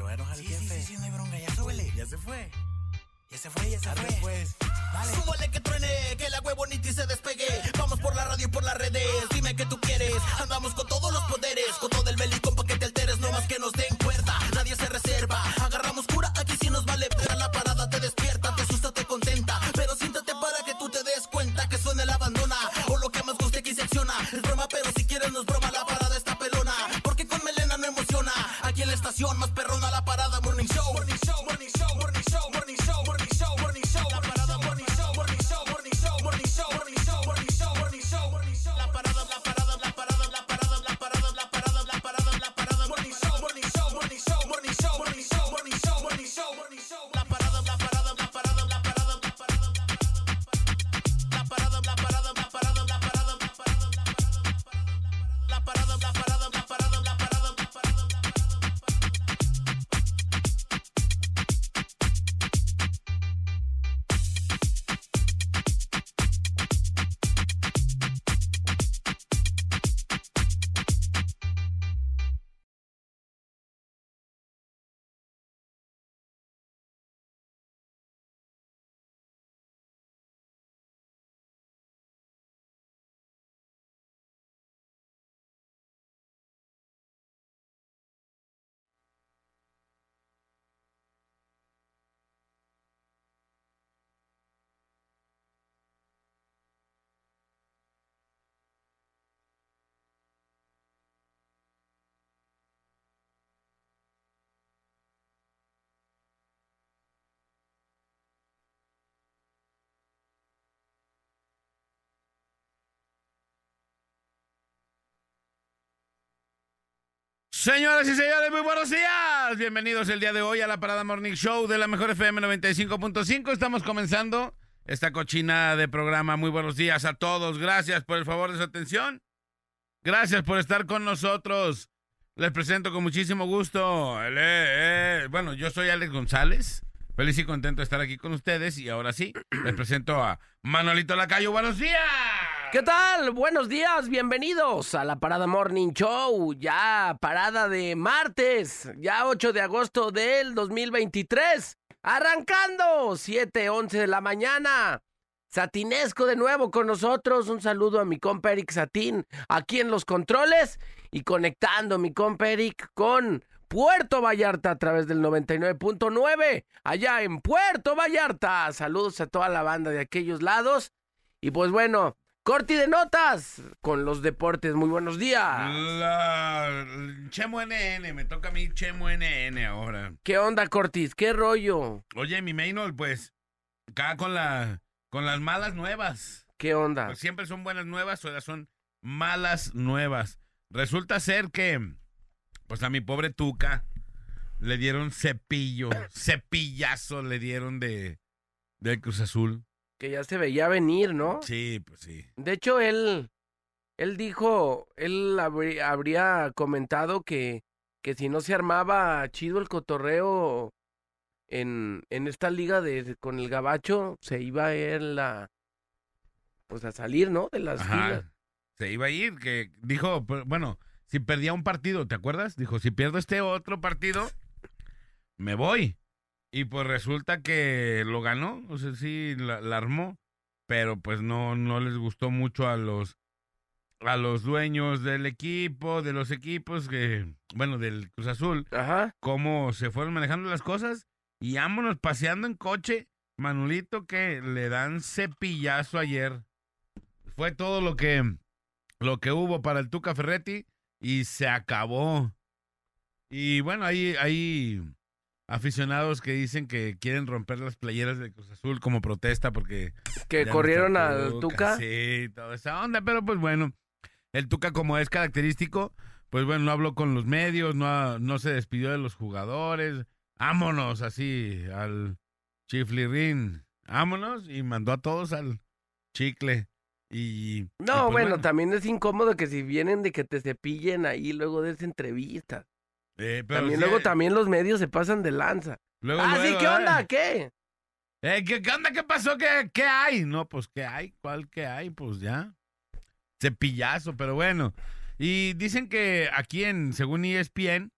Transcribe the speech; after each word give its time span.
Se 0.00 0.04
va 0.04 0.12
a 0.12 0.14
enojar 0.14 0.34
Sí, 0.38 0.46
el 0.46 0.48
sí, 0.48 0.66
jefe. 0.66 0.80
sí, 0.80 0.86
sí, 0.86 0.96
no 0.96 1.04
hay 1.04 1.10
bronca, 1.10 1.38
ya 1.38 1.54
súbele. 1.54 1.92
Ya 1.94 2.06
se 2.06 2.16
fue. 2.16 2.50
Ya 3.30 3.36
se 3.36 3.50
fue, 3.50 3.68
ya 3.70 3.78
se 3.80 3.90
Arre, 3.90 4.06
fue. 4.12 4.16
pues. 4.22 4.56
Dale. 4.94 5.14
Súbale 5.14 5.50
que 5.50 5.60
truene, 5.60 6.16
que 6.16 6.30
la 6.30 6.40
huevo 6.40 6.66
ni 6.68 6.82
se 6.82 7.06
despegue. 7.06 7.46
Vamos 7.78 8.00
por 8.00 8.16
la 8.16 8.24
radio 8.24 8.46
y 8.46 8.50
por 8.50 8.64
las 8.64 8.78
redes. 8.78 9.06
Dime 9.34 9.54
que 9.54 9.66
tú 9.66 9.78
quieres. 9.78 10.14
Andamos 10.40 10.72
con 10.72 10.88
todos 10.88 11.12
los 11.12 11.22
poderes. 11.24 11.66
Con 11.80 11.90
todo 11.90 12.08
el 12.08 12.16
belicón 12.16 12.56
pa' 12.56 12.64
que 12.64 12.78
te 12.78 12.86
alteres. 12.86 13.18
No 13.18 13.30
más 13.30 13.46
que 13.46 13.58
nos 13.58 13.72
den 13.72 13.94
cuerda. 14.02 14.38
Nadie 14.54 14.74
se 14.74 14.86
reserva. 14.86 15.38
Agarramos 15.60 16.06
cura 16.06 16.32
aquí 16.38 16.56
si 16.58 16.70
nos 16.70 16.86
vale. 16.86 17.06
Señoras 117.60 118.08
y 118.08 118.14
señores, 118.14 118.50
muy 118.50 118.62
buenos 118.62 118.88
días. 118.88 119.58
Bienvenidos 119.58 120.08
el 120.08 120.18
día 120.18 120.32
de 120.32 120.40
hoy 120.40 120.62
a 120.62 120.66
la 120.66 120.80
Parada 120.80 121.04
Morning 121.04 121.34
Show 121.34 121.66
de 121.66 121.76
la 121.76 121.88
Mejor 121.88 122.08
FM 122.08 122.40
95.5. 122.40 123.52
Estamos 123.52 123.82
comenzando 123.82 124.54
esta 124.86 125.12
cochina 125.12 125.76
de 125.76 125.86
programa. 125.86 126.38
Muy 126.38 126.48
buenos 126.48 126.76
días 126.76 127.04
a 127.04 127.12
todos. 127.12 127.58
Gracias 127.58 128.02
por 128.02 128.16
el 128.16 128.24
favor 128.24 128.50
de 128.50 128.56
su 128.56 128.62
atención. 128.62 129.20
Gracias 130.02 130.42
por 130.42 130.58
estar 130.58 130.86
con 130.86 131.04
nosotros. 131.04 131.90
Les 132.34 132.50
presento 132.50 132.94
con 132.94 133.02
muchísimo 133.02 133.44
gusto. 133.44 134.24
eh, 134.24 134.32
eh, 134.38 135.26
Bueno, 135.28 135.52
yo 135.52 135.68
soy 135.70 135.90
Alex 135.90 136.12
González. 136.12 136.80
Feliz 137.14 137.36
y 137.36 137.44
contento 137.44 137.80
de 137.80 137.84
estar 137.84 138.00
aquí 138.00 138.16
con 138.16 138.32
ustedes. 138.32 138.78
Y 138.78 138.88
ahora 138.88 139.12
sí, 139.12 139.34
les 139.64 139.74
presento 139.74 140.24
a 140.24 140.40
Manolito 140.62 141.14
Lacayo. 141.14 141.52
¡Buenos 141.52 141.76
días! 141.76 142.00
¿Qué 142.72 142.84
tal? 142.84 143.32
Buenos 143.32 143.68
días, 143.68 144.08
bienvenidos 144.08 144.94
a 144.94 145.02
la 145.04 145.16
Parada 145.16 145.48
Morning 145.48 145.90
Show, 145.92 146.54
ya 146.54 147.18
parada 147.20 147.68
de 147.68 147.96
martes, 147.96 148.88
ya 148.96 149.26
8 149.26 149.52
de 149.52 149.60
agosto 149.60 150.12
del 150.12 150.54
2023, 150.54 151.76
arrancando 152.02 153.16
7, 153.16 153.70
11 153.70 153.98
de 153.98 154.06
la 154.06 154.20
mañana. 154.20 155.02
Satinesco 155.48 156.26
de 156.26 156.36
nuevo 156.36 156.70
con 156.70 156.86
nosotros, 156.86 157.48
un 157.48 157.60
saludo 157.60 157.98
a 157.98 158.04
mi 158.04 158.20
compa 158.20 158.52
Eric 158.52 158.70
Satín 158.70 159.26
aquí 159.48 159.80
en 159.80 159.90
los 159.90 160.04
controles 160.04 160.78
y 161.10 161.24
conectando 161.24 161.98
mi 161.98 162.12
compa 162.12 162.50
Eric 162.50 162.88
con 162.94 163.44
Puerto 163.66 164.22
Vallarta 164.22 164.70
a 164.70 164.78
través 164.78 165.08
del 165.08 165.18
99.9, 165.18 166.64
allá 166.84 167.22
en 167.22 167.40
Puerto 167.40 167.96
Vallarta. 167.96 168.72
Saludos 168.72 169.20
a 169.20 169.26
toda 169.26 169.48
la 169.48 169.64
banda 169.64 169.90
de 169.90 169.98
aquellos 169.98 170.40
lados 170.40 170.92
y 171.40 171.50
pues 171.50 171.72
bueno, 171.72 172.16
Corti 172.50 172.74
de 172.74 172.88
notas 172.88 173.62
con 173.80 174.04
los 174.04 174.22
deportes. 174.22 174.74
Muy 174.74 174.88
buenos 174.88 175.20
días. 175.20 175.72
La... 175.72 176.84
Chemo 177.28 177.60
NN, 177.64 178.12
me 178.12 178.24
toca 178.24 178.48
a 178.48 178.50
mí 178.50 178.68
Chemo 178.74 179.08
NN 179.08 179.64
ahora. 179.66 180.14
¿Qué 180.24 180.36
onda, 180.36 180.66
Cortis? 180.66 181.14
¿Qué 181.14 181.32
rollo? 181.32 182.04
Oye, 182.16 182.42
mi 182.42 182.52
Maynol, 182.52 182.96
pues, 182.96 183.34
acá 183.88 184.16
con 184.16 184.34
la 184.34 184.82
con 185.10 185.26
las 185.26 185.38
malas 185.38 185.76
nuevas. 185.76 186.44
¿Qué 186.56 186.74
onda? 186.74 187.06
Pues 187.06 187.20
siempre 187.20 187.46
son 187.46 187.62
buenas 187.62 187.86
nuevas, 187.86 188.24
o 188.24 188.40
son 188.40 188.68
malas 189.00 189.72
nuevas. 189.76 190.40
Resulta 190.70 191.20
ser 191.20 191.52
que, 191.52 191.94
pues 192.66 192.82
a 192.82 192.90
mi 192.90 193.00
pobre 193.00 193.30
Tuca 193.30 193.84
le 194.58 194.76
dieron 194.76 195.12
cepillo, 195.12 195.90
cepillazo 196.10 197.22
le 197.22 197.38
dieron 197.38 197.78
de 197.78 198.18
del 198.80 199.00
Cruz 199.00 199.20
Azul. 199.20 199.64
Que 200.00 200.10
ya 200.10 200.24
se 200.24 200.38
veía 200.38 200.66
venir, 200.66 201.12
¿no? 201.14 201.40
Sí, 201.42 201.78
pues 201.86 202.00
sí. 202.00 202.24
De 202.36 202.52
hecho, 202.52 202.80
él, 202.80 203.28
él 203.98 204.16
dijo, 204.16 204.88
él 204.96 205.36
habrí- 205.38 205.78
habría 205.78 206.50
comentado 206.54 207.22
que, 207.22 207.60
que 208.02 208.14
si 208.14 208.30
no 208.30 208.40
se 208.40 208.54
armaba 208.54 209.28
chido 209.30 209.58
el 209.60 209.68
cotorreo 209.68 210.72
en, 211.48 212.02
en 212.08 212.28
esta 212.28 212.50
liga 212.50 212.80
de, 212.80 213.14
con 213.20 213.38
el 213.38 213.50
gabacho, 213.50 214.16
se 214.22 214.40
iba 214.40 214.68
a 214.68 214.74
él 214.74 215.18
a, 215.18 215.48
pues 216.66 216.82
a 216.86 216.92
salir, 216.92 217.30
¿no? 217.30 217.50
De 217.52 217.58
las 217.58 217.82
filas. 217.82 218.20
Ajá. 218.20 218.32
Se 218.78 218.90
iba 218.90 219.04
a 219.04 219.10
ir, 219.10 219.34
que 219.38 219.70
dijo, 219.82 220.22
bueno, 220.46 220.78
si 221.08 221.20
perdía 221.20 221.52
un 221.52 221.62
partido, 221.62 222.08
¿te 222.08 222.14
acuerdas? 222.14 222.56
Dijo, 222.56 222.78
si 222.78 222.90
pierdo 222.90 223.18
este 223.18 223.42
otro 223.42 223.82
partido, 223.82 224.30
me 225.36 225.54
voy. 225.56 225.98
Y 226.52 226.64
pues 226.64 226.86
resulta 226.86 227.42
que 227.42 228.02
lo 228.06 228.22
ganó, 228.22 228.62
o 228.68 228.78
sea, 228.78 228.94
sí, 228.94 229.34
la, 229.38 229.60
la 229.60 229.76
armó, 229.76 230.18
pero 230.66 230.98
pues 230.98 231.22
no, 231.22 231.54
no 231.54 231.78
les 231.80 231.96
gustó 231.96 232.30
mucho 232.30 232.68
a 232.68 232.76
los, 232.76 233.16
a 234.00 234.16
los 234.16 234.42
dueños 234.42 235.02
del 235.02 235.26
equipo, 235.26 236.02
de 236.02 236.12
los 236.12 236.30
equipos, 236.32 236.88
que, 236.88 237.32
bueno, 237.54 237.78
del 237.78 238.10
Cruz 238.10 238.26
Azul, 238.26 238.66
Ajá. 238.72 239.14
cómo 239.20 239.72
se 239.72 239.90
fueron 239.90 240.14
manejando 240.14 240.50
las 240.50 240.62
cosas 240.62 241.06
y 241.40 241.54
vámonos 241.54 241.98
paseando 241.98 242.46
en 242.46 242.54
coche. 242.54 243.06
Manolito 243.38 244.06
que 244.06 244.42
le 244.42 244.68
dan 244.68 245.00
cepillazo 245.00 245.98
ayer. 245.98 246.42
Fue 247.36 247.52
todo 247.52 247.80
lo 247.80 247.96
que 247.96 248.22
lo 248.98 249.18
que 249.18 249.32
hubo 249.32 249.62
para 249.62 249.80
el 249.80 249.88
Tuca 249.88 250.14
Ferretti 250.14 250.66
y 251.00 251.24
se 251.24 251.48
acabó. 251.48 252.32
Y 253.30 253.62
bueno, 253.62 253.86
hay, 253.86 254.14
hay 254.20 254.82
aficionados 255.50 256.20
que 256.20 256.32
dicen 256.32 256.66
que 256.68 256.96
quieren 256.98 257.26
romper 257.26 257.58
las 257.58 257.76
playeras 257.76 258.18
de 258.18 258.32
Cruz 258.32 258.50
Azul 258.50 258.78
como 258.80 259.00
protesta 259.02 259.50
porque 259.50 259.92
Que 260.28 260.44
no 260.46 260.52
corrieron 260.52 260.96
al 260.96 261.40
Tuca. 261.40 261.76
Sí, 261.76 262.28
toda 262.34 262.54
esa 262.54 262.82
onda, 262.82 263.00
pero 263.02 263.24
pues 263.24 263.38
bueno, 263.38 263.72
el 264.32 264.48
Tuca 264.48 264.70
como 264.72 264.96
es 264.96 265.10
característico, 265.10 265.92
pues 266.30 266.44
bueno, 266.44 266.64
no 266.64 266.70
habló 266.70 266.94
con 266.94 267.14
los 267.14 267.26
medios, 267.26 267.74
no, 267.74 267.86
ha- 267.86 268.18
no 268.20 268.38
se 268.38 268.52
despidió 268.52 268.90
de 268.92 268.98
los 268.98 269.16
jugadores, 269.16 270.06
vámonos 270.38 271.02
así 271.02 271.64
al 271.74 272.16
chiflirín, 272.70 273.64
vámonos 273.86 274.48
y 274.48 274.62
mandó 274.62 274.92
a 274.92 274.98
todos 274.98 275.32
al 275.32 275.60
chicle. 276.16 276.68
Y, 277.12 277.18
y, 277.58 277.68
No, 277.80 278.04
pues, 278.04 278.12
bueno, 278.12 278.40
también 278.40 278.72
es 278.72 278.86
incómodo 278.86 279.34
que 279.36 279.48
si 279.48 279.62
vienen 279.64 280.02
de 280.02 280.12
que 280.12 280.22
te 280.22 280.40
cepillen 280.40 281.06
ahí 281.06 281.32
luego 281.32 281.60
de 281.60 281.72
esa 281.72 281.84
entrevista. 281.84 282.66
Eh, 283.20 283.44
pero 283.46 283.60
También 283.60 283.80
luego 283.80 284.00
también 284.00 284.34
los 284.34 284.48
medios 284.48 284.80
se 284.80 284.88
pasan 284.88 285.22
de 285.22 285.30
lanza. 285.32 285.76
luego, 286.00 286.22
ah, 286.24 286.38
sí, 286.42 286.54
¿qué 286.58 286.68
onda? 286.68 287.00
eh. 287.00 287.06
¿Qué? 287.08 287.50
Eh, 288.22 288.44
¿qué, 288.44 288.60
qué 288.62 288.70
onda? 288.70 288.90
¿Qué 288.90 289.02
pasó? 289.02 289.36
¿Qué, 289.38 289.70
¿Qué 289.72 289.84
hay? 289.84 290.24
No, 290.24 290.48
pues 290.48 290.68
¿qué 290.68 290.84
hay? 290.84 291.14
¿Cuál 291.22 291.48
qué 291.48 291.66
hay? 291.66 291.90
Pues 291.90 292.20
ya. 292.20 292.54
Cepillazo, 293.40 294.16
pero 294.16 294.34
bueno. 294.34 294.74
Y 295.18 295.54
dicen 295.54 295.88
que 295.88 296.28
aquí 296.34 296.64
en, 296.64 296.92
según 296.92 297.24
ESPN, 297.24 297.92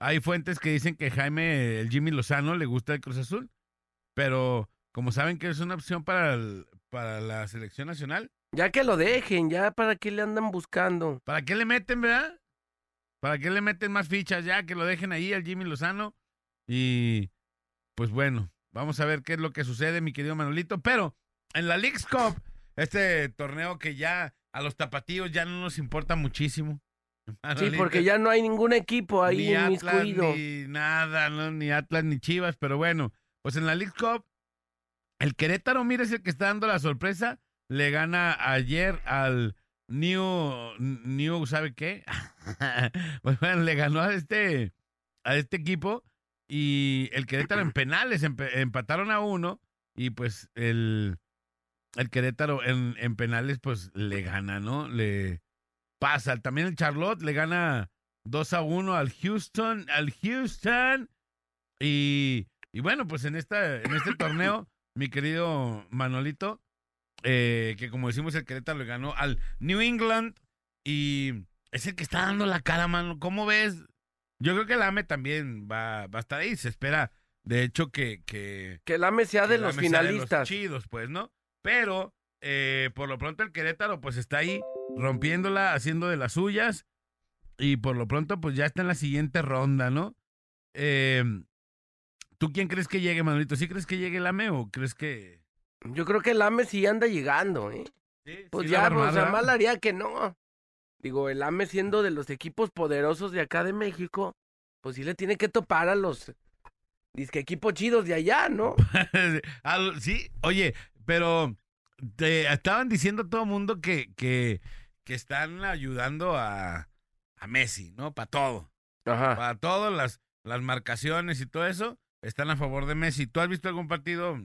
hay 0.00 0.20
fuentes 0.20 0.58
que 0.58 0.70
dicen 0.70 0.96
que 0.96 1.10
Jaime, 1.10 1.80
el 1.80 1.90
Jimmy 1.90 2.10
Lozano, 2.10 2.54
le 2.56 2.66
gusta 2.66 2.94
el 2.94 3.00
Cruz 3.00 3.18
Azul. 3.18 3.50
Pero 4.14 4.68
como 4.92 5.12
saben 5.12 5.38
que 5.38 5.48
es 5.48 5.60
una 5.60 5.74
opción 5.74 6.04
para, 6.04 6.34
el- 6.34 6.66
para 6.90 7.20
la 7.20 7.46
selección 7.48 7.88
nacional, 7.88 8.30
Ya 8.52 8.70
que 8.70 8.82
lo 8.84 8.96
dejen, 8.96 9.48
ya 9.50 9.70
para 9.70 9.94
qué 9.96 10.10
le 10.10 10.22
andan 10.22 10.50
buscando. 10.50 11.20
¿para 11.24 11.42
qué 11.42 11.54
le 11.54 11.64
meten, 11.64 12.00
verdad? 12.00 12.39
¿Para 13.20 13.38
qué 13.38 13.50
le 13.50 13.60
meten 13.60 13.92
más 13.92 14.08
fichas 14.08 14.44
ya? 14.44 14.64
Que 14.64 14.74
lo 14.74 14.84
dejen 14.84 15.12
ahí 15.12 15.32
al 15.32 15.44
Jimmy 15.44 15.64
Lozano. 15.64 16.16
Y 16.66 17.30
pues 17.94 18.10
bueno, 18.10 18.50
vamos 18.72 19.00
a 19.00 19.04
ver 19.04 19.22
qué 19.22 19.34
es 19.34 19.38
lo 19.38 19.52
que 19.52 19.64
sucede, 19.64 20.00
mi 20.00 20.12
querido 20.12 20.34
Manolito. 20.34 20.80
Pero 20.80 21.14
en 21.54 21.68
la 21.68 21.76
League's 21.76 22.06
Cup, 22.06 22.40
este 22.76 23.28
torneo 23.28 23.78
que 23.78 23.94
ya 23.94 24.34
a 24.52 24.62
los 24.62 24.76
tapatíos 24.76 25.30
ya 25.30 25.44
no 25.44 25.60
nos 25.60 25.78
importa 25.78 26.16
muchísimo. 26.16 26.80
Sí, 27.58 27.70
porque 27.76 28.02
ya 28.02 28.18
no 28.18 28.30
hay 28.30 28.42
ningún 28.42 28.72
equipo 28.72 29.22
ahí 29.22 29.36
ni 29.36 29.54
Atlas, 29.54 30.04
ni 30.04 30.66
nada, 30.66 31.30
¿no? 31.30 31.52
ni 31.52 31.70
Atlas, 31.70 32.02
ni 32.02 32.18
Chivas, 32.18 32.56
pero 32.56 32.76
bueno, 32.76 33.12
pues 33.42 33.54
en 33.54 33.66
la 33.66 33.76
League 33.76 33.92
Cup, 33.96 34.24
el 35.20 35.36
Querétaro, 35.36 35.84
mira, 35.84 36.02
es 36.02 36.10
el 36.10 36.22
que 36.22 36.30
está 36.30 36.46
dando 36.46 36.66
la 36.66 36.80
sorpresa, 36.80 37.38
le 37.68 37.90
gana 37.90 38.36
ayer 38.52 39.00
al 39.04 39.54
New, 39.86 40.72
New, 40.78 41.46
¿sabe 41.46 41.74
qué? 41.74 42.04
pues 43.22 43.40
bueno, 43.40 43.62
le 43.62 43.74
ganó 43.74 44.00
a 44.00 44.12
este, 44.12 44.72
a 45.24 45.36
este 45.36 45.56
equipo 45.56 46.04
y 46.48 47.08
el 47.12 47.26
Querétaro 47.26 47.62
en 47.62 47.72
penales 47.72 48.22
empataron 48.22 49.10
a 49.10 49.20
uno 49.20 49.60
y 49.94 50.10
pues 50.10 50.50
el, 50.54 51.18
el 51.96 52.10
Querétaro 52.10 52.64
en, 52.64 52.96
en 52.98 53.16
penales 53.16 53.58
pues 53.60 53.90
le 53.94 54.22
gana, 54.22 54.60
¿no? 54.60 54.88
Le 54.88 55.42
pasa. 56.00 56.36
También 56.38 56.66
el 56.66 56.76
Charlotte 56.76 57.22
le 57.22 57.32
gana 57.32 57.90
2 58.24 58.52
a 58.52 58.62
1 58.62 58.94
al 58.94 59.12
Houston, 59.12 59.86
al 59.90 60.12
Houston. 60.12 61.10
Y, 61.78 62.48
y 62.72 62.80
bueno, 62.80 63.06
pues 63.06 63.24
en, 63.24 63.36
esta, 63.36 63.76
en 63.76 63.94
este 63.94 64.14
torneo, 64.16 64.68
mi 64.94 65.08
querido 65.08 65.86
Manolito, 65.90 66.60
eh, 67.22 67.76
que 67.78 67.90
como 67.90 68.08
decimos 68.08 68.34
el 68.34 68.44
Querétaro 68.44 68.78
le 68.78 68.84
ganó 68.86 69.14
al 69.14 69.38
New 69.58 69.80
England 69.80 70.34
y 70.84 71.44
es 71.72 71.86
el 71.86 71.94
que 71.94 72.02
está 72.02 72.20
dando 72.20 72.46
la 72.46 72.60
cara, 72.60 72.88
mano. 72.88 73.18
¿Cómo 73.18 73.46
ves? 73.46 73.84
Yo 74.38 74.54
creo 74.54 74.66
que 74.66 74.74
el 74.74 74.82
AME 74.82 75.04
también 75.04 75.68
va, 75.70 76.06
va 76.06 76.18
a 76.18 76.20
estar 76.20 76.40
ahí. 76.40 76.56
Se 76.56 76.68
espera, 76.68 77.12
de 77.44 77.62
hecho, 77.62 77.90
que... 77.90 78.22
que 78.24 78.80
Que 78.84 78.94
el 78.94 79.04
AME 79.04 79.26
sea 79.26 79.46
de 79.46 79.58
los 79.58 79.76
finalistas. 79.76 80.48
chidos, 80.48 80.86
pues, 80.88 81.08
¿no? 81.10 81.32
Pero 81.62 82.14
eh, 82.40 82.90
por 82.94 83.08
lo 83.08 83.18
pronto 83.18 83.42
el 83.42 83.52
Querétaro, 83.52 84.00
pues 84.00 84.16
está 84.16 84.38
ahí 84.38 84.60
rompiéndola, 84.96 85.74
haciendo 85.74 86.08
de 86.08 86.16
las 86.16 86.32
suyas. 86.32 86.86
Y 87.58 87.76
por 87.76 87.96
lo 87.96 88.08
pronto, 88.08 88.40
pues 88.40 88.56
ya 88.56 88.64
está 88.64 88.80
en 88.80 88.88
la 88.88 88.94
siguiente 88.94 89.42
ronda, 89.42 89.90
¿no? 89.90 90.16
Eh, 90.74 91.22
¿Tú 92.38 92.52
quién 92.52 92.68
crees 92.68 92.88
que 92.88 93.02
llegue, 93.02 93.22
Manolito? 93.22 93.56
¿Sí 93.56 93.68
crees 93.68 93.84
que 93.84 93.98
llegue 93.98 94.16
el 94.16 94.26
AME 94.26 94.48
o 94.48 94.70
crees 94.70 94.94
que.? 94.94 95.42
Yo 95.84 96.06
creo 96.06 96.22
que 96.22 96.30
el 96.30 96.40
AME 96.40 96.64
sí 96.64 96.86
anda 96.86 97.06
llegando, 97.06 97.70
¿eh? 97.70 97.84
Pues 98.50 98.68
Sí 98.68 98.74
va 98.74 98.86
a 98.86 98.88
ya, 98.88 98.94
pues 98.94 99.14
mal 99.14 99.48
haría 99.50 99.78
que 99.78 99.92
no. 99.92 100.38
Digo, 101.02 101.28
el 101.30 101.42
AME 101.42 101.66
siendo 101.66 102.02
de 102.02 102.10
los 102.10 102.28
equipos 102.30 102.70
poderosos 102.70 103.32
de 103.32 103.40
acá 103.40 103.64
de 103.64 103.72
México, 103.72 104.34
pues 104.82 104.96
sí 104.96 105.04
le 105.04 105.14
tiene 105.14 105.36
que 105.36 105.48
topar 105.48 105.88
a 105.88 105.94
los 105.94 106.32
disque 107.14 107.38
equipos 107.38 107.74
chidos 107.74 108.04
de 108.04 108.14
allá, 108.14 108.48
¿no? 108.48 108.76
Sí, 110.00 110.30
oye, 110.42 110.74
pero 111.06 111.56
te 112.16 112.50
estaban 112.52 112.88
diciendo 112.88 113.28
todo 113.28 113.42
el 113.42 113.48
mundo 113.48 113.80
que, 113.80 114.12
que, 114.14 114.60
que 115.04 115.14
están 115.14 115.64
ayudando 115.64 116.36
a, 116.36 116.88
a 117.36 117.46
Messi, 117.46 117.92
¿no? 117.92 118.12
Para 118.12 118.26
todo. 118.26 118.70
Ajá. 119.06 119.36
Para 119.36 119.54
todas 119.56 119.92
las, 119.92 120.20
las 120.44 120.60
marcaciones 120.62 121.40
y 121.40 121.46
todo 121.46 121.66
eso, 121.66 121.98
están 122.22 122.50
a 122.50 122.56
favor 122.56 122.86
de 122.86 122.94
Messi. 122.94 123.26
¿Tú 123.26 123.40
has 123.40 123.48
visto 123.48 123.68
algún 123.68 123.88
partido 123.88 124.38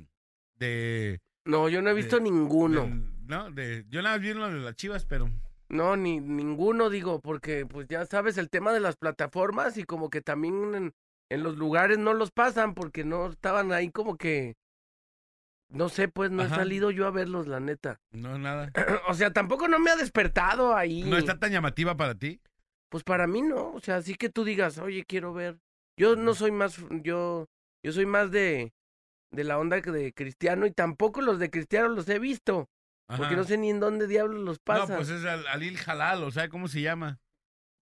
de... 0.56 1.20
No, 1.44 1.70
yo 1.70 1.82
no 1.82 1.90
he 1.90 1.94
visto 1.94 2.16
de- 2.16 2.24
ninguno. 2.24 2.82
de- 2.84 3.16
no, 3.28 3.52
de, 3.52 3.86
yo 3.90 4.02
nada 4.02 4.16
más 4.16 4.22
vi 4.24 4.32
uno 4.32 4.50
de 4.50 4.60
las 4.60 4.76
chivas, 4.76 5.06
pero... 5.06 5.30
No, 5.68 5.98
ni 5.98 6.20
ninguno, 6.20 6.90
digo, 6.90 7.20
porque 7.20 7.66
pues 7.66 7.88
ya 7.88 8.06
sabes 8.06 8.38
el 8.38 8.50
tema 8.50 8.72
de 8.72 8.80
las 8.80 8.96
plataformas 8.98 9.78
y 9.78 9.84
como 9.84 10.10
que 10.10 10.22
también 10.22 10.76
en, 10.76 10.94
en 11.30 11.44
los 11.44 11.58
lugares 11.58 11.98
no 11.98 12.14
los 12.14 12.32
pasan 12.32 12.74
porque 12.74 13.04
no 13.04 13.28
estaban 13.28 13.72
ahí 13.72 13.90
como 13.90 14.18
que... 14.18 14.56
No 15.70 15.90
sé, 15.90 16.08
pues 16.08 16.30
no 16.30 16.44
Ajá. 16.44 16.54
he 16.54 16.58
salido 16.60 16.92
yo 16.92 17.08
a 17.08 17.12
verlos, 17.12 17.48
la 17.48 17.60
neta. 17.60 18.00
No, 18.12 18.38
nada. 18.38 18.72
o 19.08 19.14
sea, 19.16 19.34
tampoco 19.34 19.68
no 19.68 19.80
me 19.80 19.90
ha 19.90 19.96
despertado 19.96 20.76
ahí. 20.76 21.04
¿No 21.04 21.18
está 21.18 21.40
tan 21.40 21.52
llamativa 21.52 21.98
para 21.98 22.14
ti? 22.16 22.40
Pues 22.90 23.04
para 23.04 23.26
mí 23.26 23.42
no, 23.42 23.74
o 23.74 23.80
sea, 23.80 23.98
así 23.98 24.16
que 24.16 24.30
tú 24.30 24.44
digas, 24.44 24.78
oye, 24.78 25.04
quiero 25.06 25.34
ver. 25.34 25.58
Yo 25.98 26.16
no 26.16 26.36
soy 26.36 26.52
más, 26.52 26.78
yo, 27.02 27.48
yo 27.84 27.92
soy 27.92 28.06
más 28.06 28.30
de, 28.32 28.74
de 29.32 29.44
la 29.44 29.58
onda 29.58 29.82
de 29.82 30.14
cristiano 30.14 30.66
y 30.66 30.72
tampoco 30.72 31.22
los 31.22 31.40
de 31.40 31.50
cristiano 31.50 31.90
los 31.90 32.08
he 32.10 32.20
visto, 32.20 32.70
porque 33.08 33.36
no 33.36 33.44
sé 33.44 33.58
ni 33.58 33.70
en 33.70 33.80
dónde 33.80 34.08
diablos 34.08 34.44
los 34.44 34.58
No, 34.58 34.64
pasan. 34.64 34.98
pues 34.98 35.10
es 35.10 35.26
al, 35.26 35.46
Alil 35.48 35.78
Halal, 35.86 36.24
o 36.24 36.32
sea, 36.32 36.50
¿cómo 36.50 36.68
se 36.68 36.82
llama? 36.82 37.20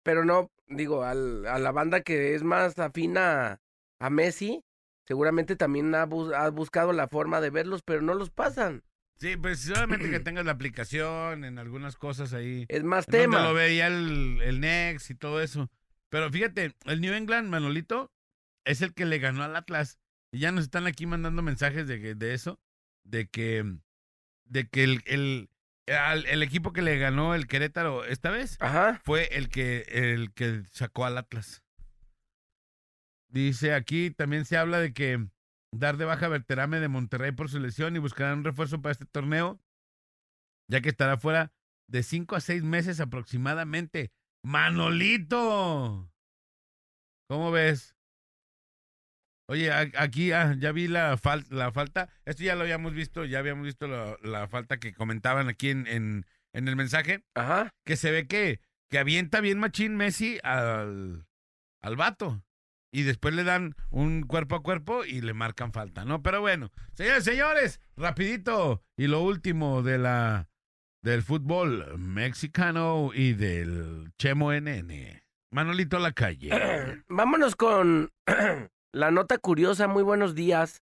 Pero 0.04 0.26
no, 0.26 0.52
digo, 0.68 1.04
al, 1.04 1.46
a 1.46 1.60
la 1.60 1.72
banda 1.72 2.02
que 2.02 2.36
es 2.36 2.44
más 2.44 2.78
afina 2.80 3.62
a 4.00 4.10
Messi, 4.10 4.64
seguramente 5.08 5.56
también 5.56 5.94
ha, 5.96 6.06
bus- 6.06 6.34
ha 6.34 6.50
buscado 6.50 6.92
la 6.94 7.08
forma 7.08 7.40
de 7.42 7.50
verlos, 7.52 7.82
pero 7.84 8.02
no 8.02 8.14
los 8.14 8.30
pasan. 8.30 8.84
Sí, 9.20 9.38
pues 9.38 9.62
solamente 9.62 10.10
que 10.10 10.20
tengas 10.20 10.44
la 10.46 10.52
aplicación 10.54 11.46
en 11.46 11.58
algunas 11.60 11.96
cosas 11.96 12.34
ahí. 12.34 12.66
Es 12.68 12.84
más 12.84 13.06
donde 13.06 13.20
tema. 13.20 13.44
lo 13.44 13.54
veía 13.54 13.88
el, 13.88 14.42
el 14.42 14.60
Next 14.60 15.10
y 15.12 15.16
todo 15.16 15.40
eso. 15.42 15.70
Pero 16.10 16.30
fíjate, 16.32 16.76
el 16.86 17.00
New 17.00 17.14
England, 17.14 17.48
Manolito, 17.48 18.12
es 18.66 18.82
el 18.82 18.94
que 18.94 19.06
le 19.06 19.20
ganó 19.20 19.44
al 19.44 19.56
Atlas. 19.56 20.00
Y 20.32 20.40
ya 20.40 20.52
nos 20.52 20.66
están 20.66 20.88
aquí 20.88 21.06
mandando 21.06 21.42
mensajes 21.42 21.88
de, 21.88 22.16
de 22.16 22.34
eso, 22.34 22.60
de 23.04 23.28
que, 23.28 23.64
de 24.54 24.68
que 24.70 24.84
el, 24.84 25.02
el, 25.08 25.50
al- 25.88 26.28
el 26.28 26.44
equipo 26.44 26.72
que 26.74 26.84
le 26.84 26.98
ganó 27.00 27.34
el 27.34 27.48
Querétaro 27.48 28.06
esta 28.06 28.30
vez 28.30 28.58
Ajá. 28.62 29.02
fue 29.04 29.36
el 29.36 29.50
que, 29.50 29.84
el 29.90 30.32
que 30.34 30.64
sacó 30.72 31.06
al 31.06 31.18
Atlas. 31.18 31.64
Dice 33.30 33.74
aquí, 33.74 34.12
también 34.12 34.46
se 34.46 34.58
habla 34.58 34.80
de 34.80 34.94
que 34.94 35.28
dar 35.76 35.98
de 35.98 36.06
baja 36.06 36.28
a 36.28 36.30
Berterame 36.30 36.80
de 36.80 36.88
Monterrey 36.88 37.32
por 37.32 37.50
su 37.50 37.60
lesión 37.60 37.96
y 37.96 38.00
buscarán 38.00 38.40
un 38.40 38.44
refuerzo 38.44 38.80
para 38.82 38.92
este 38.92 39.06
torneo, 39.06 39.60
ya 40.70 40.82
que 40.82 40.90
estará 40.90 41.18
fuera 41.18 41.52
de 41.90 42.04
cinco 42.04 42.36
a 42.36 42.42
seis 42.42 42.62
meses 42.64 43.00
aproximadamente. 43.00 44.12
Manolito, 44.46 46.12
¿cómo 47.28 47.50
ves? 47.50 47.96
Oye, 49.54 49.72
a- 49.72 49.92
aquí 50.00 50.32
ah, 50.32 50.56
ya 50.58 50.72
vi 50.72 50.88
la, 50.88 51.16
fal- 51.16 51.46
la 51.50 51.72
falta. 51.72 52.10
Esto 52.26 52.44
ya 52.44 52.56
lo 52.56 52.62
habíamos 52.62 52.94
visto, 52.96 53.24
ya 53.24 53.38
habíamos 53.38 53.66
visto 53.66 53.86
la, 53.88 54.18
la 54.24 54.48
falta 54.48 54.80
que 54.80 54.94
comentaban 54.94 55.48
aquí 55.48 55.70
en, 55.70 55.86
en, 55.86 56.26
en 56.54 56.68
el 56.68 56.76
mensaje 56.76 57.24
Ajá. 57.36 57.70
que 57.86 57.96
se 57.96 58.10
ve 58.10 58.26
que, 58.28 58.60
que 58.90 58.98
avienta 58.98 59.42
bien 59.42 59.60
machín 59.60 59.96
Messi 59.96 60.40
al, 60.42 61.28
al 61.84 61.96
vato. 61.96 62.44
Y 62.92 63.04
después 63.04 63.36
le 63.36 63.44
dan 63.44 63.76
un 63.92 64.24
cuerpo 64.24 64.56
a 64.56 64.64
cuerpo 64.64 65.06
y 65.06 65.22
le 65.22 65.34
marcan 65.36 65.72
falta, 65.72 66.04
¿no? 66.04 66.24
Pero 66.24 66.42
bueno, 66.42 66.72
señores, 66.94 67.24
señores, 67.24 67.80
rapidito. 67.96 68.84
Y 68.98 69.06
lo 69.08 69.22
último 69.22 69.84
de 69.84 69.98
la 70.00 70.48
del 71.04 71.22
fútbol 71.22 71.98
mexicano 72.00 73.12
y 73.14 73.34
del 73.34 74.12
Chemo 74.18 74.52
NN. 74.52 75.22
Manolito 75.52 76.00
la 76.00 76.12
calle. 76.14 76.50
Vámonos 77.10 77.56
con 77.56 78.12
la 78.94 79.12
nota 79.12 79.38
curiosa, 79.40 79.88
muy 79.88 80.04
buenos 80.04 80.36
días. 80.36 80.84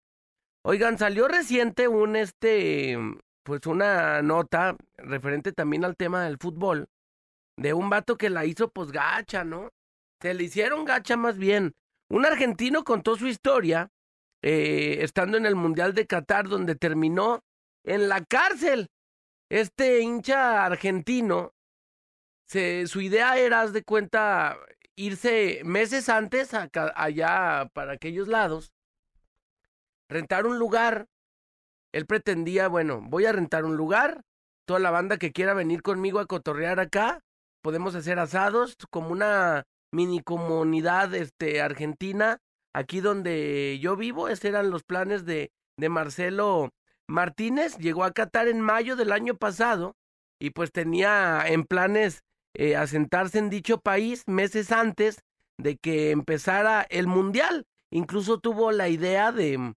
Oigan, 0.65 0.99
salió 0.99 1.29
reciente 1.29 1.89
un 1.89 2.17
este 2.17 2.99
pues 3.45 3.67
una 3.67 4.21
nota 4.23 4.77
referente 4.97 5.53
también 5.53 5.85
al 5.85 5.97
tema 5.97 6.25
del 6.25 6.39
fútbol 6.39 6.89
de 7.57 7.73
un 7.75 7.91
vato 7.91 8.17
que 8.17 8.31
la 8.31 8.45
hizo 8.45 8.69
pues 8.71 8.93
gacha, 8.93 9.45
¿no? 9.45 9.71
Se 10.21 10.35
le 10.35 10.45
hicieron 10.45 10.85
gacha 10.85 11.17
más 11.17 11.39
bien. 11.39 11.75
Un 12.11 12.27
argentino 12.27 12.83
contó 12.83 13.17
su 13.17 13.27
historia 13.27 13.91
eh, 14.43 14.99
estando 15.03 15.37
en 15.37 15.47
el 15.47 15.55
Mundial 15.55 15.95
de 15.95 16.07
Qatar 16.07 16.49
donde 16.49 16.75
terminó 16.75 17.45
en 17.85 18.09
la 18.09 18.25
cárcel. 18.25 18.89
Este 19.51 20.01
hincha 20.01 20.65
argentino, 20.65 21.55
su 22.47 23.01
idea 23.01 23.39
era, 23.39 23.63
haz 23.63 23.73
de 23.73 23.83
cuenta, 23.83 24.59
irse 24.99 25.63
meses 25.65 26.09
antes 26.09 26.53
acá- 26.55 26.93
allá 26.97 27.71
para 27.73 27.93
aquellos 27.93 28.27
lados, 28.29 28.73
rentar 30.09 30.47
un 30.47 30.59
lugar. 30.59 31.07
Él 31.93 32.05
pretendía, 32.05 32.69
bueno, 32.69 33.01
voy 33.01 33.27
a 33.27 33.33
rentar 33.33 33.65
un 33.65 33.77
lugar, 33.77 34.23
toda 34.67 34.81
la 34.81 34.91
banda 34.91 35.17
que 35.17 35.33
quiera 35.33 35.55
venir 35.55 35.83
conmigo 35.83 36.19
a 36.19 36.27
cotorrear 36.27 36.81
acá, 36.81 37.21
podemos 37.63 37.95
hacer 37.95 38.19
asados 38.19 38.77
como 38.91 39.11
una 39.11 39.65
mini 39.93 40.21
comunidad 40.21 41.15
este, 41.15 41.63
argentina, 41.63 42.41
aquí 42.75 43.01
donde 43.01 43.79
yo 43.81 43.97
vivo, 43.97 44.29
esos 44.29 44.45
eran 44.45 44.71
los 44.71 44.83
planes 44.83 45.25
de, 45.25 45.51
de 45.79 45.89
Marcelo 45.89 46.71
Martínez, 47.07 47.79
llegó 47.79 48.05
a 48.05 48.13
Qatar 48.13 48.49
en 48.49 48.61
mayo 48.61 48.97
del 48.97 49.13
año 49.13 49.37
pasado 49.37 49.97
y 50.39 50.51
pues 50.51 50.73
tenía 50.73 51.45
en 51.47 51.65
planes 51.65 52.23
eh, 52.59 52.75
asentarse 52.75 53.39
en 53.39 53.51
dicho 53.51 53.81
país 53.81 54.25
meses 54.27 54.73
antes 54.73 55.23
de 55.59 55.77
que 55.77 56.11
empezara 56.11 56.85
el 56.91 57.07
mundial. 57.07 57.67
Incluso 57.91 58.41
tuvo 58.41 58.73
la 58.73 58.89
idea 58.89 59.31
de, 59.31 59.75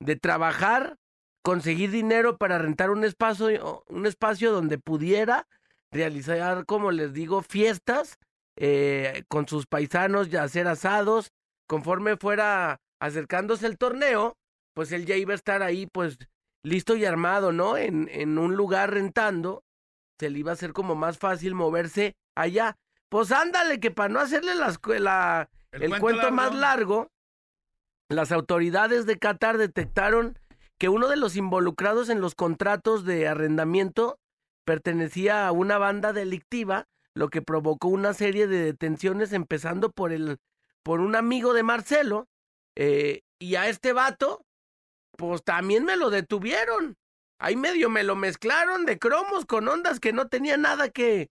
de 0.00 0.16
trabajar, 0.16 0.98
conseguir 1.42 1.92
dinero 1.92 2.36
para 2.36 2.58
rentar 2.58 2.90
un 2.90 3.04
espacio, 3.04 3.84
un 3.88 4.06
espacio 4.06 4.50
donde 4.50 4.78
pudiera 4.78 5.46
realizar, 5.92 6.66
como 6.66 6.90
les 6.90 7.12
digo, 7.12 7.40
fiestas 7.40 8.18
eh, 8.56 9.22
con 9.28 9.46
sus 9.46 9.66
paisanos 9.66 10.28
y 10.28 10.36
hacer 10.36 10.66
asados. 10.66 11.30
Conforme 11.68 12.16
fuera 12.16 12.80
acercándose 12.98 13.66
el 13.66 13.78
torneo, 13.78 14.36
pues 14.74 14.90
él 14.90 15.06
ya 15.06 15.14
iba 15.14 15.32
a 15.32 15.36
estar 15.36 15.62
ahí, 15.62 15.86
pues 15.86 16.18
listo 16.64 16.96
y 16.96 17.04
armado, 17.04 17.52
¿no? 17.52 17.76
En, 17.76 18.08
en 18.10 18.38
un 18.38 18.56
lugar 18.56 18.92
rentando, 18.92 19.62
se 20.18 20.30
le 20.30 20.40
iba 20.40 20.50
a 20.50 20.54
hacer 20.54 20.72
como 20.72 20.96
más 20.96 21.18
fácil 21.18 21.54
moverse 21.54 22.16
allá. 22.34 22.76
Pues 23.08 23.32
ándale, 23.32 23.80
que 23.80 23.90
para 23.90 24.08
no 24.08 24.20
hacerle 24.20 24.54
la, 24.54 24.74
la 24.98 25.48
el, 25.70 25.98
cuento, 26.00 26.30
más 26.30 26.54
largo, 26.54 27.12
las 28.08 28.32
autoridades 28.32 29.06
de 29.06 29.18
Qatar 29.18 29.58
detectaron 29.58 30.38
que 30.78 30.88
uno 30.88 31.08
de 31.08 31.16
los 31.16 31.36
involucrados 31.36 32.08
en 32.08 32.20
los 32.20 32.34
contratos 32.34 33.04
de 33.04 33.28
arrendamiento 33.28 34.18
pertenecía 34.64 35.46
a 35.46 35.52
una 35.52 35.78
banda 35.78 36.12
delictiva, 36.12 36.88
lo 37.14 37.28
que 37.28 37.42
provocó 37.42 37.88
una 37.88 38.14
serie 38.14 38.46
de 38.46 38.64
detenciones, 38.64 39.32
empezando 39.32 39.90
por 39.90 40.12
el 40.12 40.38
por 40.82 41.00
un 41.00 41.16
amigo 41.16 41.54
de 41.54 41.62
Marcelo, 41.62 42.28
eh, 42.76 43.22
y 43.38 43.54
a 43.54 43.68
este 43.68 43.92
vato, 43.92 44.44
pues 45.16 45.42
también 45.42 45.84
me 45.84 45.96
lo 45.96 46.10
detuvieron. 46.10 46.96
Ahí 47.38 47.56
medio 47.56 47.88
me 47.88 48.02
lo 48.02 48.16
mezclaron 48.16 48.84
de 48.84 48.98
cromos 48.98 49.46
con 49.46 49.66
ondas 49.68 49.98
que 49.98 50.12
no 50.12 50.28
tenía 50.28 50.56
nada 50.56 50.90
que, 50.90 51.30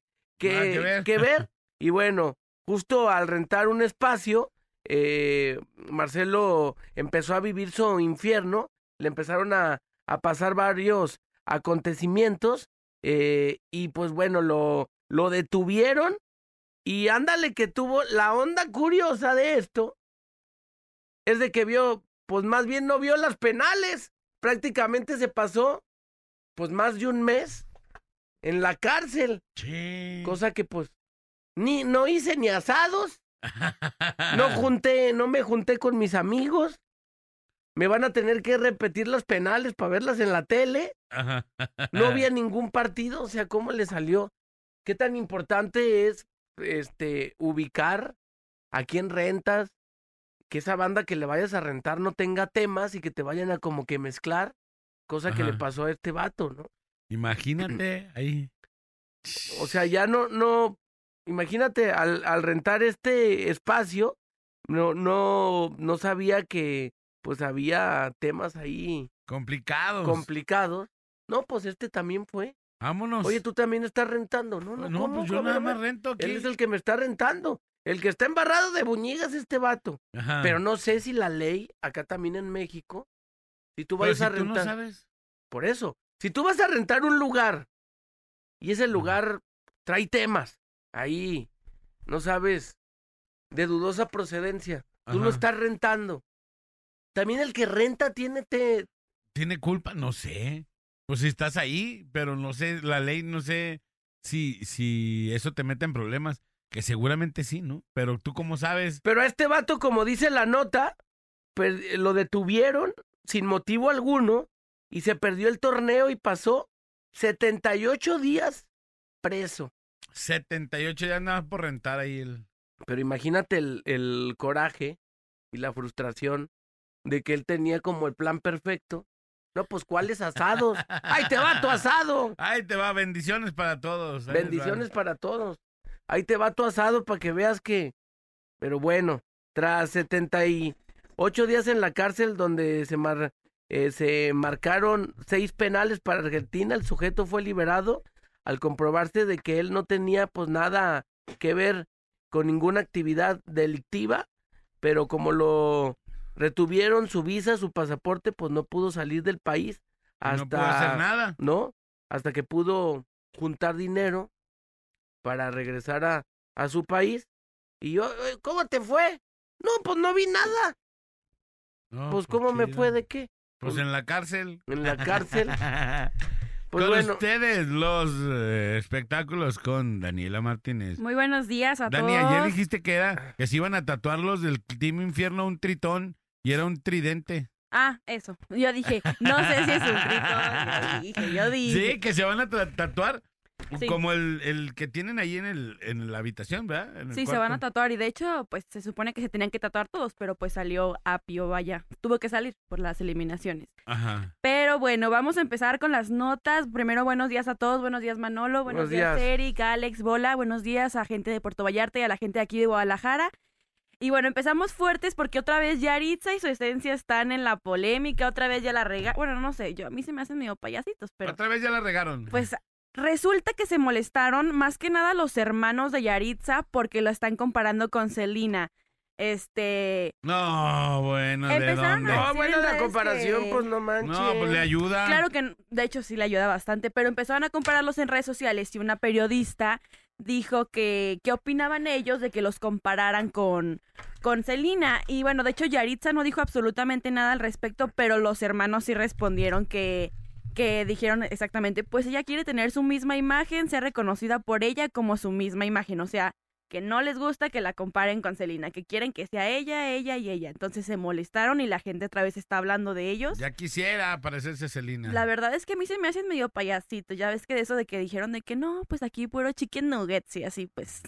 que, 0.50 1.02
que, 1.04 1.18
ver. 1.18 1.50
Y 1.80 1.90
bueno, 1.90 2.36
justo 2.68 3.10
al 3.10 3.28
rentar 3.28 3.68
un 3.68 3.82
espacio, 3.82 4.52
eh, 4.88 5.60
Marcelo 5.90 6.76
empezó 6.96 7.36
a 7.36 7.40
vivir 7.40 7.72
su 7.72 8.00
infierno, 8.00 8.70
le 9.00 9.08
empezaron 9.08 9.54
a, 9.54 9.80
a 10.08 10.20
pasar 10.20 10.56
varios 10.56 11.20
acontecimientos 11.46 12.70
eh, 13.04 13.60
y 13.72 13.90
pues 13.90 14.12
bueno, 14.12 14.42
lo, 14.42 14.90
lo 15.10 15.30
detuvieron 15.30 16.18
y 16.86 17.08
ándale 17.10 17.54
que 17.54 17.68
tuvo 17.68 18.04
la 18.04 18.34
onda 18.34 18.70
curiosa 18.72 19.36
de 19.36 19.58
esto, 19.58 19.96
es 21.26 21.40
de 21.40 21.52
que 21.52 21.66
vio, 21.66 22.04
pues 22.26 22.44
más 22.44 22.66
bien 22.66 22.88
no 22.88 23.00
vio 23.00 23.16
las 23.16 23.38
penales, 23.38 24.12
prácticamente 24.42 25.18
se 25.18 25.28
pasó 25.28 25.84
pues 26.56 26.72
más 26.72 27.00
de 27.00 27.08
un 27.08 27.24
mes 27.24 27.66
en 28.44 28.62
la 28.62 28.76
cárcel. 28.76 29.42
Cosa 30.24 30.52
que 30.52 30.66
pues 30.66 30.92
ni 31.58 31.84
no 31.84 32.08
hice 32.08 32.38
ni 32.38 32.50
asados. 32.50 33.20
No 34.38 34.50
junté, 34.52 35.14
no 35.14 35.28
me 35.28 35.44
junté 35.44 35.78
con 35.78 35.98
mis 35.98 36.16
amigos. 36.16 36.80
Me 37.76 37.88
van 37.88 38.04
a 38.04 38.14
tener 38.14 38.42
que 38.42 38.58
repetir 38.58 39.08
las 39.08 39.24
penales 39.24 39.74
para 39.74 39.90
verlas 39.90 40.20
en 40.20 40.32
la 40.32 40.44
tele. 40.44 40.94
No 41.92 42.06
había 42.06 42.30
ningún 42.32 42.72
partido, 42.72 43.22
o 43.22 43.28
sea, 43.28 43.48
¿cómo 43.48 43.72
le 43.72 43.86
salió? 43.86 44.30
¿Qué 44.86 44.96
tan 44.96 45.16
importante 45.16 46.08
es 46.08 46.26
este 46.58 47.34
ubicar 47.38 48.16
a 48.72 48.84
quién 48.84 49.10
rentas? 49.10 49.70
Que 50.50 50.60
esa 50.60 50.76
banda 50.76 51.04
que 51.04 51.16
le 51.16 51.26
vayas 51.26 51.54
a 51.54 51.62
rentar 51.62 52.00
no 52.00 52.14
tenga 52.14 52.48
temas 52.48 52.96
y 52.96 53.02
que 53.02 53.12
te 53.12 53.24
vayan 53.24 53.52
a 53.52 53.58
como 53.58 53.86
que 53.86 54.00
mezclar, 54.00 54.54
cosa 55.08 55.34
que 55.34 55.44
le 55.44 55.54
pasó 55.54 55.86
a 55.86 55.92
este 55.92 56.12
vato, 56.12 56.52
¿no? 56.52 56.66
Imagínate 57.14 58.10
ahí. 58.16 58.50
O 59.62 59.68
sea, 59.68 59.86
ya 59.86 60.08
no, 60.08 60.28
no, 60.28 60.78
imagínate, 61.28 61.92
al, 61.92 62.26
al 62.26 62.42
rentar 62.42 62.82
este 62.82 63.52
espacio, 63.52 64.18
no, 64.68 64.96
no, 64.96 65.76
no 65.78 65.98
sabía 65.98 66.44
que 66.44 66.92
pues 67.22 67.42
había 67.42 68.12
temas 68.20 68.56
ahí. 68.56 69.10
Complicados. 69.28 70.06
Complicados. 70.06 70.90
No, 71.30 71.44
pues 71.44 71.66
este 71.66 71.88
también 71.88 72.26
fue. 72.26 72.56
Vámonos. 72.82 73.26
Oye, 73.26 73.40
tú 73.40 73.54
también 73.54 73.84
estás 73.86 74.10
rentando, 74.10 74.60
¿no? 74.60 74.76
No, 74.76 74.90
no 74.90 75.14
pues 75.14 75.30
yo 75.30 75.42
nada 75.42 75.60
más 75.60 75.80
rento 75.80 76.12
aquí. 76.12 76.26
Él 76.26 76.36
es 76.36 76.44
el 76.44 76.58
que 76.58 76.68
me 76.68 76.76
está 76.76 76.98
rentando. 76.98 77.62
El 77.86 78.02
que 78.02 78.10
está 78.10 78.26
embarrado 78.26 78.72
de 78.72 78.84
buñigas 78.84 79.34
este 79.34 79.58
vato. 79.58 80.02
Ajá. 80.16 80.42
Pero 80.42 80.60
no 80.60 80.78
sé 80.78 81.00
si 81.00 81.14
la 81.14 81.30
ley, 81.30 81.70
acá 81.82 82.04
también 82.04 82.36
en 82.36 82.50
México, 82.50 83.08
si 83.78 83.86
tú 83.86 83.98
vas 83.98 84.20
a 84.22 84.30
rentar. 84.30 84.48
Tú 84.48 84.60
no 84.60 84.64
sabes. 84.64 85.08
Por 85.50 85.66
eso. 85.66 85.96
Si 86.24 86.30
tú 86.30 86.46
vas 86.46 86.58
a 86.62 86.68
rentar 86.68 87.04
un 87.04 87.20
lugar 87.20 87.68
y 88.62 88.72
ese 88.72 88.88
lugar 88.88 89.42
trae 89.84 90.08
temas, 90.08 90.58
ahí, 90.94 91.50
no 92.06 92.22
sabes, 92.22 92.78
de 93.50 93.68
dudosa 93.68 94.08
procedencia, 94.08 94.86
tú 95.12 95.20
lo 95.20 95.30
estás 95.30 95.54
rentando. 95.54 96.24
También 97.14 97.42
el 97.42 97.52
que 97.52 97.66
renta 97.66 98.14
tiene 98.14 98.42
te... 98.44 98.86
¿Tiene 99.36 99.58
culpa? 99.58 99.96
No 99.96 100.14
sé. 100.14 100.66
Pues 101.08 101.20
si 101.20 101.28
estás 101.28 101.58
ahí, 101.58 102.08
pero 102.14 102.38
no 102.38 102.54
sé, 102.54 102.82
la 102.82 103.02
ley 103.02 103.22
no 103.22 103.42
sé 103.42 103.82
si, 104.24 104.64
si 104.64 105.30
eso 105.34 105.52
te 105.52 105.66
mete 105.66 105.84
en 105.84 105.92
problemas. 105.92 106.42
Que 106.72 106.82
seguramente 106.82 107.44
sí, 107.44 107.62
¿no? 107.62 107.84
Pero 107.94 108.18
tú 108.18 108.34
cómo 108.34 108.56
sabes. 108.56 109.02
Pero 109.04 109.20
a 109.20 109.26
este 109.26 109.48
vato, 109.48 109.78
como 109.78 110.06
dice 110.06 110.30
la 110.30 110.46
nota, 110.46 110.96
pues, 111.54 112.00
lo 112.00 112.14
detuvieron 112.14 112.94
sin 113.26 113.46
motivo 113.46 113.90
alguno 113.90 114.48
y 114.94 115.02
se 115.02 115.16
perdió 115.16 115.48
el 115.48 115.60
torneo 115.60 116.12
y 116.12 116.16
pasó 116.16 116.70
78 117.14 118.20
días 118.20 118.68
preso. 119.22 119.74
78 120.12 121.06
días 121.08 121.22
nada 121.22 121.42
por 121.42 121.62
rentar 121.62 122.00
ahí 122.00 122.20
el... 122.20 122.46
Pero 122.86 123.02
imagínate 123.02 123.58
el, 123.58 123.82
el 123.86 124.36
coraje 124.38 125.00
y 125.52 125.58
la 125.58 125.74
frustración 125.74 126.52
de 127.04 127.24
que 127.24 127.34
él 127.34 127.44
tenía 127.44 127.80
como 127.80 128.06
el 128.06 128.14
plan 128.14 128.40
perfecto. 128.40 129.08
No, 129.56 129.66
pues 129.66 129.84
¿cuáles 129.84 130.22
asados? 130.22 130.78
¡Ay, 130.88 131.28
te 131.28 131.38
va 131.38 131.60
tu 131.60 131.70
asado! 131.70 132.36
¡Ay, 132.38 132.62
te 132.62 132.76
va! 132.76 132.94
Bendiciones 132.94 133.52
para 133.52 133.80
todos. 133.80 134.28
Bendiciones 134.28 134.92
para 134.92 135.16
todos. 135.16 135.58
Ahí 136.08 136.24
te 136.24 136.38
va 136.38 136.52
tu 136.52 136.66
asado 136.66 137.04
para 137.04 137.20
que 137.20 137.32
veas 137.32 137.62
que... 137.62 137.96
Pero 138.60 138.80
bueno, 138.80 139.22
tras 139.54 139.90
78 139.90 141.48
días 141.48 141.68
en 141.68 141.82
la 141.82 141.94
cárcel 141.94 142.38
donde 142.38 142.86
se, 142.86 142.96
mar... 142.96 143.34
Eh, 143.76 143.90
se 143.90 144.34
marcaron 144.36 145.16
seis 145.26 145.52
penales 145.52 146.00
para 146.00 146.20
Argentina, 146.20 146.76
el 146.76 146.86
sujeto 146.86 147.26
fue 147.26 147.42
liberado 147.42 148.04
al 148.46 148.60
comprobarse 148.60 149.26
de 149.26 149.40
que 149.40 149.60
él 149.60 149.74
no 149.74 149.84
tenía 149.84 150.28
pues 150.28 150.48
nada 150.48 151.08
que 151.40 151.56
ver 151.56 151.88
con 152.30 152.46
ninguna 152.46 152.82
actividad 152.82 153.42
delictiva, 153.46 154.30
pero 154.80 155.08
como 155.08 155.32
lo 155.32 155.98
retuvieron 156.36 157.08
su 157.08 157.24
visa, 157.24 157.58
su 157.58 157.72
pasaporte, 157.72 158.32
pues 158.32 158.52
no 158.52 158.64
pudo 158.64 158.92
salir 158.92 159.24
del 159.24 159.40
país 159.40 159.82
hasta 160.20 160.44
no 160.44 160.50
pudo 160.50 160.62
hacer 160.62 160.98
nada. 161.00 161.36
¿No? 161.40 161.74
Hasta 162.10 162.32
que 162.32 162.44
pudo 162.44 163.08
juntar 163.40 163.76
dinero 163.76 164.30
para 165.24 165.50
regresar 165.50 166.06
a, 166.06 166.28
a 166.54 166.70
su 166.70 166.86
país. 166.86 167.28
Y 167.82 167.94
yo, 167.94 168.08
¿cómo 168.44 168.68
te 168.68 168.80
fue? 168.82 169.20
No, 169.58 169.72
pues 169.84 169.98
no 169.98 170.14
vi 170.14 170.28
nada. 170.28 170.78
pues, 171.90 172.12
pues 172.12 172.28
¿cómo 172.28 172.54
me 172.54 172.68
fue 172.68 172.92
de 172.92 173.08
qué? 173.08 173.32
Pues, 173.64 173.78
en 173.78 173.92
la 173.92 174.04
cárcel. 174.04 174.62
En 174.68 174.84
la 174.84 174.98
cárcel. 174.98 175.50
Pues 176.74 176.86
con 176.88 177.12
ustedes 177.12 177.68
los 177.68 178.12
eh, 178.20 178.78
espectáculos 178.80 179.60
con 179.60 180.00
Daniela 180.00 180.42
Martínez. 180.42 180.98
Muy 180.98 181.14
buenos 181.14 181.48
días 181.48 181.80
a 181.80 181.90
Dani, 181.92 182.08
todos. 182.08 182.24
Dani, 182.24 182.36
ayer 182.36 182.52
dijiste 182.52 182.82
que 182.82 182.96
era 182.96 183.36
que 183.38 183.46
se 183.46 183.58
iban 183.58 183.76
a 183.76 183.86
tatuar 183.86 184.18
los 184.18 184.42
del 184.42 184.60
Team 184.64 185.00
Infierno 185.02 185.46
un 185.46 185.60
tritón 185.60 186.16
y 186.42 186.54
era 186.54 186.66
un 186.66 186.82
tridente. 186.82 187.52
Ah, 187.70 188.00
eso. 188.08 188.38
Yo 188.50 188.74
dije, 188.74 189.04
no 189.20 189.38
sé 189.38 189.66
si 189.66 189.72
es 189.72 189.82
un 189.82 190.00
tritón. 190.10 190.94
Yo 190.94 191.02
dije, 191.02 191.34
yo 191.34 191.50
dije. 191.52 191.92
Sí, 191.92 192.00
que 192.00 192.14
se 192.14 192.24
van 192.24 192.40
a 192.40 192.50
tatuar. 192.50 193.22
Como 193.88 194.12
el, 194.12 194.42
el, 194.44 194.74
que 194.76 194.88
tienen 194.88 195.20
ahí 195.20 195.38
en, 195.38 195.46
el, 195.46 195.78
en 195.82 196.12
la 196.12 196.20
habitación, 196.20 196.68
¿verdad? 196.68 197.06
sí, 197.12 197.26
se 197.26 197.38
van 197.38 197.52
a 197.52 197.60
tatuar 197.60 197.92
y 197.92 197.98
de 197.98 198.06
hecho, 198.06 198.46
pues 198.50 198.66
se 198.70 198.82
supone 198.82 199.14
que 199.14 199.22
se 199.22 199.30
tenían 199.30 199.50
que 199.50 199.60
tatuar 199.60 199.88
todos, 199.88 200.14
pero 200.14 200.36
pues 200.36 200.54
salió 200.54 200.96
Apio, 201.04 201.48
vaya, 201.48 201.86
tuvo 202.02 202.20
que 202.20 202.30
salir 202.30 202.54
por 202.68 202.80
las 202.80 203.02
eliminaciones. 203.02 203.68
Ajá. 203.86 204.36
Pero 204.42 204.80
bueno, 204.80 205.10
vamos 205.10 205.38
a 205.38 205.42
empezar 205.42 205.80
con 205.80 205.92
las 205.92 206.10
notas. 206.10 206.68
Primero, 206.68 207.04
buenos 207.04 207.30
días 207.30 207.48
a 207.48 207.56
todos, 207.56 207.82
buenos 207.82 208.02
días 208.02 208.18
Manolo, 208.18 208.64
buenos, 208.64 208.84
buenos 208.84 208.90
días. 208.90 209.16
días 209.16 209.28
Eric, 209.28 209.60
Alex, 209.60 210.02
Bola, 210.02 210.36
buenos 210.36 210.64
días 210.64 210.96
a 210.96 211.06
gente 211.06 211.32
de 211.32 211.42
Puerto 211.42 211.64
Vallarta 211.64 212.00
y 212.00 212.04
a 212.04 212.08
la 212.08 212.18
gente 212.18 212.40
de 212.40 212.44
aquí 212.44 212.60
de 212.60 212.68
Guadalajara. 212.68 213.30
Y 214.00 214.10
bueno, 214.10 214.28
empezamos 214.28 214.74
fuertes 214.74 215.16
porque 215.16 215.40
otra 215.40 215.60
vez 215.60 215.80
Yaritza 215.80 216.34
y 216.34 216.40
su 216.40 216.48
esencia 216.48 216.94
están 216.94 217.32
en 217.32 217.46
la 217.46 217.56
polémica, 217.56 218.28
otra 218.28 218.50
vez 218.50 218.62
ya 218.62 218.74
la 218.74 218.84
rega... 218.84 219.14
Bueno, 219.16 219.40
no 219.40 219.54
sé, 219.54 219.76
yo 219.76 219.88
a 219.88 219.90
mí 219.90 220.04
se 220.04 220.12
me 220.12 220.22
hacen 220.22 220.38
medio 220.38 220.58
payasitos, 220.58 221.12
pero... 221.16 221.32
Otra 221.32 221.48
vez 221.48 221.62
ya 221.62 221.72
la 221.72 221.80
regaron. 221.80 222.26
Pues 222.26 222.54
resulta 222.94 223.54
que 223.54 223.66
se 223.66 223.78
molestaron 223.78 224.56
más 224.56 224.78
que 224.78 224.90
nada 224.90 225.14
los 225.14 225.38
hermanos 225.38 225.92
de 225.92 226.04
Yaritza 226.04 226.66
porque 226.72 227.02
lo 227.02 227.10
están 227.10 227.36
comparando 227.36 227.90
con 227.90 228.10
Celina. 228.10 228.72
Este. 229.18 230.16
No, 230.24 231.02
bueno, 231.04 231.48
¿de 231.48 231.76
dónde? 231.76 232.12
No, 232.12 232.34
bueno, 232.34 232.58
la 232.62 232.78
comparación, 232.78 233.44
pues 233.52 233.66
no 233.66 233.80
manches. 233.80 234.10
No, 234.10 234.34
pues 234.40 234.52
le 234.52 234.60
ayuda. 234.60 235.06
Claro 235.06 235.30
que, 235.30 235.56
de 235.70 235.84
hecho, 235.84 236.02
sí 236.02 236.16
le 236.16 236.24
ayuda 236.24 236.48
bastante, 236.48 236.90
pero 236.90 237.10
empezaron 237.10 237.44
a 237.44 237.50
compararlos 237.50 238.00
en 238.00 238.08
redes 238.08 238.26
sociales 238.26 238.74
y 238.74 238.80
una 238.80 238.96
periodista 238.96 239.82
dijo 240.18 240.66
que 240.66 241.20
qué 241.24 241.32
opinaban 241.32 241.88
ellos 241.88 242.22
de 242.22 242.32
que 242.32 242.42
los 242.42 242.60
compararan 242.60 243.30
con, 243.30 243.82
con 244.22 244.44
Selena. 244.44 245.02
Y 245.08 245.22
bueno, 245.22 245.44
de 245.44 245.52
hecho 245.52 245.66
Yaritza 245.66 246.12
no 246.12 246.24
dijo 246.24 246.42
absolutamente 246.42 247.12
nada 247.12 247.34
al 247.34 247.40
respecto, 247.40 247.90
pero 247.90 248.18
los 248.18 248.42
hermanos 248.42 248.86
sí 248.86 248.94
respondieron 248.94 249.66
que, 249.66 250.12
que 250.54 250.86
dijeron 250.86 251.24
exactamente, 251.24 251.84
pues 251.84 252.06
ella 252.06 252.24
quiere 252.24 252.44
tener 252.44 252.72
su 252.72 252.84
misma 252.84 253.18
imagen, 253.18 253.70
ser 253.70 253.84
reconocida 253.84 254.40
por 254.40 254.64
ella 254.64 254.90
como 254.90 255.18
su 255.18 255.32
misma 255.32 255.66
imagen. 255.66 256.00
O 256.02 256.08
sea, 256.08 256.32
que 256.74 256.82
no 256.82 257.02
les 257.02 257.20
gusta 257.20 257.52
que 257.52 257.62
la 257.62 257.74
comparen 257.74 258.24
con 258.24 258.36
Selena, 258.36 258.72
que 258.72 258.84
quieren 258.84 259.14
que 259.14 259.28
sea 259.28 259.48
ella, 259.48 259.92
ella 259.92 260.18
y 260.18 260.30
ella. 260.30 260.50
Entonces 260.50 260.86
se 260.86 260.98
molestaron 260.98 261.62
y 261.62 261.68
la 261.68 261.78
gente 261.78 262.06
otra 262.06 262.24
vez 262.24 262.36
está 262.36 262.58
hablando 262.58 262.96
de 262.96 263.12
ellos. 263.12 263.38
Ya 263.38 263.52
quisiera 263.52 264.20
parecerse 264.22 264.68
Selena. 264.70 265.14
La 265.14 265.26
verdad 265.26 265.54
es 265.54 265.68
que 265.68 265.74
a 265.74 265.76
mí 265.76 265.86
se 265.86 266.00
me 266.00 266.08
hacen 266.08 266.28
medio 266.28 266.50
payasito. 266.50 267.14
Ya 267.14 267.30
ves 267.30 267.46
que 267.46 267.54
de 267.54 267.62
eso 267.62 267.76
de 267.76 267.86
que 267.86 268.00
dijeron 268.00 268.32
de 268.32 268.42
que 268.42 268.56
no, 268.56 268.84
pues 268.88 269.04
aquí 269.04 269.28
puro 269.28 269.52
chicken 269.52 269.90
nuggets 269.90 270.36
y 270.36 270.46
así, 270.46 270.66
pues. 270.66 271.04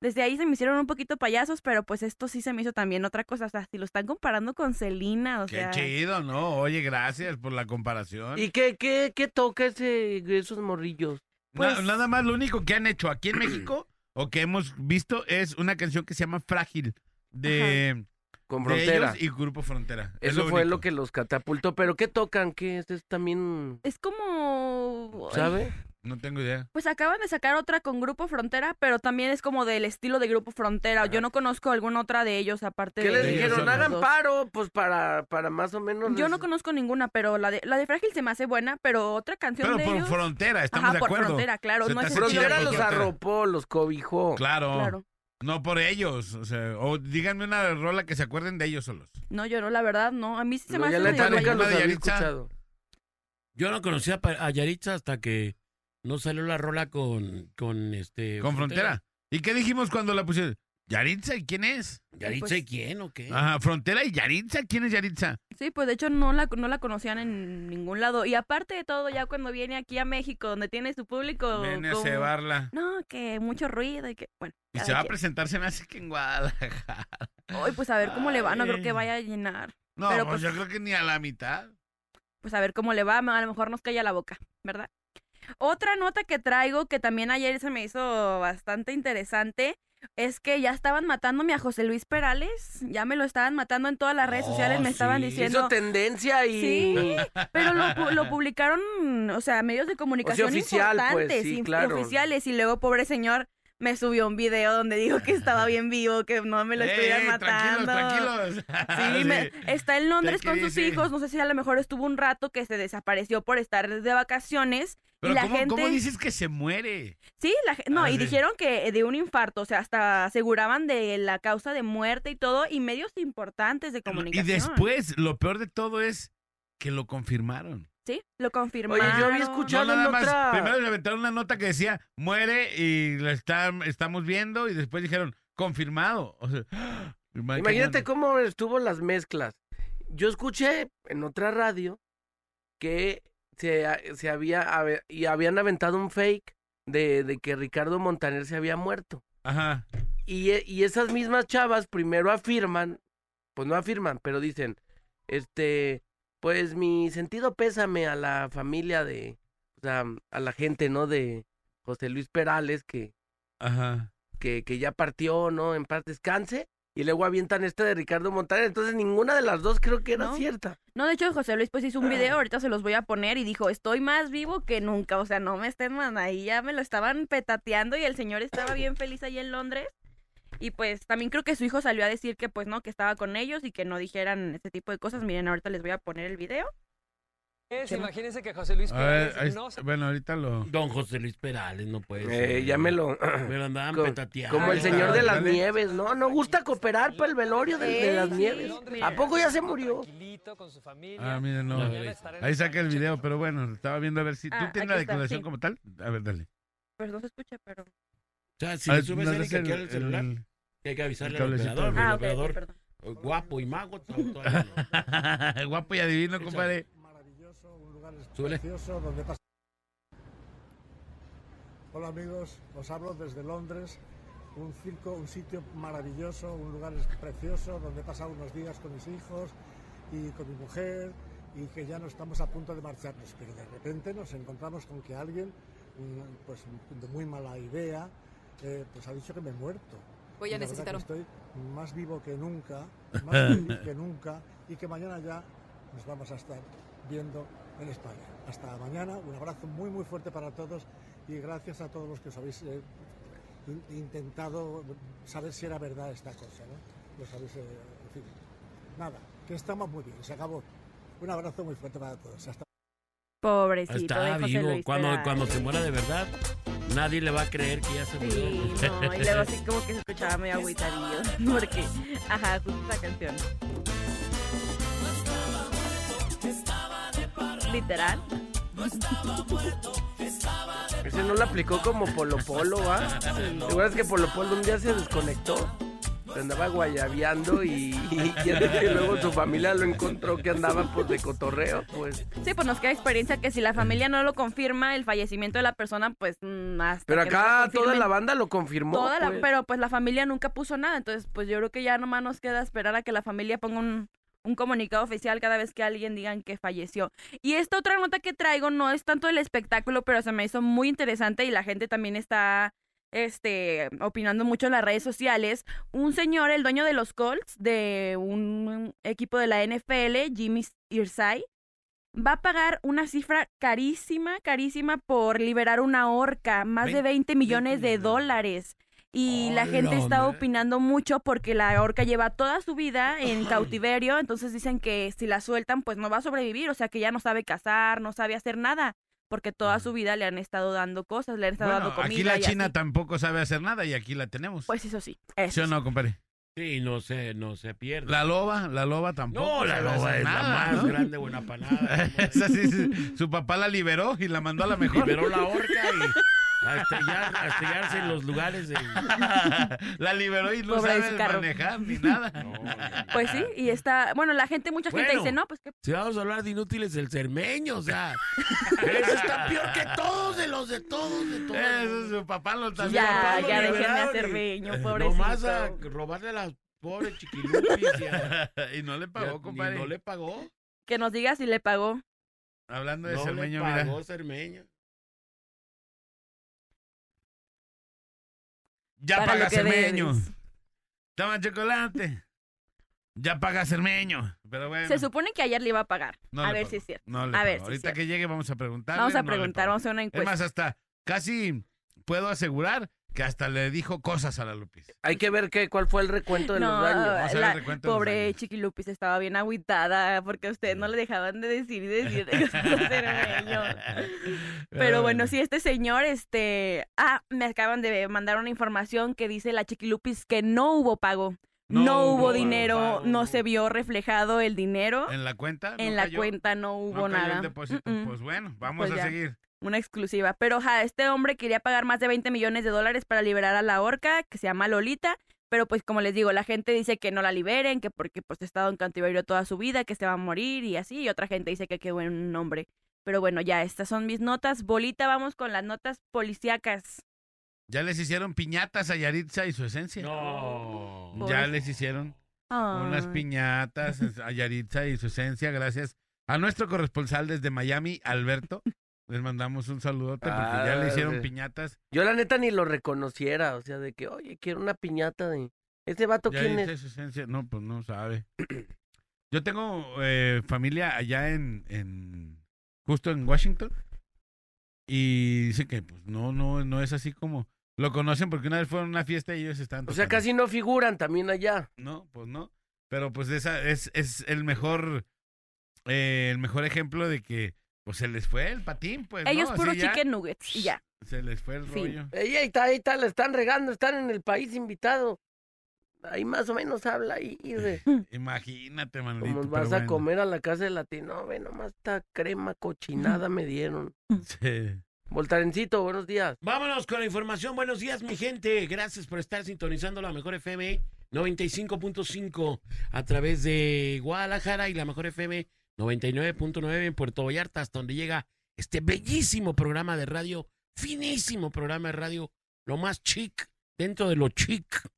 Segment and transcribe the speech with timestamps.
[0.00, 2.72] Desde ahí se me hicieron un poquito payasos, pero pues esto sí se me hizo
[2.72, 3.46] también otra cosa.
[3.46, 5.70] O sea, si lo están comparando con Selena, o Qué sea.
[5.70, 6.56] chido, ¿no?
[6.56, 8.38] Oye, gracias por la comparación.
[8.38, 11.20] ¿Y qué, qué, qué toca ese, esos morrillos?
[11.54, 14.74] Na- pues- nada más lo único que han hecho aquí en México o que hemos
[14.76, 16.92] visto es una canción que se llama Frágil
[17.30, 18.04] de,
[18.46, 19.10] Con de frontera.
[19.14, 20.12] ellos y Grupo Frontera.
[20.20, 20.76] Es Eso fue único.
[20.76, 21.74] lo que los catapultó.
[21.74, 22.52] ¿Pero qué tocan?
[22.52, 25.30] ¿Qué es, es también, Es como.
[25.32, 25.72] sabe?
[26.06, 26.68] No tengo idea.
[26.72, 30.28] Pues acaban de sacar otra con Grupo Frontera, pero también es como del estilo de
[30.28, 31.06] Grupo Frontera.
[31.06, 33.68] Yo no conozco alguna otra de ellos aparte ¿Qué de les ellos dijeron?
[33.68, 34.00] Hagan dos.
[34.00, 36.10] paro, pues para, para más o menos...
[36.16, 38.76] Yo les- no conozco ninguna, pero la de, la de Frágil se me hace buena,
[38.80, 40.08] pero otra canción Pero de por ellos...
[40.08, 41.26] Frontera, estamos Ajá, de por acuerdo.
[41.26, 41.86] Frontera, claro.
[41.86, 42.74] Se No es Frontera por los.
[42.76, 42.86] Frontera.
[42.86, 44.34] arropó, los cobijó.
[44.36, 44.74] Claro.
[44.74, 45.04] Claro.
[45.42, 46.34] No por ellos.
[46.34, 49.08] O sea, o díganme una rola que se acuerden de ellos solos.
[49.28, 50.38] No, yo no, la verdad, no.
[50.38, 52.48] A mí sí se No, me ya hace la medio neta nunca los había escuchado.
[53.54, 55.56] Yo no conocía a Yaritza hasta que
[56.06, 58.40] no salió la rola con, con este.
[58.40, 59.02] Con Frontera.
[59.30, 60.54] ¿Y qué dijimos cuando la pusieron?
[60.88, 61.34] ¿Yaritza?
[61.34, 62.00] ¿Y quién es?
[62.12, 63.28] ¿Yaritza Pues- y quién o qué?
[63.32, 64.60] Ajá, Frontera y Yaritza.
[64.68, 65.36] ¿Quién es Yaritza?
[65.58, 68.24] Sí, pues de hecho no la, no la conocían en ningún lado.
[68.24, 71.62] Y aparte de todo, ya cuando viene aquí a México, donde tiene su público...
[71.62, 72.70] Viene a como- cebarla.
[72.72, 74.28] No, que mucho ruido y que...
[74.38, 75.08] Bueno, Y cada se va a quien.
[75.08, 77.08] presentar, se me hace que en Guadalajara.
[77.48, 78.82] Ay, pues a ver cómo le va, no creo Ay.
[78.82, 79.74] que vaya a llenar.
[79.96, 81.68] No, Pero, pues, pues- yo creo que ni a la mitad.
[82.42, 84.88] pues a ver cómo le va, a lo mejor nos calla la boca, ¿verdad?
[85.58, 89.76] Otra nota que traigo que también ayer se me hizo bastante interesante
[90.14, 93.96] es que ya estaban matándome a José Luis Perales, ya me lo estaban matando en
[93.96, 96.60] todas las redes Oh, sociales, me estaban diciendo, Hizo tendencia y...
[96.60, 97.16] Sí,
[97.52, 101.96] pero lo, lo publicaron, o sea, medios de comunicación oficial, pues, importantes, sí, claro.
[101.96, 106.24] oficiales, y luego pobre señor me subió un video donde dijo que estaba bien vivo,
[106.24, 107.84] que no me lo estuvieran Eh, matando.
[107.84, 109.18] Tranquilos, tranquilos.
[109.18, 111.10] Sí, me- está en Londres ¿Qué con sus hijos.
[111.10, 114.12] No sé si a lo mejor estuvo un rato que se desapareció por estar de
[114.14, 114.98] vacaciones.
[115.20, 115.74] Pero y la ¿cómo, gente.
[115.74, 117.18] cómo dices que se muere?
[117.40, 118.18] Sí, la no, Ah, y sí.
[118.18, 122.36] dijeron que de un infarto, o sea, hasta aseguraban de la causa de muerte y
[122.36, 124.46] todo, y medios importantes de Y comunicación.
[124.46, 126.32] después, lo peor de todo es
[126.78, 127.88] que lo confirmaron.
[128.06, 129.04] Sí, lo confirmaron.
[129.04, 130.22] Oye, yo había No, escuchado nada en más.
[130.22, 130.50] otra...
[130.52, 135.02] Primero le aventaron una nota que decía muere y la está- estamos viendo y después
[135.02, 136.36] dijeron confirmado.
[136.40, 136.62] O sea,
[137.34, 139.54] Imagínate cómo estuvo las mezclas.
[140.08, 141.98] Yo escuché en otra radio
[142.80, 143.22] que
[143.58, 143.84] se,
[144.16, 146.54] se había y habían aventado un fake
[146.88, 149.22] de, de que Ricardo Montaner se había muerto.
[149.42, 149.86] Ajá.
[150.26, 153.00] Y, y esas mismas chavas primero afirman,
[153.54, 154.76] pues no afirman, pero dicen,
[155.28, 156.02] este,
[156.46, 159.36] pues mi sentido pésame a la familia de,
[159.78, 161.08] o sea, a la gente, ¿no?
[161.08, 161.44] De
[161.82, 163.14] José Luis Perales, que,
[163.58, 164.12] Ajá.
[164.38, 165.74] que, que ya partió, ¿no?
[165.74, 166.68] En paz descanse.
[166.94, 168.62] Y luego avientan este de Ricardo Montaner.
[168.66, 170.36] Entonces ninguna de las dos creo que era No.
[170.36, 170.78] cierta.
[170.94, 172.10] No, de hecho, José Luis pues hizo un Ah.
[172.10, 175.26] video, ahorita se los voy a poner, y dijo, estoy más vivo que nunca, o
[175.26, 178.72] sea, no me estén man, ahí ya me lo estaban petateando y el señor estaba
[178.74, 179.88] bien feliz ahí en Londres.
[180.58, 183.16] Y pues también creo que su hijo salió a decir que pues no, que estaba
[183.16, 185.22] con ellos y que no dijeran ese tipo de cosas.
[185.22, 186.66] Miren, ahorita les voy a poner el video.
[187.68, 189.00] Es, imagínense que José Luis ver,
[189.32, 189.82] Perales ahí no está.
[189.82, 190.62] bueno, ahorita lo...
[190.66, 192.64] Don José Luis Perales, no puede Eh, ser.
[192.64, 193.18] ya me lo...
[193.48, 194.56] Me lo andaban Co- petateando.
[194.56, 196.14] Como el señor de las nieves, ¿no?
[196.14, 198.70] No gusta cooperar para el velorio de, las nieves.
[199.02, 200.02] ¿A poco ya se murió?
[200.02, 201.34] Tranquilito con su familia.
[201.34, 201.80] Ah, miren, no.
[202.40, 204.48] Ahí saca el video, pero bueno, estaba viendo a ver si...
[204.48, 205.42] ¿Tú Ah, tienes aquí la declaración sí.
[205.44, 205.80] como tal?
[205.98, 206.46] A ver, dale.
[206.96, 207.84] Pero no se escucha, pero...
[208.56, 210.44] O sea, si A le subes ¿no Erika es el- aquí al celular, el-
[210.82, 211.84] que hay que avisarle el al operador.
[211.84, 212.76] Ah, el ok, ok, operador perdón.
[213.22, 214.00] guapo y mago.
[214.08, 214.14] no.
[215.68, 216.86] Guapo y adivino, compadre.
[216.96, 219.36] maravilloso, un lugar precioso donde pasa.
[221.92, 223.98] Hola amigos, os hablo desde Londres,
[224.56, 229.06] un circo, un sitio maravilloso, un lugar precioso donde he pasado unos días con mis
[229.08, 229.50] hijos
[230.12, 231.12] y con mi mujer
[231.56, 235.00] y que ya no estamos a punto de marcharnos, pero de repente nos encontramos con
[235.02, 235.46] que alguien,
[235.98, 236.60] mm, pues
[237.00, 238.08] de muy mala idea,
[238.62, 239.96] eh, pues ha dicho que me he muerto.
[240.38, 241.00] Voy Y a necesitar que un...
[241.00, 241.26] Estoy
[241.74, 242.84] más vivo que nunca,
[243.24, 245.42] más feliz que nunca y que mañana ya
[245.94, 246.58] nos vamos a estar
[247.08, 247.46] viendo
[247.80, 248.26] en España.
[248.48, 250.86] Hasta mañana, un abrazo muy muy fuerte para todos
[251.28, 252.80] y gracias a todos los que os habéis eh,
[253.66, 254.84] in- intentado
[255.24, 256.64] saber si era verdad esta cosa.
[256.66, 257.18] ¿no?
[257.18, 257.60] Los habéis, eh,
[258.04, 258.22] en fin,
[258.98, 259.16] nada,
[259.46, 260.62] que estamos muy bien, se acabó.
[261.20, 262.46] Un abrazo muy fuerte para todos.
[262.46, 262.64] Hasta
[263.40, 264.70] Pobrecito de Está José vivo.
[264.70, 266.26] Luis Cuando, cuando se muera de verdad,
[266.96, 268.76] nadie le va a creer que ya se murió.
[268.76, 271.22] Sí, no, y luego así como que se escuchaba medio agüitadillo.
[271.52, 271.84] Porque,
[272.28, 273.36] ajá, justo esa canción.
[277.72, 278.20] Literal.
[281.04, 283.06] Ese no lo aplicó como Polo Polo, ¿va?
[283.18, 283.28] ¿Te
[283.64, 285.85] acuerdas que Polo Polo un día se desconectó?
[286.32, 291.18] Se andaba guayabeando y, y, y luego su familia lo encontró que andaba pues de
[291.18, 292.26] cotorreo, pues.
[292.44, 295.62] Sí, pues nos queda experiencia que si la familia no lo confirma, el fallecimiento de
[295.62, 298.96] la persona, pues mm, hasta Pero que no acá toda la banda lo confirmó.
[298.96, 299.38] Toda la- pues.
[299.40, 302.40] pero pues la familia nunca puso nada, entonces pues yo creo que ya nomás nos
[302.40, 304.08] queda esperar a que la familia ponga un,
[304.42, 307.10] un comunicado oficial cada vez que alguien digan que falleció.
[307.42, 310.60] Y esta otra nota que traigo no es tanto el espectáculo, pero se me hizo
[310.62, 312.72] muy interesante y la gente también está
[313.12, 315.64] este opinando mucho en las redes sociales.
[315.92, 321.44] Un señor, el dueño de los Colts de un equipo de la NFL, Jimmy Irsay,
[322.16, 327.80] va a pagar una cifra carísima, carísima por liberar una horca, más de 20 millones
[327.80, 328.76] de dólares.
[329.12, 333.46] Y la gente ¡Hala, está opinando mucho porque la orca lleva toda su vida en
[333.46, 337.00] cautiverio, entonces dicen que si la sueltan pues no va a sobrevivir, o sea que
[337.00, 338.94] ya no sabe cazar, no sabe hacer nada,
[339.28, 342.14] porque toda su vida le han estado dando cosas, le han estado Bueno, dando comida.
[342.14, 342.72] aquí la y China así.
[342.72, 344.66] tampoco sabe hacer nada y aquí la tenemos.
[344.66, 345.70] Pues eso sí, ¿Sí eso o sí.
[345.70, 346.18] no, compadre?
[346.58, 348.10] Sí, no se, no se pierde.
[348.10, 349.44] La loba, la loba tampoco.
[349.46, 350.88] no, la loba es nada, la más ¿no?
[350.88, 352.04] grande buena panada.
[352.16, 355.06] Esa sí, sí, su papá la liberó y la mandó a la mejor.
[355.06, 355.98] Liberó la horca y
[356.66, 358.74] a estrellar- a estrellarse en los lugares de...
[359.98, 361.40] la liberó y no Pobre sabe carro.
[361.40, 362.30] manejar ni nada.
[362.42, 362.52] No.
[363.12, 365.20] Pues sí, y está, bueno, la gente, mucha gente Bueno.
[365.22, 368.14] dice, no, pues que Si vamos a hablar de inútiles, el cermeño, o sea,
[368.82, 371.56] ese está peor que todos de los de todos, de todos.
[371.60, 373.02] Eso su papá lo también.
[373.04, 375.88] ya, ya déjenme liberaron hacer y- beño, Nomás a pobrecito.
[375.90, 379.78] robarle a las pobres chiquilupis y, a- y no le a- pagó, y compadre.
[379.78, 380.46] no le pagó.
[380.86, 382.00] Que nos diga si le pagó.
[382.68, 383.84] Hablando de No Cermeño, le mira.
[383.84, 384.64] pagó Cermeño.
[388.98, 390.12] Ya Para paga Cermeño.
[391.14, 392.24] Toma chocolate.
[393.14, 394.36] Ya paga Cermeño.
[394.50, 394.88] Pero bueno.
[394.88, 396.18] Se supone que ayer le iba a pagar.
[396.30, 397.04] no a ver si es cierto.
[397.06, 397.96] No A ver si es Ahorita cierto.
[397.98, 399.00] que llegue vamos a preguntarle.
[399.00, 400.30] Vamos a preguntar, vamos a hacer una Es encuesta.
[400.30, 401.64] más, hasta casi
[402.04, 404.92] puedo asegurar que hasta le dijo cosas a la Lupis.
[405.02, 407.06] Hay que ver qué, cuál fue el recuento de no, los daños.
[407.06, 408.36] Vamos a ver la el recuento de los pobre daños.
[408.36, 412.40] Chiquilupis estaba bien agüitada porque a ustedes no le dejaban de decir y decir de
[412.42, 412.64] cosas.
[414.70, 416.86] Pero bueno, sí, este señor, este...
[416.96, 421.34] Ah, me acaban de mandar una información que dice la Chiquilupis que no hubo pago.
[421.68, 423.02] No No, hubo hubo dinero, pago.
[423.06, 425.10] no se vio reflejado el dinero.
[425.10, 425.74] En la cuenta.
[425.78, 426.18] En no la cayó?
[426.18, 427.40] cuenta no No hubo cayó el nada.
[427.40, 427.80] depósito.
[428.06, 429.10] Pues bueno, vamos Pues a ya.
[429.10, 429.36] seguir.
[429.60, 430.34] Una exclusiva.
[430.38, 433.62] Pero ja, este hombre quería pagar más de 20 millones de dólares para liberar a
[433.62, 435.16] la orca, que se llama Lolita.
[435.48, 438.42] Pero pues como les digo, la gente dice que no la liberen, que porque pues
[438.42, 441.02] ha estado en cautiverio toda su vida, que se va a morir y así.
[441.02, 442.66] Y otra gente dice que qué buen nombre.
[443.04, 444.64] Pero bueno, ya, estas son mis notas.
[444.64, 447.00] Bolita, vamos con las notas policíacas.
[447.68, 450.02] Ya les hicieron piñatas a Yaritza y su esencia.
[450.02, 451.14] No.
[451.28, 452.14] Ya les hicieron
[452.50, 455.96] unas piñatas a Yaritza y su esencia, gracias
[456.28, 458.62] a nuestro corresponsal desde Miami, Alberto.
[459.08, 461.20] Les mandamos un saludote porque ya le hicieron sí.
[461.20, 461.78] piñatas.
[461.92, 465.50] Yo la neta ni lo reconociera, o sea, de que, oye, quiero una piñata de...
[465.86, 466.80] ¿Este vato quién es?
[466.80, 468.26] su esencia, no, pues no sabe.
[469.32, 472.44] Yo tengo eh, familia allá en, en,
[472.86, 473.70] justo en Washington.
[474.88, 478.68] Y dice que pues no, no, no es así como lo conocen porque una vez
[478.68, 481.70] fueron a una fiesta y ellos estaban O sea, casi no figuran también allá.
[481.76, 482.50] No, pues no.
[482.88, 485.04] Pero pues esa es, es el mejor,
[485.86, 487.54] eh, el mejor ejemplo de que
[487.86, 489.24] pues se les fue el patín, pues.
[489.24, 489.30] ¿no?
[489.30, 490.82] Ellos Así puro ya, chicken nuggets y ya.
[491.06, 491.84] Se les fue el Fin.
[491.84, 492.08] rollo.
[492.10, 495.20] Ella ahí está, ahí está, la están regando, están en el país invitado.
[496.02, 499.26] Ahí más o menos habla ahí de Imagínate, manito.
[499.26, 499.86] cómo pero vas a bueno.
[499.86, 501.26] comer a la casa de latino.
[501.28, 503.94] Ve, nomás esta crema cochinada me dieron.
[504.40, 504.74] Sí.
[505.08, 506.36] Voltarencito, buenos días.
[506.40, 507.54] Vámonos con la información.
[507.54, 508.66] Buenos días, mi gente.
[508.66, 515.06] Gracias por estar sintonizando la mejor FM 95.5 a través de Guadalajara y la mejor
[515.06, 515.46] FM
[515.78, 521.92] 99.9 en Puerto Vallarta, hasta donde llega este bellísimo programa de radio, finísimo programa de
[521.92, 522.32] radio,
[522.66, 524.88] lo más chic dentro de lo chic.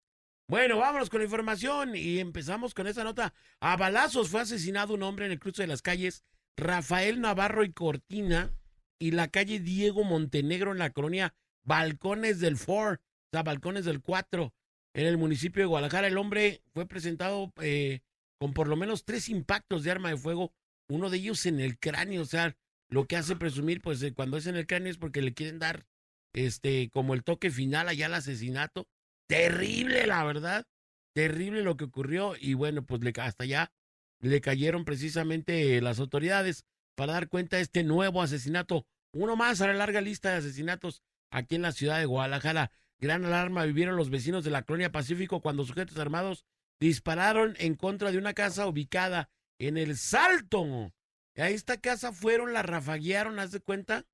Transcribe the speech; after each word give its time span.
Bueno, 0.49 0.79
vámonos 0.79 1.11
con 1.11 1.21
la 1.21 1.25
información 1.25 1.95
y 1.95 2.21
empezamos 2.21 2.73
con 2.73 2.87
esta 2.87 3.05
nota. 3.05 3.35
A 3.61 3.77
balazos 3.77 4.31
fue 4.31 4.41
asesinado 4.41 4.95
un 4.95 5.03
hombre 5.03 5.27
en 5.27 5.33
el 5.33 5.39
cruce 5.39 5.63
de 5.63 5.69
las 5.69 5.83
calles 5.83 6.25
Rafael 6.57 7.21
Navarro 7.21 7.65
y 7.65 7.73
Cortina 7.73 8.53
y 8.99 9.13
la 9.13 9.29
calle 9.29 9.61
Diego 9.61 10.05
Montenegro 10.05 10.73
en 10.73 10.79
la 10.79 10.91
colonia 10.91 11.35
Balcones 11.65 12.41
del 12.41 12.57
4, 12.59 12.95
o 12.95 12.97
sea, 13.31 13.43
Balcones 13.43 13.85
del 13.85 14.01
4, 14.01 14.55
en 14.95 15.07
el 15.07 15.19
municipio 15.19 15.63
de 15.63 15.67
Guadalajara. 15.67 16.09
El 16.09 16.19
hombre 16.19 16.63
fue 16.73 16.87
presentado 16.87 17.53
eh, 17.61 18.01
con 18.41 18.55
por 18.55 18.69
lo 18.69 18.77
menos 18.77 19.05
tres 19.05 19.29
impactos 19.29 19.85
de 19.85 19.91
arma 19.91 20.09
de 20.09 20.17
fuego, 20.17 20.53
uno 20.89 21.11
de 21.11 21.19
ellos 21.19 21.47
en 21.47 21.61
el 21.61 21.79
cráneo, 21.79 22.23
o 22.23 22.27
sea, 22.27 22.57
lo 22.89 23.07
que 23.07 23.17
hace 23.17 23.37
presumir, 23.37 23.81
pues 23.83 24.03
eh, 24.03 24.15
cuando 24.15 24.37
es 24.37 24.47
en 24.47 24.57
el 24.57 24.67
cráneo 24.67 24.91
es 24.91 24.99
porque 24.99 25.23
le 25.23 25.35
quieren 25.35 25.59
dar, 25.59 25.87
este, 26.33 26.91
como 26.91 27.15
el 27.15 27.23
toque 27.23 27.51
final 27.51 27.89
allá 27.89 28.07
al 28.07 28.15
asesinato. 28.15 28.89
Terrible, 29.29 30.07
la 30.07 30.25
verdad, 30.25 30.67
terrible 31.15 31.63
lo 31.63 31.77
que 31.77 31.85
ocurrió 31.85 32.35
y 32.41 32.55
bueno, 32.55 32.85
pues 32.85 33.01
hasta 33.19 33.45
allá 33.45 33.73
le 34.21 34.41
cayeron 34.41 34.85
precisamente 34.85 35.81
las 35.81 36.01
autoridades 36.01 36.65
para 36.97 37.13
dar 37.13 37.29
cuenta 37.29 37.57
de 37.57 37.63
este 37.63 37.85
nuevo 37.85 38.23
asesinato, 38.23 38.87
uno 39.13 39.37
más 39.37 39.61
a 39.61 39.67
la 39.67 39.75
larga 39.75 40.01
lista 40.01 40.31
de 40.31 40.37
asesinatos 40.37 41.03
aquí 41.31 41.55
en 41.55 41.63
la 41.63 41.73
ciudad 41.73 41.99
de 41.99 42.07
Guadalajara. 42.07 42.73
Gran 42.99 43.25
alarma 43.25 43.65
vivieron 43.65 43.97
los 43.97 44.11
vecinos 44.11 44.43
de 44.45 44.51
la 44.51 44.63
colonia 44.63 44.91
Pacífico 44.91 45.41
cuando 45.41 45.65
sujetos 45.65 45.99
armados 45.99 46.45
dispararon 46.81 47.55
en 47.59 47.75
contra 47.75 48.11
de 48.11 48.19
una 48.19 48.35
casa 48.35 48.67
ubicada 48.67 49.31
en 49.59 49.77
el 49.77 49.97
Salto. 49.97 50.93
A 51.37 51.49
esta 51.51 51.81
casa 51.81 52.13
fueron, 52.13 52.53
la 52.53 52.63
rafaguearon, 52.63 53.39
¿haz 53.39 53.53
de 53.53 53.61
cuenta? 53.61 54.05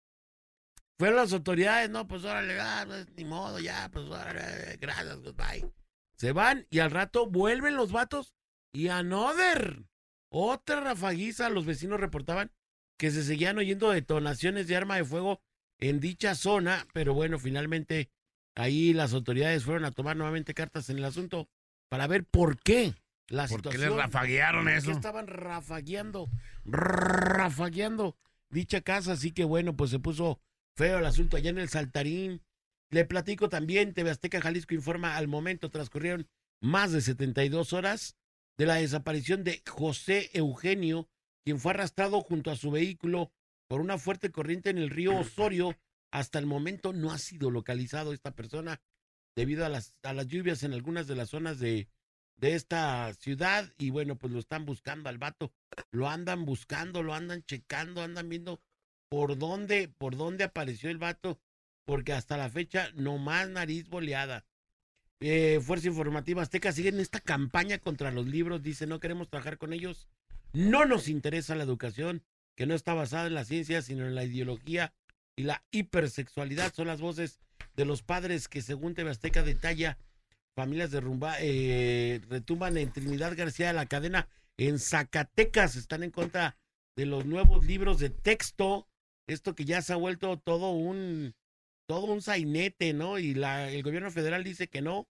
Fueron 0.98 1.16
las 1.16 1.32
autoridades, 1.32 1.90
no, 1.90 2.06
pues 2.06 2.24
órale, 2.24 2.58
ah, 2.60 2.84
pues, 2.86 3.08
ni 3.16 3.24
modo, 3.24 3.58
ya, 3.58 3.88
pues 3.90 4.06
órale, 4.06 4.76
gracias, 4.76 5.20
goodbye. 5.20 5.70
Se 6.16 6.32
van 6.32 6.66
y 6.70 6.78
al 6.78 6.90
rato 6.90 7.26
vuelven 7.26 7.76
los 7.76 7.92
vatos 7.92 8.34
y 8.72 8.88
another. 8.88 9.84
Otra 10.30 10.80
rafaguiza, 10.80 11.48
los 11.48 11.64
vecinos 11.64 11.98
reportaban 11.98 12.52
que 12.98 13.10
se 13.10 13.24
seguían 13.24 13.58
oyendo 13.58 13.90
detonaciones 13.90 14.68
de 14.68 14.76
arma 14.76 14.96
de 14.96 15.04
fuego 15.04 15.40
en 15.78 16.00
dicha 16.00 16.34
zona, 16.34 16.86
pero 16.92 17.14
bueno, 17.14 17.38
finalmente 17.38 18.10
ahí 18.54 18.92
las 18.92 19.12
autoridades 19.12 19.64
fueron 19.64 19.84
a 19.84 19.90
tomar 19.90 20.16
nuevamente 20.16 20.54
cartas 20.54 20.90
en 20.90 20.98
el 20.98 21.04
asunto 21.04 21.48
para 21.88 22.06
ver 22.06 22.24
por 22.24 22.60
qué 22.60 22.94
la 23.28 23.46
¿Por 23.48 23.62
qué 23.62 23.70
situación. 23.70 23.96
les 23.96 24.04
rafaguearon 24.04 24.64
¿Por 24.64 24.72
qué 24.72 24.78
eso? 24.78 24.90
estaban 24.90 25.26
rafagueando, 25.26 26.28
rafagueando 26.64 28.16
dicha 28.50 28.80
casa, 28.80 29.12
así 29.12 29.32
que 29.32 29.44
bueno, 29.44 29.76
pues 29.76 29.90
se 29.90 29.98
puso 29.98 30.40
feo 30.76 30.98
el 30.98 31.06
asunto 31.06 31.36
allá 31.36 31.50
en 31.50 31.58
el 31.58 31.68
Saltarín. 31.68 32.42
Le 32.90 33.04
platico 33.04 33.48
también, 33.48 33.94
TV 33.94 34.10
Azteca 34.10 34.40
Jalisco 34.40 34.74
informa 34.74 35.16
al 35.16 35.26
momento 35.28 35.70
transcurrieron 35.70 36.28
más 36.60 36.92
de 36.92 37.00
72 37.00 37.72
horas 37.72 38.16
de 38.56 38.66
la 38.66 38.76
desaparición 38.76 39.42
de 39.42 39.62
José 39.68 40.30
Eugenio, 40.32 41.08
quien 41.44 41.58
fue 41.58 41.72
arrastrado 41.72 42.20
junto 42.20 42.50
a 42.50 42.56
su 42.56 42.70
vehículo 42.70 43.32
por 43.68 43.80
una 43.80 43.98
fuerte 43.98 44.30
corriente 44.30 44.70
en 44.70 44.78
el 44.78 44.90
río 44.90 45.16
Osorio. 45.16 45.76
Hasta 46.12 46.38
el 46.38 46.46
momento 46.46 46.92
no 46.92 47.10
ha 47.10 47.18
sido 47.18 47.50
localizado 47.50 48.12
esta 48.12 48.30
persona 48.36 48.80
debido 49.34 49.66
a 49.66 49.68
las, 49.68 49.96
a 50.04 50.12
las 50.12 50.28
lluvias 50.28 50.62
en 50.62 50.72
algunas 50.72 51.08
de 51.08 51.16
las 51.16 51.30
zonas 51.30 51.58
de, 51.58 51.88
de 52.36 52.54
esta 52.54 53.12
ciudad 53.14 53.72
y 53.78 53.90
bueno, 53.90 54.16
pues 54.16 54.32
lo 54.32 54.38
están 54.38 54.66
buscando 54.66 55.08
al 55.08 55.18
vato, 55.18 55.52
lo 55.90 56.08
andan 56.08 56.44
buscando, 56.44 57.02
lo 57.02 57.14
andan 57.14 57.42
checando, 57.44 58.02
andan 58.02 58.28
viendo 58.28 58.60
por 59.08 59.38
dónde, 59.38 59.88
por 59.88 60.16
dónde 60.16 60.44
apareció 60.44 60.90
el 60.90 60.98
vato, 60.98 61.40
porque 61.84 62.12
hasta 62.12 62.36
la 62.36 62.48
fecha 62.48 62.90
no 62.94 63.18
más 63.18 63.48
nariz 63.48 63.88
boleada. 63.88 64.44
Eh, 65.20 65.60
Fuerza 65.62 65.88
Informativa 65.88 66.42
Azteca 66.42 66.72
sigue 66.72 66.88
en 66.88 67.00
esta 67.00 67.20
campaña 67.20 67.78
contra 67.78 68.10
los 68.10 68.26
libros, 68.26 68.62
dice 68.62 68.86
no 68.86 69.00
queremos 69.00 69.28
trabajar 69.28 69.58
con 69.58 69.72
ellos, 69.72 70.08
no 70.52 70.84
nos 70.84 71.08
interesa 71.08 71.54
la 71.54 71.64
educación 71.64 72.22
que 72.56 72.66
no 72.66 72.74
está 72.74 72.94
basada 72.94 73.26
en 73.26 73.34
la 73.34 73.44
ciencia, 73.44 73.82
sino 73.82 74.06
en 74.06 74.14
la 74.14 74.24
ideología 74.24 74.92
y 75.36 75.44
la 75.44 75.64
hipersexualidad. 75.70 76.72
Son 76.74 76.86
las 76.86 77.00
voces 77.00 77.40
de 77.76 77.84
los 77.84 78.02
padres 78.02 78.48
que 78.48 78.62
según 78.62 78.94
TV 78.94 79.10
Azteca 79.10 79.42
detalla 79.42 79.98
familias 80.54 80.90
de 80.90 81.00
rumba, 81.00 81.36
eh, 81.40 82.20
retumban 82.28 82.76
en 82.76 82.92
Trinidad 82.92 83.36
García 83.36 83.68
de 83.68 83.72
la 83.72 83.86
cadena 83.86 84.28
en 84.56 84.78
Zacatecas, 84.78 85.76
están 85.76 86.02
en 86.02 86.10
contra 86.10 86.56
de 86.96 87.06
los 87.06 87.26
nuevos 87.26 87.64
libros 87.64 87.98
de 87.98 88.10
texto, 88.10 88.88
esto 89.26 89.54
que 89.54 89.64
ya 89.64 89.82
se 89.82 89.92
ha 89.92 89.96
vuelto 89.96 90.38
todo 90.38 90.70
un 90.70 91.34
todo 91.86 92.06
un 92.06 92.22
sainete, 92.22 92.92
¿no? 92.94 93.18
Y 93.18 93.34
la, 93.34 93.70
el 93.70 93.82
gobierno 93.82 94.10
federal 94.10 94.42
dice 94.42 94.68
que 94.68 94.80
no, 94.80 95.06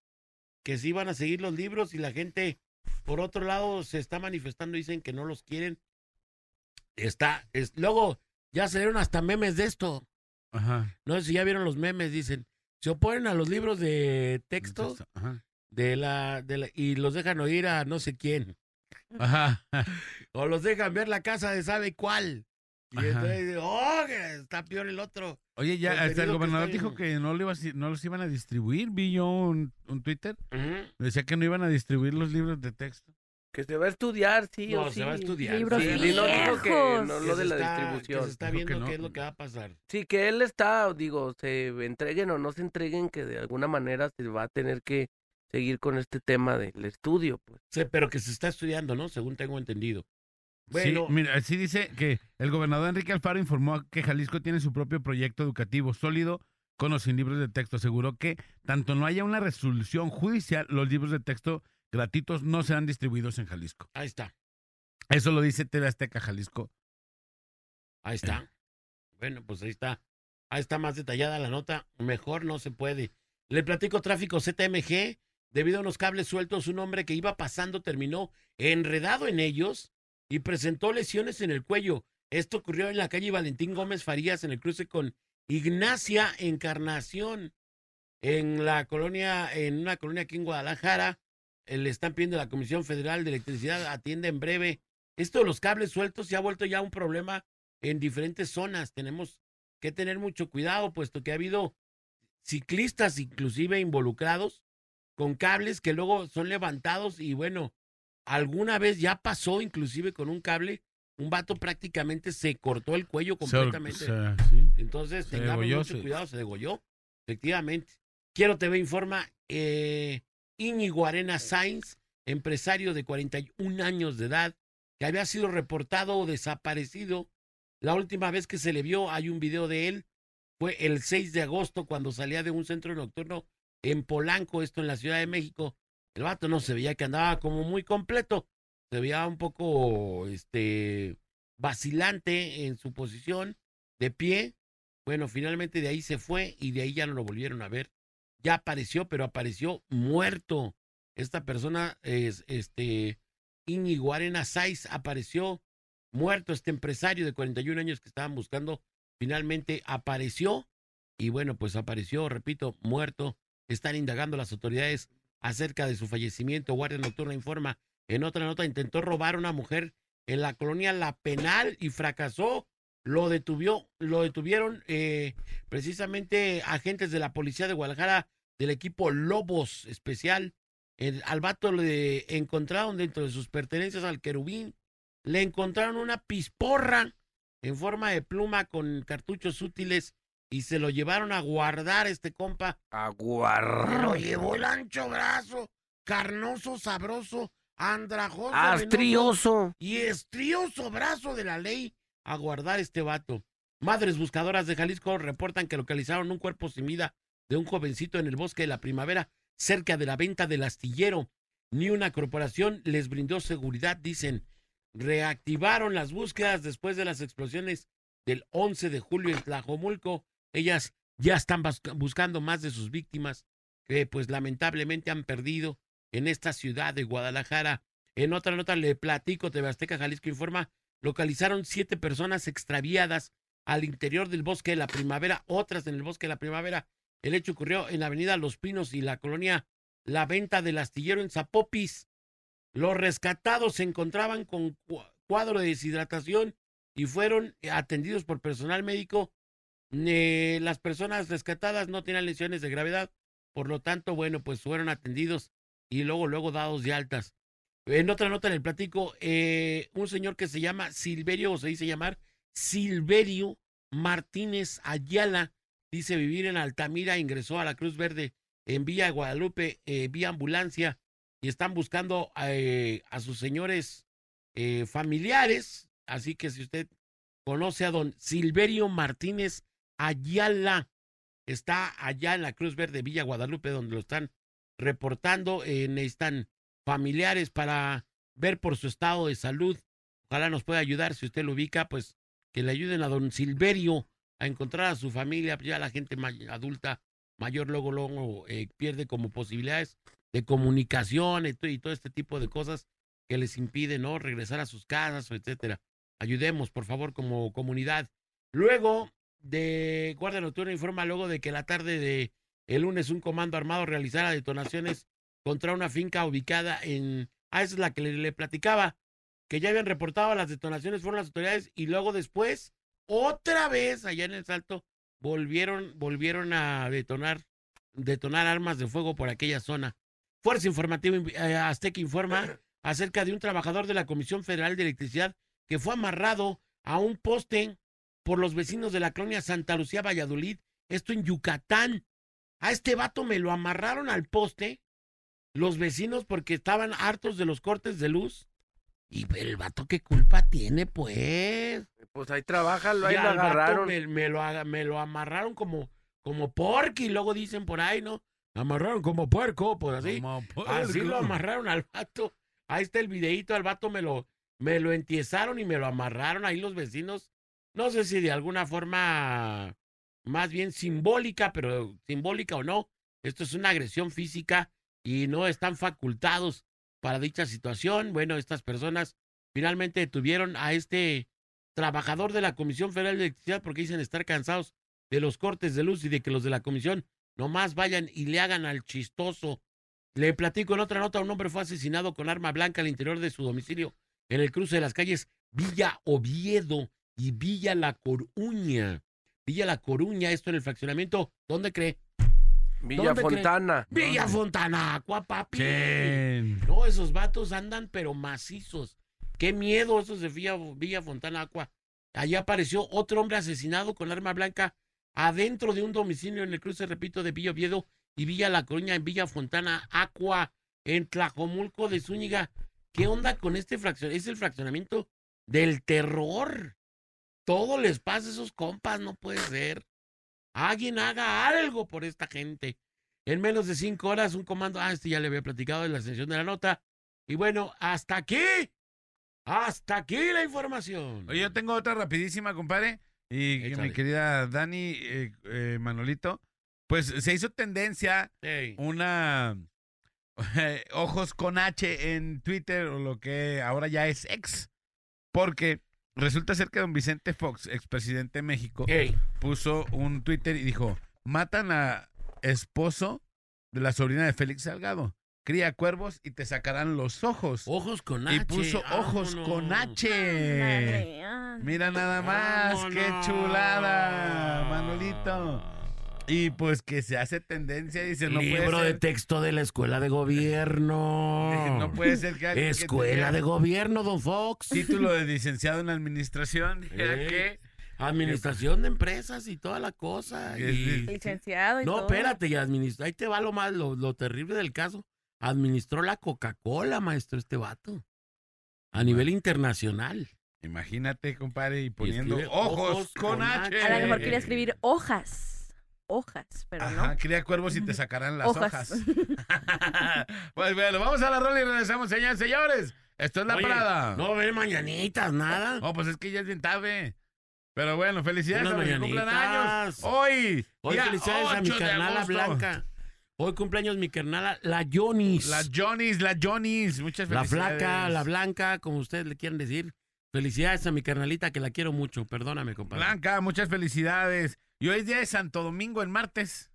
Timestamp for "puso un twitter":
459.41-460.57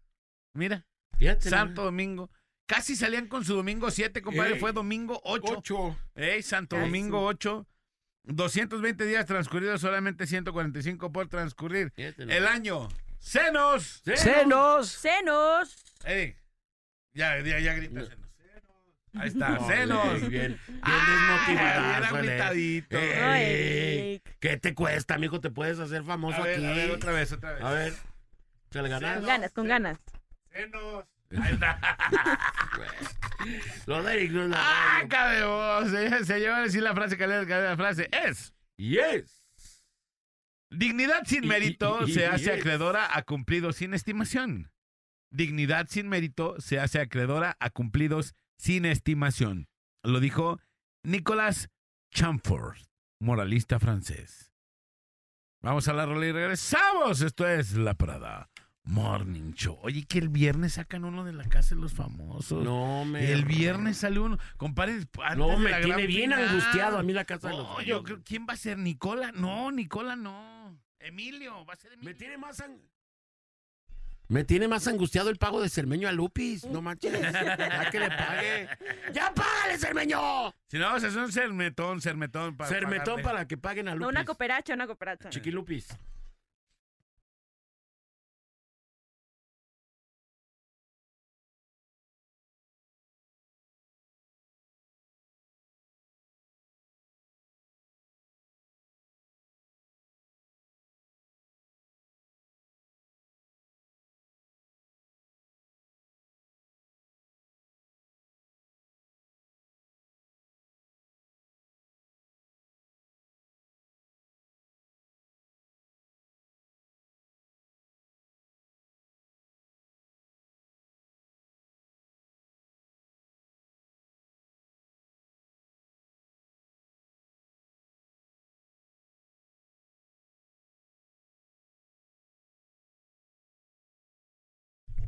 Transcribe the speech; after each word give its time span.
Mira, 0.54 0.88
Fíjate, 1.18 1.50
Santo 1.50 1.84
Domingo. 1.84 2.32
Casi 2.66 2.96
salían 2.96 3.28
con 3.28 3.44
su 3.44 3.56
domingo 3.56 3.92
7, 3.92 4.22
compadre. 4.22 4.54
Ey. 4.54 4.60
Fue 4.62 4.72
domingo 4.72 5.20
8. 5.26 5.58
Ocho. 5.58 6.00
Ey, 6.16 6.42
Santo 6.42 6.78
Ay, 6.78 6.84
Domingo 6.84 7.22
8. 7.26 7.68
220 8.24 9.06
días 9.06 9.26
transcurridos, 9.26 9.82
solamente 9.82 10.26
145 10.26 11.12
por 11.12 11.28
transcurrir. 11.28 11.92
El 11.98 12.48
año. 12.48 12.88
¡Senos! 13.18 14.02
¡Senos! 14.16 14.88
Senos. 14.88 15.76
Ey, 16.06 16.38
ya, 17.12 17.38
ya, 17.42 17.60
ya 17.60 17.74
grita 17.74 18.06
senos. 18.06 18.29
Ahí 19.16 19.28
está, 19.30 19.50
No, 19.50 19.68
senos. 19.68 20.30
Bien, 20.30 20.60
bien 20.68 20.98
desmotivado. 21.08 22.16
Ey, 22.92 24.22
¿Qué 24.40 24.58
te 24.58 24.74
cuesta, 24.74 25.18
mijo? 25.18 25.40
Te 25.42 25.50
puedes 25.50 25.80
hacer 25.80 26.04
famoso 26.04 26.42
A 26.42 26.46
ver, 26.46 26.56
aquí. 26.58 26.66
a 26.66 26.72
ver, 26.72 26.92
otra 26.92 27.12
vez, 27.12 27.32
otra 27.32 27.54
vez. 27.54 27.64
A 27.64 27.72
ver. 27.72 27.94
¿Se 28.72 28.82
le 28.82 28.90
ganas? 28.90 29.18
Con 29.18 29.26
ganas, 29.26 29.52
con 29.52 29.68
ganas. 29.68 30.00
Senos. 30.52 31.06
Ahí 31.42 31.54
está. 31.54 31.80
Lo 33.86 34.04
de 34.04 34.14
Eric 34.16 34.32
no 34.32 34.44
es 34.44 34.50
la 34.50 34.58
¡Ah, 34.60 35.02
cabemos! 35.08 35.90
Señores, 35.92 36.28
señores, 36.28 36.76
y 36.76 36.82
la 36.82 36.94
frase 36.94 37.18
que 37.18 37.28
le 37.28 37.46
la 37.46 37.78
frase 37.78 38.10
es... 38.12 38.54
Yes. 38.78 39.44
Dignidad 40.72 41.24
sin 41.26 41.48
mérito 41.48 42.00
y- 42.06 42.12
y- 42.12 42.14
se 42.14 42.28
hace 42.28 42.46
yes. 42.52 42.60
acreedora 42.60 43.08
a 43.16 43.22
cumplidos 43.24 43.78
sin 43.78 43.94
estimación. 43.94 44.72
Dignidad 45.32 45.88
sin 45.90 46.10
mérito 46.10 46.56
se 46.60 46.80
hace 46.80 47.00
acreedora 47.00 47.56
a 47.60 47.70
cumplidos 47.70 48.36
sin 48.60 48.86
estimación. 48.86 49.68
Lo 50.04 50.20
dijo 50.20 50.60
Nicolas 51.04 51.70
Chamfort, 52.14 52.78
moralista 53.20 53.80
francés. 53.80 54.54
Vamos 55.62 55.88
a 55.88 55.94
la 55.94 56.06
rola 56.06 56.26
y 56.28 56.32
regresamos. 56.32 57.22
Esto 57.22 57.48
es 57.48 57.74
La 57.74 57.94
Prada 57.94 58.50
Morning 58.84 59.52
Show. 59.54 59.78
Oye, 59.82 60.06
que 60.06 60.18
el 60.20 60.30
viernes 60.30 60.74
sacan 60.74 61.04
uno 61.04 61.24
de 61.26 61.34
la 61.34 61.44
casa 61.46 61.76
de 61.76 61.82
los 61.82 61.94
famosos. 61.94 62.64
No 62.64 63.04
me. 63.06 63.32
El 63.32 63.44
viernes 63.46 63.98
sale 63.98 64.20
uno. 64.20 64.38
Compadre, 64.58 65.06
No, 65.38 65.58
me 65.58 65.70
la 65.72 65.82
tiene 65.82 66.08
bien 66.08 66.32
final. 66.32 66.48
angustiado 66.48 66.98
a 66.98 67.04
mí 67.04 67.12
la 67.14 67.26
casa 67.26 67.48
de 67.50 67.54
los 67.54 67.64
No, 67.64 67.68
famosos. 67.68 67.88
yo 67.88 68.04
creo, 68.04 68.22
¿quién 68.24 68.46
va 68.50 68.54
a 68.54 68.58
ser? 68.58 68.78
¿Nicola? 68.78 69.32
No, 69.34 69.72
Nicola 69.72 70.16
no. 70.16 70.80
Emilio, 71.00 71.66
va 71.66 71.74
a 71.74 71.78
ser 71.78 71.94
Emilio. 71.94 72.10
Me 72.12 72.16
tiene 72.18 72.38
más 72.38 72.60
ang- 72.62 72.82
Me 74.30 74.44
tiene 74.44 74.68
más 74.68 74.88
angustiado 74.88 75.32
el 75.32 75.38
pago 75.38 75.60
de 75.60 75.70
Cermeño 75.70 76.08
a 76.08 76.12
Lupis. 76.12 76.64
No 76.66 76.84
manches. 76.84 77.20
Ya 77.20 77.90
que 77.90 78.00
le 78.00 78.10
pague. 78.10 78.70
¡Ya 79.12 79.34
págale, 79.34 79.80
Cermeño! 79.80 80.54
Si 80.68 80.78
no, 80.78 80.86
vamos 80.86 81.04
a 81.04 81.08
hacer 81.08 81.20
un 81.20 81.32
sermetón, 81.32 82.00
sermetón. 82.00 82.56
Para 82.56 82.70
Cermetón 82.70 83.24
para 83.24 83.48
que 83.48 83.58
paguen 83.58 83.88
a 83.88 83.96
Lupis. 83.96 84.04
No, 84.04 84.10
una 84.10 84.26
cooperacha, 84.26 84.76
una 84.76 84.86
cooperacha. 84.86 85.30
Chiquilupis. 85.30 85.88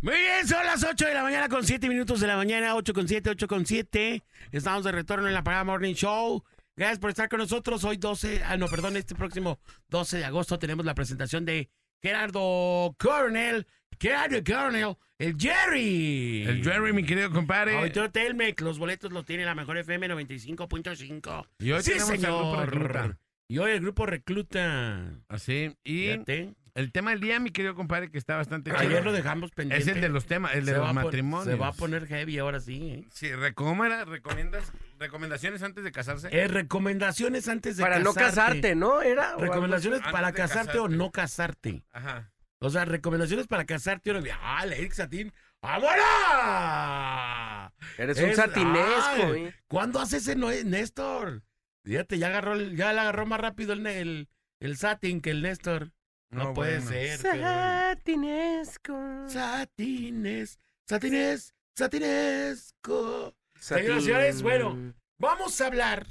Muy 0.01 0.15
bien, 0.15 0.47
son 0.47 0.65
las 0.65 0.83
8 0.83 1.05
de 1.05 1.13
la 1.13 1.21
mañana 1.21 1.47
con 1.47 1.63
7 1.63 1.87
minutos 1.87 2.19
de 2.19 2.25
la 2.25 2.35
mañana, 2.35 2.75
8 2.75 2.91
con 2.91 3.07
7, 3.07 3.29
8 3.29 3.47
con 3.47 3.67
7. 3.67 4.23
Estamos 4.51 4.83
de 4.83 4.91
retorno 4.91 5.27
en 5.27 5.33
la 5.35 5.43
Parada 5.43 5.63
Morning 5.63 5.93
Show. 5.93 6.43
Gracias 6.75 6.97
por 6.97 7.11
estar 7.11 7.29
con 7.29 7.37
nosotros. 7.37 7.83
Hoy 7.83 7.97
12, 7.97 8.41
ah, 8.43 8.57
no, 8.57 8.65
perdón, 8.65 8.97
este 8.97 9.13
próximo 9.13 9.59
12 9.89 10.17
de 10.17 10.25
agosto 10.25 10.57
tenemos 10.57 10.87
la 10.87 10.95
presentación 10.95 11.45
de 11.45 11.69
Gerardo 12.01 12.95
Coronel. 12.97 13.67
Gerardo 13.99 14.43
Coronel, 14.43 14.95
el 15.19 15.35
Jerry. 15.37 16.45
El 16.47 16.63
Jerry, 16.63 16.93
mi 16.93 17.05
querido 17.05 17.29
compadre. 17.29 17.77
Auditorio 17.77 18.09
Telmec, 18.09 18.59
los 18.61 18.79
boletos 18.79 19.11
los 19.11 19.23
tiene 19.23 19.45
la 19.45 19.53
mejor 19.53 19.77
FM 19.77 20.09
95.5. 20.09 21.45
Y 21.59 21.73
hoy 21.73 21.83
sí, 21.83 21.91
tenemos 21.91 22.09
al 22.09 22.19
señor. 22.19 22.41
grupo 22.41 22.65
Recluta. 22.65 23.19
Y 23.47 23.57
hoy 23.59 23.71
el 23.71 23.81
grupo 23.81 24.07
recluta. 24.07 25.13
Así. 25.27 25.75
Y 25.83 26.07
Fíjate. 26.07 26.55
El 26.75 26.91
tema 26.91 27.11
del 27.11 27.19
día, 27.19 27.39
mi 27.39 27.51
querido 27.51 27.75
compadre, 27.75 28.09
que 28.11 28.17
está 28.17 28.35
bastante 28.37 28.71
Ayer 28.71 28.89
chido, 28.89 29.01
lo 29.03 29.11
dejamos 29.13 29.51
pendiente. 29.51 29.83
Es 29.83 29.95
el 29.95 30.01
de 30.01 30.09
los 30.09 30.25
temas, 30.25 30.53
el 30.55 30.65
de 30.65 30.71
Se 30.73 30.77
los 30.77 30.93
matrimonios. 30.93 31.45
Se 31.47 31.55
va 31.55 31.67
a 31.67 31.73
poner 31.73 32.07
heavy 32.07 32.37
ahora 32.39 32.59
sí. 32.59 32.91
¿eh? 32.91 33.07
Sí, 33.13 33.29
¿cómo 33.55 33.85
era? 33.85 34.05
¿Recomiendas 34.05 34.71
recomendaciones 34.99 35.61
antes 35.63 35.83
de 35.83 35.91
casarse? 35.91 36.29
Eh, 36.31 36.47
recomendaciones 36.47 37.47
antes 37.47 37.77
de 37.77 37.83
Para 37.83 37.99
no 37.99 38.13
casarte, 38.13 38.75
¿no? 38.75 39.01
Era. 39.01 39.35
Recomendaciones 39.37 39.99
Antes 39.99 40.11
para 40.11 40.31
casarte, 40.31 40.77
o 40.79 40.83
casarte. 40.83 40.97
no 40.97 41.11
casarte. 41.11 41.83
Ajá. 41.91 42.31
O 42.59 42.69
sea, 42.69 42.85
recomendaciones 42.85 43.47
para 43.47 43.65
casarte. 43.65 44.11
o 44.11 44.21
no- 44.21 44.23
Ah, 44.41 44.63
Eric 44.65 44.93
Satín. 44.93 45.33
¡Vámonos! 46.41 47.71
Eres 47.97 48.17
un 48.19 48.29
Es- 48.29 48.35
satinesco, 48.35 49.31
Ay, 49.33 49.45
¿eh? 49.45 49.55
¿Cuándo 49.67 49.99
hace 49.99 50.17
ese 50.17 50.35
no 50.35 50.49
Néstor? 50.49 51.43
Fíjate, 51.83 52.17
ya 52.17 52.27
agarró, 52.27 52.53
el- 52.53 52.75
ya 52.75 52.93
le 52.93 52.99
agarró 52.99 53.25
más 53.25 53.39
rápido 53.39 53.73
el, 53.73 53.85
el, 53.87 54.29
el 54.59 54.77
Satin 54.77 55.21
que 55.21 55.31
el 55.31 55.41
Néstor. 55.41 55.91
No, 56.31 56.45
No, 56.45 56.53
puede 56.53 56.79
bueno. 56.79 56.89
ser. 56.91 57.17
Satinesco. 57.17 58.93
Satines, 59.27 60.59
Satines, 60.87 61.53
Satinesco. 61.77 63.35
Satín. 63.59 63.83
Señoras 63.85 64.03
y 64.03 64.05
señores, 64.05 64.41
bueno. 64.41 64.93
Vamos 65.19 65.59
a 65.61 65.67
hablar 65.67 66.07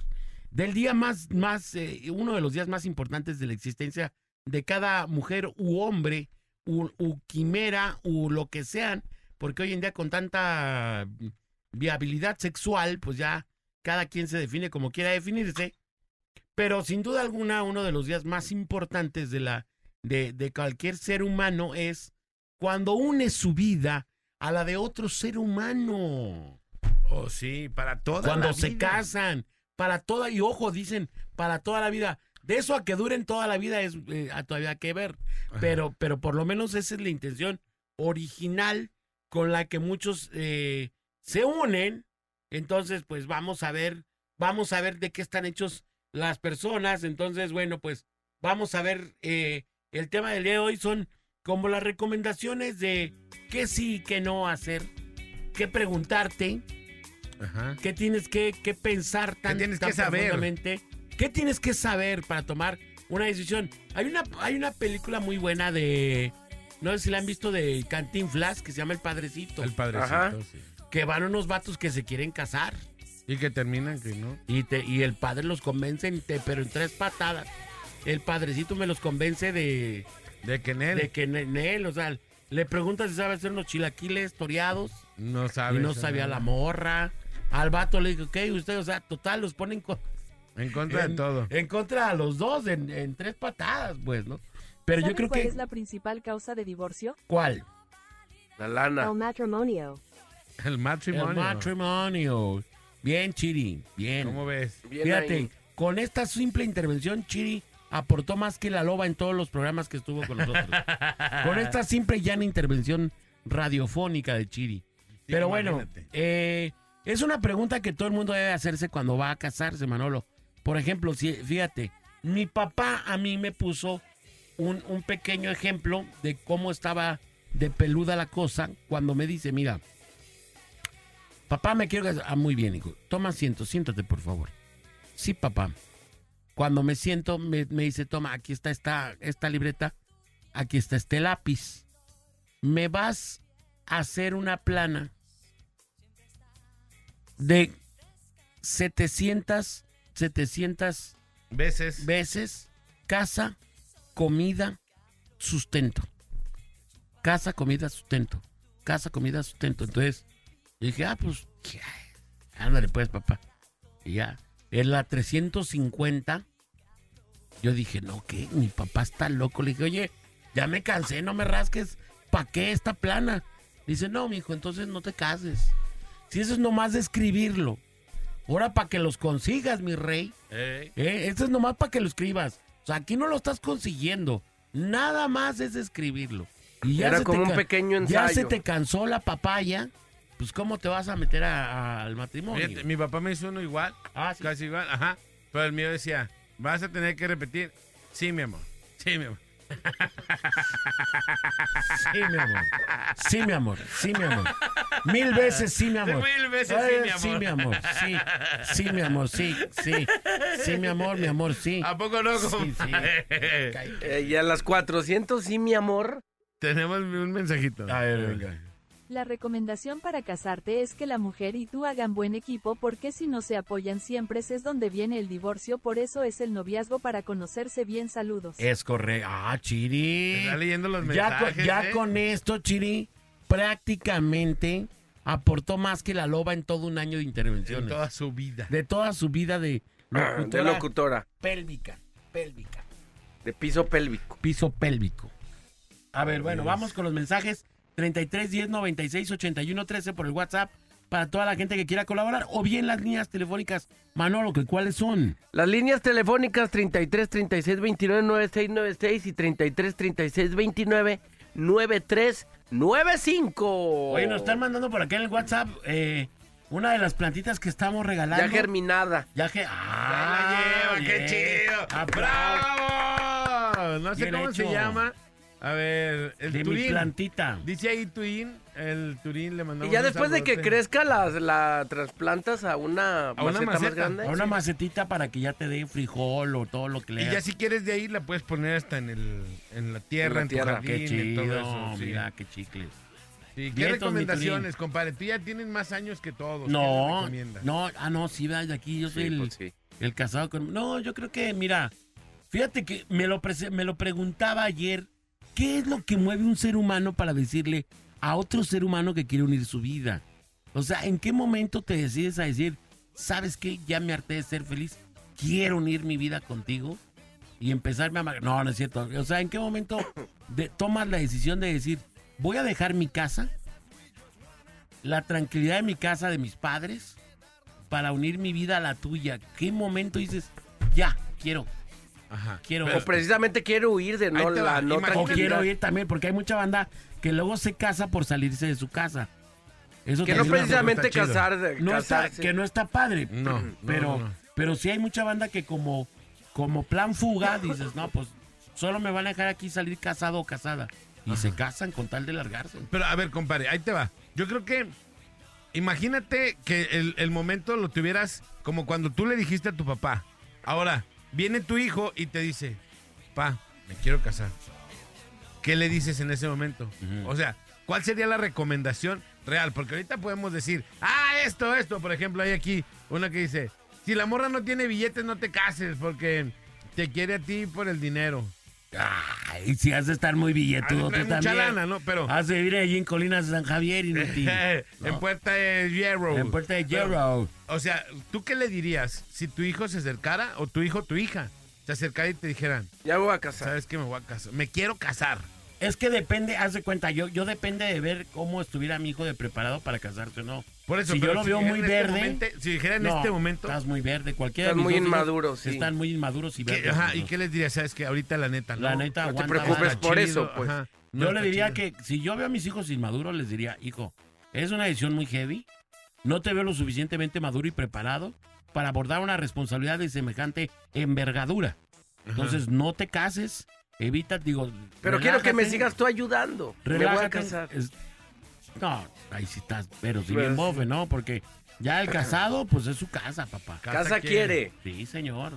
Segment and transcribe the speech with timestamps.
[0.51, 4.13] del día más, más, eh, uno de los días más importantes de la existencia
[4.47, 6.29] de cada mujer u hombre,
[6.67, 9.03] u, u quimera, u lo que sean,
[9.39, 11.09] porque hoy en día con tanta
[11.73, 13.47] viabilidad sexual, pues ya
[13.83, 15.75] cada quien se define como quiera definirse.
[16.55, 19.67] Pero sin duda alguna, uno de los días más importantes de la
[20.03, 22.13] de, de cualquier ser humano es
[22.59, 24.07] cuando une su vida
[24.39, 26.61] a la de otro ser humano
[27.13, 28.89] Oh, sí, para toda cuando la se vida.
[28.91, 29.45] casan,
[29.75, 32.21] para toda, y ojo, dicen, para toda la vida.
[32.43, 35.19] De eso a que duren toda la vida es eh, a todavía que ver.
[35.61, 37.61] Pero, pero por lo menos esa es la intención
[37.97, 38.91] original
[39.29, 40.91] con la que muchos eh,
[41.23, 42.07] se unen.
[42.51, 44.05] Entonces, pues vamos a ver,
[44.39, 47.03] vamos a ver de qué están hechos las personas.
[47.03, 48.07] Entonces, bueno, pues
[48.41, 51.09] vamos a ver eh, el tema del día de hoy son
[51.43, 53.15] como las recomendaciones de
[53.51, 54.83] qué sí, qué no hacer,
[55.55, 56.61] qué preguntarte,
[57.41, 57.77] Ajá.
[57.83, 60.81] qué tienes que, que pensar tan, tienes tan que saber?
[61.17, 62.79] qué tienes que saber para tomar
[63.09, 63.69] una decisión.
[63.95, 66.33] Hay una, hay una película muy buena de,
[66.81, 70.05] no sé si la han visto de Cantinflas que se llama El Padrecito, El padrecito,
[70.15, 70.33] Ajá.
[70.53, 70.59] sí.
[70.91, 72.75] que van unos vatos que se quieren casar.
[73.27, 74.39] Y que terminan que no.
[74.49, 77.47] Y, te, y el padre los convence, en te- pero en tres patadas.
[78.05, 80.07] El padrecito me los convence de,
[80.45, 82.17] De que en él de que en, en él, o sea,
[82.49, 85.81] le pregunta si sabe hacer unos chilaquiles toreados no y sabe.
[85.81, 87.13] no sabía la morra.
[87.51, 89.99] Al vato le dijo, ok, usted, o sea, total, los ponen con,
[90.57, 91.47] En contra en, de todo.
[91.51, 94.41] en contra a los dos, en, en tres patadas, pues, ¿no?
[94.85, 95.49] Pero yo ¿Saben creo cuál que...
[95.49, 97.17] es la principal causa de divorcio?
[97.27, 97.65] ¿Cuál?
[98.59, 99.05] La lana.
[99.05, 100.01] El matrimonio.
[100.65, 101.43] El El matrimonio.
[101.43, 102.65] matrimonio.
[103.03, 104.27] Bien, Chiri, bien.
[104.27, 104.81] ¿Cómo ves?
[104.89, 105.51] Bien Fíjate, ahí.
[105.75, 109.99] con esta simple intervención, Chiri aportó más que la loba en todos los programas que
[109.99, 110.69] estuvo con nosotros.
[111.45, 113.13] con esta simple y llana intervención
[113.45, 114.85] radiofónica de Chiri.
[115.27, 116.73] Pero bueno, eh,
[117.05, 120.27] es una pregunta que todo el mundo debe hacerse cuando va a casarse, Manolo.
[120.63, 124.01] Por ejemplo, si, fíjate, mi papá a mí me puso
[124.57, 127.21] un, un pequeño ejemplo de cómo estaba
[127.53, 129.81] de peluda la cosa cuando me dice, mira,
[131.49, 132.25] papá, me quiero casar.
[132.27, 132.95] Ah, muy bien, hijo.
[133.09, 134.49] Toma asiento, siéntate, por favor.
[135.15, 135.71] Sí, papá.
[136.61, 139.95] Cuando me siento, me, me dice, toma, aquí está esta, esta libreta,
[140.53, 141.87] aquí está este lápiz.
[142.61, 143.41] Me vas
[143.87, 145.11] a hacer una plana
[147.39, 147.73] de
[148.61, 151.17] 700, 700
[151.49, 152.05] Veces.
[152.05, 152.69] veces
[153.07, 153.57] casa,
[154.13, 154.79] comida,
[155.39, 156.03] sustento.
[157.23, 158.43] Casa, comida, sustento.
[158.85, 159.85] Casa, comida, sustento.
[159.85, 160.27] Entonces,
[160.79, 161.49] dije, ah, pues,
[162.59, 163.41] ándale pues, papá.
[164.05, 164.39] Y ya,
[164.71, 166.47] en la 350,
[167.63, 168.49] yo dije, no, ¿qué?
[168.53, 169.63] Mi papá está loco.
[169.63, 170.11] Le dije, oye,
[170.55, 171.99] ya me cansé, no me rasques.
[172.31, 173.43] ¿Para qué esta plana?
[173.87, 175.69] Dice, no, mijo, entonces no te cases.
[176.29, 177.79] Si eso es nomás de escribirlo.
[178.49, 180.33] Ahora para que los consigas, mi rey.
[180.51, 180.93] Ey.
[180.97, 182.61] Eh, esto es nomás para que lo escribas.
[182.83, 184.43] O sea, aquí no lo estás consiguiendo.
[184.73, 186.47] Nada más es escribirlo.
[186.83, 188.49] Y ya Era se te como un pequeño Ya se ensayo.
[188.49, 189.89] te cansó la papaya.
[190.39, 192.67] Pues, ¿cómo te vas a meter a- a- al matrimonio?
[192.67, 193.95] Fíjate, mi papá me hizo uno igual.
[194.15, 194.43] Ah, sí.
[194.43, 194.89] Casi igual.
[194.91, 195.19] Ajá.
[195.53, 196.31] Pero el mío decía,
[196.61, 197.73] vas a tener que repetir.
[198.13, 198.61] Sí, mi amor.
[198.99, 199.39] Sí, mi amor.
[202.13, 202.65] Sí, mi amor.
[203.29, 203.79] Sí, mi amor.
[203.97, 204.45] Sí, mi amor.
[205.05, 206.25] Mil veces sí, mi amor.
[206.25, 207.77] Mil veces Ay, sí, mi amor.
[207.81, 208.37] Sí, mi amor.
[208.65, 208.75] Sí.
[208.75, 209.29] Sí, mi amor.
[209.29, 210.07] Sí, sí.
[210.65, 211.83] Sí, mi amor, mi amor, sí.
[211.85, 212.39] ¿A poco no?
[212.39, 212.93] Sí, sí.
[213.31, 216.21] Eh, y a las 400, sí, mi amor.
[216.59, 217.91] Tenemos un mensajito.
[217.91, 218.70] A ver, venga.
[219.11, 223.27] La recomendación para casarte es que la mujer y tú hagan buen equipo porque si
[223.27, 227.23] no se apoyan siempre es donde viene el divorcio, por eso es el noviazgo para
[227.25, 228.09] conocerse bien.
[228.09, 228.55] Saludos.
[228.61, 229.27] Es correcto.
[229.29, 230.35] Ah, Chiri.
[230.45, 231.55] Está leyendo los Ya, mensajes.
[231.57, 231.91] con, ya ¿eh?
[231.91, 233.09] con esto, Chiri,
[233.49, 234.87] prácticamente
[235.25, 237.89] aportó más que la loba en todo un año de En intervenciones.
[237.89, 238.69] toda su vida.
[238.71, 239.83] De toda su vida de
[240.13, 241.27] De locutora locutora.
[241.41, 241.99] pélvica.
[242.31, 242.85] Pélvica.
[243.45, 244.39] De piso pélvico.
[244.41, 245.29] Piso pélvico.
[246.13, 247.65] A ver, bueno, vamos con los mensajes.
[247.95, 250.71] 33 10 96 81 13 por el WhatsApp
[251.09, 252.47] para toda la gente que quiera colaborar.
[252.51, 253.89] O bien las líneas telefónicas.
[254.15, 255.37] Manolo, ¿que ¿cuáles son?
[255.53, 261.21] Las líneas telefónicas 33 36 29 9696 y 33 36 29
[261.55, 264.11] 9395.
[264.13, 266.29] Oye, nos están mandando por acá en el WhatsApp eh,
[266.71, 268.45] una de las plantitas que estamos regalando.
[268.45, 269.27] Ya germinada.
[269.35, 269.61] Ya que.
[269.61, 270.65] Ya ¡Ah!
[270.95, 271.29] la lleva, qué bien.
[271.29, 271.87] chido.
[272.17, 273.99] ¡Bravo!
[274.01, 274.73] No sé Bien cómo se hecho.
[274.73, 275.13] llama.
[275.61, 276.89] A ver, el De mi Turín.
[276.89, 277.59] plantita.
[277.67, 281.29] Dice ahí Turín, el Turín le mandamos Y ya un después de que crezca, la,
[281.29, 284.27] la trasplantas a una, A una maceta, más grande.
[284.27, 287.31] A una macetita para que ya te dé frijol o todo lo que le Y
[287.31, 289.43] ya si quieres de ahí la puedes poner hasta en el
[289.75, 290.73] en la tierra, En en, la tu tierra.
[290.77, 291.95] jardín, Qué y todo chido, eso.
[291.99, 292.05] sí.
[292.07, 292.89] mira, qué chicles.
[293.55, 295.13] Sí, ¿Qué Vientos, mi recomendaciones, compadre?
[295.13, 296.67] Tú ya tienes más años que todos.
[296.67, 297.29] ¿Qué No,
[297.65, 299.75] no, ah, no, sí, va de aquí, yo soy Sí, el, pues sí.
[299.99, 300.73] el casado con...
[300.73, 301.91] No, yo creo que, mira,
[302.49, 303.43] fíjate que me lo,
[303.73, 305.07] me lo preguntaba ayer,
[305.55, 307.87] ¿qué es lo que mueve un ser humano para decirle
[308.21, 310.23] a otro ser humano que quiere unir su vida?
[310.73, 312.77] O sea, ¿en qué momento te decides a decir,
[313.15, 314.97] sabes qué, ya me harté de ser feliz,
[315.39, 316.97] quiero unir mi vida contigo?
[317.59, 318.23] Y empezarme a...
[318.23, 319.09] No, no es cierto.
[319.19, 319.99] O sea, ¿en qué momento
[320.49, 321.99] de- tomas la decisión de decir,
[322.39, 323.51] voy a dejar mi casa,
[325.03, 327.17] la tranquilidad de mi casa, de mis padres,
[327.89, 329.39] para unir mi vida a la tuya?
[329.59, 330.51] ¿Qué momento dices,
[330.95, 331.67] ya, quiero,
[332.31, 332.61] Ajá.
[332.67, 332.87] quiero...
[332.97, 336.57] O precisamente quiero huir de no la no o quiero ir también, porque hay mucha
[336.57, 336.89] banda
[337.21, 339.29] que luego se casa por salirse de su casa.
[340.07, 343.29] Eso Que no precisamente casar, no está, que no está padre.
[343.31, 344.35] No, pero, no, no.
[344.55, 346.09] pero sí hay mucha banda que como,
[346.53, 348.29] como plan fuga, dices, no, pues
[348.75, 350.89] solo me van a dejar aquí salir casado o casada.
[351.27, 352.79] Y se casan con tal de largarse.
[352.91, 354.11] Pero a ver, compadre, ahí te va.
[354.35, 354.87] Yo creo que.
[355.73, 360.25] Imagínate que el, el momento lo tuvieras como cuando tú le dijiste a tu papá.
[360.65, 362.77] Ahora, viene tu hijo y te dice:
[363.35, 363.59] Pa,
[363.89, 364.51] me quiero casar.
[365.63, 366.91] ¿Qué le dices en ese momento?
[367.27, 367.57] O sea,
[367.87, 369.73] ¿cuál sería la recomendación real?
[369.73, 372.01] Porque ahorita podemos decir: Ah, esto, esto.
[372.01, 373.71] Por ejemplo, hay aquí una que dice:
[374.05, 376.53] Si la morra no tiene billetes, no te cases porque
[376.97, 378.45] te quiere a ti por el dinero.
[378.99, 381.57] Ay, si has de estar muy billetudo Ah, tú mucha también.
[381.57, 382.01] lana, ¿no?
[382.01, 382.29] Pero.
[382.31, 384.11] Has de vivir allí en Colinas de San Javier y
[385.05, 386.37] en Puerta de Hierro.
[386.39, 387.49] En Puerta de Hierro.
[387.69, 391.17] O sea, ¿tú qué le dirías si tu hijo se acercara o tu hijo, tu
[391.17, 391.49] hija,
[391.87, 393.69] se acercara y te dijeran, Ya me voy a casar.
[393.69, 393.97] ¿sabes qué?
[393.97, 394.53] Me voy a casar.
[394.53, 395.39] Me quiero casar.
[395.81, 399.25] Es que depende, haz de cuenta, yo, yo depende de ver cómo estuviera mi hijo
[399.25, 400.63] de preparado para casarse o no.
[400.87, 402.13] Por eso, si yo lo veo dijera muy en este verde.
[402.13, 404.35] momento- si dijera en no, este momento, Estás muy verde.
[404.35, 405.71] Cualquiera Están muy inmaduros, sí.
[405.71, 406.93] Están muy inmaduros y ¿qué, verdes.
[406.93, 407.71] ajá, ¿y qué les diría?
[407.71, 408.83] ¿Sabes que Ahorita la neta, ¿no?
[408.83, 410.69] La neta, No te aguanta preocupes por chido, eso, pues.
[410.69, 411.75] ajá, no Yo le diría chido.
[411.97, 414.13] que si yo veo a mis hijos inmaduros, les diría, hijo,
[414.53, 415.65] es una decisión muy heavy.
[416.25, 418.35] No te veo lo suficientemente maduro y preparado
[418.75, 421.79] para abordar una responsabilidad de semejante envergadura.
[422.27, 423.67] Entonces, no te cases,
[424.07, 424.71] evita, digo.
[425.01, 426.75] Pero quiero que me relájate, sigas tú ayudando.
[426.85, 427.31] Me voy a Relájate.
[427.31, 427.69] casar.
[427.73, 427.91] Es-
[428.81, 430.55] No, ahí sí estás, pero si bien sí.
[430.57, 431.07] bofe, ¿no?
[431.07, 431.43] Porque
[431.79, 433.79] ya el casado, pues es su casa, papá.
[433.83, 434.73] Casa quiere.
[434.83, 435.53] Sí, señor.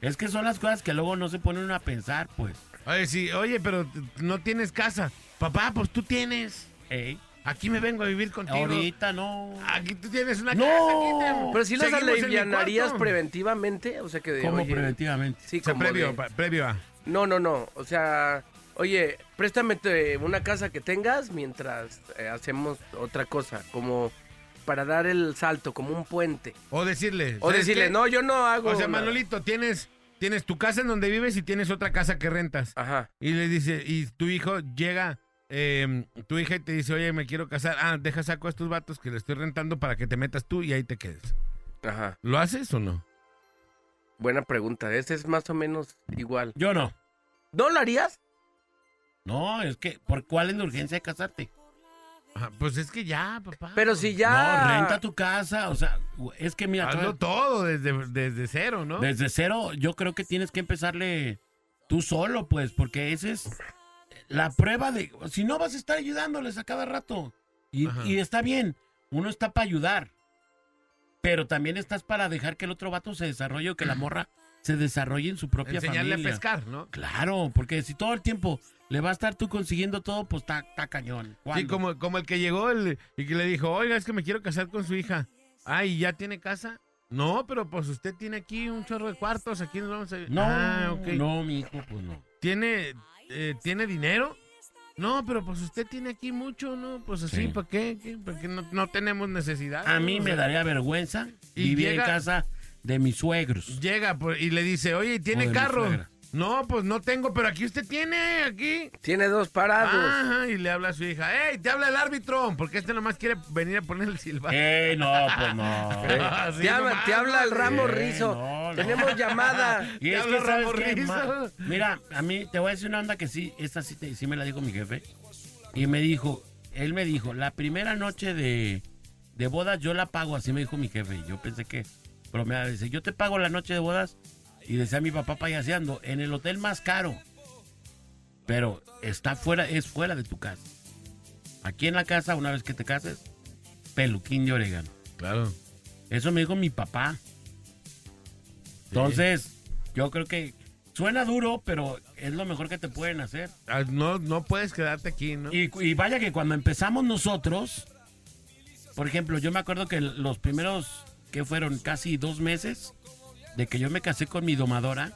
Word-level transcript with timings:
Es 0.00 0.16
que 0.16 0.28
son 0.28 0.44
las 0.44 0.58
cosas 0.58 0.82
que 0.82 0.92
luego 0.94 1.14
no 1.16 1.28
se 1.28 1.38
ponen 1.38 1.70
a 1.70 1.78
pensar, 1.78 2.28
pues. 2.36 2.56
Oye, 2.86 3.06
sí, 3.06 3.30
oye, 3.32 3.60
pero 3.60 3.86
no 4.18 4.40
tienes 4.40 4.72
casa. 4.72 5.12
Papá, 5.38 5.70
pues 5.74 5.90
tú 5.90 6.02
tienes. 6.02 6.66
Ey, 6.90 7.18
Aquí 7.44 7.70
me 7.70 7.80
vengo 7.80 8.04
a 8.04 8.06
vivir 8.06 8.30
contigo. 8.30 8.56
ahorita 8.56 9.12
no. 9.12 9.52
Aquí 9.66 9.96
tú 9.96 10.08
tienes 10.08 10.40
una 10.40 10.54
No. 10.54 10.64
casa. 10.64 10.92
Aquí 10.92 11.18
te- 11.18 11.52
Pero 11.52 11.64
si 11.64 11.76
las 11.76 11.92
alivianarías 11.92 12.92
preventivamente, 12.92 14.00
o 14.00 14.08
sea 14.08 14.20
que 14.20 14.30
de, 14.32 14.42
¿Cómo 14.42 14.62
oye, 14.62 14.72
preventivamente? 14.72 15.40
Sí, 15.44 15.58
O 15.58 15.64
sea, 15.64 15.72
como 15.74 15.84
previo, 15.84 16.12
de- 16.12 16.30
previo 16.36 16.68
a. 16.68 16.76
No, 17.06 17.26
no, 17.26 17.38
no. 17.40 17.68
O 17.74 17.84
sea, 17.84 18.44
oye, 18.74 19.18
préstame 19.36 19.78
una 20.20 20.42
casa 20.42 20.70
que 20.70 20.80
tengas 20.80 21.30
mientras 21.30 22.00
eh, 22.18 22.28
hacemos 22.28 22.78
otra 22.98 23.24
cosa, 23.24 23.62
como 23.72 24.12
para 24.64 24.84
dar 24.84 25.06
el 25.06 25.34
salto, 25.34 25.72
como 25.72 25.96
un 25.96 26.04
puente. 26.04 26.54
O 26.70 26.84
decirle. 26.84 27.38
O 27.40 27.48
¿sabes 27.48 27.66
decirle, 27.66 27.86
qué? 27.86 27.90
no, 27.90 28.06
yo 28.06 28.22
no 28.22 28.46
hago. 28.46 28.70
O 28.70 28.76
sea, 28.76 28.86
nada". 28.86 29.00
Manolito, 29.00 29.42
tienes, 29.42 29.88
tienes 30.18 30.44
tu 30.44 30.58
casa 30.58 30.80
en 30.80 30.88
donde 30.88 31.10
vives 31.10 31.36
y 31.36 31.42
tienes 31.42 31.70
otra 31.70 31.92
casa 31.92 32.18
que 32.18 32.30
rentas. 32.30 32.72
Ajá. 32.76 33.10
Y 33.20 33.32
le 33.32 33.48
dice, 33.48 33.82
y 33.84 34.06
tu 34.06 34.26
hijo 34.26 34.60
llega, 34.60 35.18
eh, 35.48 36.06
tu 36.26 36.38
hija 36.38 36.56
y 36.56 36.60
te 36.60 36.72
dice, 36.72 36.94
oye, 36.94 37.12
me 37.12 37.26
quiero 37.26 37.48
casar. 37.48 37.76
Ah, 37.80 37.98
deja 37.98 38.22
saco 38.22 38.46
a 38.46 38.50
estos 38.50 38.68
vatos 38.68 38.98
que 38.98 39.10
le 39.10 39.16
estoy 39.16 39.34
rentando 39.34 39.78
para 39.78 39.96
que 39.96 40.06
te 40.06 40.16
metas 40.16 40.44
tú 40.44 40.62
y 40.62 40.72
ahí 40.72 40.84
te 40.84 40.96
quedes. 40.96 41.34
Ajá. 41.82 42.18
¿Lo 42.22 42.38
haces 42.38 42.72
o 42.72 42.78
no? 42.78 43.04
Buena 44.22 44.42
pregunta. 44.42 44.94
Ese 44.94 45.14
es 45.14 45.26
más 45.26 45.48
o 45.50 45.54
menos 45.54 45.96
igual. 46.16 46.52
Yo 46.54 46.72
no. 46.72 46.92
¿No 47.52 47.68
lo 47.70 47.80
harías? 47.80 48.20
No, 49.24 49.62
es 49.62 49.76
que, 49.76 49.98
¿por 50.06 50.26
cuál 50.26 50.50
es 50.50 50.56
la 50.56 50.64
urgencia 50.64 50.96
de 50.96 51.02
casarte? 51.02 51.50
Ajá, 52.34 52.50
pues 52.58 52.76
es 52.76 52.90
que 52.90 53.04
ya, 53.04 53.42
papá. 53.44 53.72
Pero 53.74 53.94
si 53.94 54.14
ya. 54.14 54.64
No, 54.64 54.78
renta 54.78 55.00
tu 55.00 55.14
casa, 55.14 55.68
o 55.68 55.74
sea, 55.74 55.98
es 56.38 56.54
que 56.54 56.66
mira, 56.66 56.88
Hazlo 56.88 57.16
todo 57.16 57.64
desde, 57.64 58.06
desde 58.08 58.46
cero, 58.46 58.86
¿no? 58.86 59.00
desde 59.00 59.28
cero 59.28 59.72
yo 59.74 59.92
creo 59.94 60.14
que 60.14 60.24
tienes 60.24 60.50
que 60.50 60.60
empezarle 60.60 61.40
tú 61.88 62.00
solo, 62.00 62.48
pues, 62.48 62.72
porque 62.72 63.12
esa 63.12 63.28
es 63.28 63.50
la 64.28 64.50
prueba 64.50 64.92
de, 64.92 65.12
si 65.30 65.44
no 65.44 65.58
vas 65.58 65.74
a 65.74 65.76
estar 65.76 65.98
ayudándoles 65.98 66.56
a 66.56 66.64
cada 66.64 66.86
rato. 66.86 67.34
Y 67.70 68.18
está 68.18 68.42
bien, 68.42 68.76
uno 69.10 69.30
está 69.30 69.52
para 69.52 69.64
ayudar, 69.64 70.12
pero 71.22 71.46
también 71.46 71.78
estás 71.78 72.02
para 72.02 72.28
dejar 72.28 72.56
que 72.58 72.66
el 72.66 72.70
otro 72.70 72.90
vato 72.90 73.14
se 73.14 73.24
desarrolle 73.24 73.70
o 73.70 73.76
que 73.76 73.86
la 73.86 73.94
morra 73.94 74.28
se 74.60 74.76
desarrolle 74.76 75.30
en 75.30 75.38
su 75.38 75.48
propia 75.48 75.76
Enseñarle 75.76 76.12
familia. 76.12 76.28
a 76.28 76.30
pescar, 76.32 76.66
¿no? 76.66 76.86
Claro, 76.90 77.50
porque 77.54 77.80
si 77.82 77.94
todo 77.94 78.12
el 78.12 78.20
tiempo 78.22 78.60
le 78.90 79.00
va 79.00 79.08
a 79.08 79.12
estar 79.12 79.34
tú 79.34 79.48
consiguiendo 79.48 80.02
todo, 80.02 80.24
pues 80.28 80.42
está 80.42 80.62
cañón. 80.88 81.28
Sí, 81.30 81.36
¿Cuándo? 81.44 81.68
como, 81.72 81.98
como 81.98 82.18
el 82.18 82.26
que 82.26 82.38
llegó 82.38 82.70
el- 82.70 82.98
y 83.16 83.26
que 83.26 83.34
le 83.34 83.46
dijo, 83.46 83.70
oiga, 83.72 83.96
es 83.96 84.04
que 84.04 84.12
me 84.12 84.22
quiero 84.22 84.42
casar 84.42 84.68
con 84.68 84.84
su 84.84 84.94
hija. 84.94 85.28
Ay, 85.64 85.98
¿ya 85.98 86.12
tiene 86.12 86.38
casa? 86.40 86.78
No, 87.08 87.46
pero 87.46 87.68
pues 87.70 87.88
usted 87.88 88.14
tiene 88.14 88.38
aquí 88.38 88.68
un 88.68 88.84
chorro 88.84 89.06
de 89.08 89.14
cuartos, 89.14 89.60
aquí 89.60 89.80
nos 89.80 89.90
vamos 89.90 90.12
a... 90.12 90.18
No, 90.28 90.42
Ah, 90.44 90.96
no, 91.14 91.42
mi 91.44 91.60
hijo, 91.60 91.82
pues 91.88 92.02
no. 92.02 92.22
¿Tiene, 92.40 92.94
eh, 93.30 93.54
¿Tiene 93.62 93.86
dinero? 93.86 94.36
No, 94.96 95.24
pero 95.26 95.44
pues 95.44 95.60
usted 95.60 95.86
tiene 95.86 96.10
aquí 96.10 96.32
mucho, 96.32 96.76
¿no? 96.76 97.02
Pues 97.04 97.22
así, 97.22 97.36
Sí. 97.36 97.48
¿para 97.48 97.66
qué? 97.66 97.98
¿Qué? 98.02 98.18
Porque 98.22 98.46
no, 98.48 98.66
no 98.72 98.88
tenemos 98.88 99.28
necesidad. 99.28 99.86
A 99.86 99.98
¿no? 99.98 100.06
mí 100.06 100.18
O 100.20 100.22
me 100.22 100.30
sea, 100.30 100.36
daría 100.36 100.62
vergüenza 100.62 101.28
y 101.54 101.62
vivir 101.70 101.88
llega- 101.90 102.04
en 102.04 102.10
casa 102.10 102.46
de 102.82 102.98
mis 102.98 103.16
suegros. 103.16 103.80
Llega 103.80 104.18
por- 104.18 104.36
y 104.38 104.50
le 104.50 104.62
dice, 104.62 104.94
oye, 104.94 105.14
¿y 105.14 105.20
¿tiene 105.20 105.44
O 105.44 105.46
de 105.46 105.50
mi 105.50 105.54
carro? 105.54 105.86
suegra. 105.86 106.10
No, 106.32 106.66
pues 106.66 106.82
no 106.84 107.00
tengo, 107.02 107.34
pero 107.34 107.46
aquí 107.48 107.66
usted 107.66 107.86
tiene, 107.86 108.44
aquí. 108.44 108.90
Tiene 109.02 109.26
dos 109.28 109.50
parados. 109.50 109.92
Ajá, 109.94 110.46
y 110.48 110.56
le 110.56 110.70
habla 110.70 110.88
a 110.88 110.92
su 110.94 111.04
hija, 111.04 111.50
¡Ey, 111.50 111.58
te 111.58 111.68
habla 111.68 111.88
el 111.90 111.96
árbitro! 111.96 112.54
Porque 112.56 112.78
este 112.78 112.94
nomás 112.94 113.18
quiere 113.18 113.36
venir 113.50 113.76
a 113.76 113.82
poner 113.82 114.08
el 114.08 114.18
silbato. 114.18 114.54
Eh, 114.58 114.96
no, 114.98 115.12
pues 115.38 115.54
no. 115.54 115.90
Sí, 116.52 116.62
te, 116.62 116.70
habla- 116.70 116.88
nomás, 116.90 117.04
te 117.04 117.14
habla 117.14 117.44
el. 117.44 117.50
Ramo 117.50 117.84
Eh, 117.84 117.88
Rizo. 117.92 118.34
no, 118.34 118.70
no. 118.70 118.74
Tenemos 118.76 119.14
llamada. 119.16 119.86
Y 120.00 120.10
Te 120.10 120.14
es 120.14 120.22
habla 120.22 120.38
que, 120.38 120.44
¿sabes 120.46 120.66
Ramo 120.66 120.72
qué? 120.78 120.96
Ma- 121.02 121.50
Mira, 121.58 122.00
a 122.14 122.22
mí 122.22 122.46
te 122.50 122.58
voy 122.58 122.68
a 122.68 122.74
decir 122.74 122.88
una 122.88 123.00
onda 123.00 123.16
que 123.16 123.28
sí, 123.28 123.52
esta 123.58 123.82
sí, 123.82 123.94
te- 123.94 124.14
sí 124.14 124.26
me 124.26 124.36
la 124.36 124.44
dijo 124.44 124.60
mi 124.62 124.72
jefe. 124.72 125.02
Y 125.74 125.86
me 125.86 126.00
dijo, 126.00 126.42
él 126.72 126.94
me 126.94 127.04
dijo, 127.04 127.34
la 127.34 127.50
primera 127.50 127.94
noche 127.94 128.32
de, 128.32 128.82
de 129.34 129.46
bodas 129.48 129.78
yo 129.80 129.92
la 129.92 130.06
pago, 130.06 130.34
así 130.36 130.52
me 130.54 130.60
dijo 130.60 130.78
mi 130.78 130.88
jefe. 130.88 131.14
Y 131.16 131.28
Yo 131.28 131.42
pensé 131.42 131.66
que 131.66 131.84
bromeaba, 132.32 132.66
dice, 132.68 132.88
yo 132.88 133.02
te 133.02 133.12
pago 133.12 133.38
la 133.38 133.50
noche 133.50 133.74
de 133.74 133.80
bodas. 133.80 134.16
Y 134.66 134.76
decía 134.76 135.00
mi 135.00 135.10
papá 135.10 135.36
payaseando, 135.36 136.00
en 136.02 136.20
el 136.20 136.32
hotel 136.32 136.58
más 136.58 136.80
caro. 136.80 137.18
Pero 138.46 138.82
está 139.02 139.36
fuera, 139.36 139.68
es 139.68 139.86
fuera 139.86 140.14
de 140.14 140.24
tu 140.24 140.38
casa. 140.38 140.62
Aquí 141.62 141.86
en 141.86 141.94
la 141.94 142.04
casa, 142.04 142.34
una 142.36 142.50
vez 142.50 142.62
que 142.62 142.74
te 142.74 142.84
cases, 142.84 143.18
peluquín 143.94 144.44
de 144.46 144.52
orégano. 144.52 144.90
Claro. 145.16 145.52
Eso 146.10 146.32
me 146.32 146.40
dijo 146.40 146.56
mi 146.56 146.70
papá. 146.70 147.16
Entonces, 148.90 149.50
yo 149.94 150.10
creo 150.10 150.26
que 150.26 150.54
suena 150.92 151.24
duro, 151.24 151.62
pero 151.64 151.98
es 152.16 152.32
lo 152.32 152.44
mejor 152.44 152.68
que 152.68 152.78
te 152.78 152.88
pueden 152.88 153.20
hacer. 153.20 153.48
Ah, 153.66 153.84
No, 153.88 154.18
no 154.18 154.44
puedes 154.44 154.72
quedarte 154.72 155.08
aquí, 155.08 155.36
¿no? 155.36 155.52
Y, 155.52 155.70
y 155.80 155.94
vaya 155.94 156.18
que 156.18 156.32
cuando 156.32 156.54
empezamos 156.54 157.04
nosotros, 157.04 157.86
por 158.94 159.06
ejemplo, 159.06 159.38
yo 159.38 159.50
me 159.52 159.60
acuerdo 159.60 159.86
que 159.86 160.00
los 160.00 160.38
primeros, 160.38 161.04
que 161.30 161.44
fueron 161.44 161.78
casi 161.78 162.16
dos 162.18 162.40
meses, 162.40 162.92
de 163.56 163.66
que 163.66 163.78
yo 163.78 163.90
me 163.90 164.00
casé 164.00 164.26
con 164.26 164.44
mi 164.44 164.54
domadora, 164.54 165.12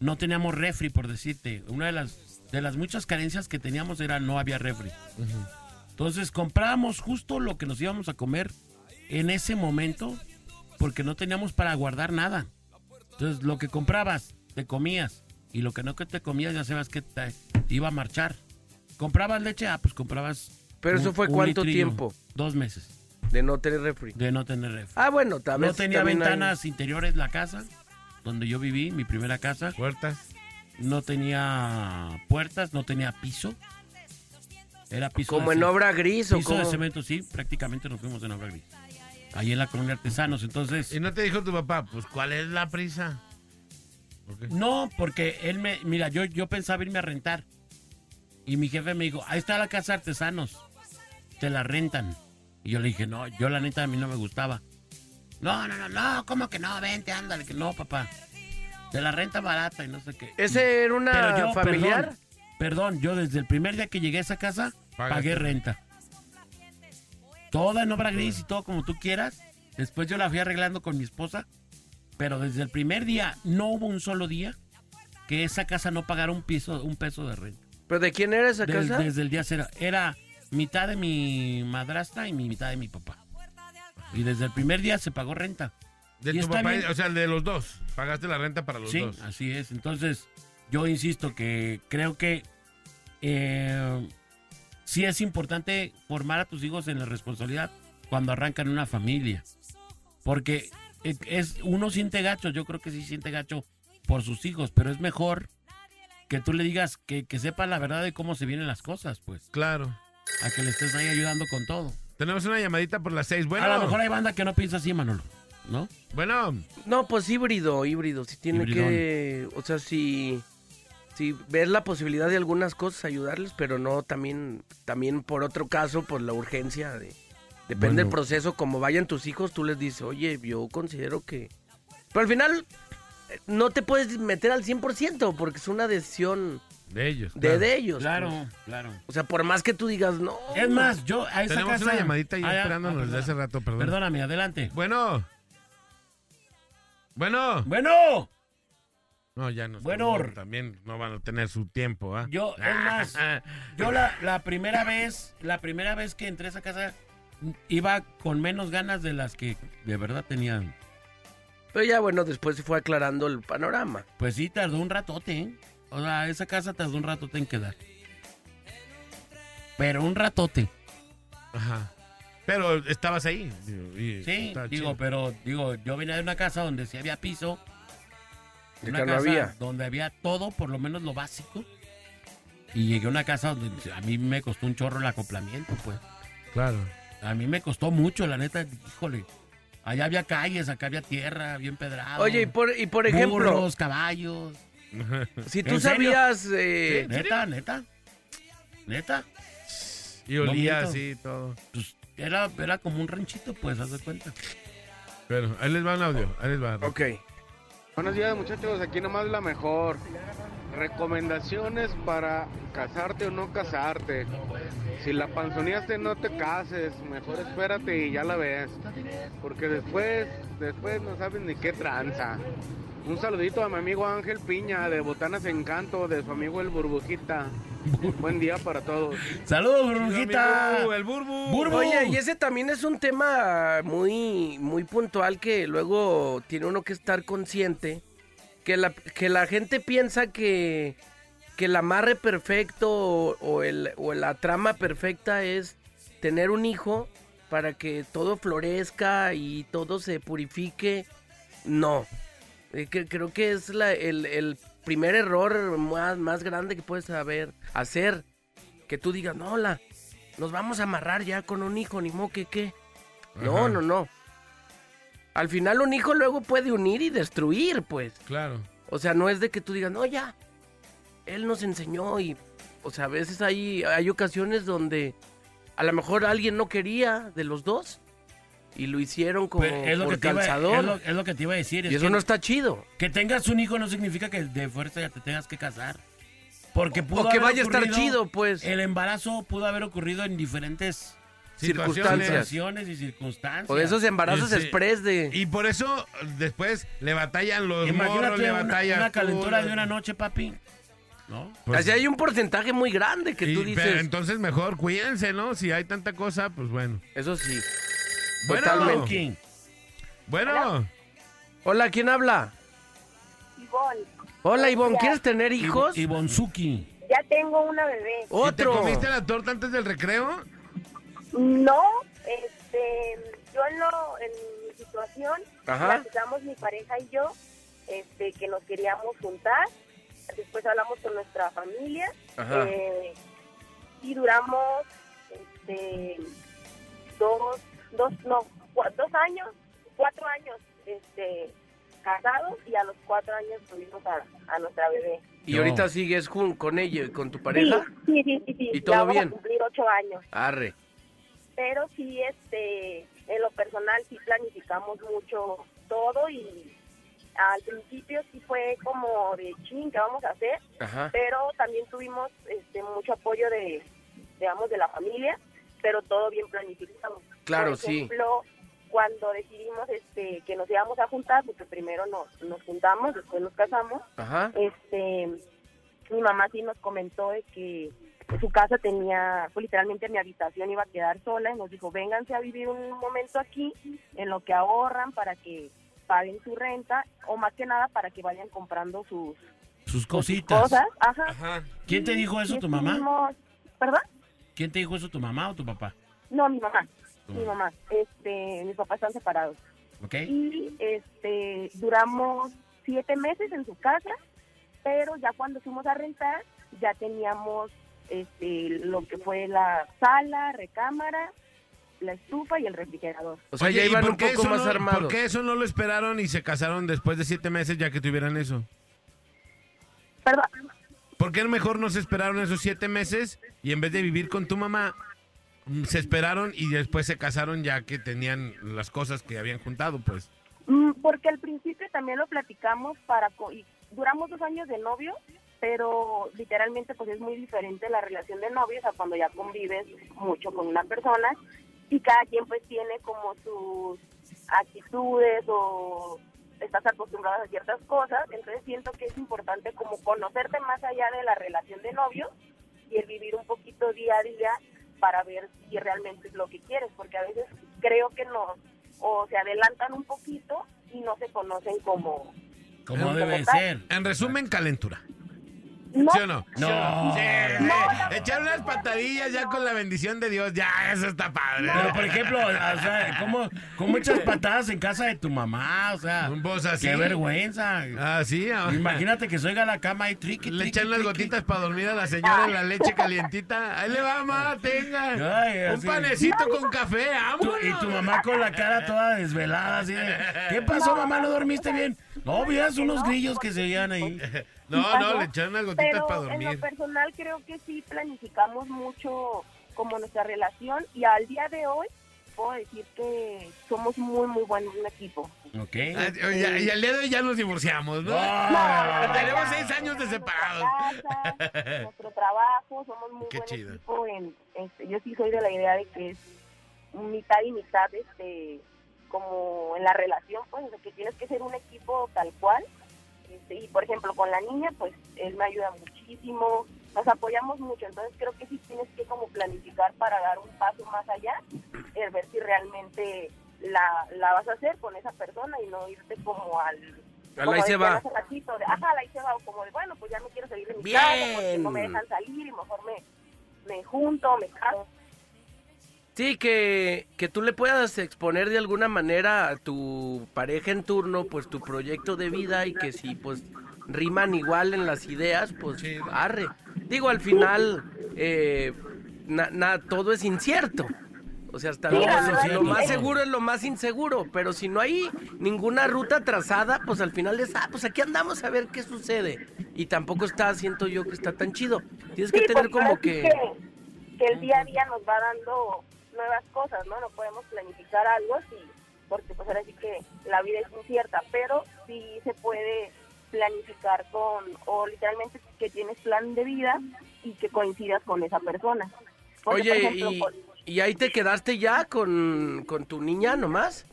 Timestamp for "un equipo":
504.74-505.22, 521.42-522.08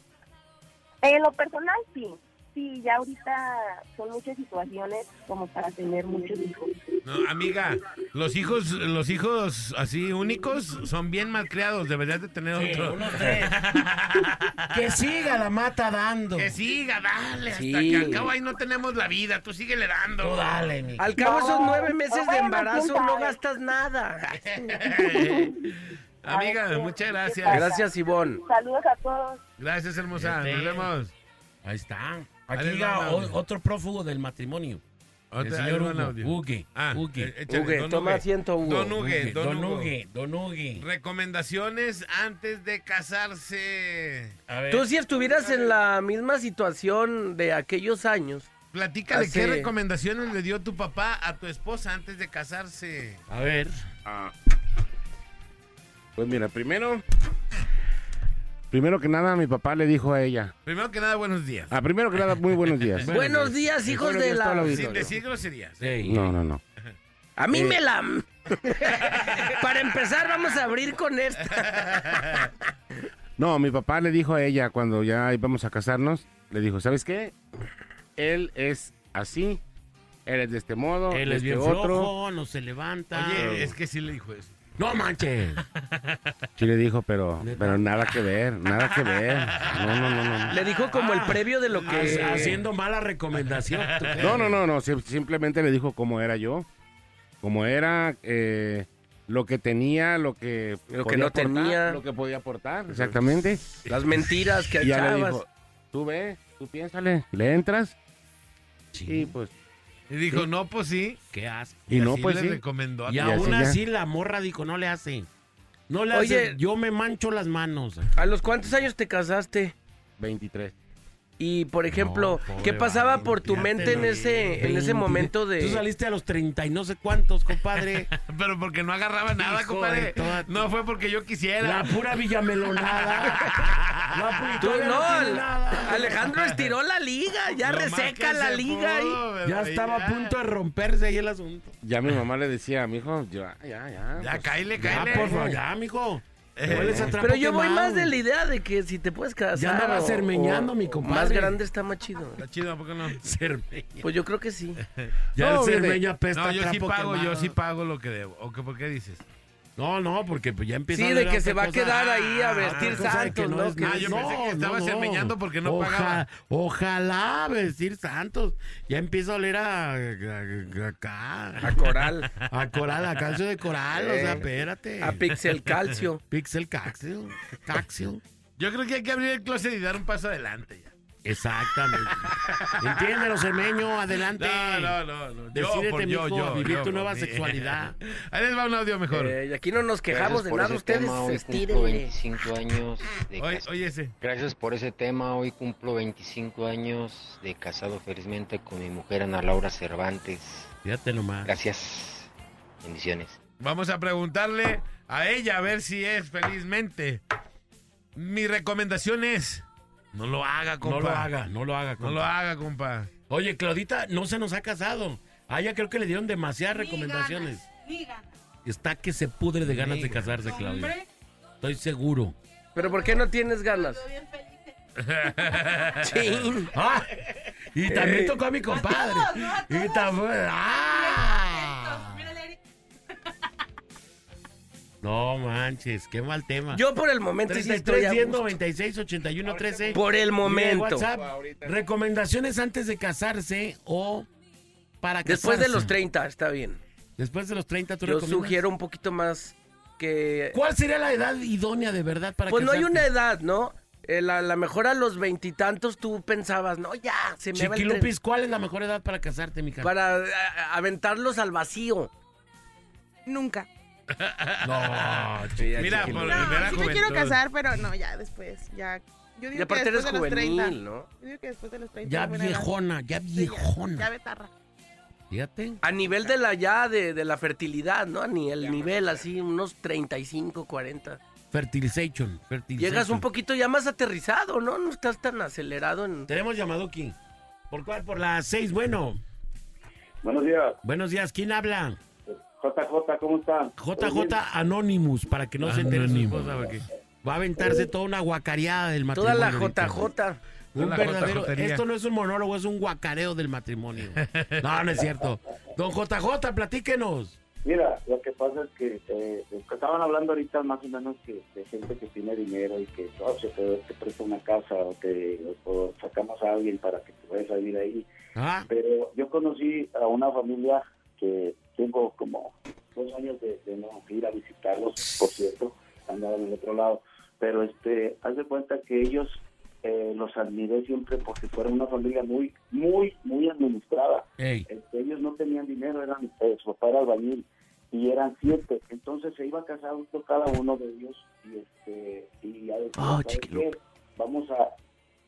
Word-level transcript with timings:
En 1.01 1.21
lo 1.23 1.31
personal, 1.31 1.75
sí. 1.93 2.13
Sí, 2.53 2.81
ya 2.83 2.97
ahorita 2.97 3.31
son 3.95 4.09
muchas 4.11 4.35
situaciones 4.35 5.07
como 5.25 5.47
para 5.47 5.71
tener 5.71 6.05
muchos 6.05 6.37
hijos. 6.37 6.67
No, 7.05 7.13
amiga, 7.29 7.77
los 8.13 8.35
hijos, 8.35 8.71
los 8.71 9.09
hijos 9.09 9.73
así 9.77 10.11
únicos 10.11 10.79
son 10.83 11.09
bien 11.11 11.31
malcriados, 11.31 11.87
deberías 11.87 12.21
de 12.21 12.27
tener 12.27 12.57
Sí, 12.57 12.71
otro. 12.81 12.97
tres. 13.17 13.45
que 14.75 14.91
siga 14.91 15.37
la 15.37 15.49
mata 15.49 15.89
dando. 15.91 16.35
Que 16.35 16.49
siga, 16.51 16.99
dale, 16.99 17.51
hasta 17.51 17.63
Sí. 17.63 17.71
que 17.89 17.95
al 17.95 18.09
cabo 18.11 18.29
ahí 18.31 18.41
no 18.41 18.53
tenemos 18.55 18.95
la 18.95 19.07
vida, 19.07 19.41
tú 19.41 19.53
síguele 19.53 19.87
dando. 19.87 20.29
Tú 20.31 20.35
dale, 20.35 20.83
mi. 20.83 20.95
Al 20.99 21.15
cabo 21.15 21.39
No, 21.39 21.45
esos 21.45 21.59
nueve 21.61 21.93
meses 21.93 22.27
de 22.27 22.37
embarazo 22.37 22.93
no 23.01 23.17
gastas 23.17 23.59
nada. 23.59 24.19
amiga, 26.23 26.67
ver, 26.67 26.79
muchas 26.79 26.97
¿qué 27.07 27.11
gracias. 27.13 27.55
Gracias, 27.55 27.97
Ivonne. 27.97 28.39
Saludos 28.47 28.85
a 28.85 28.95
todos. 28.97 29.39
Gracias, 29.57 29.97
hermosa. 29.97 30.37
Este. 30.39 30.53
Nos 30.53 30.63
vemos. 30.65 31.13
Ahí 31.63 31.75
está. 31.75 32.19
Aquí 32.53 32.69
llega 32.71 33.09
otro 33.11 33.59
prófugo 33.59 34.03
del 34.03 34.19
matrimonio. 34.19 34.79
Otra- 35.33 35.47
El 35.47 35.55
señor 35.55 35.81
Hugo. 35.81 36.01
audio. 36.01 36.27
Hugue. 36.27 36.65
Ah, 36.75 36.93
Hugue. 36.93 37.23
eh, 37.23 37.33
échale, 37.43 37.63
Hugue, 37.63 37.77
don 37.77 37.89
toma 37.89 38.15
asiento, 38.15 38.57
Hugo. 38.57 38.83
Don 38.83 38.91
Hugue, 38.91 39.31
don. 39.31 39.63
Hugue. 39.63 40.09
Don 40.13 40.33
Hugue. 40.35 40.81
Recomendaciones 40.83 42.05
antes 42.21 42.65
de 42.65 42.81
casarse. 42.81 44.29
A 44.47 44.59
ver. 44.59 44.71
Tú 44.71 44.85
si 44.85 44.97
estuvieras 44.97 45.49
en 45.49 45.69
la 45.69 46.01
misma 46.01 46.37
situación 46.39 47.37
de 47.37 47.53
aquellos 47.53 48.05
años, 48.05 48.43
Platícale 48.73 49.25
Hace- 49.25 49.39
qué 49.41 49.47
recomendaciones 49.47 50.33
le 50.33 50.41
dio 50.41 50.61
tu 50.61 50.75
papá 50.77 51.19
a 51.21 51.37
tu 51.37 51.47
esposa 51.47 51.93
antes 51.93 52.17
de 52.17 52.29
casarse. 52.29 53.17
A 53.29 53.41
ver. 53.41 53.67
Pues 56.15 56.27
mira, 56.27 56.47
primero. 56.49 57.01
Primero 58.71 58.99
que 59.01 59.09
nada, 59.09 59.35
mi 59.35 59.47
papá 59.47 59.75
le 59.75 59.85
dijo 59.85 60.13
a 60.13 60.21
ella. 60.23 60.55
Primero 60.63 60.89
que 60.91 61.01
nada, 61.01 61.15
buenos 61.15 61.45
días. 61.45 61.67
Ah, 61.71 61.81
primero 61.81 62.09
que 62.09 62.17
nada, 62.17 62.35
muy 62.35 62.53
buenos 62.53 62.79
días. 62.79 63.05
buenos 63.13 63.53
días, 63.53 63.85
hijos 63.89 64.13
Buenos 64.13 64.21
de 64.23 64.33
días, 64.33 64.37
la... 64.39 64.75
Sin 64.75 64.93
decir 64.93 65.21
groserías. 65.21 65.81
Ey. 65.81 66.09
No, 66.13 66.31
no, 66.31 66.43
no. 66.43 66.61
A 67.35 67.47
mí 67.47 67.59
Eh. 67.59 67.63
me 67.65 67.81
la... 67.81 68.01
Para 69.61 69.81
empezar, 69.81 70.27
vamos 70.29 70.55
a 70.55 70.63
abrir 70.63 70.95
con 70.95 71.19
esta. 71.19 72.51
No, 73.37 73.59
mi 73.59 73.71
papá 73.71 73.99
le 74.01 74.11
dijo 74.11 74.35
a 74.35 74.43
ella 74.43 74.69
cuando 74.69 75.03
ya 75.03 75.33
íbamos 75.33 75.65
a 75.65 75.69
casarnos, 75.69 76.25
le 76.49 76.61
dijo, 76.61 76.79
¿sabes 76.79 77.03
qué? 77.03 77.33
Él 78.15 78.51
es 78.55 78.93
así, 79.13 79.59
él 80.25 80.39
es 80.41 80.51
de 80.51 80.57
este 80.57 80.75
modo, 80.75 81.11
Él 81.11 81.29
de 81.29 81.35
es 81.35 81.43
este 81.43 81.55
bien 81.55 81.59
otro. 81.59 81.83
flojo, 81.83 82.31
no 82.31 82.45
se 82.45 82.61
levanta. 82.61 83.27
Oye, 83.27 83.63
es 83.63 83.73
que 83.73 83.85
sí 83.87 83.99
le 84.01 84.13
dijo 84.13 84.33
eso. 84.33 84.49
No 84.77 84.93
manches. 84.95 85.53
Sí 86.57 86.65
le 86.67 86.75
dijo, 86.77 87.01
pero, 87.01 87.43
pero 87.57 87.77
nada 87.79 88.05
que 88.05 88.21
ver, 88.21 88.53
nada 88.53 88.91
que 88.93 89.01
ver. 89.03 89.35
No, 89.79 89.95
no, 89.99 90.09
no, 90.11 90.23
no. 90.47 90.53
Le 90.53 90.63
dijo 90.63 90.91
como 90.91 91.13
el 91.13 91.21
previo 91.21 91.59
de 91.59 91.69
lo 91.69 91.81
que... 91.81 92.21
Haciendo 92.23 92.71
mala 92.73 92.99
recomendación. 92.99 93.81
No, 94.21 94.37
no, 94.37 94.47
no, 94.47 94.67
no, 94.67 94.79
sim- 94.79 95.01
simplemente 95.01 95.63
le 95.63 95.71
dijo 95.71 95.93
cómo 95.93 96.21
era 96.21 96.35
yo, 96.35 96.63
cómo 97.41 97.65
era, 97.65 98.15
eh, 98.21 98.85
lo 99.27 99.45
que 99.47 99.57
tenía, 99.57 100.19
lo 100.19 100.35
que 100.35 100.77
Lo 100.89 101.05
que 101.05 101.17
no 101.17 101.27
aportar, 101.27 101.45
tenía. 101.53 101.91
lo 101.91 102.03
que 102.03 102.13
podía 102.13 102.37
aportar, 102.37 102.85
exactamente. 102.91 103.57
Las 103.85 104.05
mentiras 104.05 104.67
que 104.67 104.83
Y 104.83 104.87
ya 104.87 104.97
le 105.01 105.07
echabas. 105.17 105.33
dijo, 105.33 105.45
tú 105.91 106.05
ve, 106.05 106.37
tú 106.59 106.67
piénsale, 106.67 107.25
le 107.31 107.53
entras 107.55 107.97
y 108.99 109.25
pues 109.25 109.49
Y 110.11 110.15
dijo, 110.17 110.45
no, 110.45 110.65
pues 110.67 110.87
sí. 110.87 111.17
¿Qué 111.31 111.47
haces? 111.47 111.75
Y 111.89 111.99
no, 111.99 112.13
así 112.13 112.21
pues 112.21 112.35
le 112.35 112.41
sí. 112.41 112.49
recomendó 112.49 113.07
a 113.07 113.13
Y 113.13 113.19
aún 113.19 113.53
así 113.53 113.85
la 113.85 114.05
morra 114.05 114.41
dijo, 114.41 114.65
no 114.65 114.77
le 114.77 114.87
hace. 114.87 115.23
No 115.89 116.05
le 116.05 116.15
Oye. 116.17 116.37
hace. 116.49 116.55
Yo 116.57 116.75
me 116.75 116.91
mancho 116.91 117.31
las 117.31 117.47
manos. 117.47 117.99
¿A 118.17 118.25
los 118.25 118.41
cuántos 118.41 118.73
años 118.73 118.95
te 118.95 119.07
casaste? 119.07 119.73
23. 120.19 120.73
Y, 121.43 121.65
por 121.65 121.87
ejemplo, 121.87 122.39
No, 122.39 122.45
pobre 122.53 122.63
¿qué 122.63 122.73
pasaba 122.73 123.11
Valentín, 123.13 123.25
por 123.25 123.41
tu 123.41 123.55
mente 123.57 123.93
en 123.93 124.05
ese, 124.05 124.59
en 124.63 124.77
ese 124.77 124.87
20. 124.87 124.93
momento 124.93 125.43
Tú 125.45 125.49
de... 125.49 125.67
saliste 125.71 126.05
a 126.05 126.11
los 126.11 126.23
30 126.23 126.67
y 126.67 126.69
no 126.69 126.83
sé 126.83 126.95
cuántos, 126.97 127.43
compadre. 127.43 128.07
Pero 128.37 128.59
porque 128.59 128.83
no 128.83 128.93
agarraba 128.93 129.33
nada, 129.33 129.61
Hijo 129.61 129.73
compadre. 129.73 130.13
toda- 130.13 130.45
No 130.47 130.69
fue 130.69 130.85
porque 130.85 131.09
yo 131.09 131.23
quisiera. 131.25 131.79
La 131.79 131.83
pura 131.83 132.13
villamelonada. 132.15 133.39
La 134.17 134.59
Tú 134.61 134.69
no. 134.85 135.91
Alejandro 135.91 136.43
estiró 136.45 136.81
la 136.83 136.99
liga, 136.99 137.51
ya 137.57 137.71
Lo 137.71 137.79
reseca 137.79 138.33
la 138.33 138.51
liga 138.51 138.99
pudo, 138.99 139.47
Ya 139.47 139.61
estaba 139.61 139.95
a 139.97 140.07
punto 140.07 140.37
de 140.37 140.43
romperse 140.43 141.07
ahí 141.07 141.17
el 141.17 141.27
asunto. 141.27 141.71
Ya 141.81 142.01
mi 142.01 142.11
mamá 142.11 142.37
le 142.37 142.47
decía 142.47 142.83
a 142.83 142.87
mi 142.87 142.97
hijo, 142.97 143.25
ya, 143.31 143.57
ya, 143.63 143.89
ya. 143.89 144.19
Ya, 144.23 144.31
pues, 144.31 144.43
cáile, 144.43 144.79
Ya, 144.79 144.95
cáile. 145.03 145.13
por 145.17 145.29
favor, 145.29 145.49
ya, 145.51 145.75
mijo. 145.75 146.21
Eh, 146.57 146.93
Pero 147.21 147.33
yo 147.35 147.53
voy 147.53 147.69
más 147.69 147.95
de 147.95 148.05
la 148.05 148.15
idea 148.17 148.45
de 148.45 148.59
que 148.59 148.83
si 148.83 148.99
te 148.99 149.11
puedes 149.11 149.33
casar 149.33 149.57
Ya 149.57 149.71
andaba 149.71 149.99
o- 149.99 150.05
cermeñando, 150.05 150.73
o- 150.73 150.75
mi 150.75 150.89
compadre. 150.89 151.15
Más 151.21 151.31
grande 151.31 151.63
está 151.63 151.81
más 151.81 151.97
chido. 151.97 152.29
Está 152.33 152.47
chido, 152.49 152.73
¿a 152.73 152.77
poco 152.77 152.93
no? 152.93 153.07
Cermeña. 153.23 153.85
Pues 154.01 154.13
yo 154.13 154.25
creo 154.25 154.39
que 154.39 154.51
sí. 154.51 154.75
Ya 155.35 155.53
No, 155.53 155.59
el 155.65 155.65
cermeño 155.73 156.11
apesta 156.11 156.41
No, 156.47 156.51
yo 156.51 156.69
sí 156.69 156.79
pago, 156.79 157.15
yo 157.15 157.35
sí 157.35 157.49
pago 157.49 157.85
lo 157.85 157.97
que 157.99 158.09
debo. 158.09 158.37
¿O 158.41 158.51
qué, 158.51 158.61
por 158.61 158.77
qué 158.77 158.89
dices? 158.89 159.17
No, 159.77 160.01
no, 160.01 160.25
porque 160.25 160.51
pues 160.53 160.67
ya 160.67 160.75
empieza 160.75 161.01
Sí, 161.03 161.11
a 161.11 161.15
de 161.15 161.27
que 161.27 161.41
se 161.41 161.53
va 161.53 161.63
a 161.63 161.71
quedar 161.71 162.07
ahí 162.07 162.41
a 162.41 162.49
Ah, 162.49 162.53
vestir 162.53 162.95
santos, 162.97 163.49
¿no? 163.49 163.63
es 163.65 163.75
Que 163.75 163.85
Ah, 163.85 163.97
yo 163.97 164.09
pensé 164.11 164.35
que 164.35 164.49
estaba 164.49 164.81
cermeñando 164.81 165.37
porque 165.39 165.61
no 165.61 165.79
pagaba. 165.79 166.27
Ojalá 166.49 167.47
vestir 167.49 167.95
santos. 167.95 168.53
Ya 168.89 168.97
empieza 168.97 169.31
a 169.31 169.35
oler 169.35 169.55
a, 169.57 169.93
a- 169.93 169.95
a- 169.95 170.87
acá. 170.87 171.67
A 171.67 171.73
coral. 171.75 172.31
A 172.51 172.69
coral, 172.69 173.05
a 173.05 173.15
calcio 173.15 173.45
de 173.45 173.57
coral. 173.57 174.05
O 174.07 174.13
sea, 174.13 174.31
Eh, 174.33 174.35
espérate. 174.35 175.03
A 175.03 175.13
pixel 175.13 175.63
calcio. 175.63 176.21
Pixel 176.29 176.67
calcio. 176.67 177.27
Calcio. 177.65 178.21
Yo 178.59 178.71
creo 178.73 178.85
que 178.85 178.95
hay 178.95 179.03
que 179.03 179.11
abrir 179.11 179.29
el 179.29 179.41
closet 179.41 179.73
y 179.73 179.79
dar 179.79 179.95
un 179.95 180.05
paso 180.05 180.27
adelante 180.27 180.81
ya. 180.83 180.90
Exactamente. 181.23 182.09
Entiéndelo, 182.83 183.37
cermeño. 183.37 183.99
Adelante. 184.01 184.47
No, 184.47 184.79
no, 184.79 185.05
no. 185.05 185.29
no. 185.31 185.49
Decídete, 185.51 186.07
yo, 186.07 186.23
mijo, 186.23 186.37
yo. 186.37 186.45
a 186.47 186.53
vivir 186.55 186.77
yo, 186.77 186.83
tu 186.83 186.91
nueva 186.91 187.13
mí. 187.13 187.19
sexualidad. 187.19 187.95
Ahí 188.31 188.43
les 188.45 188.57
va 188.57 188.65
un 188.65 188.73
audio 188.73 188.97
mejor. 188.97 189.27
Eh, 189.27 189.47
y 189.47 189.53
aquí 189.53 189.71
no 189.71 189.83
nos 189.83 190.01
quejamos 190.01 190.43
Gracias 190.43 190.43
de 190.45 190.49
por 190.49 190.57
nada, 190.57 190.69
ese 190.69 190.77
ustedes 190.77 190.99
tema, 191.01 191.21
hoy 191.21 191.37
cumplo 191.37 191.53
estírenle. 191.53 191.83
25 191.83 192.55
años 192.57 192.99
de 193.29 193.41
cas- 193.41 193.67
oye 193.67 193.85
ese. 193.85 194.09
Gracias 194.19 194.55
por 194.55 194.73
ese 194.73 194.91
tema, 194.91 195.35
hoy 195.35 195.51
cumplo 195.51 195.93
25 195.95 196.65
años 196.65 197.39
de 197.43 197.53
casado 197.55 197.99
felizmente 197.99 198.59
con 198.59 198.79
mi 198.79 198.89
mujer 198.89 199.21
Ana 199.23 199.41
Laura 199.43 199.69
Cervantes. 199.69 200.39
Fíjate 200.83 201.13
nomás. 201.13 201.45
Gracias. 201.45 202.29
Bendiciones. 202.83 203.27
Vamos 203.59 203.89
a 203.89 203.99
preguntarle 203.99 204.81
a 205.07 205.27
ella 205.29 205.57
a 205.57 205.61
ver 205.61 205.83
si 205.83 206.03
es 206.03 206.31
felizmente. 206.31 207.21
Mi 208.15 208.47
recomendación 208.47 209.23
es: 209.23 209.63
no 210.13 210.27
lo 210.27 210.43
haga, 210.45 210.77
compa. 210.79 210.97
No 210.97 211.01
lo 211.01 211.09
haga, 211.09 211.47
no 211.47 211.65
lo 211.65 211.75
haga. 211.75 211.91
No 211.93 211.97
compa. 211.97 212.11
lo 212.11 212.23
haga, 212.23 212.55
compa. 212.55 213.05
Oye, 213.29 213.55
Claudita 213.57 214.07
no 214.09 214.25
se 214.25 214.39
nos 214.39 214.53
ha 214.53 214.61
casado. 214.61 215.19
A 215.47 215.59
ella 215.61 215.73
creo 215.73 215.89
que 215.89 215.99
le 215.99 216.05
dieron 216.05 216.27
demasiadas 216.27 216.77
recomendaciones. 216.77 217.59
Está 218.65 218.95
que 218.95 219.11
se 219.13 219.27
pudre 219.27 219.65
de 219.65 219.75
ganas 219.75 220.01
de 220.01 220.09
casarse, 220.09 220.51
Claudia. 220.57 221.05
Estoy 221.55 221.75
seguro. 221.75 222.33
¿Pero 222.73 222.89
por 222.89 223.03
qué 223.03 223.15
no 223.15 223.29
tienes 223.29 223.61
ganas? 223.63 223.97
Chin. 226.03 226.69
Ah, 226.75 227.01
y 227.73 227.89
también 227.93 228.23
Eh. 228.23 228.27
tocó 228.27 228.45
a 228.45 228.51
mi 228.51 228.61
compadre. 228.61 229.15
Y 229.69 229.87
también. 229.93 230.47
¡Ah! 230.49 231.50
No 235.01 235.37
manches, 235.37 236.07
qué 236.07 236.21
mal 236.21 236.45
tema. 236.45 236.75
Yo 236.77 236.93
por 236.93 237.09
el 237.09 237.19
momento 237.19 237.55
sí 237.55 237.61
estoy 237.61 237.81
33 237.81 238.05
a 238.07 238.11
10 238.11 238.25
gusto. 238.27 238.37
96 238.39 238.97
81 238.99 239.55
13. 239.55 239.91
Por 239.93 240.15
el 240.15 240.31
momento. 240.31 240.83
WhatsApp, 240.83 241.19
recomendaciones 241.61 242.59
antes 242.59 242.85
de 242.87 242.97
casarse 242.97 243.77
o 243.83 244.25
para 244.99 245.23
casarse. 245.23 245.33
Después 245.33 245.59
de 245.59 245.69
los 245.69 245.87
30, 245.87 246.25
está 246.27 246.49
bien. 246.49 246.77
Después 247.17 247.47
de 247.47 247.55
los 247.55 247.65
30, 247.65 247.97
tú 247.97 248.05
Yo 248.05 248.13
recomiendas? 248.15 248.39
sugiero 248.43 248.69
un 248.69 248.77
poquito 248.77 249.11
más 249.11 249.55
que... 249.97 250.51
¿Cuál 250.53 250.75
sería 250.75 250.97
la 250.97 251.11
edad 251.13 251.35
idónea 251.35 251.91
de 251.91 252.03
verdad 252.03 252.35
para 252.35 252.49
Pues 252.51 252.63
no 252.63 252.71
hay 252.71 252.83
una 252.83 253.05
edad, 253.05 253.39
¿no? 253.41 253.73
Eh, 254.03 254.21
la, 254.21 254.41
la 254.41 254.55
mejor 254.55 254.87
a 254.87 254.93
los 254.93 255.17
veintitantos 255.17 255.97
tú 255.97 256.21
pensabas, 256.23 256.79
no, 256.79 256.93
ya, 256.95 257.13
se 257.37 257.53
me 257.53 257.59
va 257.59 257.65
el 257.65 257.69
tren. 257.71 257.89
Chiquilupis, 257.89 258.19
¿cuál 258.19 258.43
es 258.43 258.49
la 258.49 258.57
mejor 258.57 258.81
edad 258.83 259.01
para 259.01 259.21
casarte, 259.21 259.61
mi 259.61 259.71
cara? 259.71 259.83
Para 259.83 260.17
eh, 260.19 260.31
aventarlos 260.71 261.37
al 261.37 261.51
vacío. 261.51 262.09
Nunca. 263.27 263.67
No, 264.67 264.79
Mira, 265.81 266.05
chiquilupis. 266.05 266.13
por 266.13 266.27
No, 266.27 266.69
sí 266.69 266.77
me 266.77 266.87
quiero 266.93 267.09
casar, 267.09 267.51
pero 267.51 267.77
no, 267.77 267.93
ya 267.95 268.17
después, 268.17 268.69
ya. 268.75 268.99
Yo 269.41 269.49
digo 269.49 269.59
Y 269.59 269.61
aparte 269.63 269.83
que 269.83 269.89
eres 269.89 270.03
después 270.03 270.13
de 270.13 270.29
los 270.29 270.29
30. 270.29 270.63
juvenil, 270.63 270.83
¿no? 270.83 271.05
Yo 271.21 271.25
digo 271.27 271.39
que 271.39 271.47
después 271.47 271.71
de 271.71 271.79
los 271.79 271.89
30. 271.91 272.11
Ya 272.11 272.25
viejona, 272.27 273.01
ya 273.01 273.19
Sí, 273.19 273.27
ya, 273.27 273.39
viejona. 273.39 273.97
Ya 273.99 274.09
betarra. 274.09 274.49
Fíjate. 275.29 275.73
A 275.81 275.91
nivel 275.91 276.25
de 276.25 276.37
la 276.37 276.53
ya, 276.53 276.89
de, 276.89 277.13
de 277.13 277.25
la 277.25 277.37
fertilidad, 277.37 278.05
¿no? 278.05 278.21
A 278.21 278.27
ni 278.27 278.51
el 278.51 278.69
nivel 278.69 279.07
así, 279.09 279.39
unos 279.39 279.75
35, 279.75 280.65
40. 280.65 281.17
Fertilization, 281.51 282.39
fertilization. 282.47 282.91
Llegas 282.91 283.09
un 283.09 283.19
poquito 283.19 283.55
ya 283.55 283.67
más 283.67 283.87
aterrizado, 283.87 284.59
¿no? 284.61 284.77
No 284.77 284.89
estás 284.89 285.21
tan 285.21 285.41
acelerado 285.41 286.05
en... 286.05 286.27
Tenemos 286.27 286.55
llamado 286.55 286.85
aquí. 286.85 287.13
¿Por 287.69 287.83
cuál? 287.85 288.03
Por 288.03 288.19
las 288.19 288.45
seis, 288.47 288.71
bueno. 288.71 289.15
Buenos 290.23 290.43
días, 290.45 290.73
Buenos 290.83 291.09
días, 291.11 291.33
¿quién 291.33 291.51
habla? 291.51 291.97
JJ, 292.63 293.17
¿cómo 293.19 293.37
están? 293.37 293.71
JJ 293.77 294.33
Anonymous, 294.53 295.25
para 295.25 295.47
que 295.49 295.57
no 295.59 295.71
se 295.73 295.81
entere 295.81 296.07
su 296.07 296.13
Anonymous. 296.15 296.39
esposa, 296.41 296.57
porque 296.57 296.79
va 297.27 297.33
a 297.33 297.35
aventarse 297.37 297.85
toda 297.87 298.03
una 298.05 298.19
guacareada 298.19 298.89
del 298.89 299.05
Toda 299.13 299.33
matrimonio. 299.35 299.39
la 299.39 299.57
ahorita. 299.59 299.87
JJ. 299.87 300.37
Un 300.73 300.83
Toda 300.83 300.85
la 300.85 300.97
verdadero, 300.97 301.47
esto 301.47 301.85
no 301.85 301.93
es 301.93 302.05
un 302.05 302.13
monólogo, 302.13 302.55
es 302.55 302.63
un 302.65 302.79
guacareo 302.79 303.35
del 303.35 303.49
matrimonio. 303.49 304.05
No, 304.63 304.83
no 304.83 304.91
es 304.91 304.99
cierto. 305.01 305.39
Don 305.77 305.91
JJ, 305.91 306.53
platíquenos. 306.55 307.37
Mira, 307.65 307.99
lo 308.07 308.19
que 308.21 308.31
pasa 308.31 308.63
es 308.63 308.69
que 308.77 308.99
eh, 309.09 309.43
estaban 309.71 310.01
hablando 310.01 310.31
ahorita 310.31 310.63
más 310.63 310.83
o 310.83 310.87
menos 310.87 311.15
que 311.25 311.41
de 311.53 311.63
gente 311.65 311.95
que 311.97 312.07
tiene 312.07 312.35
dinero 312.35 312.79
y 312.79 312.85
que 312.87 313.07
oh, 313.19 313.37
se 313.39 313.49
te, 313.49 313.75
te 313.87 313.93
presta 313.95 314.23
una 314.23 314.39
casa 314.39 314.73
o, 314.73 314.95
te, 314.99 315.39
o 315.65 315.93
sacamos 316.01 316.41
a 316.41 316.53
alguien 316.53 316.79
para 316.79 317.03
que 317.03 317.11
te 317.11 317.27
vayas 317.35 317.51
a 317.51 317.55
vivir 317.55 317.77
ahí. 317.77 318.05
Ah, 318.35 318.63
Pero 318.67 319.11
yo 319.15 319.29
conocí 319.29 319.89
a 320.01 320.07
una 320.07 320.31
familia 320.31 320.81
que 321.21 321.55
tengo 321.77 322.09
como 322.17 322.51
dos 322.95 323.13
años 323.13 323.39
de, 323.39 323.61
de 323.65 323.77
no 323.77 323.87
ir 324.09 324.25
a 324.25 324.31
visitarlos, 324.31 325.17
por 325.17 325.29
cierto, 325.29 325.73
andaban 326.09 326.41
en 326.41 326.47
el 326.47 326.53
otro 326.55 326.73
lado. 326.73 327.01
Pero 327.39 327.63
este, 327.63 328.17
haz 328.23 328.35
de 328.35 328.43
cuenta 328.43 328.81
que 328.81 329.01
ellos, 329.01 329.29
eh, 329.83 330.13
los 330.15 330.35
admiré 330.35 330.83
siempre 330.85 331.17
porque 331.17 331.47
fueron 331.47 331.73
una 331.73 331.87
familia 331.87 332.23
muy, 332.23 332.53
muy, 332.71 333.15
muy 333.23 333.49
administrada. 333.49 334.25
Este, 334.37 334.99
ellos 334.99 335.21
no 335.21 335.33
tenían 335.35 335.67
dinero, 335.67 336.03
eran, 336.03 336.31
eh, 336.41 336.57
su 336.61 336.73
papá 336.73 336.89
era 336.89 336.99
albañil 336.99 337.45
y 337.91 338.09
eran 338.09 338.35
siete. 338.41 338.81
Entonces 338.89 339.33
se 339.35 339.45
iba 339.45 339.63
casando 339.65 340.05
cada 340.27 340.45
uno 340.59 340.77
de 340.77 340.89
ellos 340.89 341.15
y 341.45 341.59
este 341.59 342.27
y 342.43 342.65
ya 342.67 342.77
decía, 342.77 343.03
Oh, 343.03 343.21
vamos 344.17 344.49
a, 344.51 344.69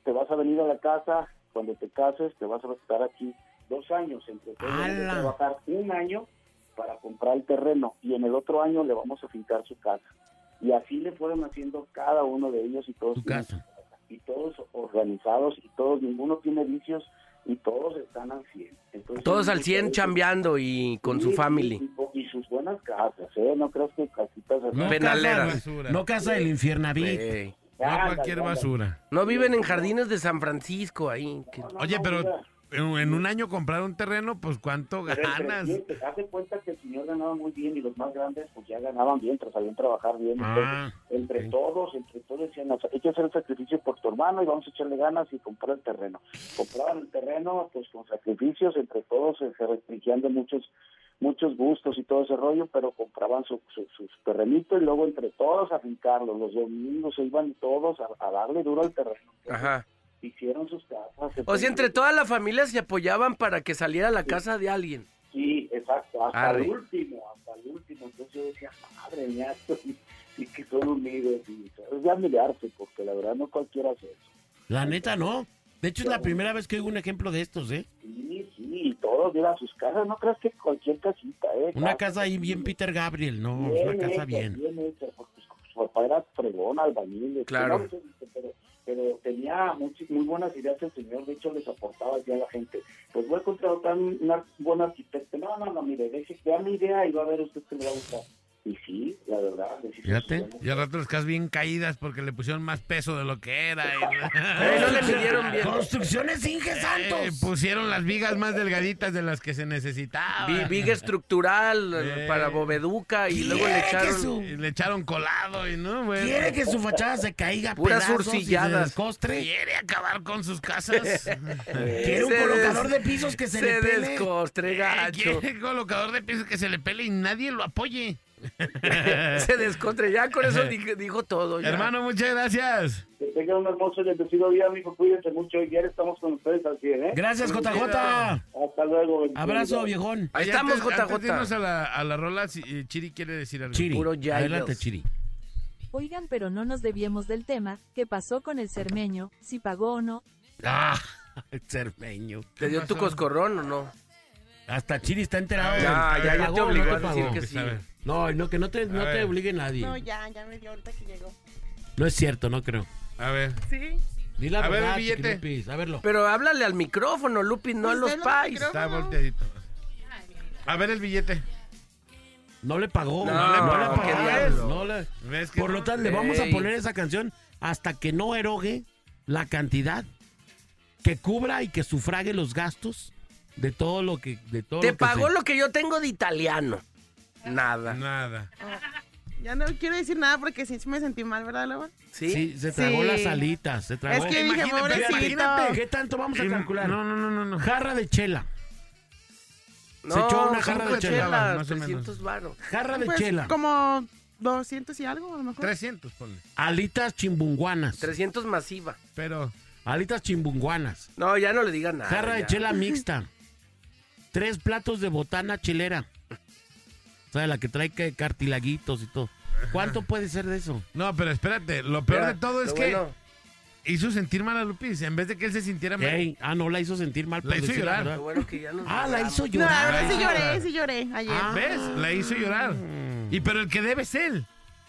te 0.04 0.12
vas 0.12 0.30
a 0.30 0.36
venir 0.36 0.60
a 0.60 0.68
la 0.68 0.78
casa, 0.78 1.28
cuando 1.52 1.74
te 1.76 1.89
cases 1.89 2.34
te 2.39 2.46
vas 2.46 2.64
a 2.66 2.74
estar 2.74 3.02
aquí 3.04 3.34
dos 3.76 3.91
años, 3.91 4.24
entre 4.28 4.53
todos 4.53 4.71
vamos 4.71 4.82
a 4.82 4.86
¡Hala! 4.86 5.11
trabajar 5.13 5.57
un 5.67 5.91
año 5.91 6.26
para 6.76 6.97
comprar 6.97 7.36
el 7.38 7.43
terreno 7.45 7.93
y 8.01 8.15
en 8.15 8.24
el 8.24 8.34
otro 8.36 8.61
año 8.61 8.84
le 8.84 8.93
vamos 8.93 9.24
a 9.24 9.28
fincar 9.28 9.63
su 9.67 9.78
casa. 9.80 10.05
Y 10.61 10.71
así 10.71 10.97
le 10.99 11.11
fueron 11.11 11.43
haciendo 11.43 11.88
cada 11.91 12.24
uno 12.24 12.51
de 12.51 12.63
ellos 12.63 12.88
y 12.88 12.93
todos 12.93 13.15
tienen 13.24 13.43
casa. 13.43 13.65
y 14.09 14.17
todos 14.19 14.55
organizados 14.71 15.55
y 15.63 15.69
todos, 15.76 16.01
ninguno 16.01 16.38
tiene 16.38 16.63
vicios 16.65 17.03
y 17.45 17.55
todos 17.57 17.97
están 17.97 18.32
al 18.32 18.43
100. 18.53 18.69
Entonces, 18.93 19.24
Todos 19.26 19.49
al 19.49 19.61
100 19.61 19.91
chambeando 19.91 20.57
y 20.57 20.97
con 21.01 21.19
su 21.19 21.32
Sí, 21.32 21.36
family. 21.36 21.89
Y, 22.13 22.19
y 22.21 22.26
sus 22.30 22.47
buenas 22.49 22.82
casas, 22.84 23.28
¿eh? 23.36 23.53
No 23.57 23.69
creas 23.69 23.89
que 23.97 24.07
casitas 24.07 24.63
así. 24.63 24.78
No 24.78 24.88
Penaleras. 24.89 25.63
casa, 25.65 25.91
no 25.91 26.05
casa 26.05 26.32
del 26.34 26.47
infiernaví. 26.47 27.03
Ey. 27.05 27.53
No 27.80 27.88
cualquier 28.05 28.39
basura. 28.41 29.01
No 29.11 29.26
viven 29.26 29.53
en 29.53 29.61
jardines 29.61 30.07
de 30.07 30.17
San 30.19 30.39
Francisco 30.39 31.09
ahí. 31.09 31.43
que- 31.51 31.63
Oye, 31.80 31.97
pero 32.01 32.21
en, 32.74 33.13
un 33.13 33.26
año 33.26 33.49
comprar 33.49 33.82
un 33.84 33.95
terreno, 33.95 34.39
pues 34.39 34.57
¿cuánto 34.57 35.03
Pero 35.05 35.21
ganas? 35.21 35.65
siete, 35.65 35.97
Haz 36.05 36.15
cuenta 36.30 36.59
que 36.59 36.71
el 36.71 36.82
señor 36.82 37.05
ganaba 37.05 37.36
muy 37.36 37.51
bien 37.51 37.78
y 37.78 37.82
los 37.82 37.97
más 37.97 38.13
grandes 38.13 38.47
pues 38.53 38.67
ya 38.67 38.80
ganaban 38.80 39.19
bien, 39.19 39.38
pero 39.38 39.51
sabían 39.51 39.76
trabajar 39.76 40.17
bien. 40.17 40.38
Ah, 40.41 40.91
Entonces, 41.09 41.21
entre 41.21 41.49
todos, 41.49 41.93
entre 41.95 42.19
todos 42.21 42.41
decían, 42.41 42.71
"O 42.71 42.80
sea, 42.80 42.89
hay 42.93 42.99
que 42.99 43.09
hacer 43.09 43.26
el 43.26 43.32
sacrificio 43.32 43.80
por 43.80 43.99
tu 43.99 44.09
hermano 44.09 44.41
y 44.41 44.45
vamos 44.45 44.65
a 44.67 44.69
echarle 44.69 44.97
ganas 44.97 45.28
y 45.32 45.39
comprar 45.39 45.78
el 45.78 45.84
terreno. 45.84 46.21
Compraban 46.57 46.99
el 46.99 47.09
terreno 47.09 47.69
pues 47.71 47.88
con 47.89 48.05
sacrificios, 48.07 48.76
entre 48.78 49.01
todos 49.03 49.38
se, 49.38 49.53
se 49.53 49.67
restringían 49.67 50.21
de 50.21 50.30
muchos 50.30 50.69
muchos 51.19 51.55
gustos 51.55 51.97
y 51.97 52.03
todo 52.03 52.24
ese 52.24 52.36
rollo, 52.36 52.67
pero 52.67 52.91
compraban 52.91 53.43
su, 53.45 53.61
su, 53.74 53.86
su 53.95 54.07
terrenito 54.26 54.78
y 54.78 54.82
luego 54.82 55.05
entre 55.05 55.30
todos 55.32 55.71
a 55.71 55.80
fincarlo. 55.80 56.38
Los 56.38 56.53
domingos 56.53 57.15
se 57.15 57.24
iban 57.24 57.53
todos 57.55 57.97
a, 58.01 58.07
a 58.19 58.32
darle 58.32 58.61
duro 58.61 58.82
al 58.82 58.93
terreno. 58.93 59.32
Ajá. 59.49 59.86
Hicieron 60.24 60.69
sus 60.69 60.84
casas. 60.86 61.36
se 61.36 61.43
O 61.45 61.57
sea, 61.57 61.67
entre 61.67 61.89
toda 61.89 62.13
la 62.13 62.26
familia 62.26 62.65
se 62.65 62.80
apoyaban 62.80 63.36
para 63.36 63.61
que 63.61 63.76
saliera 63.76 64.07
a 64.07 64.11
la 64.11 64.24
casa 64.24 64.57
de 64.57 64.69
alguien. 64.69 65.05
Sí, 65.34 65.69
exacto, 65.71 66.26
hasta 66.26 66.49
Arre. 66.49 66.63
el 66.63 66.69
último, 66.69 67.21
hasta 67.36 67.59
el 67.59 67.76
último. 67.76 68.05
Entonces 68.05 68.34
yo 68.34 68.45
decía, 68.45 68.69
madre 68.95 69.28
mía, 69.28 69.51
esto 69.51 69.76
sí, 69.76 69.97
sí 70.38 70.47
que 70.47 70.63
son 70.63 70.88
unidos 70.88 71.41
y 71.49 71.69
es 71.91 72.03
de 72.03 72.09
admirarse, 72.09 72.69
porque 72.78 73.03
la 73.03 73.13
verdad 73.13 73.36
no 73.36 73.47
cualquiera 73.47 73.91
hace 73.91 74.05
eso. 74.05 74.32
La 74.69 74.86
neta, 74.86 75.15
no. 75.15 75.45
De 75.82 75.89
hecho, 75.89 76.03
es 76.03 76.09
la 76.09 76.21
primera 76.21 76.53
vez 76.53 76.65
que 76.65 76.78
oigo 76.78 76.88
un 76.88 76.95
ejemplo 76.95 77.30
de 77.30 77.41
estos, 77.41 77.69
¿eh? 77.69 77.86
Sí, 78.01 78.49
sí, 78.55 78.69
y 78.71 78.95
todos 78.95 79.34
mira 79.34 79.53
sus 79.57 79.74
casas, 79.74 80.07
no 80.07 80.15
creas 80.15 80.38
que 80.39 80.49
cualquier 80.51 80.97
casita, 80.99 81.49
¿eh? 81.57 81.74
Una 81.76 81.97
casa 81.97 82.21
ahí 82.21 82.38
bien 82.38 82.63
Peter 82.63 82.93
Gabriel, 82.93 83.41
no, 83.41 83.74
es 83.74 83.84
una 83.84 83.97
casa 83.97 84.13
hecha, 84.13 84.26
bien. 84.26 84.55
bien 84.57 84.80
hecha, 84.80 85.07
porque 85.17 85.41
su 85.74 85.80
papá 85.82 86.05
era 86.05 86.21
fregón, 86.36 86.80
albañil. 86.80 87.43
Claro. 87.45 87.86
Pero, 88.34 88.53
pero 88.86 89.20
tenía 89.24 89.74
muchas, 89.74 90.10
muy 90.10 90.26
buenas 90.26 90.56
ideas 90.56 90.82
el 90.82 90.92
señor, 90.94 91.26
de 91.26 91.34
hecho 91.34 91.52
les 91.54 91.68
aportaba 91.68 92.18
ya 92.20 92.36
a 92.36 92.40
la 92.40 92.50
gente. 92.50 92.82
Pues 93.12 93.28
voy 93.28 93.40
a 93.40 93.44
contratar 93.44 93.98
un 93.98 94.18
una 94.22 94.44
buen 94.60 94.82
arquitecto. 94.82 95.38
No, 95.38 95.58
no, 95.58 95.72
no, 95.72 95.82
mire, 95.82 96.10
deje, 96.10 96.38
vea 96.44 96.60
mi 96.60 96.74
idea 96.74 97.06
y 97.06 97.12
va 97.12 97.24
a 97.24 97.28
ver 97.28 97.42
usted 97.42 97.62
que 97.64 97.76
le 97.76 97.86
va 97.86 97.92
a 97.92 97.96
gustar. 97.96 98.22
Y 98.66 98.78
sí, 98.86 99.20
la 99.28 99.41
verdad. 99.41 99.68
Fíjate. 100.03 100.47
Y 100.61 100.70
al 100.70 100.78
rato 100.78 100.97
las 100.97 101.07
casas 101.07 101.26
bien 101.26 101.49
caídas 101.49 101.97
porque 101.97 102.22
le 102.22 102.32
pusieron 102.32 102.61
más 102.64 102.80
peso 102.80 103.18
de 103.18 103.26
lo 103.26 103.41
que 103.41 103.68
era. 103.72 103.84
y- 103.93 103.97
Eh, 104.64 104.78
no 104.80 104.88
le 104.88 105.01
midieron 105.01 105.51
bien. 105.51 105.64
Construcciones 105.66 106.45
Inge 106.45 106.72
Eh, 106.72 106.82
Santos. 106.82 107.39
pusieron 107.41 107.89
las 107.89 108.05
vigas 108.05 108.38
más 108.38 108.55
delgaditas 108.55 109.11
de 109.11 109.22
las 109.22 109.41
que 109.41 109.53
se 109.53 109.66
necesitaban. 109.66 110.47
Vi- 110.47 110.64
Viga 110.78 110.93
estructural 110.93 111.93
eh, 111.93 112.24
Eh. 112.24 112.28
para 112.30 112.47
boveduca 112.47 113.30
y 113.30 113.43
luego 113.43 113.68
le 113.68 113.80
echaron... 113.80 114.22
su- 114.22 114.41
Y 114.41 114.55
le 114.55 114.70
echaron 114.70 115.03
colado 115.03 115.68
y 115.68 115.76
no, 115.76 116.05
bueno. 116.05 116.26
Quiere 116.26 116.53
que 116.53 116.66
su 116.66 116.80
fachada 116.80 117.18
se 117.18 117.34
caiga 117.34 117.76
Puras 117.76 118.05
pedazos 118.05 118.28
y 118.28 118.30
se 118.30 118.38
urcilladas. 118.38 118.86
descostre. 118.86 119.41
Quiere 119.41 119.76
acabar 119.76 120.24
con 120.24 120.41
sus 120.45 120.61
casas. 120.61 121.01
Quiere 121.66 122.24
un 122.24 122.32
Se 122.32 122.38
colocador 122.41 122.88
des- 122.88 122.91
de 123.03 123.09
pisos 123.09 123.36
que 123.36 123.47
se, 123.47 123.59
Se 123.59 123.66
le 123.66 123.82
pele. 123.82 124.07
descostre, 124.09 124.74
Eh, 124.74 124.78
gacho. 124.78 125.39
Quiere 125.41 125.59
colocador 125.59 126.14
de 126.14 126.22
piso 126.22 126.45
que 126.45 126.57
se 126.57 126.70
le 126.70 126.80
pele 126.80 127.03
y 127.03 127.09
nadie 127.09 127.51
lo 127.51 127.61
apoye. 127.64 128.16
Se 129.39 129.58
descostre. 129.58 130.12
Ya 130.12 130.30
con 130.30 130.46
eso 130.46 130.64
dijo, 130.66 130.96
dijo 130.96 131.24
todo. 131.24 131.62
ya. 131.62 131.70
Hermano, 131.70 132.02
muchas 132.04 132.32
gracias. 132.32 133.08
Que 133.20 133.26
tengan 133.28 133.58
un 133.58 133.68
hermoso 133.68 134.02
y 134.02 134.06
bendecido 134.06 134.50
día, 134.50 134.66
amigo. 134.68 134.96
Cuídense 134.96 135.32
mucho. 135.32 135.62
Y 135.62 135.70
ya 135.70 135.80
estamos 135.82 136.20
con 136.20 136.34
ustedes 136.34 136.66
al 136.66 136.80
100, 136.80 137.04
¿eh? 137.04 137.12
Gracias, 137.16 137.52
JJ. 137.52 137.84
Hasta 137.84 138.86
luego. 138.86 139.26
Abrazo, 139.36 139.84
viejón. 139.84 140.30
Ahí 140.34 140.50
estamos, 140.50 140.74
antes- 140.82 141.00
antes 141.00 141.18
JJ. 141.20 141.28
irnos 141.28 141.52
a 141.52 141.60
la, 141.60 141.86
a 141.86 142.04
la 142.04 142.18
rola, 142.18 142.48
si- 142.48 142.64
eh, 142.66 142.86
Chiri 142.88 143.12
quiere 143.12 143.34
decir 143.34 143.62
algo. 143.64 143.74
Chiri. 143.74 143.96
Puro 143.96 144.14
Giles. 144.14 144.34
Adelante, 144.34 144.76
Chiri. 144.76 145.04
Oigan, 145.91 146.28
pero 146.28 146.50
no 146.50 146.66
nos 146.66 146.82
debíamos 146.82 147.28
del 147.28 147.46
tema. 147.46 147.78
¿Qué 147.94 148.06
pasó 148.08 148.41
con 148.41 148.58
el 148.60 148.68
cermeño? 148.70 149.30
¿Si 149.41 149.60
pagó 149.60 149.94
o 149.94 150.02
no? 150.02 150.24
Ah, 150.64 151.00
cermeño. 151.68 152.41
¿Te 152.58 152.68
dio 152.68 152.82
tu 152.86 152.96
coscorrón 152.98 153.60
o 153.60 153.64
no? 153.64 153.91
Hasta 154.68 155.00
Chiri 155.00 155.22
está 155.24 155.38
enterado. 155.38 155.76
Ya, 155.82 156.18
ya, 156.24 156.36
ya 156.38 156.44
¿Pagó 156.46 156.56
te 156.56 156.62
obligó 156.62 156.91
a 156.96 157.00
decir 157.00 157.26
que 157.34 157.39
Que 157.41 157.46
sí. 157.48 157.58
No, 158.06 158.32
no, 158.34 158.49
que 158.49 158.60
no 158.60 158.70
te, 158.70 158.86
no 158.86 159.01
A 159.01 159.12
te 159.14 159.24
obligue 159.24 159.54
nadie. 159.54 159.82
No, 159.82 159.89
No, 159.91 159.97
ya, 159.97 160.28
ya 160.30 160.45
me 160.45 160.60
dio 160.60 160.72
ahorita 160.72 160.91
que 160.91 161.06
llegó. 161.06 161.34
es 162.06 162.16
cierto, 162.16 162.49
no 162.49 162.62
creo. 162.64 162.86
A 163.18 163.32
ver. 163.32 163.54
Sí. 163.70 163.97
Di 164.38 164.49
la 164.49 164.60
A 164.66 164.68
ver, 164.70 164.84
el 164.84 164.95
billete. 164.95 165.36
Chiquilupis, 165.36 165.70
A 165.70 165.76
verlo. 165.76 165.99
Pero 166.01 166.28
háblale 166.28 166.66
al 166.66 166.74
micrófono, 166.74 167.43
Lupi, 167.43 167.74
no 167.74 167.88
a 167.89 167.91
Pues 167.91 167.99
los 168.01 168.10
denle 168.10 168.26
pais. 168.26 168.62
Está 168.62 168.88
volteadito. 168.88 169.45
A 170.66 170.76
ver 170.78 170.89
el 170.89 170.99
billete. 170.99 171.41
No 172.62 172.80
le 172.80 172.88
pagó. 172.88 173.26
No, 173.26 173.34
No, 173.34 173.51
le, 173.51 173.58
no 173.60 173.78
le 173.78 173.86
pagó. 173.97 174.24
diablo. 174.24 174.68
No 174.68 174.86
le- 174.86 175.08
¿Ves 175.30 175.51
que 175.51 175.60
Por 175.62 175.70
no? 175.72 175.78
lo 175.78 175.84
tanto, 175.84 176.01
le 176.04 176.10
vamos 176.10 176.39
a 176.39 176.45
poner 176.51 176.74
esa 176.74 176.93
canción 176.93 177.34
hasta 177.60 177.93
que 177.93 178.12
no 178.14 178.36
erogue 178.36 178.84
la 179.26 179.45
cantidad 179.45 180.04
que 181.04 181.18
cubra 181.18 181.62
y 181.64 181.68
que 181.70 181.84
sufrague 181.84 182.34
los 182.34 182.54
gastos 182.54 183.12
de 183.58 183.72
todo 183.72 184.01
lo 184.01 184.18
que 184.18 184.39
de 184.51 184.64
todo 184.64 184.80
Te 184.80 184.88
lo 184.88 184.93
que 184.93 184.97
pagó 184.97 185.28
se- 185.28 185.34
lo 185.34 185.41
que 185.43 185.58
yo 185.58 185.72
tengo 185.72 185.99
de 185.99 186.08
italiano. 186.08 186.80
Nada. 187.46 187.93
Nada. 187.93 188.50
Ya 189.42 189.55
no 189.55 189.66
quiero 189.78 189.96
decir 189.97 190.17
nada 190.17 190.38
porque 190.38 190.66
sí 190.66 190.78
me 190.86 191.00
sentí 191.01 191.24
mal, 191.26 191.43
¿verdad, 191.43 191.67
Loba? 191.67 191.89
¿Sí? 192.13 192.32
Sí, 192.32 192.58
se 192.58 192.72
tragó 192.72 193.01
Sí. 193.01 193.08
las 193.08 193.26
alitas, 193.26 193.86
se 193.86 193.97
tragó. 193.97 194.24
Es 194.26 194.32
que 194.34 194.43
dije, 194.43 194.55
Imagínate, 194.55 194.80
pobrecito. 194.82 195.09
imagínate. 195.12 195.74
¿Qué 195.74 195.88
tanto 195.88 196.17
vamos 196.17 196.39
a 196.39 196.47
calcular? 196.47 196.88
No, 196.88 197.04
no, 197.04 197.16
no, 197.17 197.30
no, 197.30 197.43
no. 197.46 197.59
Jarra 197.59 197.93
de 197.96 198.08
chela. 198.08 198.46
No, 200.04 200.16
Se 200.16 200.20
echó 200.22 200.50
una 200.50 200.62
jarra 200.62 200.86
de 200.86 201.00
chela, 201.00 201.17
chelas, 201.26 201.58
más 201.58 201.72
o 201.72 201.74
menos. 201.76 201.88
300 201.88 202.22
varos. 202.22 202.58
Jarra 202.59 202.97
de 202.97 203.05
Pues 203.05 203.17
chela. 203.17 203.47
como 203.47 204.05
200 204.39 205.00
y 205.00 205.05
algo, 205.05 205.34
a 205.34 205.38
lo 205.38 205.43
mejor. 205.43 205.62
300, 205.62 206.12
ponle. 206.13 206.38
Alitas 206.55 207.13
chimbunguanas. 207.16 207.97
300 208.00 208.46
masiva. 208.46 208.96
Pero, 209.16 209.51
Alitas 209.86 210.22
chimbunguanas. 210.22 211.09
No, 211.17 211.38
ya 211.38 211.51
no 211.51 211.63
le 211.63 211.72
digan 211.72 211.97
nada. 211.97 212.09
Jarra 212.09 212.36
de 212.36 212.46
chela 212.46 212.72
mixta. 212.74 213.26
Tres 214.32 214.58
platos 214.58 215.00
de 215.01 215.09
botana 215.09 215.58
chelera. 215.59 216.05
O 217.34 217.39
sea, 217.39 217.47
la 217.47 217.58
que 217.58 217.68
trae 217.68 217.89
que 217.89 218.14
cartilaguitos 218.14 219.01
y 219.01 219.08
todo. 219.08 219.28
¿Cuánto 219.72 220.04
puede 220.04 220.30
ser 220.30 220.46
de 220.46 220.58
eso? 220.58 220.84
no, 220.93 221.16
pero 221.16 221.32
espérate. 221.32 221.82
Lo 221.82 222.05
peor 222.05 222.28
de 222.28 222.34
todo 222.36 222.62
es 222.62 222.74
que 222.74 222.92
bueno. 222.92 223.10
hizo 223.86 224.12
sentir 224.12 224.43
mal 224.43 224.55
a 224.58 224.64
Lupis. 224.64 225.01
En 225.01 225.16
vez 225.16 225.28
de 225.28 225.36
que 225.36 225.46
él 225.47 225.51
se 225.51 225.62
sintiera 225.62 225.97
mal. 225.97 226.10
Ey, 226.10 226.38
ah, 226.42 226.54
no, 226.54 226.70
la 226.70 226.80
hizo 226.80 226.96
sentir 226.96 227.26
mal. 227.26 227.42
La 227.43 227.58
hizo 227.58 227.74
llorar. 227.74 228.04
verdad. 228.04 228.18
Lo 228.18 228.22
bueno 228.22 228.46
que 228.46 228.62
ya 228.62 228.72
nos 228.72 228.86
Ah, 228.88 229.08
la 229.08 229.22
hizo 229.22 229.47
No, 229.47 229.51
llorar. 229.54 229.93
verdad 229.93 230.12
sí 230.16 230.22
lloré, 230.24 230.62
sí 230.62 230.74
lloré 230.74 231.08
ayer. 231.16 231.34
Ah. 231.34 231.51
¿Ves? 231.55 231.82
La 231.97 232.12
hizo 232.12 232.36
llorar. 232.36 232.74
Mm. 232.76 233.34
Y 233.34 233.39
pero 233.42 233.62
el 233.62 233.68
que 233.68 233.82
debe 233.82 234.04
es 234.04 234.14
él. 234.14 234.46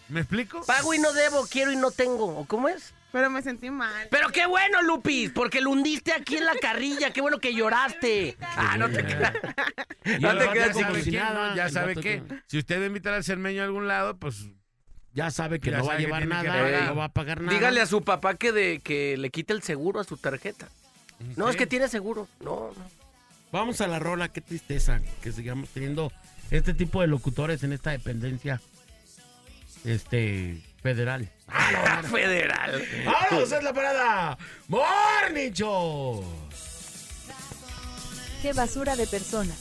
¿Me 0.07 0.19
explico? 0.19 0.63
Pago 0.67 0.93
y 0.93 0.99
no 0.99 1.11
debo, 1.13 1.47
quiero 1.47 1.71
y 1.71 1.77
no 1.77 1.89
tengo. 1.89 2.37
¿O 2.37 2.45
cómo 2.45 2.69
es? 2.69 2.93
Pero 3.15 3.29
me 3.29 3.41
sentí 3.41 3.71
mal. 3.71 4.09
Pero 4.11 4.27
qué 4.27 4.45
bueno, 4.45 4.81
Lupis, 4.81 5.31
porque 5.31 5.61
lo 5.61 5.69
hundiste 5.69 6.11
aquí 6.11 6.35
en 6.35 6.43
la 6.43 6.53
carrilla. 6.55 7.13
Qué 7.13 7.21
bueno 7.21 7.39
que 7.39 7.53
lloraste. 7.53 8.35
Ah, 8.41 8.75
no 8.77 8.89
te 8.89 9.05
creas. 9.05 9.33
No 10.19 10.31
te 10.31 10.35
vato 10.35 10.51
creas, 10.51 10.69
como 10.71 10.85
sabe 10.85 11.03
si 11.03 11.11
qué, 11.11 11.17
nada, 11.17 11.49
¿no? 11.51 11.55
Ya 11.55 11.69
sabe 11.69 11.95
que 11.95 12.21
si 12.45 12.57
usted 12.57 12.77
va 12.77 12.83
a 12.83 12.87
invitar 12.87 13.13
al 13.13 13.23
cermeño 13.23 13.61
a 13.61 13.65
algún 13.65 13.87
lado, 13.87 14.17
pues 14.17 14.49
Ya 15.13 15.31
sabe 15.31 15.61
que 15.61 15.71
Ya 15.71 15.77
no 15.77 15.85
va 15.85 15.93
a 15.93 15.97
llevar 15.97 16.27
nada, 16.27 16.87
no 16.87 16.95
va 16.97 17.05
a 17.05 17.13
pagar 17.13 17.39
nada. 17.39 17.57
Dígale 17.57 17.79
a 17.79 17.85
su 17.85 18.03
papá 18.03 18.35
que, 18.35 18.51
de, 18.51 18.81
que 18.83 19.15
le 19.15 19.29
quite 19.29 19.53
el 19.53 19.63
seguro 19.63 20.01
a 20.01 20.03
su 20.03 20.17
tarjeta. 20.17 20.67
No, 21.37 21.47
es 21.47 21.55
que 21.55 21.65
tiene 21.65 21.87
seguro. 21.87 22.27
No, 22.41 22.73
no. 22.77 22.85
Vamos 23.53 23.79
a 23.79 23.87
la 23.87 23.97
rola, 23.97 24.27
qué 24.27 24.41
tristeza 24.41 24.99
que 25.23 25.31
sigamos 25.31 25.69
teniendo 25.69 26.11
este 26.51 26.73
tipo 26.73 26.99
de 26.99 27.07
locutores 27.07 27.63
en 27.63 27.71
esta 27.71 27.91
dependencia 27.91 28.59
este 29.85 30.61
federal. 30.85 31.27
Federal. 32.11 32.87
¡Vamos! 33.05 33.51
¡Es 33.51 33.63
la 33.63 33.73
parada! 33.73 34.37
¡Morning 34.67 35.51
Show! 35.51 36.23
¡Qué 38.43 38.53
basura 38.53 38.95
de 38.95 39.07
persona! 39.07 39.55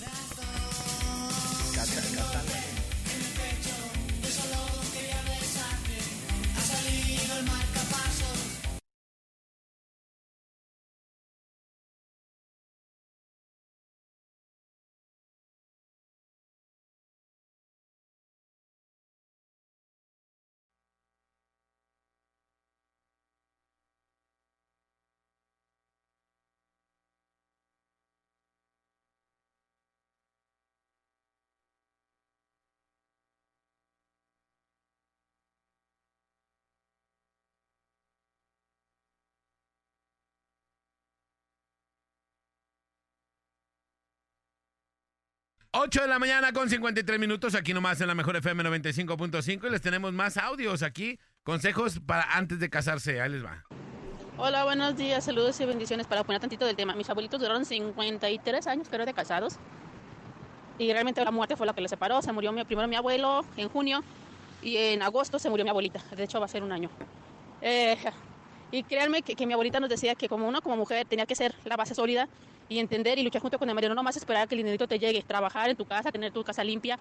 8 45.77 46.03
de 46.03 46.07
la 46.07 46.21
mañana 46.21 46.53
con 46.53 46.71
53 46.71 47.19
minutos, 47.19 47.57
aquí 47.57 47.75
nomás 47.75 48.01
en 48.01 48.07
la 48.07 48.15
mejor 48.15 48.37
FM 48.37 48.63
95.5 48.63 49.67
y 49.67 49.71
les 49.71 49.83
tenemos 49.83 50.13
más 50.13 50.37
audios 50.37 50.85
aquí, 50.85 51.19
consejos 51.43 51.99
para 51.99 52.23
antes 52.37 52.61
de 52.61 52.71
casarse, 52.71 53.21
ahí 53.21 53.29
les 53.29 53.45
va. 53.45 53.65
Hola, 54.37 54.63
buenos 54.63 54.97
días, 54.97 55.25
saludos 55.25 55.59
y 55.59 55.65
bendiciones 55.65 56.07
para 56.07 56.23
poner 56.23 56.41
tantito 56.41 56.65
del 56.65 56.77
tema. 56.77 56.95
Mis 56.95 57.11
abuelitos 57.11 57.41
duraron 57.41 57.65
53 57.65 58.69
años, 58.69 58.87
creo, 58.89 59.05
de 59.05 59.15
casados. 59.15 59.57
Y 60.79 60.93
realmente 60.93 61.25
la 61.25 61.33
muerte 61.33 61.57
fue 61.57 61.67
la 61.67 61.73
que 61.73 61.81
les 61.81 61.91
separó. 61.91 62.23
Se 62.23 62.31
murió 62.31 62.53
mi, 62.53 62.65
primero 62.65 62.87
mi 62.87 62.95
abuelo 62.95 63.45
en 63.57 63.69
junio 63.69 64.05
y 64.63 64.77
en 64.77 65.03
agosto 65.03 65.41
se 65.41 65.51
murió 65.51 65.65
mi 65.65 65.71
abuelita. 65.71 66.01
De 66.15 66.23
hecho, 66.23 66.39
va 66.39 66.47
a 66.47 66.49
ser 66.49 66.63
un 66.63 66.71
año. 66.71 66.89
Eh, 67.61 67.97
y 68.71 68.83
créanme 68.83 69.23
que, 69.23 69.35
que 69.35 69.47
mi 69.47 69.53
abuelita 69.53 69.81
nos 69.81 69.89
decía 69.91 70.15
que 70.15 70.29
como 70.29 70.49
uno, 70.49 70.61
como 70.63 70.77
mujer, 70.77 71.07
tenía 71.07 71.27
que 71.27 71.35
ser 71.35 71.55
la 71.65 71.77
base 71.77 71.95
sólida 71.95 72.29
y 72.69 72.79
entender 72.79 73.19
y 73.19 73.23
luchar 73.23 73.43
junto 73.43 73.59
con 73.59 73.69
el 73.69 73.75
marido, 73.75 73.91
no 73.91 73.95
nomás 73.95 74.17
esperar 74.17 74.43
a 74.43 74.47
que 74.47 74.55
el 74.55 74.61
dinerito 74.61 74.89
te 74.89 74.99
llegue, 74.99 75.23
trabajar 75.23 75.71
en 75.71 75.77
tu 75.77 75.85
casa, 75.85 76.11
tener 76.11 76.33
tu 76.33 76.43
casa 76.45 76.65
limpia, 76.65 76.99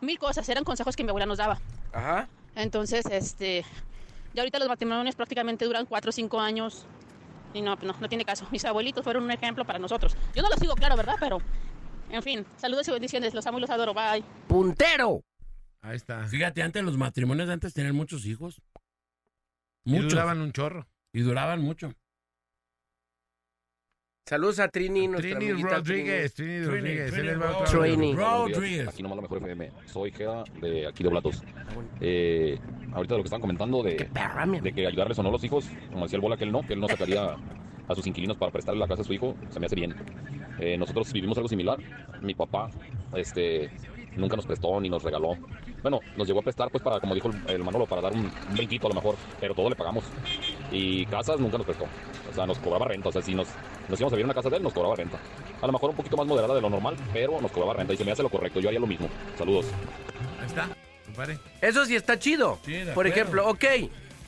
mil 0.00 0.18
cosas, 0.18 0.48
eran 0.48 0.64
consejos 0.64 0.96
que 0.96 1.04
mi 1.04 1.10
abuela 1.10 1.26
nos 1.26 1.38
daba. 1.38 1.60
Ajá. 1.92 2.28
Entonces, 2.54 3.04
este, 3.06 3.64
ya 4.34 4.42
ahorita 4.42 4.58
los 4.58 4.68
matrimonios 4.68 5.14
prácticamente 5.14 5.64
duran 5.64 5.86
cuatro 5.86 6.08
o 6.08 6.12
cinco 6.12 6.40
años 6.40 6.86
y 7.54 7.60
no, 7.60 7.76
no, 7.76 7.94
no 7.98 8.08
tiene 8.08 8.24
caso. 8.24 8.46
Mis 8.50 8.64
abuelitos 8.64 9.04
fueron 9.04 9.24
un 9.24 9.30
ejemplo 9.30 9.64
para 9.64 9.78
nosotros. 9.78 10.16
Yo 10.34 10.42
no 10.42 10.48
los 10.48 10.58
sigo, 10.58 10.74
claro, 10.74 10.96
¿verdad? 10.96 11.16
Pero, 11.20 11.38
en 12.10 12.22
fin, 12.22 12.46
saludos 12.56 12.88
y 12.88 12.92
bendiciones, 12.92 13.34
los 13.34 13.46
amo 13.46 13.58
y 13.58 13.60
los 13.60 13.70
adoro, 13.70 13.94
bye. 13.94 14.24
¡Puntero! 14.48 15.22
Ahí 15.82 15.96
está. 15.96 16.26
Fíjate, 16.26 16.62
antes 16.62 16.82
los 16.82 16.96
matrimonios 16.96 17.48
de 17.48 17.54
antes 17.54 17.74
tenían 17.74 17.94
muchos 17.94 18.24
hijos. 18.24 18.60
Y 19.84 19.92
Muchos. 19.92 20.10
duraban 20.10 20.40
un 20.40 20.52
chorro. 20.52 20.86
Y 21.12 21.20
duraban 21.20 21.60
mucho. 21.60 21.92
Saludos 24.24 24.60
a 24.60 24.68
Trini, 24.68 25.08
nuestra 25.08 25.36
Trini 25.36 25.50
amiguita 25.50 25.76
Rodríguez, 25.76 26.32
Trini 26.32 26.64
Rodríguez, 26.64 27.10
Trini 27.12 27.30
Rodríguez. 27.32 27.60
vez. 27.60 27.70
Trini. 27.70 28.14
Rodríguez. 28.14 28.88
Aquí 28.88 29.02
nomás 29.02 29.16
la 29.16 29.22
mejor 29.22 29.38
FM. 29.38 29.72
Soy 29.86 30.12
Geda 30.12 30.44
de 30.60 30.86
aquí 30.86 31.02
de 31.02 31.10
Blatos. 31.10 31.42
Eh, 32.00 32.58
ahorita 32.92 33.14
de 33.14 33.18
lo 33.18 33.24
que 33.24 33.26
estaban 33.26 33.40
comentando 33.40 33.82
de, 33.82 34.08
perra, 34.12 34.46
de 34.46 34.72
que 34.72 34.86
ayudarles 34.86 35.18
o 35.18 35.22
no 35.22 35.28
a 35.28 35.32
los 35.32 35.44
hijos, 35.44 35.68
como 35.90 36.04
decía 36.04 36.16
el 36.16 36.22
Bola 36.22 36.36
que 36.36 36.44
él 36.44 36.52
no, 36.52 36.62
que 36.62 36.72
él 36.72 36.80
no 36.80 36.88
sacaría 36.88 37.36
a 37.88 37.94
sus 37.94 38.06
inquilinos 38.06 38.36
para 38.38 38.52
prestarle 38.52 38.80
la 38.80 38.88
casa 38.88 39.02
a 39.02 39.04
su 39.04 39.12
hijo, 39.12 39.36
se 39.50 39.58
me 39.60 39.66
hace 39.66 39.74
bien. 39.74 39.94
Eh, 40.60 40.78
nosotros 40.78 41.12
vivimos 41.12 41.36
algo 41.36 41.48
similar. 41.48 41.78
Mi 42.22 42.34
papá 42.34 42.70
este, 43.14 43.70
nunca 44.16 44.36
nos 44.36 44.46
prestó 44.46 44.80
ni 44.80 44.88
nos 44.88 45.02
regaló. 45.02 45.36
Bueno, 45.82 46.00
nos 46.16 46.26
llegó 46.26 46.40
a 46.40 46.42
prestar, 46.42 46.70
pues, 46.70 46.82
para, 46.82 47.00
como 47.00 47.14
dijo 47.14 47.28
el, 47.30 47.50
el 47.54 47.64
Manolo, 47.64 47.86
para 47.86 48.02
dar 48.02 48.12
un, 48.12 48.20
un 48.48 48.54
brinquito 48.54 48.86
a 48.86 48.90
lo 48.90 48.94
mejor, 48.94 49.16
pero 49.40 49.54
todo 49.54 49.68
le 49.68 49.76
pagamos. 49.76 50.04
Y 50.70 51.06
casas 51.06 51.38
nunca 51.40 51.56
nos 51.58 51.66
prestó. 51.66 51.84
O 52.30 52.34
sea, 52.34 52.46
nos 52.46 52.58
cobraba 52.58 52.86
renta. 52.88 53.08
O 53.08 53.12
sea, 53.12 53.22
si 53.22 53.34
nos, 53.34 53.48
nos 53.88 53.98
íbamos 53.98 54.12
a 54.12 54.16
vivir 54.16 54.24
en 54.24 54.26
una 54.26 54.34
casa 54.34 54.48
de 54.50 54.56
él, 54.56 54.62
nos 54.62 54.72
cobraba 54.72 54.94
renta. 54.96 55.18
A 55.60 55.66
lo 55.66 55.72
mejor 55.72 55.90
un 55.90 55.96
poquito 55.96 56.16
más 56.16 56.26
moderada 56.26 56.54
de 56.54 56.60
lo 56.60 56.70
normal, 56.70 56.96
pero 57.12 57.40
nos 57.40 57.50
cobraba 57.50 57.74
renta. 57.74 57.92
Y 57.92 57.96
se 57.96 58.04
me 58.04 58.12
hace 58.12 58.22
lo 58.22 58.28
correcto. 58.30 58.60
Yo 58.60 58.68
haría 58.68 58.80
lo 58.80 58.86
mismo. 58.86 59.08
Saludos. 59.36 59.66
Ahí 60.40 60.46
está, 60.46 60.68
compadre. 61.06 61.38
Eso 61.60 61.84
sí 61.84 61.94
está 61.96 62.18
chido. 62.18 62.58
Sí, 62.64 62.72
de 62.72 62.92
Por 62.92 63.06
acuerdo. 63.06 63.10
ejemplo, 63.10 63.48
ok, 63.48 63.64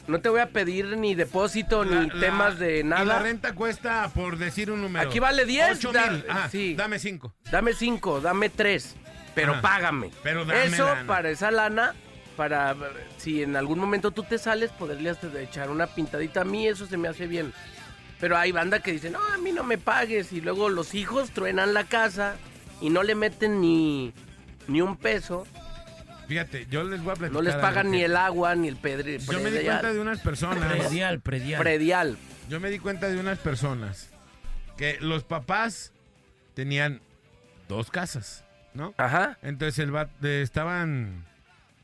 no 0.06 0.20
te 0.20 0.28
voy 0.28 0.40
a 0.40 0.51
pedir 0.51 0.97
ni 0.98 1.15
depósito 1.15 1.85
La- 1.85 2.01
ni 2.02 2.09
la- 2.11 2.20
temas 2.20 2.59
de 2.59 2.81
Y 2.81 2.82
la 2.82 3.05
nada. 3.05 3.19
renta 3.20 3.55
cuesta, 3.55 4.11
por 4.15 4.36
decir 4.39 4.70
un 4.70 4.82
número. 4.82 5.09
Aquí 5.09 5.19
vale 5.19 5.44
10. 5.47 5.78
8 5.78 5.93
da- 5.93 6.11
mil. 6.11 6.24
Ah, 6.28 6.48
sí. 6.51 6.74
dame 6.74 6.98
5. 6.98 7.32
Dame 7.51 7.73
5, 7.73 8.20
dame 8.20 8.48
3, 8.51 8.97
pero 9.35 9.52
Ajá. 9.52 9.62
págame. 9.62 10.11
Pero 10.23 10.44
dame 10.44 10.65
Eso 10.66 10.86
lana. 10.86 11.06
para 11.06 11.31
esa 11.31 11.51
lana, 11.51 11.94
para 12.36 12.74
si 13.19 13.43
en 13.43 13.56
algún 13.56 13.78
momento 13.78 14.11
tú 14.11 14.23
te 14.23 14.39
sales, 14.39 14.70
poderle 14.73 15.12
echar 15.40 15.70
una 15.70 15.86
pintadita. 15.86 16.43
A 16.43 16.44
mí 16.44 16.66
eso 16.66 16.86
se 16.86 16.97
me 16.97 17.09
hace 17.09 17.27
bien. 17.27 17.52
Pero 18.20 18.36
hay 18.36 18.52
banda 18.52 18.81
que 18.81 18.93
dice, 18.93 19.11
no, 19.11 19.19
a 19.32 19.39
mí 19.39 19.52
no 19.52 19.65
me 19.65 19.77
pagues. 19.78 20.32
Y 20.32 20.40
luego 20.40 20.69
los 20.69 20.94
hijos 20.94 21.31
truenan 21.31 21.74
la 21.74 21.85
casa 21.85 22.36
y 22.81 22.90
no 22.90 23.02
le 23.02 23.15
meten 23.15 23.61
ni, 23.61 24.12
ni 24.69 24.81
un 24.81 24.97
peso. 24.97 25.47
Fíjate, 26.28 26.66
yo 26.70 26.85
les 26.85 27.02
voy 27.02 27.12
a 27.12 27.16
platicar. 27.16 27.32
No 27.32 27.43
les 27.43 27.55
pagan 27.56 27.90
ni 27.90 28.02
el 28.02 28.16
agua 28.16 28.55
ni 28.55 28.69
el 28.69 28.77
pedre. 28.77 29.19
Yo 29.19 29.40
me 29.40 29.51
di 29.51 29.65
cuenta 29.65 29.93
de 29.93 30.01
unas 30.01 30.20
personas. 30.20 30.73
Predial, 30.73 31.20
predial. 31.20 31.61
Predial. 31.61 32.16
Yo 32.48 32.61
me 32.61 32.70
di 32.70 32.78
cuenta 32.78 33.09
de 33.09 33.19
unas 33.19 33.39
personas 33.39 34.09
que 34.77 34.98
los 35.01 35.24
papás 35.24 35.93
tenían 36.55 37.01
dos 37.69 37.90
casas, 37.90 38.43
¿no? 38.74 38.94
Ajá. 38.96 39.38
Entonces 39.42 39.78
el 39.78 39.94
va- 39.94 40.10
eh, 40.22 40.40
estaban, 40.42 41.24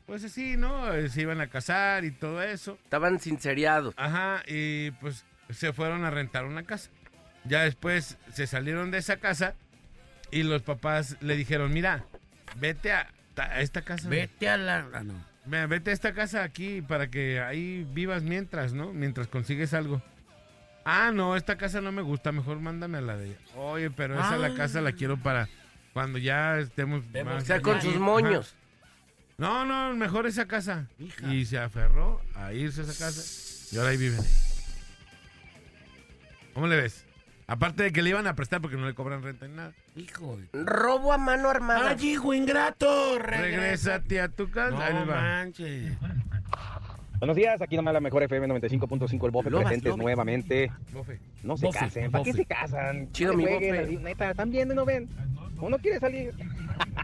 pues 0.05 0.23
así, 0.23 0.57
¿no? 0.57 0.93
Eh, 0.93 1.09
Se 1.09 1.21
iban 1.21 1.41
a 1.41 1.47
casar 1.47 2.03
y 2.05 2.11
todo 2.11 2.41
eso. 2.41 2.77
Estaban 2.83 3.19
sinceriados. 3.19 3.93
Ajá, 3.97 4.43
y 4.47 4.91
pues 4.91 5.25
se 5.49 5.73
fueron 5.73 6.05
a 6.05 6.11
rentar 6.11 6.45
una 6.45 6.63
casa. 6.63 6.89
Ya 7.45 7.63
después 7.63 8.17
se 8.31 8.45
salieron 8.47 8.91
de 8.91 8.99
esa 8.99 9.17
casa 9.17 9.55
y 10.29 10.43
los 10.43 10.61
papás 10.61 11.17
le 11.21 11.35
dijeron, 11.35 11.73
mira, 11.73 12.05
vete 12.57 12.91
a, 12.91 13.07
ta- 13.33 13.45
a 13.51 13.61
esta 13.61 13.81
casa. 13.81 14.07
Vete 14.07 14.47
a 14.49 14.57
la... 14.57 14.87
ah, 14.93 15.03
no. 15.03 15.13
Ve- 15.45 15.65
Vete 15.65 15.89
a 15.89 15.93
esta 15.93 16.13
casa 16.13 16.43
aquí 16.43 16.81
para 16.83 17.09
que 17.09 17.39
ahí 17.41 17.87
vivas 17.93 18.21
mientras, 18.23 18.73
¿no? 18.73 18.93
Mientras 18.93 19.27
consigues 19.27 19.73
algo. 19.73 20.01
Ah, 20.85 21.11
no, 21.13 21.35
esta 21.35 21.57
casa 21.57 21.79
no 21.81 21.91
me 21.91 22.01
gusta, 22.01 22.31
mejor 22.31 22.59
mándame 22.59 22.99
a 22.99 23.01
la 23.01 23.17
de 23.17 23.27
ella. 23.27 23.37
Oye, 23.55 23.89
pero 23.91 24.15
esa 24.19 24.37
la 24.37 24.47
Ah. 24.47 24.53
casa 24.55 24.81
la 24.81 24.91
quiero 24.93 25.17
para 25.17 25.47
cuando 25.93 26.17
ya 26.17 26.57
estemos 26.59 27.03
más 27.25 27.45
con 27.61 27.81
sus 27.81 27.91
Ajá. 27.91 27.99
moños. 27.99 28.55
No, 29.37 29.65
no, 29.65 29.95
mejor 29.95 30.27
esa 30.27 30.47
casa. 30.47 30.87
Hija. 30.99 31.33
Y 31.33 31.45
se 31.45 31.57
aferró 31.57 32.21
a 32.35 32.53
irse 32.53 32.81
a 32.81 32.83
esa 32.83 33.05
casa 33.05 33.21
y 33.71 33.77
ahora 33.77 33.89
ahí 33.89 33.97
viven. 33.97 34.19
¿Cómo 36.53 36.67
le 36.67 36.75
ves? 36.75 37.05
Aparte 37.47 37.83
de 37.83 37.91
que 37.91 38.01
le 38.01 38.11
iban 38.11 38.27
a 38.27 38.35
prestar 38.35 38.61
porque 38.61 38.77
no 38.77 38.85
le 38.85 38.93
cobran 38.93 39.23
renta 39.23 39.47
ni 39.47 39.55
nada. 39.55 39.73
Hijo 39.95 40.37
de... 40.37 40.63
Robo 40.63 41.11
a 41.11 41.17
mano 41.17 41.49
armada. 41.49 41.89
¡Ay, 41.89 42.11
hijo 42.11 42.33
ingrato! 42.33 43.19
Regrésate 43.19 44.21
a 44.21 44.29
tu 44.29 44.49
casa. 44.49 44.85
Ahí 44.85 44.93
No 44.93 45.05
manches. 45.05 45.97
Buenos 47.21 47.37
días, 47.37 47.61
aquí 47.61 47.75
nomás 47.75 47.93
la 47.93 47.99
mejor 47.99 48.23
FM 48.23 48.47
95.5, 48.47 49.25
el 49.25 49.29
Bofe 49.29 49.51
Lobas, 49.51 49.67
presentes 49.67 49.95
nuevamente. 49.95 50.71
Bofe. 50.91 51.19
No 51.43 51.55
se 51.55 51.67
Bofe, 51.67 51.77
casen, 51.77 52.09
¿para 52.09 52.23
qué 52.23 52.33
se 52.33 52.45
casan? 52.45 53.11
Chido, 53.11 53.35
mi 53.35 53.43
jueguen, 53.43 53.75
Bofe. 53.75 53.83
así, 53.83 53.97
Neta, 53.97 54.31
están 54.31 54.49
viendo 54.49 54.73
y 54.73 54.77
no 54.77 54.85
ven. 54.85 55.07
Uno 55.59 55.77
quiere 55.77 55.99
salir. 55.99 56.33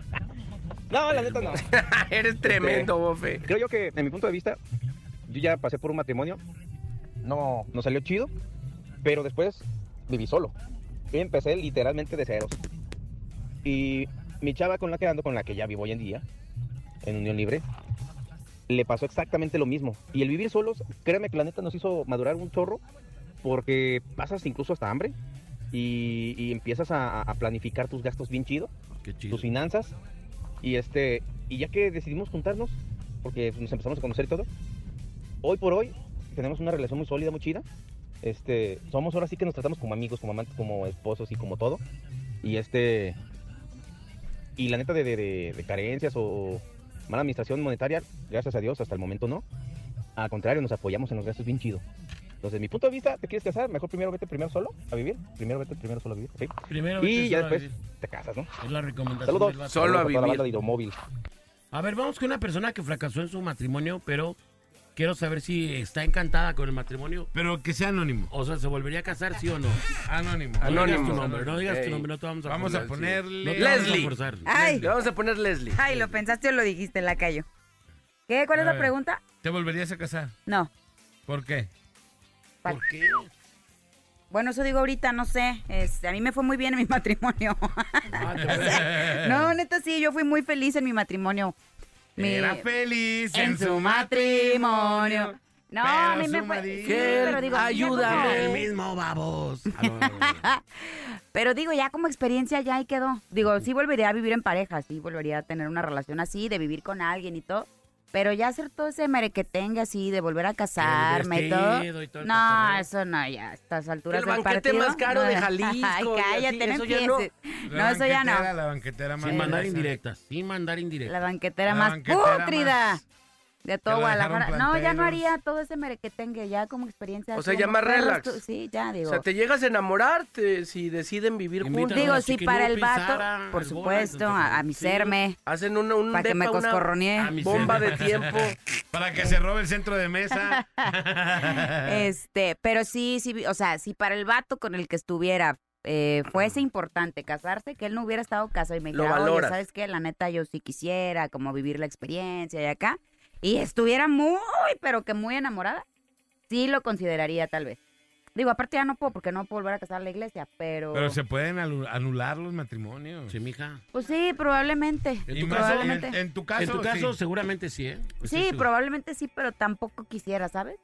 no, 0.89 1.14
la 1.14 1.22
neta 1.22 1.39
no. 1.39 1.52
Eres 2.10 2.41
tremendo, 2.41 2.98
bofe. 2.98 3.38
Creo 3.41 3.60
yo 3.60 3.68
que, 3.68 3.94
en 3.95 4.06
mi 4.06 4.10
punto 4.10 4.26
de 4.26 4.34
vista, 4.34 4.57
yo 5.30 5.39
ya 5.39 5.56
pasé 5.56 5.77
por 5.77 5.91
un 5.91 5.98
matrimonio. 5.98 6.39
No, 7.23 7.68
no 7.72 7.84
salió 7.84 7.99
chido, 7.99 8.27
pero 9.03 9.22
después 9.22 9.64
viví 10.10 10.26
solo. 10.26 10.52
Y 11.14 11.19
empecé 11.19 11.56
literalmente 11.56 12.18
de 12.18 12.26
ceros. 12.26 12.49
Y 13.64 14.07
mi 14.41 14.56
chava 14.56 14.80
con 14.80 14.89
la 14.89 14.98
que 14.98 15.07
ando, 15.07 15.22
con 15.22 15.35
la 15.35 15.44
que 15.44 15.53
ya 15.53 15.68
vivo 15.68 15.84
hoy 15.84 15.91
en 15.91 15.99
día, 15.99 16.23
en 17.06 17.18
unión 17.18 17.38
libre, 17.38 17.61
le 18.68 18.85
pasó 18.85 19.06
exactamente 19.06 19.57
lo 19.60 19.65
mismo. 19.65 19.95
Y 20.14 20.22
el 20.22 20.30
vivir 20.30 20.49
solos, 20.49 20.84
créeme 21.03 21.30
que 21.30 21.38
la 21.38 21.44
neta 21.44 21.61
nos 21.61 21.76
hizo 21.76 22.03
madurar 22.06 22.35
un 22.35 22.52
chorro, 22.52 22.80
porque 23.44 24.02
pasas 24.15 24.45
incluso 24.45 24.73
hasta 24.73 24.89
hambre 24.89 25.11
y, 25.72 26.35
y 26.38 26.52
empiezas 26.52 26.91
a, 26.91 27.22
a 27.22 27.34
planificar 27.35 27.88
tus 27.88 28.03
gastos 28.03 28.30
bien 28.30 28.45
chido, 28.45 28.69
tus 29.30 29.41
finanzas. 29.41 29.94
Y 30.61 30.76
este 30.76 31.22
y 31.49 31.60
ya 31.60 31.68
que 31.69 31.91
decidimos 31.91 32.30
juntarnos, 32.30 32.69
porque 33.23 33.53
nos 33.57 33.72
empezamos 33.72 33.98
a 33.99 34.02
conocer 34.02 34.26
y 34.26 34.27
todo, 34.27 34.45
hoy 35.41 35.57
por 35.57 35.73
hoy 35.73 35.91
tenemos 36.35 36.60
una 36.60 36.72
relación 36.72 36.98
muy 36.98 37.07
sólida, 37.07 37.31
muy 37.31 37.39
chida. 37.39 37.61
Este, 38.22 38.80
somos 38.91 39.14
ahora 39.14 39.27
sí 39.27 39.38
que 39.38 39.45
nos 39.45 39.53
tratamos 39.53 39.77
como 39.77 39.94
amigos, 39.94 40.19
como 40.19 40.34
amantes, 40.34 40.56
como 40.56 40.88
esposos 40.88 41.31
y 41.31 41.35
como 41.35 41.56
todo. 41.56 41.80
Y 42.44 42.57
este 42.57 43.15
y 44.57 44.69
la 44.69 44.77
neta 44.77 44.91
de, 44.94 45.03
de- 45.03 45.15
de- 45.15 45.53
de 45.56 45.64
carencias 45.64 46.14
o 46.15 46.60
mala 47.09 47.21
administración 47.21 47.61
monetaria, 47.61 48.01
gracias 48.29 48.55
a 48.55 48.59
Dios, 48.59 48.79
hasta 48.81 48.95
el 48.95 48.99
momento 48.99 49.27
no. 49.27 49.43
Al 50.15 50.29
contrario, 50.29 50.61
nos 50.61 50.71
apoyamos 50.71 51.11
en 51.11 51.17
los 51.17 51.25
gastos 51.25 51.45
bien 51.45 51.59
chido. 51.59 51.79
Entonces, 52.35 52.59
mi 52.59 52.67
punto 52.67 52.88
de 52.88 52.91
vista, 52.93 53.17
¿te 53.17 53.27
quieres 53.27 53.43
casar? 53.43 53.69
Mejor 53.69 53.89
primero 53.89 54.11
vete 54.11 54.27
primero 54.27 54.49
solo 54.51 54.69
a 54.91 54.95
vivir. 54.95 55.15
Primero 55.38 55.59
vete 55.59 55.75
primero 55.75 55.99
solo 55.99 56.13
a 56.13 56.15
vivir, 56.15 56.29
¿ok? 56.35 56.67
Primero 56.67 57.03
y 57.03 57.17
vete 57.17 57.29
ya 57.29 57.38
solo 57.41 57.47
a 57.47 57.59
después 57.59 57.81
te 57.99 58.07
casas, 58.07 58.38
¿no? 58.38 58.47
Es 58.63 58.71
la 58.71 58.81
recomendación 58.81 59.25
Saludos. 59.25 59.47
del 59.49 59.57
vato. 59.57 59.69
Solo 59.71 59.85
a 59.85 59.88
Saludos 59.88 60.01
toda 60.03 60.03
la 60.03 60.03
vivir. 60.07 60.29
banda 60.29 60.43
de 60.43 60.49
Hidromóvil. 60.49 60.91
A 61.71 61.81
ver, 61.81 61.95
vamos 61.95 62.19
con 62.19 62.27
una 62.27 62.39
persona 62.39 62.73
que 62.73 62.84
fracasó 62.84 63.21
en 63.21 63.29
su 63.29 63.41
matrimonio, 63.41 64.01
pero 64.05 64.35
quiero 64.98 65.14
saber 65.15 65.41
si 65.41 65.76
está 65.76 66.03
encantada 66.03 66.56
con 66.56 66.68
el 66.68 66.74
matrimonio. 66.74 67.30
Pero 67.32 67.61
que 67.61 67.74
sea 67.74 67.90
anónimo. 67.90 68.28
O 68.32 68.44
sea, 68.45 68.57
¿se 68.57 68.65
volvería 68.68 68.99
a 68.99 69.03
casar, 69.03 69.40
sí 69.40 69.48
o 69.48 69.60
no? 69.60 69.68
Anónimo. 70.10 70.53
No 70.60 70.69
digas 70.69 70.82
Anónimo. 70.99 71.07
tu 71.10 71.15
nombre, 71.15 71.45
no 71.45 71.57
digas 71.60 71.82
tu 71.84 71.90
nombre, 71.91 72.10
no 72.10 72.18
te 72.18 72.26
vamos 72.26 72.45
a 72.45 72.49
Vamos 72.49 72.74
a 72.76 72.86
ponerle- 72.88 73.45
No 73.45 73.52
te 73.53 73.64
vamos 73.64 73.78
a 73.80 73.82
Leslie. 73.84 74.03
forzar. 74.03 74.36
Ay. 74.45 74.80
Le 74.80 74.88
vamos 74.88 75.06
a 75.07 75.14
poner 75.14 75.38
Leslie. 75.38 75.72
Ay, 75.78 75.95
lo 75.98 76.07
pensaste 76.10 76.49
o 76.49 76.52
lo 76.52 76.64
dijiste, 76.64 77.02
la 77.02 77.15
callo. 77.15 77.45
¿Qué? 78.28 78.45
¿Cuál 78.48 78.60
es 78.60 78.64
A 78.64 78.65
la 78.65 78.72
ver. 78.74 78.82
pregunta? 78.82 79.22
¿Te 79.44 79.49
volverías 79.52 79.91
a 79.91 79.98
casar? 79.98 80.30
No. 80.48 80.69
¿Por 81.28 81.45
qué? 81.45 81.68
¿Por 82.64 82.80
qué? 82.90 83.07
Bueno, 84.30 84.49
eso 84.52 84.64
digo 84.64 84.80
ahorita, 84.80 85.14
no 85.14 85.24
sé. 85.26 85.61
Este, 85.69 86.07
a 86.07 86.11
mí 86.11 86.19
me 86.19 86.32
fue 86.34 86.44
muy 86.44 86.57
bien 86.57 86.74
en 86.74 86.80
mi 86.80 86.86
matrimonio. 86.90 87.56
Ah, 88.11 88.34
te 88.36 88.45
voy- 88.45 89.30
no, 89.30 89.53
neta 89.53 89.80
sí, 89.80 90.02
yo 90.02 90.11
fui 90.11 90.24
muy 90.24 90.41
feliz 90.41 90.76
en 90.76 90.84
mi 90.84 90.91
matrimonio. 90.91 91.56
Era 92.18 92.56
feliz 92.56 93.34
en 93.35 93.57
su 93.57 93.80
matrimonio. 93.80 95.39
No, 95.69 95.81
a 95.85 96.15
mí 96.15 96.27
me 96.30 96.44
fue. 96.44 96.64
Sí, 96.64 96.85
pero 96.88 97.41
digo, 97.41 97.57
como- 97.89 98.30
El 98.30 98.52
mismo 98.53 98.95
babos. 98.95 99.61
Pero 101.31 101.53
digo, 101.53 101.72
ya 101.73 101.89
como 101.91 102.07
experiencia 102.07 102.61
ya 102.61 102.76
ahí 102.77 102.85
quedó. 102.85 103.22
Digo, 103.30 103.60
sí 103.60 103.73
volvería 103.73 104.10
a 104.10 104.14
vivir 104.14 104.31
en 104.34 104.41
pareja, 104.41 104.81
sí 104.81 104.99
volvería 104.99 105.39
a 105.39 105.41
tener 105.44 105.68
una 105.68 105.81
relación 105.84 106.19
así, 106.19 106.49
de 106.49 106.57
vivir 106.57 106.81
con 106.81 107.02
alguien 107.02 107.35
y 107.35 107.41
todo. 107.41 107.68
Pero 108.11 108.31
ya 108.31 108.47
hacer 108.47 108.69
todo 108.69 108.88
ese 108.88 109.07
merequetengue 109.07 109.81
así, 109.81 110.11
de 110.11 110.21
volver 110.21 110.45
a 110.45 110.53
casarme 110.53 111.41
y 111.41 111.49
todo. 111.49 111.84
y 112.03 112.07
todo 112.07 112.21
el 112.21 112.27
No, 112.27 112.34
cotorreo. 112.34 112.79
eso 112.79 113.05
no, 113.05 113.27
ya 113.29 113.49
a 113.49 113.53
estas 113.53 113.89
alturas 113.89 114.19
El 114.23 114.25
del 114.25 114.35
banquete 114.43 114.69
partido. 114.71 114.88
más 114.88 114.95
caro 114.95 115.21
de 115.23 115.35
no. 115.35 115.41
Jalisco 115.45 115.85
Ay, 115.85 116.05
cállate, 116.15 116.57
así, 116.63 116.67
no 116.67 116.73
eso 116.75 116.85
ya 116.85 117.07
no. 117.07 117.17
No, 117.71 117.89
eso 117.89 118.05
ya 118.05 118.23
no. 118.23 118.31
banquetera, 118.31 118.53
La 118.53 118.65
banquetera 118.65 119.17
más 119.17 119.25
Sin 119.29 119.38
mandar 119.38 119.65
indirectas, 119.65 120.19
sin 120.19 120.47
mandar 120.47 120.79
indirectas. 120.79 121.13
La 121.13 121.19
banquetera 121.19 121.71
La 121.73 121.75
más 121.79 121.89
banquetera 121.91 122.38
pútrida 122.45 122.91
más- 122.93 123.05
de 123.68 123.77
todo 123.77 123.99
Guadalajara. 123.99 124.57
No, 124.57 124.77
ya 124.77 124.94
no 124.94 125.03
haría 125.03 125.38
todo 125.39 125.60
ese 125.60 125.76
merequetengue, 125.76 126.48
ya 126.48 126.68
como 126.68 126.85
experiencia. 126.85 127.35
O 127.38 127.41
sea, 127.41 127.53
ya 127.53 127.68
más 127.68 127.84
relax. 127.84 128.23
tú- 128.23 128.39
Sí, 128.39 128.69
ya 128.72 128.94
digo. 128.94 129.10
O 129.10 129.14
sea, 129.14 129.19
te 129.22 129.34
llegas 129.34 129.61
a 129.61 129.68
enamorarte 129.68 130.65
si 130.65 130.89
deciden 130.89 131.38
vivir 131.38 131.64
Invítanos 131.64 131.91
juntos. 131.91 131.98
Digo, 131.98 132.22
sí, 132.39 132.45
para 132.45 132.68
el 132.68 132.80
vato, 132.80 133.02
Sara, 133.06 133.49
por 133.52 133.65
supuesto, 133.65 134.23
entonces, 134.23 134.52
a, 134.52 134.57
a 134.60 134.64
mi 134.64 134.73
sí. 134.73 134.80
serme, 134.85 135.38
Hacen 135.45 135.76
un, 135.77 135.91
un 135.91 136.14
para 136.14 136.23
que 136.23 136.34
me 136.34 136.49
una 136.49 136.60
coscorronee. 136.61 137.19
A 137.19 137.30
mi 137.30 137.44
bomba 137.44 137.80
de 137.80 137.91
tiempo. 137.98 138.38
Para 138.91 139.11
que 139.14 139.26
se 139.26 139.38
robe 139.38 139.61
el 139.61 139.68
centro 139.68 139.95
de 139.95 140.07
mesa. 140.10 140.68
Este, 141.89 142.56
pero 142.61 142.85
sí, 142.85 143.19
sí, 143.22 143.45
o 143.45 143.53
sea, 143.53 143.77
si 143.80 143.94
para 143.94 144.15
el 144.15 144.26
vato 144.26 144.57
con 144.57 144.76
el 144.76 144.88
que 144.88 144.95
estuviera 144.95 145.60
eh, 145.84 146.23
fuese 146.31 146.60
importante 146.60 147.23
casarse, 147.23 147.76
que 147.76 147.85
él 147.85 147.94
no 147.94 148.03
hubiera 148.03 148.22
estado 148.22 148.48
casado 148.49 148.77
y 148.77 148.81
me 148.81 148.91
Lo 148.91 149.03
dijera, 149.03 149.23
oye. 149.23 149.48
¿sabes 149.48 149.72
qué? 149.72 149.88
La 149.88 149.99
neta, 149.99 150.30
yo 150.30 150.44
sí 150.45 150.60
quisiera 150.60 151.30
como 151.30 151.53
vivir 151.53 151.80
la 151.80 151.85
experiencia 151.85 152.61
y 152.61 152.65
acá, 152.65 152.98
y 153.41 153.57
estuviera 153.57 154.07
muy, 154.07 154.39
pero 154.81 155.03
que 155.03 155.14
muy 155.14 155.35
enamorada, 155.35 155.85
sí 156.49 156.68
lo 156.68 156.81
consideraría 156.81 157.47
tal 157.47 157.65
vez. 157.65 157.77
Digo, 158.35 158.51
aparte 158.51 158.77
ya 158.77 158.85
no 158.85 158.93
puedo 158.93 159.11
porque 159.11 159.31
no 159.31 159.45
puedo 159.45 159.64
volver 159.64 159.73
a 159.73 159.80
casar 159.80 159.99
a 159.99 160.03
la 160.03 160.11
iglesia, 160.11 160.47
pero... 160.57 160.93
Pero 160.93 161.09
se 161.09 161.23
pueden 161.23 161.57
anular 161.57 162.38
los 162.38 162.53
matrimonios. 162.53 163.31
Sí, 163.31 163.39
mija. 163.39 163.80
Pues 163.91 164.05
sí, 164.05 164.31
probablemente. 164.38 165.19
En 165.26 165.39
tu 165.39 165.47
más 165.47 165.57
caso, 165.57 165.69
probablemente. 165.72 166.07
en, 166.09 166.15
en 166.15 166.34
tu 166.34 166.45
caso, 166.45 166.61
En 166.64 166.69
tu 166.69 166.81
caso, 166.81 167.14
sí. 167.14 167.18
seguramente 167.19 167.72
sí, 167.72 167.88
¿eh? 167.88 167.99
Pues 168.19 168.30
Sí, 168.30 168.47
sí. 168.51 168.55
probablemente 168.55 169.15
sí, 169.15 169.27
pero 169.34 169.51
tampoco 169.53 170.03
quisiera, 170.03 170.49
¿sabes? 170.49 170.76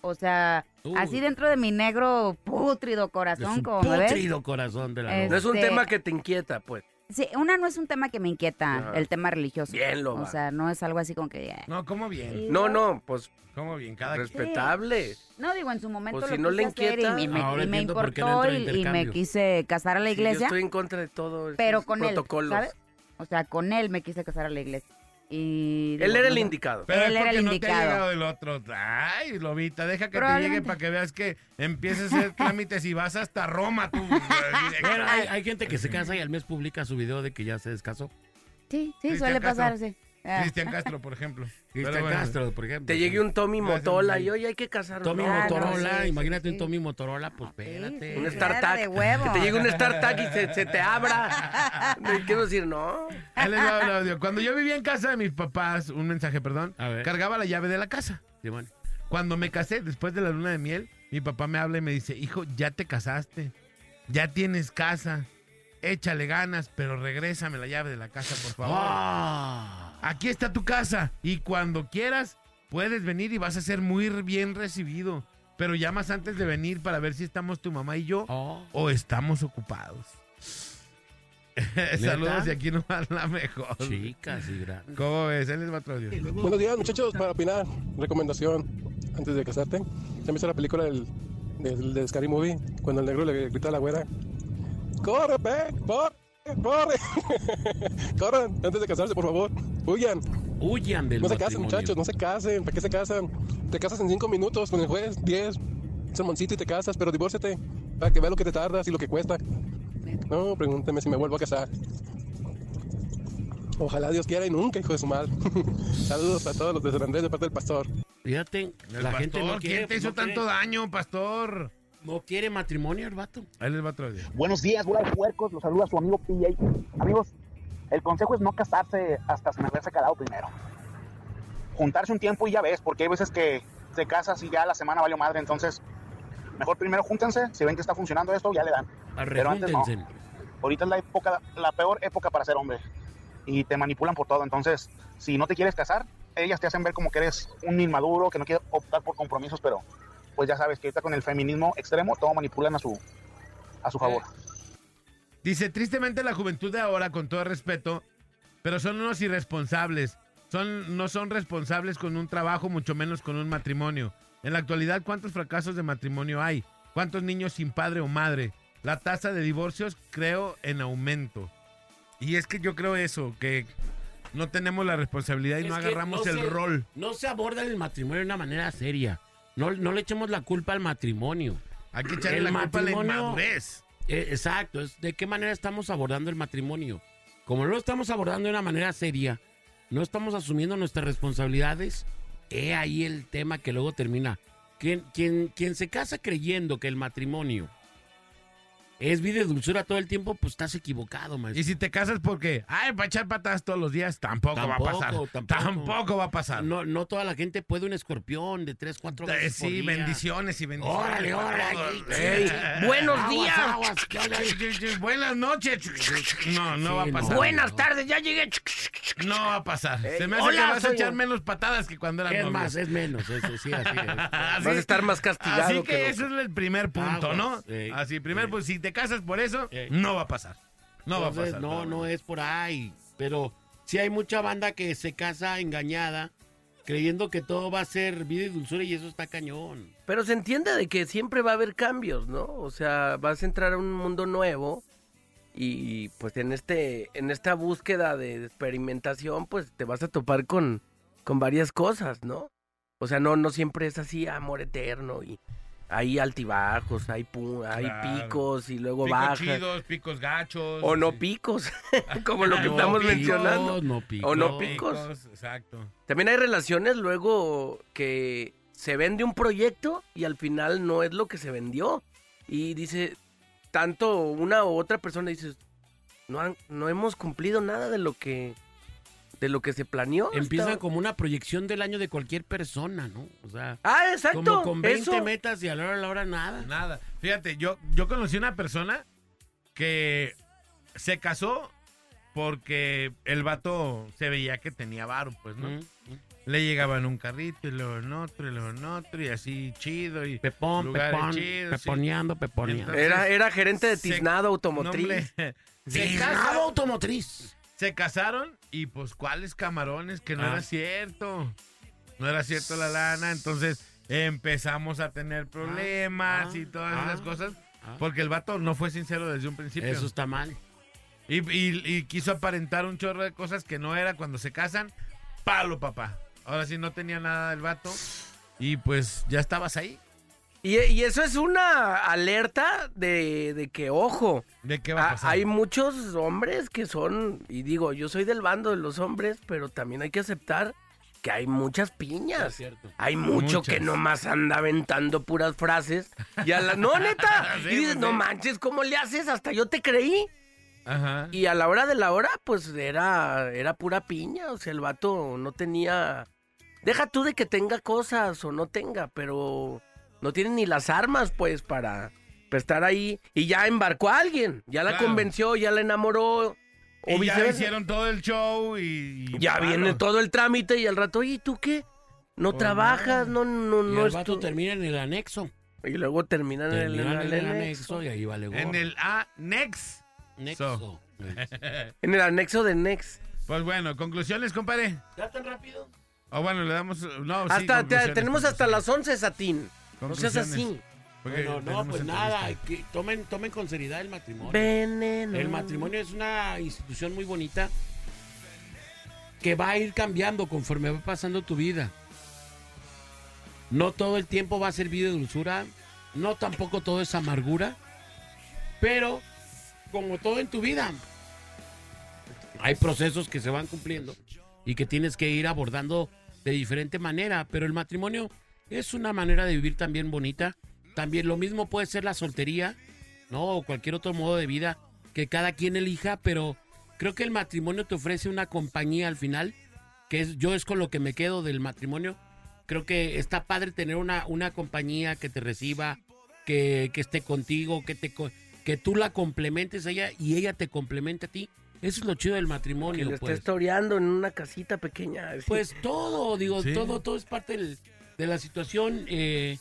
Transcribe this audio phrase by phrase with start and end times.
[0.00, 0.64] O sea,
[0.96, 4.10] así dentro de mi negro pútrido corazón, como me ves.
[4.12, 5.30] putrido corazón de la Es- noche.
[5.30, 6.82] No es un Este- tema que te inquieta, pues.
[7.10, 8.92] Sí, una no es un tema que me inquieta, Ajá.
[8.94, 9.72] el tema religioso.
[9.72, 10.26] Bien lo O va.
[10.30, 11.48] sea, no es algo así como que...
[11.48, 11.56] eh.
[11.66, 12.32] No, ¿cómo bien?
[12.32, 13.96] Sí, No, no, pues ¿Cómo bien?
[13.96, 14.26] Cada quien.
[14.28, 15.16] respetable.
[15.38, 17.40] No, digo, en su momento Pues lo si no quise le hacer inquieta, y, me-
[17.40, 19.12] ahora y me entiendo por qué no importó entra y, me intercambio.
[19.12, 21.54] quise casar a la Sí, yo iglesia, estoy en contra de todo.
[21.56, 22.50] pero con él, protocolos.
[22.52, 22.74] ¿sabes?
[23.16, 24.94] O sea, con él me quise casar a la iglesia.
[25.30, 26.84] Y Él digo, era el indicado.
[26.86, 27.82] Pero Él es era el porque no te ha indicado.
[27.82, 28.62] llegado el otro.
[28.74, 32.94] Ay, Lobita, deja que te llegue para que veas que empieces a hacer trámites y
[32.94, 33.98] vas hasta Roma tú.
[34.80, 37.44] Bueno, hay, hay gente que se casa y al mes publica su video de que
[37.44, 38.10] ya se descasó.
[38.70, 39.64] Sí, sí, suele Castro.
[39.64, 39.96] pasar, sí.
[39.98, 40.07] Ah.
[40.42, 41.46] Cristian Castro, por ejemplo.
[41.72, 42.16] Cristian bueno.
[42.18, 42.86] Castro, por ejemplo.
[42.86, 45.06] Te llegue un Tommy Gracias, Motola y oye, hay que casarnos.
[45.08, 46.58] Tommy Ah, no, Motorola, sí, imagínate sí, un.
[46.58, 48.14] Tommy Motorola, pues espérate.
[48.14, 49.24] sí, Un huevo.
[49.24, 51.96] Que te llegue un StarTac y se, se te abra.
[52.26, 53.08] Quiero decir, no.
[54.20, 57.02] Cuando yo vivía en casa de mis papás, un mensaje, perdón, A ver.
[57.04, 58.22] cargaba la llave de la casa.
[58.42, 58.68] Sí, bueno.
[59.08, 61.92] Cuando me casé, después de la luna de miel, mi papá me habla y me
[61.92, 63.52] dice, hijo, ya te casaste,
[64.08, 65.24] ya tienes casa,
[65.80, 68.76] échale ganas, pero regrésame la llave de la casa, por favor.
[68.78, 69.87] Ah.
[70.02, 72.36] Aquí está tu casa y cuando quieras
[72.70, 75.24] puedes venir y vas a ser muy bien recibido.
[75.56, 78.64] Pero llamas antes de venir para ver si estamos tu mamá y yo Oh.
[78.72, 80.06] o estamos ocupados.
[82.00, 83.76] Saludos y aquí no va la mejor.
[83.78, 84.96] Chicas y grandes.
[84.96, 85.48] ¿Cómo ves?
[85.48, 86.32] Él audio.
[86.32, 87.12] Buenos días, muchachos.
[87.14, 87.66] Para opinar,
[87.96, 88.64] recomendación
[89.16, 89.82] antes de casarte.
[90.24, 91.04] ¿Ya viste la película del,
[91.58, 92.56] del, del Scary Movie?
[92.82, 94.04] Cuando el negro le grita a la güera:
[95.02, 95.74] ¡Corre, pe!
[95.84, 96.14] ¡Corre!
[96.62, 96.94] ¡Corre!
[98.18, 98.54] ¡Corran!
[98.64, 99.50] Antes de casarse, por favor.
[99.86, 100.20] Huyan.
[100.60, 101.76] Huyan del No se casen, matrimonio.
[101.76, 102.64] muchachos, no se casen.
[102.64, 103.30] ¿Para qué se casan?
[103.70, 105.56] Te casas en cinco minutos con el juez, diez.
[105.56, 107.58] Un sermoncito y te casas, pero divórciate.
[107.98, 109.36] Para que vea lo que te tardas y lo que cuesta.
[110.30, 111.68] No, pregúnteme si me vuelvo a casar.
[113.78, 115.30] Ojalá Dios quiera y nunca, hijo de su madre.
[115.92, 117.86] Saludos a todos los de San Andrés de parte del pastor.
[118.24, 119.76] Fíjate, la pastor, gente no quiere.
[119.76, 121.70] ¿quién te hizo no quiere- tanto daño, pastor?
[122.08, 123.44] No quiere matrimonio el vato.
[123.60, 124.22] Ahí les va otro audio.
[124.32, 125.52] Buenos días, de puercos.
[125.52, 126.56] Los saluda su amigo PJ.
[126.98, 127.34] Amigos,
[127.90, 130.48] el consejo es no casarse hasta sin haberse calado primero.
[131.74, 133.62] Juntarse un tiempo y ya ves, porque hay veces que
[133.94, 135.38] te casas y ya la semana valió madre.
[135.38, 135.82] Entonces,
[136.58, 137.48] mejor primero júntense.
[137.52, 138.86] Si ven que está funcionando esto, ya le dan.
[139.14, 139.84] Pero antes no.
[140.62, 142.78] Ahorita es la época, la peor época para ser hombre.
[143.44, 144.44] Y te manipulan por todo.
[144.44, 146.06] Entonces, si no te quieres casar,
[146.36, 149.60] ellas te hacen ver como que eres un inmaduro, que no quieres optar por compromisos,
[149.60, 149.82] pero
[150.38, 152.96] pues ya sabes que ahorita con el feminismo extremo todo manipulan a su,
[153.82, 154.22] a su favor.
[155.42, 158.04] Dice, tristemente la juventud de ahora, con todo respeto,
[158.62, 160.16] pero son unos irresponsables.
[160.48, 164.14] Son, no son responsables con un trabajo, mucho menos con un matrimonio.
[164.44, 166.62] En la actualidad, ¿cuántos fracasos de matrimonio hay?
[166.94, 168.52] ¿Cuántos niños sin padre o madre?
[168.84, 171.50] La tasa de divorcios, creo, en aumento.
[172.20, 173.66] Y es que yo creo eso, que
[174.34, 176.86] no tenemos la responsabilidad y Es no agarramos no el rol.
[176.94, 179.18] No se aborda el matrimonio de una manera seria.
[179.58, 181.60] No, no le echemos la culpa al matrimonio.
[181.90, 183.82] Hay que echarle la culpa a la inmadurez.
[184.06, 187.02] Eh, exacto, es de qué manera estamos abordando el matrimonio.
[187.44, 189.40] Como no lo estamos abordando de una manera seria,
[189.90, 192.06] no estamos asumiendo nuestras responsabilidades,
[192.50, 194.38] he ahí el tema que luego termina.
[194.78, 197.68] Quien, quien, quien se casa creyendo que el matrimonio
[199.00, 201.60] es vida y dulzura todo el tiempo, pues estás equivocado, maestro.
[201.60, 204.78] Y si te casas porque, ay, para echar patadas todos los días, tampoco, va a
[204.78, 205.14] pasar.
[205.46, 206.16] Tampoco.
[206.16, 206.64] va a pasar.
[206.64, 209.74] No, no toda la gente puede un escorpión de tres, cuatro Eh, veces por Sí,
[209.82, 209.84] día.
[209.96, 211.04] bendiciones y bendiciones.
[211.06, 212.02] Órale, órale.
[212.86, 213.58] buenos Aguas, días.
[213.58, 214.38] aguas, ¿qué onda?
[215.00, 215.90] Buenas noches.
[216.54, 217.36] No, no va a pasar.
[217.36, 218.50] Buenas tardes, ya llegué.
[219.24, 220.04] No va a pasar.
[220.04, 221.14] Ey, Se me hace hola, que vas a echar yo.
[221.16, 222.52] menos patadas que cuando eran Es novios.
[222.62, 224.08] más, es menos, eso sí, así es.
[224.32, 227.62] Así- Vas a estar más castigado Así que, que ese es el primer punto, ¿no?
[227.68, 230.56] Ey, Así, primer, pues si te casas por eso, no va a pasar.
[231.06, 231.60] No va a pasar.
[231.60, 232.92] No, no es por ahí.
[233.16, 233.52] Pero
[233.84, 236.32] sí hay mucha banda que se casa engañada,
[236.84, 239.92] creyendo que todo va a ser vida y dulzura y eso está cañón.
[240.06, 242.44] Pero se entiende de que siempre va a haber cambios, ¿no?
[242.44, 244.82] O sea, vas a entrar a un mundo nuevo
[245.54, 250.82] y pues en este en esta búsqueda de experimentación pues te vas a topar con
[251.24, 252.48] con varias cosas, ¿no?
[253.00, 255.40] O sea, no no siempre es así amor eterno y
[255.88, 258.22] hay altibajos, hay pu- hay Claro.
[258.24, 260.82] picos y luego Picos bajas chidos, picos gachos.
[260.82, 261.16] o no sí.
[261.18, 261.72] picos,
[262.26, 263.80] como lo que No estamos picos, mencionando.
[263.82, 264.30] no picos.
[264.30, 265.26] O no picos.
[265.26, 265.78] Exacto.
[266.06, 271.26] También hay relaciones luego que se vende un proyecto y al final no es lo
[271.26, 272.02] que se vendió.
[272.46, 273.16] Y dice,
[273.70, 275.54] tanto una u otra persona dice,
[276.28, 278.54] no, han- no hemos cumplido nada de lo que
[279.40, 280.30] de lo que se planeó.
[280.32, 283.28] Empieza como una proyección del año de cualquier persona, ¿no?
[283.44, 284.42] O sea, Ah, exacto.
[284.42, 285.22] como con 20 eso.
[285.24, 286.62] metas y a la hora a la hora nada.
[286.62, 287.00] Nada.
[287.20, 289.04] Fíjate, yo, yo conocí una persona
[289.74, 290.34] que
[290.96, 291.70] se casó
[292.34, 295.68] porque el vato se veía que tenía varo, pues, ¿no?
[295.70, 295.80] Mm,
[296.46, 299.72] Le llegaba en un carrito y luego en otro y luego en otro y así
[299.78, 302.82] chido y Pepón, pepón, chidos, peponeando, peponeando.
[302.92, 305.02] Entonces, Era, era gerente de Tiznado Automotriz.
[305.04, 305.54] hombre,
[305.86, 307.54] se Tiznado automotriz.
[307.78, 310.52] Se casaron y pues cuáles camarones, que no Ah.
[310.52, 311.52] era cierto.
[312.18, 317.20] No era cierto la lana, entonces empezamos a tener problemas ah, y todas ah, esas
[317.20, 317.52] cosas.
[318.00, 319.88] Porque el vato no fue sincero desde un principio.
[319.90, 320.56] Eso está mal.
[321.28, 324.92] Y, y- y quiso aparentar un chorro de cosas que no era cuando se casan.
[325.44, 326.18] Palo, papá.
[326.44, 327.94] Ahora sí no tenía nada del vato.
[328.58, 330.00] Y pues ya estabas ahí.
[330.62, 335.30] Y, y eso es una alerta de, de que, ojo, ¿De qué va a pasar?
[335.30, 339.68] hay muchos hombres que son, y digo, yo soy del bando de los hombres, pero
[339.68, 340.74] también hay que aceptar
[341.22, 342.46] que hay muchas piñas.
[342.48, 342.92] Es cierto.
[342.96, 343.74] Hay mucho Muchas.
[343.74, 346.10] que nomás anda aventando puras frases.
[346.44, 347.56] Y a la, no, neta.
[347.62, 348.14] Sí, y dices, pues, no sí.
[348.14, 349.28] manches, ¿cómo le haces?
[349.28, 350.26] Hasta yo te creí.
[350.84, 351.28] Ajá.
[351.32, 354.52] Y a la hora de la hora, pues era, era pura piña.
[354.52, 356.24] O sea, el vato no tenía.
[356.84, 359.82] Deja tú de que tenga cosas o no tenga, pero
[360.20, 362.10] no tiene ni las armas, pues, para,
[362.50, 363.20] para estar ahí.
[363.34, 364.62] Y ya embarcó a alguien.
[364.66, 365.06] Ya la Claro.
[365.06, 366.56] convenció, ya la enamoró.
[367.02, 369.26] O Y ya hicieron todo el show y...
[369.30, 371.84] y Ya viene todo el trámite y al rato, oye, ¿y tú qué?
[372.36, 373.44] No Pues trabajas, nada.
[373.44, 375.50] no, no, y no el es vato tu- termina en el anexo.
[375.84, 377.94] Y luego terminan en el, Terminan en en el el anexo.
[377.96, 378.58] anexo y ahí vale gorro.
[378.60, 380.04] En el annex.
[380.36, 381.00] Nexo.
[382.02, 383.20] En el anexo de Next.
[383.46, 384.98] Pues bueno, conclusiones, compadre.
[385.16, 385.88] ¿Ya tan rápido?
[386.30, 387.00] O bueno, le damos...
[387.24, 389.68] No, sí, hasta te- tenemos hasta las 11, Satín.
[390.00, 390.80] No seas así.
[391.22, 394.52] Porque Bueno, no, pues nada, que tomen, tomen con seriedad el matrimonio.
[394.52, 395.36] Veneno.
[395.36, 397.68] El matrimonio es una institución muy bonita
[399.42, 401.90] que va a ir cambiando conforme va pasando tu vida.
[403.70, 405.66] No todo el tiempo va a ser vida y dulzura,
[406.14, 407.76] no tampoco todo es amargura,
[408.80, 409.20] pero
[409.92, 410.90] como todo en tu vida,
[412.60, 414.14] hay procesos que se van cumpliendo
[414.64, 416.08] y que tienes que ir abordando
[416.44, 418.30] de diferente manera, pero el matrimonio
[418.70, 420.56] es una manera de vivir también bonita.
[420.94, 422.76] También lo mismo puede ser la soltería,
[423.30, 423.44] ¿no?
[423.44, 424.78] O cualquier otro modo de vida
[425.14, 426.56] que cada quien elija, pero
[426.98, 429.54] creo que el matrimonio te ofrece una compañía al final,
[430.10, 432.16] que es yo es con lo que me quedo del matrimonio.
[432.66, 435.98] Creo que está padre tener una, una compañía que te reciba,
[436.46, 438.30] que, que esté contigo, que, te, co-
[438.64, 441.48] que tú la complementes a ella y ella te complemente a ti.
[441.80, 443.38] Eso es lo chido del Que matrimonio, le esté pues.
[443.38, 445.30] historiando en una casita pequeña.
[445.30, 445.44] así.
[445.46, 446.74] Pues todo, digo, Sí.
[446.74, 447.78] todo, todo es parte del-
[448.18, 449.58] de la situación eh,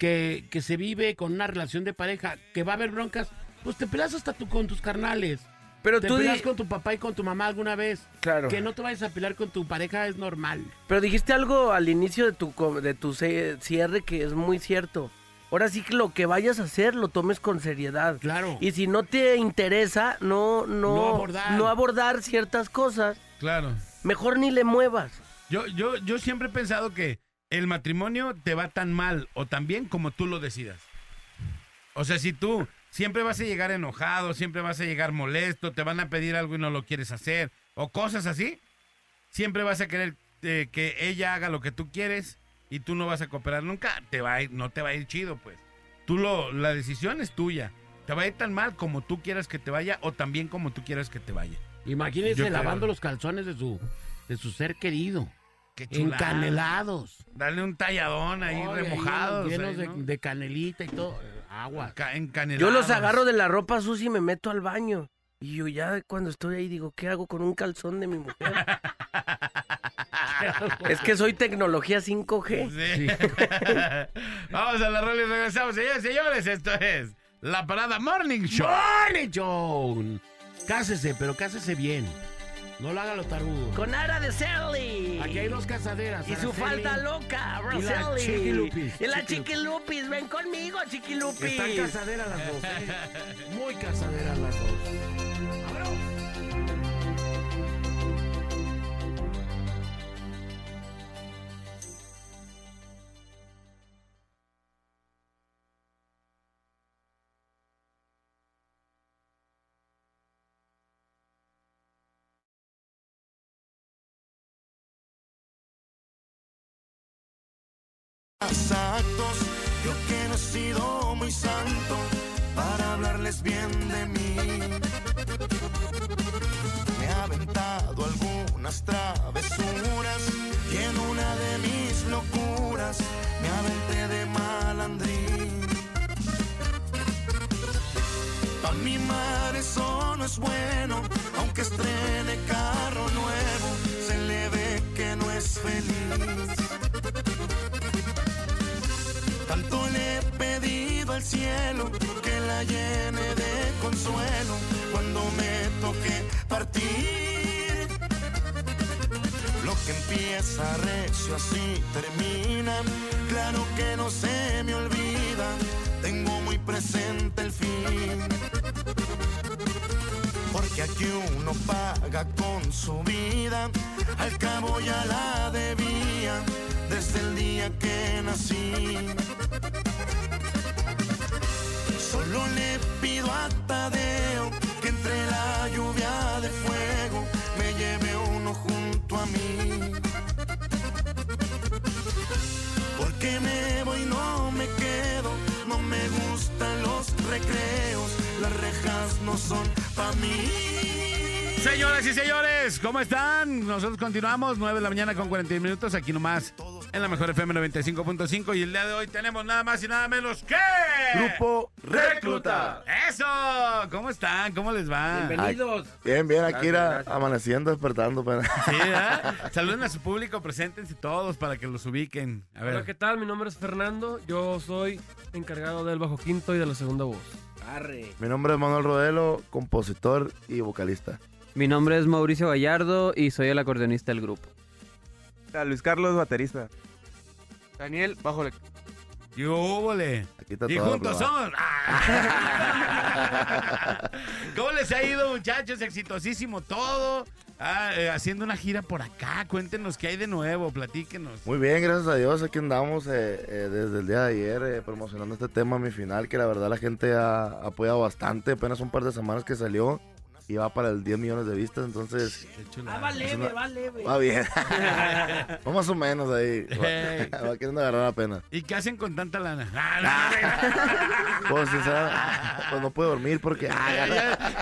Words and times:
que, 0.00 0.46
que 0.50 0.60
se 0.62 0.76
vive 0.76 1.14
con 1.14 1.32
una 1.32 1.46
relación 1.46 1.84
de 1.84 1.94
pareja, 1.94 2.36
que 2.52 2.64
va 2.64 2.72
a 2.72 2.74
haber 2.74 2.90
broncas, 2.90 3.28
pues 3.62 3.76
te 3.76 3.86
peleas 3.86 4.14
hasta 4.14 4.32
tú 4.32 4.48
con 4.48 4.66
tus 4.66 4.80
carnales. 4.80 5.38
pero 5.80 6.00
Te 6.00 6.08
tú 6.08 6.16
peleas 6.16 6.38
di- 6.38 6.42
con 6.42 6.56
tu 6.56 6.66
papá 6.66 6.94
y 6.94 6.98
con 6.98 7.14
tu 7.14 7.22
mamá 7.22 7.46
alguna 7.46 7.76
vez. 7.76 8.00
Claro. 8.18 8.48
Que 8.48 8.60
no 8.60 8.72
te 8.72 8.82
vayas 8.82 9.04
a 9.04 9.10
pelear 9.10 9.36
con 9.36 9.50
tu 9.50 9.64
pareja 9.68 10.08
es 10.08 10.16
normal. 10.16 10.64
Pero 10.88 11.00
dijiste 11.00 11.32
algo 11.32 11.70
al 11.70 11.88
inicio 11.88 12.26
de 12.26 12.32
tu, 12.32 12.52
de 12.82 12.94
tu 12.94 13.14
cierre 13.14 14.02
que 14.02 14.24
es 14.24 14.32
muy 14.32 14.58
cierto. 14.58 15.12
Ahora 15.52 15.68
sí 15.68 15.82
que 15.82 15.94
lo 15.94 16.12
que 16.12 16.26
vayas 16.26 16.58
a 16.58 16.64
hacer 16.64 16.96
lo 16.96 17.06
tomes 17.08 17.38
con 17.38 17.60
seriedad. 17.60 18.18
Claro. 18.18 18.58
Y 18.60 18.72
si 18.72 18.88
no 18.88 19.04
te 19.04 19.36
interesa, 19.36 20.16
no, 20.20 20.66
no, 20.66 20.96
No 20.96 21.08
abordar. 21.14 21.52
no 21.52 21.68
abordar 21.68 22.22
ciertas 22.24 22.68
cosas, 22.70 23.18
Claro. 23.38 23.72
mejor 24.02 24.36
ni 24.40 24.50
le 24.50 24.64
muevas. 24.64 25.12
Yo, 25.48 25.64
yo, 25.68 25.96
yo 25.98 26.18
siempre 26.18 26.48
he 26.48 26.50
pensado 26.50 26.92
que 26.92 27.18
el 27.50 27.66
matrimonio 27.66 28.34
te 28.42 28.54
va 28.54 28.68
tan 28.68 28.92
mal 28.92 29.28
o 29.34 29.46
tan 29.46 29.66
bien 29.66 29.86
como 29.86 30.10
tú 30.10 30.26
lo 30.26 30.40
decidas. 30.40 30.80
O 31.94 32.04
sea, 32.04 32.18
si 32.18 32.32
tú 32.32 32.68
siempre 32.90 33.22
vas 33.22 33.40
a 33.40 33.44
llegar 33.44 33.70
enojado, 33.70 34.34
siempre 34.34 34.62
vas 34.62 34.80
a 34.80 34.84
llegar 34.84 35.12
molesto, 35.12 35.72
te 35.72 35.82
van 35.82 36.00
a 36.00 36.08
pedir 36.08 36.36
algo 36.36 36.54
y 36.54 36.58
no 36.58 36.70
lo 36.70 36.84
quieres 36.84 37.10
hacer, 37.12 37.50
o 37.74 37.90
cosas 37.90 38.26
así, 38.26 38.60
siempre 39.30 39.62
vas 39.62 39.80
a 39.80 39.88
querer 39.88 40.14
eh, 40.42 40.68
que 40.70 40.96
ella 41.00 41.34
haga 41.34 41.48
lo 41.48 41.60
que 41.60 41.72
tú 41.72 41.90
quieres 41.90 42.38
y 42.70 42.80
tú 42.80 42.94
no 42.94 43.06
vas 43.06 43.20
a 43.22 43.28
cooperar 43.28 43.62
nunca, 43.62 44.02
te 44.10 44.20
va 44.20 44.34
a 44.34 44.42
ir- 44.42 44.50
no 44.50 44.70
te 44.70 44.82
va 44.82 44.90
a 44.90 44.94
ir 44.94 45.06
chido, 45.06 45.36
pues. 45.38 45.58
Tú 46.06 46.18
lo, 46.18 46.52
la 46.52 46.72
decisión 46.74 47.20
es 47.20 47.32
tuya. 47.32 47.72
te 48.06 48.14
va 48.14 48.22
a 48.22 48.26
ir 48.26 48.32
tan 48.34 48.54
mal 48.54 48.74
como 48.76 49.02
tú 49.02 49.20
quieras 49.20 49.48
que 49.48 49.58
te 49.58 49.70
vaya 49.70 49.98
o 50.00 50.12
también 50.12 50.48
como 50.48 50.70
tú 50.72 50.82
quieras 50.84 51.10
que 51.10 51.20
te 51.20 51.32
vaya. 51.32 51.58
Yo 52.38 52.44
creo. 52.44 52.62
lavando 52.64 52.86
los 52.86 53.00
calzones 53.00 53.44
de 53.44 53.54
su, 53.54 53.78
de 54.28 54.36
su 54.38 54.50
ser 54.50 54.76
querido. 54.76 55.30
Encanelados. 55.90 57.16
Dale 57.34 57.62
un 57.62 57.76
talladón 57.76 58.42
ahí 58.42 58.56
Ay, 58.56 58.82
remojados. 58.82 59.48
Llenos 59.48 59.68
ahí, 59.70 59.76
de, 59.76 59.86
¿no? 59.86 59.94
de 59.96 60.18
canelita 60.18 60.84
y 60.84 60.88
todo. 60.88 61.18
eh, 61.22 61.42
Agua. 61.50 61.92
Ca- 61.94 62.14
encanelados. 62.14 62.60
Yo 62.60 62.70
los 62.70 62.90
agarro 62.90 63.24
de 63.24 63.32
la 63.32 63.48
ropa 63.48 63.80
sucia 63.80 64.06
y 64.06 64.10
me 64.10 64.20
meto 64.20 64.50
al 64.50 64.60
baño. 64.60 65.08
Y 65.40 65.56
yo 65.56 65.68
ya 65.68 66.02
cuando 66.02 66.30
estoy 66.30 66.56
ahí 66.56 66.68
digo, 66.68 66.92
¿qué 66.96 67.08
hago 67.08 67.26
con 67.28 67.42
un 67.42 67.54
calzón 67.54 68.00
de 68.00 68.08
mi 68.08 68.18
mujer? 68.18 68.34
es 70.88 71.00
que 71.00 71.16
soy 71.16 71.32
tecnología 71.32 71.98
5G. 71.98 72.70
Sí. 72.70 73.06
Vamos 74.50 74.82
a 74.82 74.90
la 74.90 75.00
rola 75.00 75.22
y 75.22 75.26
regresamos. 75.26 75.74
Señores, 75.76 76.02
señores, 76.02 76.46
esto 76.46 76.72
es 76.74 77.14
La 77.40 77.66
Parada 77.66 77.98
Morning 78.00 78.42
Show. 78.46 78.66
¡Morning 78.68 79.30
Show! 79.30 80.20
Cásese, 80.66 81.14
pero 81.18 81.34
cásese 81.34 81.74
bien. 81.74 82.06
No 82.78 82.92
lo 82.92 83.00
haga 83.00 83.16
lo 83.16 83.24
tarugo. 83.24 83.70
Con 83.74 83.92
Ara 83.92 84.20
de 84.20 84.30
Selly. 84.30 85.20
Aquí 85.20 85.38
hay 85.40 85.48
dos 85.48 85.66
casaderas. 85.66 86.28
Y 86.28 86.36
su 86.36 86.50
Araceli 86.50 86.52
falta 86.52 86.96
loca, 86.98 87.60
y 87.76 87.82
la. 87.82 88.14
Chiquilupis. 88.16 89.00
Y 89.00 89.06
la. 89.06 89.26
Chiquilupis. 89.26 90.08
Ven 90.08 90.28
conmigo, 90.28 90.78
Chiquilupis. 90.88 91.42
Están 91.42 91.76
casaderas 91.76 92.28
las 92.28 92.46
dos, 92.46 92.64
¿eh? 92.64 93.56
Muy 93.56 93.74
casaderas 93.74 94.38
las 94.38 94.54
dos. 94.54 95.07
Actos. 118.40 119.36
Yo 119.84 119.92
que 120.08 120.28
no 120.28 120.34
he 120.34 120.38
sido 120.38 121.14
muy 121.16 121.30
santo 121.30 121.96
para 122.54 122.92
hablarles 122.94 123.42
bien 123.42 123.70
de 123.88 124.06
mí. 124.06 124.36
Me 126.98 127.04
he 127.04 127.10
aventado 127.10 128.04
algunas 128.04 128.82
travesuras 128.84 130.22
y 130.72 130.76
en 130.76 130.98
una 130.98 131.36
de 131.36 131.58
mis 131.58 132.04
locuras 132.10 132.98
me 133.42 133.48
aventé 133.48 134.08
de 134.14 134.26
malandrín. 134.26 135.68
Pa' 138.62 138.72
mi 138.72 138.98
madre 138.98 139.58
eso 139.60 140.16
no 140.16 140.24
es 140.24 140.38
bueno, 140.38 141.02
cielo 151.22 151.90
que 152.22 152.40
la 152.40 152.62
llene 152.62 153.34
de 153.34 153.72
consuelo 153.82 154.54
cuando 154.92 155.20
me 155.36 155.68
toque 155.80 156.24
partir. 156.48 157.88
Lo 159.64 159.74
que 159.84 159.92
empieza 159.92 160.76
recio 160.78 161.36
así 161.36 161.82
termina, 161.92 162.76
claro 163.28 163.64
que 163.76 163.96
no 163.96 164.10
se 164.10 164.62
me 164.64 164.74
olvida, 164.74 165.48
tengo 166.02 166.40
muy 166.42 166.58
presente 166.58 167.42
el 167.42 167.52
fin. 167.52 168.18
Porque 170.52 170.82
aquí 170.82 171.06
uno 171.38 171.52
paga 171.66 172.26
con 172.36 172.72
su 172.72 173.02
vida, 173.02 173.70
al 174.18 174.38
cabo 174.38 174.78
ya 174.80 175.04
la 175.06 175.50
debía 175.50 176.42
desde 176.88 177.20
el 177.20 177.34
día 177.34 177.78
que 177.78 178.22
nací. 178.24 179.08
Solo 182.18 182.44
le 182.48 182.80
pido 183.00 183.30
a 183.30 183.48
Tadeo 183.68 184.50
que 184.82 184.88
entre 184.88 185.16
la 185.26 185.68
lluvia 185.68 186.40
de 186.40 186.48
fuego 186.48 187.24
me 187.58 187.72
lleve 187.78 188.10
uno 188.36 188.52
junto 188.54 189.16
a 189.16 189.26
mí. 189.26 189.92
Porque 192.98 193.38
me 193.38 193.84
voy, 193.84 194.00
no 194.06 194.50
me 194.50 194.66
quedo, 194.66 195.30
no 195.68 195.78
me 195.78 196.02
gustan 196.08 196.82
los 196.82 197.06
recreos, 197.30 198.10
las 198.40 198.52
rejas 198.64 199.20
no 199.24 199.38
son 199.38 199.64
pa' 199.94 200.12
mí. 200.20 201.37
Señoras 201.62 202.06
y 202.06 202.14
señores, 202.14 202.78
¿cómo 202.78 203.00
están? 203.00 203.66
Nosotros 203.66 203.98
continuamos, 203.98 204.58
9 204.58 204.76
de 204.76 204.80
la 204.80 204.88
mañana 204.90 205.14
con 205.14 205.28
41 205.28 205.60
minutos, 205.60 205.92
aquí 205.92 206.12
nomás, 206.12 206.54
en 206.92 207.02
la 207.02 207.08
mejor 207.08 207.30
FM 207.30 207.52
95.5. 207.52 208.56
Y 208.56 208.62
el 208.62 208.70
día 208.70 208.86
de 208.86 208.92
hoy 208.92 209.08
tenemos 209.08 209.44
nada 209.44 209.64
más 209.64 209.82
y 209.82 209.88
nada 209.88 210.06
menos 210.06 210.44
que. 210.44 210.54
Grupo 211.14 211.72
Recluta. 211.82 212.84
¡Eso! 213.08 213.24
¿Cómo 213.90 214.08
están? 214.08 214.54
¿Cómo 214.54 214.70
les 214.70 214.88
va? 214.88 215.26
Bienvenidos. 215.26 215.88
Bien, 216.04 216.28
bien, 216.28 216.44
aquí 216.44 216.68
era 216.68 217.02
amaneciendo, 217.06 217.72
despertando. 217.72 218.24
Pero... 218.24 218.42
Sí, 218.42 218.76
¿verdad? 218.78 219.34
Saluden 219.52 219.82
a 219.82 219.88
su 219.88 219.98
público, 219.98 220.40
preséntense 220.40 220.94
todos 220.94 221.36
para 221.36 221.56
que 221.56 221.66
los 221.66 221.84
ubiquen. 221.86 222.44
A 222.54 222.62
ver. 222.62 222.76
Hola, 222.76 222.84
¿qué 222.84 222.94
tal? 222.94 223.18
Mi 223.18 223.26
nombre 223.26 223.48
es 223.48 223.56
Fernando. 223.56 224.20
Yo 224.28 224.60
soy 224.60 225.00
encargado 225.32 225.84
del 225.84 225.98
bajo 225.98 226.18
quinto 226.18 226.54
y 226.54 226.58
de 226.58 226.66
la 226.66 226.76
segunda 226.76 227.04
voz. 227.04 227.18
Arre. 227.74 228.12
Mi 228.20 228.28
nombre 228.28 228.54
es 228.54 228.60
Manuel 228.60 228.84
Rodelo, 228.84 229.42
compositor 229.50 230.32
y 230.46 230.60
vocalista. 230.60 231.18
Mi 231.58 231.66
nombre 231.66 231.98
es 231.98 232.06
Mauricio 232.06 232.46
Gallardo 232.46 233.12
y 233.16 233.32
soy 233.32 233.48
el 233.48 233.58
acordeonista 233.58 234.12
del 234.12 234.20
grupo. 234.20 234.48
Luis 235.66 235.82
Carlos, 235.82 236.14
baterista. 236.14 236.68
Daniel, 237.76 238.16
bajo 238.22 238.44
le... 238.44 238.52
¡Y 239.34 239.42
óvole! 239.42 240.24
Aquí 240.40 240.52
está 240.52 240.70
Y 240.70 240.78
juntos 240.78 241.18
son. 241.18 241.52
¡Ah! 241.58 242.78
¿Cómo 244.56 244.70
les 244.70 244.92
ha 244.92 245.02
ido, 245.02 245.32
muchachos? 245.32 245.80
Exitosísimo 245.80 246.60
todo. 246.60 247.24
Ah, 247.58 247.90
eh, 247.96 248.08
haciendo 248.08 248.44
una 248.44 248.56
gira 248.56 248.82
por 248.82 249.02
acá. 249.02 249.44
Cuéntenos 249.48 249.98
qué 249.98 250.06
hay 250.06 250.16
de 250.16 250.28
nuevo, 250.28 250.70
platíquenos. 250.70 251.44
Muy 251.44 251.58
bien, 251.58 251.82
gracias 251.82 252.06
a 252.06 252.14
Dios. 252.14 252.40
Aquí 252.40 252.60
andamos 252.60 253.08
eh, 253.08 253.10
eh, 253.48 253.68
desde 253.68 253.98
el 253.98 254.06
día 254.06 254.26
de 254.26 254.30
ayer 254.32 254.62
eh, 254.62 254.80
promocionando 254.80 255.34
este 255.34 255.48
tema, 255.48 255.80
mi 255.80 255.90
final, 255.90 256.28
que 256.28 256.38
la 256.38 256.46
verdad 256.46 256.70
la 256.70 256.76
gente 256.76 257.14
ha 257.14 257.46
apoyado 257.46 257.98
bastante. 257.98 258.52
Apenas 258.52 258.78
un 258.78 258.90
par 258.90 259.02
de 259.02 259.10
semanas 259.10 259.42
que 259.42 259.56
salió 259.56 260.00
y 260.50 260.56
va 260.56 260.72
para 260.72 260.88
el 260.88 261.04
10 261.04 261.18
millones 261.18 261.46
de 261.46 261.54
vistas, 261.54 261.84
entonces... 261.84 262.48
Ah, 262.86 262.98
va 262.98 263.10
leve, 263.12 263.36
una- 263.36 263.48
va 263.52 263.68
leve. 263.68 264.02
Va 264.02 264.16
bien. 264.18 264.46
va 265.66 265.72
más 265.72 265.88
o 265.90 265.94
menos 265.94 266.32
ahí. 266.34 266.66
Hey. 266.70 267.28
Va, 267.34 267.42
va 267.42 267.52
queriendo 267.58 267.80
agarrar 267.82 268.02
la 268.06 268.12
pena. 268.12 268.42
¿Y 268.50 268.62
qué 268.62 268.74
hacen 268.74 268.96
con 268.96 269.14
tanta 269.14 269.38
lana? 269.40 269.70
Ah, 269.76 270.30
Pues, 271.50 271.68
sinceramente, 271.68 272.16
pues 272.70 272.82
no 272.82 272.90
puedo 272.90 273.10
dormir 273.10 273.40
porque... 273.40 273.68
no, 273.68 273.74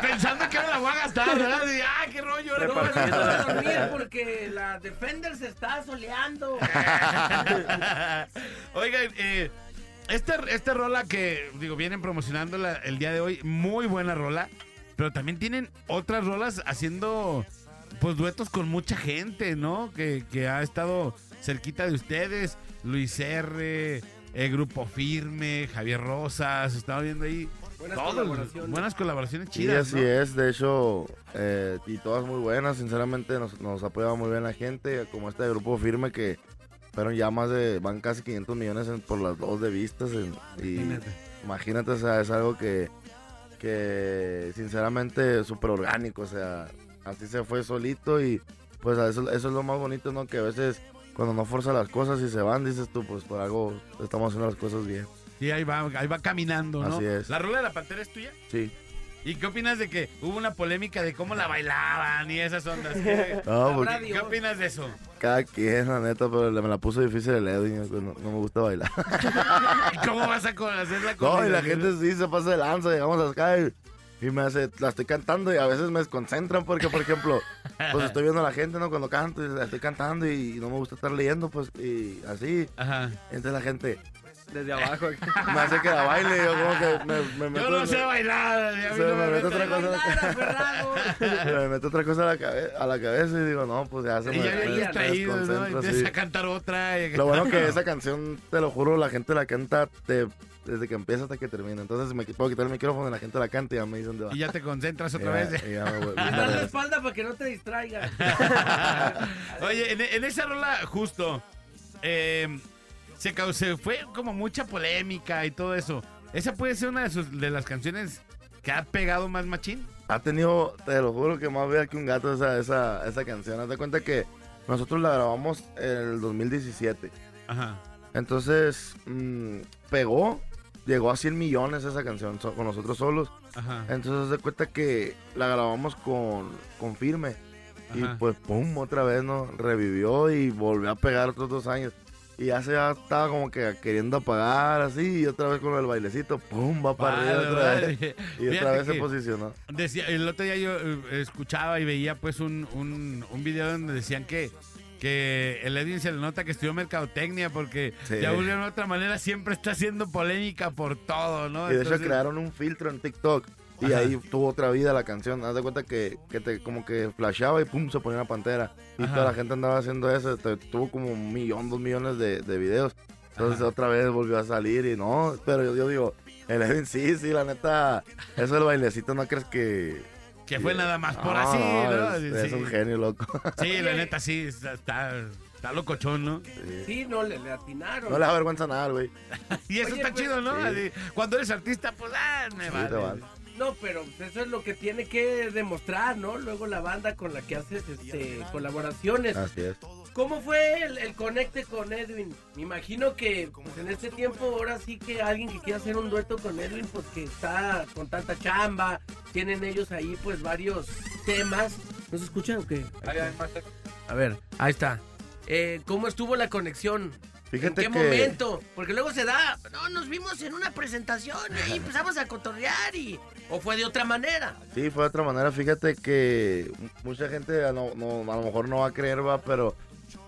Pensando 0.02 0.48
que 0.48 0.56
no 0.58 0.68
la 0.70 0.78
voy 0.78 0.90
a 0.90 0.94
gastar, 0.96 1.38
¿verdad? 1.38 1.62
Y, 1.66 1.80
¡Ah, 1.80 2.06
qué 2.10 2.20
rollo! 2.20 2.52
ahora 2.54 2.66
No, 2.66 2.74
no 2.74 2.90
puedo 2.92 3.54
dormir 3.54 3.78
porque 3.92 4.50
la 4.52 4.80
Defender 4.80 5.36
se 5.36 5.46
está 5.48 5.82
soleando. 5.84 6.58
Oigan, 8.74 9.12
eh, 9.18 9.50
esta, 10.08 10.34
esta 10.50 10.74
rola 10.74 11.04
que, 11.04 11.50
digo, 11.60 11.76
vienen 11.76 12.02
promocionándola 12.02 12.74
el 12.84 12.98
día 12.98 13.12
de 13.12 13.20
hoy, 13.20 13.40
muy 13.42 13.86
buena 13.86 14.14
rola, 14.14 14.48
pero 14.96 15.12
también 15.12 15.38
tienen 15.38 15.70
otras 15.86 16.24
rolas 16.26 16.62
haciendo, 16.66 17.44
pues, 18.00 18.16
duetos 18.16 18.50
con 18.50 18.68
mucha 18.68 18.96
gente, 18.96 19.54
¿no? 19.56 19.92
Que, 19.94 20.24
que 20.32 20.48
ha 20.48 20.62
estado 20.62 21.14
cerquita 21.42 21.86
de 21.86 21.92
ustedes, 21.94 22.56
Luis 22.82 23.18
R., 23.20 24.00
eh, 24.38 24.48
Grupo 24.50 24.84
Firme, 24.86 25.68
Javier 25.72 26.00
Rosas, 26.00 26.74
estaba 26.74 27.00
viendo 27.02 27.24
ahí. 27.24 27.48
Buenas 27.78 27.98
todos, 27.98 28.14
colaboraciones. 28.14 28.70
Buenas 28.70 28.94
colaboraciones 28.94 29.48
Sí, 29.52 29.60
chidas, 29.60 29.86
así 29.88 29.96
¿no? 29.96 30.02
es, 30.02 30.34
de 30.34 30.50
hecho, 30.50 31.06
eh, 31.34 31.78
y 31.86 31.98
todas 31.98 32.24
muy 32.26 32.40
buenas, 32.40 32.78
sinceramente 32.78 33.38
nos, 33.38 33.60
nos 33.60 33.82
apoya 33.82 34.14
muy 34.14 34.30
bien 34.30 34.42
la 34.42 34.52
gente, 34.52 35.06
como 35.12 35.28
este 35.28 35.48
grupo 35.48 35.76
firme 35.78 36.10
que 36.12 36.38
fueron 36.92 37.14
ya 37.14 37.30
más 37.30 37.50
de, 37.50 37.78
van 37.78 38.00
casi 38.00 38.22
500 38.22 38.56
millones 38.56 38.88
en- 38.88 39.00
por 39.00 39.20
las 39.20 39.38
dos 39.38 39.60
de 39.60 39.70
vistas, 39.70 40.10
en- 40.12 40.34
y 40.62 40.76
Imagínate. 40.76 41.06
imagínate, 41.44 41.90
o 41.92 41.96
sea, 41.98 42.20
es 42.22 42.30
algo 42.30 42.56
que, 42.58 42.88
que 43.58 44.52
sinceramente 44.54 45.44
súper 45.44 45.70
orgánico, 45.70 46.22
o 46.22 46.26
sea, 46.26 46.66
así 47.04 47.26
se 47.26 47.44
fue 47.44 47.62
solito 47.64 48.20
y 48.22 48.40
pues 48.80 48.98
a 48.98 49.08
eso, 49.08 49.30
eso 49.30 49.48
es 49.48 49.54
lo 49.54 49.62
más 49.62 49.78
bonito, 49.78 50.12
¿no? 50.12 50.26
Que 50.26 50.38
a 50.38 50.42
veces 50.42 50.80
cuando 51.14 51.34
no 51.34 51.44
fuerza 51.44 51.72
las 51.72 51.88
cosas 51.88 52.20
y 52.20 52.28
se 52.28 52.40
van, 52.42 52.64
dices 52.64 52.88
tú, 52.92 53.04
pues 53.06 53.24
por 53.24 53.40
algo 53.40 53.80
estamos 54.02 54.28
haciendo 54.32 54.46
las 54.46 54.56
cosas 54.56 54.86
bien. 54.86 55.06
Sí, 55.38 55.50
ahí 55.50 55.64
va, 55.64 55.80
ahí 55.94 56.06
va 56.06 56.18
caminando, 56.18 56.82
¿no? 56.82 56.96
Así 56.96 57.04
es. 57.04 57.28
¿La 57.28 57.38
rola 57.38 57.58
de 57.58 57.62
la 57.64 57.72
pantera 57.72 58.02
es 58.02 58.08
tuya? 58.12 58.30
Sí. 58.50 58.70
¿Y 59.24 59.34
qué 59.34 59.46
opinas 59.46 59.78
de 59.78 59.90
que 59.90 60.08
hubo 60.22 60.36
una 60.38 60.54
polémica 60.54 61.02
de 61.02 61.12
cómo 61.12 61.34
la 61.34 61.46
bailaban 61.48 62.30
y 62.30 62.38
esas 62.38 62.66
ondas? 62.66 62.94
¿Qué, 63.02 63.42
No, 63.44 63.68
¿Qué 63.68 63.74
porque- 63.74 64.18
opinas 64.20 64.58
de 64.58 64.66
eso? 64.66 64.88
Cada 65.18 65.42
quien, 65.44 65.88
la 65.88 66.00
neta, 66.00 66.28
pero 66.28 66.50
le- 66.50 66.62
me 66.62 66.68
la 66.68 66.78
puso 66.78 67.00
difícil 67.00 67.34
el 67.34 67.48
Edwin, 67.48 67.88
no, 67.90 68.14
no 68.14 68.30
me 68.32 68.36
gusta 68.38 68.60
bailar. 68.60 68.90
¿Y 69.92 70.06
cómo 70.06 70.20
vas 70.20 70.44
a 70.44 70.50
hacer 70.50 71.02
la 71.02 71.14
No, 71.20 71.46
y 71.46 71.48
la 71.50 71.62
gente 71.62 71.92
sí 72.00 72.12
se 72.12 72.28
pasa 72.28 72.50
de 72.50 72.56
lanza, 72.58 72.90
llegamos 72.90 73.30
acá 73.30 73.58
y, 73.58 73.72
y 74.20 74.30
me 74.30 74.42
hace, 74.42 74.70
la 74.78 74.88
estoy 74.90 75.04
cantando 75.04 75.52
y 75.52 75.58
a 75.58 75.66
veces 75.66 75.90
me 75.90 75.98
desconcentran 75.98 76.64
porque, 76.64 76.88
por 76.88 77.00
ejemplo, 77.00 77.40
pues 77.92 78.04
estoy 78.06 78.22
viendo 78.22 78.40
a 78.40 78.44
la 78.44 78.52
gente, 78.52 78.78
¿no? 78.78 78.88
Cuando 78.88 79.08
canto 79.08 79.44
y 79.44 79.48
la 79.48 79.64
estoy 79.64 79.80
cantando 79.80 80.26
y, 80.26 80.54
no 80.60 80.70
me 80.70 80.76
gusta 80.76 80.94
estar 80.94 81.10
leyendo, 81.12 81.48
pues, 81.50 81.70
y 81.78 82.22
así. 82.28 82.68
Ajá. 82.76 83.10
Entonces 83.30 83.52
la 83.52 83.60
gente 83.60 83.98
Desde 84.52 84.72
abajo. 84.72 85.08
me 85.54 85.60
hace 85.60 85.80
que 85.80 85.88
la 85.90 86.02
baile 86.04 86.36
y 86.36 86.44
yo 86.44 86.52
como 86.52 86.78
que 86.78 87.04
me, 87.04 87.20
me 87.38 87.50
meto... 87.50 87.64
Yo 87.70 87.78
no 87.78 87.86
sé 87.86 88.00
bailar. 88.02 88.62
a 88.62 88.76
mí 88.76 88.82
se 88.82 88.98
no 89.02 89.16
me 89.16 89.26
mete 89.26 89.32
meto 89.34 89.46
otra 89.48 89.66
cosa 89.66 89.78
a 89.78 89.90
la 89.90 89.96
bailar. 89.98 90.36
cabeza. 91.18 91.44
me 91.60 91.68
mete 91.68 91.86
otra 91.88 92.04
cosa 92.04 92.22
a 92.22 92.26
la, 92.26 92.38
cabe- 92.38 92.70
a 92.78 92.86
la 92.86 93.00
cabeza 93.00 93.38
y 93.40 93.44
digo, 93.44 93.66
no, 93.66 93.86
pues 93.86 94.04
ya 94.06 94.22
se 94.22 94.34
Y 94.34 94.38
me, 94.38 94.44
ya 94.44 94.54
me- 94.54 94.62
había 94.62 94.86
me 94.86 94.92
traído, 94.92 95.36
¿no? 95.36 95.80
Y 95.80 95.92
sí. 95.92 96.06
a 96.06 96.12
cantar 96.12 96.46
otra. 96.46 97.00
y- 97.00 97.16
Lo 97.16 97.26
bueno 97.26 97.44
que 97.44 97.66
esa 97.68 97.84
canción, 97.84 98.40
te 98.50 98.60
lo 98.60 98.70
juro, 98.70 98.96
la 98.96 99.08
gente 99.10 99.34
la 99.34 99.46
canta 99.46 99.88
de- 100.06 100.28
desde 100.64 100.88
que 100.88 100.94
empieza 100.94 101.24
hasta 101.24 101.36
que 101.36 101.48
termina. 101.48 101.82
Entonces 101.82 102.14
me 102.14 102.24
puedo 102.24 102.48
quitar 102.50 102.66
el 102.66 102.72
micrófono 102.72 103.08
y 103.08 103.10
la 103.12 103.18
gente 103.18 103.38
la 103.38 103.48
canta 103.48 103.74
y 103.74 103.78
ya 103.78 103.86
me 103.86 103.98
dice 103.98 104.08
dónde 104.08 104.24
va. 104.26 104.34
Y 104.34 104.38
ya 104.38 104.50
te 104.50 104.60
concentras 104.62 105.14
otra 105.14 105.44
Ya, 105.44 105.50
vez. 105.50 105.62
y 105.68 105.72
ya 105.74 105.84
me 105.84 105.98
voy- 105.98 106.14
Y 106.16 106.16
dale 106.36 106.54
la 106.56 106.62
espalda 106.62 107.02
para 107.02 107.14
que 107.14 107.22
no 107.24 107.34
te 107.34 107.44
distraiga. 107.44 108.10
Oye, 109.60 109.92
en, 109.92 110.00
en 110.00 110.24
esa 110.24 110.44
rola, 110.46 110.78
justo, 110.86 111.42
eh, 112.02 112.58
se, 113.18 113.34
cau- 113.34 113.52
se 113.52 113.76
fue 113.76 114.00
como 114.14 114.32
mucha 114.32 114.66
polémica 114.66 115.44
y 115.46 115.50
todo 115.50 115.74
eso. 115.74 116.02
¿Esa 116.32 116.52
puede 116.54 116.74
ser 116.74 116.88
una 116.90 117.02
de, 117.02 117.10
sus, 117.10 117.30
de 117.40 117.50
las 117.50 117.64
canciones 117.64 118.20
que 118.62 118.72
ha 118.72 118.84
pegado 118.84 119.28
más 119.28 119.46
machín? 119.46 119.86
Ha 120.08 120.20
tenido, 120.20 120.76
te 120.84 121.00
lo 121.00 121.12
juro, 121.12 121.38
que 121.38 121.48
más 121.48 121.68
vea 121.68 121.86
que 121.86 121.96
un 121.96 122.06
gato 122.06 122.32
esa, 122.32 122.58
esa, 122.58 123.06
esa 123.08 123.24
canción. 123.24 123.58
Haz 123.60 123.68
de 123.68 123.76
cuenta 123.76 124.00
que 124.00 124.24
nosotros 124.68 125.00
la 125.00 125.10
grabamos 125.14 125.64
en 125.76 125.90
el 126.14 126.20
2017. 126.20 127.10
Ajá. 127.48 127.76
Entonces, 128.14 128.94
mm, 129.06 129.58
pegó, 129.90 130.40
llegó 130.86 131.10
a 131.10 131.16
100 131.16 131.36
millones 131.38 131.84
esa 131.84 132.02
canción 132.04 132.40
so- 132.40 132.54
con 132.54 132.66
nosotros 132.66 132.98
solos. 132.98 133.30
Ajá. 133.54 133.84
Entonces, 133.88 134.24
haz 134.24 134.30
de 134.30 134.38
cuenta 134.38 134.66
que 134.66 135.16
la 135.34 135.46
grabamos 135.48 135.96
con, 135.96 136.50
con 136.78 136.96
Firme. 136.96 137.36
Y 137.94 138.02
Ajá. 138.02 138.16
pues, 138.18 138.36
pum, 138.36 138.76
otra 138.78 139.04
vez, 139.04 139.22
¿no? 139.22 139.46
Revivió 139.56 140.30
y 140.30 140.50
volvió 140.50 140.90
a 140.90 140.96
pegar 140.96 141.28
otros 141.30 141.48
dos 141.48 141.66
años. 141.68 141.92
Y 142.38 142.46
ya 142.46 142.62
se 142.62 142.72
ya 142.72 142.90
estaba 142.90 143.28
como 143.28 143.50
que 143.50 143.74
queriendo 143.82 144.18
apagar 144.18 144.82
así. 144.82 145.20
Y 145.22 145.26
otra 145.26 145.48
vez 145.48 145.60
con 145.60 145.78
el 145.78 145.86
bailecito, 145.86 146.38
pum, 146.38 146.84
va 146.84 146.94
para 146.96 147.16
Vale, 147.16 147.30
arriba 147.30 147.50
otra 147.50 147.64
vale. 147.74 147.86
vez. 147.96 148.14
Y 148.40 148.48
otra 148.48 148.72
vez 148.72 148.86
se 148.86 148.94
posicionó. 148.94 149.54
Decía, 149.68 150.06
el 150.08 150.28
otro 150.28 150.44
día 150.44 150.56
yo 150.56 150.76
eh, 150.76 150.98
escuchaba 151.22 151.80
y 151.80 151.84
veía 151.86 152.14
pues 152.16 152.40
un, 152.40 152.68
un, 152.74 153.24
un 153.30 153.44
video 153.44 153.72
donde 153.72 153.94
decían 153.94 154.24
que, 154.26 154.50
que 155.00 155.60
el 155.64 155.76
Edwin 155.78 155.98
se 156.00 156.12
le 156.12 156.18
nota 156.20 156.44
que 156.44 156.50
estudió 156.50 156.74
mercadotecnia 156.74 157.48
porque 157.50 157.94
Sí. 158.04 158.16
de 158.16 158.26
alguna 158.26 158.60
u 158.60 158.68
otra 158.68 158.86
manera 158.86 159.18
siempre 159.18 159.54
está 159.54 159.70
haciendo 159.70 160.06
polémica 160.10 160.70
por 160.70 160.96
todo, 160.96 161.48
¿no? 161.48 161.66
Y 161.70 161.74
de 161.74 161.80
hecho 161.80 161.82
Entonces- 161.94 162.06
crearon 162.06 162.36
un 162.38 162.52
filtro 162.52 162.90
en 162.90 163.00
TikTok. 163.00 163.46
Y 163.80 163.86
Ajá. 163.86 163.98
ahí 163.98 164.16
tuvo 164.30 164.48
otra 164.48 164.70
vida 164.70 164.92
la 164.92 165.04
canción. 165.04 165.44
Haz 165.44 165.54
de 165.54 165.62
cuenta 165.62 165.82
que, 165.82 166.18
que 166.30 166.40
te 166.40 166.62
como 166.62 166.84
que 166.84 167.10
flashaba 167.16 167.60
y 167.60 167.64
pum, 167.66 167.90
se 167.90 168.00
ponía 168.00 168.18
una 168.20 168.28
pantera. 168.28 168.72
Y 168.98 169.04
Ajá. 169.04 169.14
toda 169.14 169.26
la 169.26 169.34
gente 169.34 169.52
andaba 169.52 169.78
haciendo 169.78 170.14
eso. 170.14 170.36
te- 170.36 170.56
tuvo 170.56 170.90
como 170.90 171.08
un 171.12 171.32
millón, 171.32 171.68
dos 171.70 171.80
millones 171.80 172.18
de, 172.18 172.40
de 172.40 172.58
videos. 172.58 172.94
Entonces 173.32 173.60
otra 173.60 173.88
vez 173.88 174.08
volvió 174.08 174.38
a 174.38 174.44
salir 174.44 174.86
y 174.86 174.96
no. 174.96 175.36
Pero 175.44 175.62
yo, 175.64 175.76
yo 175.76 175.88
digo, 175.88 176.14
el 176.48 176.62
Edwin 176.62 176.86
sí, 176.86 177.16
sí, 177.18 177.28
la 177.32 177.44
neta. 177.44 178.02
Eso 178.36 178.54
del 178.54 178.64
bailecito, 178.64 179.14
¿no 179.14 179.26
crees 179.26 179.44
que. 179.44 180.02
Que 180.46 180.60
fue 180.60 180.74
nada 180.74 180.96
más 180.96 181.16
por 181.16 181.32
No, 181.34 181.38
así, 181.40 181.58
no, 181.58 181.90
¿no? 181.90 182.14
Es, 182.14 182.22
es 182.22 182.50
Sí. 182.50 182.54
un 182.56 182.66
genio, 182.66 182.96
loco. 182.98 183.26
Sí, 183.60 183.82
la 183.82 183.94
neta 183.94 184.20
sí, 184.20 184.42
está, 184.46 184.74
está, 184.74 185.10
está 185.56 185.72
locochón, 185.72 186.24
¿no? 186.24 186.40
Sí, 186.86 187.04
no, 187.04 187.24
le, 187.24 187.36
le 187.40 187.50
atinaron. 187.50 188.12
No 188.12 188.16
le 188.18 188.24
da 188.24 188.32
vergüenza 188.32 188.66
nada, 188.68 188.86
güey. 188.88 189.10
Y 189.68 189.80
eso 189.80 189.88
Oye, 189.94 189.96
está 190.02 190.12
pues, 190.12 190.22
chido, 190.22 190.40
¿no? 190.40 190.54
sí. 190.54 190.62
Así, 190.66 190.92
cuando 191.14 191.36
eres 191.36 191.50
artista, 191.50 191.90
pues, 191.98 192.12
ah, 192.14 192.46
me 192.56 192.66
Sí, 192.66 192.70
vale. 192.70 193.20
No, 193.58 193.74
pero 193.80 194.04
eso 194.20 194.42
es 194.42 194.48
lo 194.48 194.62
que 194.62 194.74
tiene 194.74 195.06
que 195.06 195.50
demostrar, 195.50 196.16
¿no? 196.18 196.36
Luego 196.36 196.66
la 196.66 196.80
banda 196.80 197.16
con 197.16 197.32
la 197.32 197.42
que 197.42 197.56
haces 197.56 197.88
este, 197.88 198.40
colaboraciones. 198.52 199.36
Así 199.36 199.62
es. 199.62 199.76
¿Cómo 200.12 200.40
fue 200.40 200.82
el, 200.82 200.98
el 200.98 201.14
conecte 201.14 201.64
con 201.64 201.92
Edwin? 201.92 202.34
Me 202.54 202.62
imagino 202.62 203.16
que 203.16 203.50
pues, 203.52 203.78
en 203.78 203.88
este 203.88 204.10
tiempo 204.10 204.44
ahora 204.44 204.78
sí 204.78 204.98
que 204.98 205.20
alguien 205.20 205.50
que 205.50 205.60
quiera 205.60 205.78
hacer 205.78 205.96
un 205.96 206.08
dueto 206.10 206.36
con 206.38 206.58
Edwin, 206.58 206.86
pues 206.86 207.06
que 207.14 207.24
está 207.24 207.86
con 207.94 208.08
tanta 208.08 208.38
chamba, 208.38 209.00
tienen 209.32 209.62
ellos 209.64 209.92
ahí 209.92 210.16
pues 210.22 210.40
varios 210.42 210.86
temas. 211.26 211.76
¿No 212.10 212.18
se 212.18 212.24
escuchan 212.24 212.58
o 212.58 212.66
qué? 212.66 212.84
A 214.08 214.14
ver, 214.14 214.36
ahí 214.58 214.70
está. 214.70 215.00
Eh, 215.48 215.80
¿Cómo 215.86 216.08
estuvo 216.08 216.34
la 216.36 216.48
conexión? 216.48 217.12
Fíjate 217.50 217.84
¿En 217.84 217.92
que. 217.92 217.98
qué 217.98 218.04
momento? 218.04 218.60
Porque 218.74 218.92
luego 218.92 219.12
se 219.12 219.24
da, 219.24 219.56
no, 219.72 219.88
nos 219.90 220.08
vimos 220.08 220.40
en 220.42 220.52
una 220.54 220.72
presentación 220.72 221.38
y 221.56 221.60
ahí 221.70 221.76
empezamos 221.78 222.16
a 222.18 222.26
cotorrear 222.26 222.94
y... 222.94 223.18
¿O 223.50 223.60
fue 223.60 223.76
de 223.76 223.84
otra 223.84 224.04
manera? 224.04 224.56
Sí, 224.74 224.90
fue 224.90 225.04
de 225.04 225.08
otra 225.08 225.22
manera. 225.22 225.52
Fíjate 225.52 225.94
que 225.94 226.70
mucha 227.04 227.28
gente 227.28 227.64
a, 227.64 227.72
no, 227.72 227.94
no- 227.94 228.30
a 228.32 228.36
lo 228.36 228.42
mejor 228.42 228.68
no 228.68 228.78
va 228.78 228.88
a 228.88 228.92
creer, 228.92 229.24
va, 229.24 229.40
pero 229.42 229.76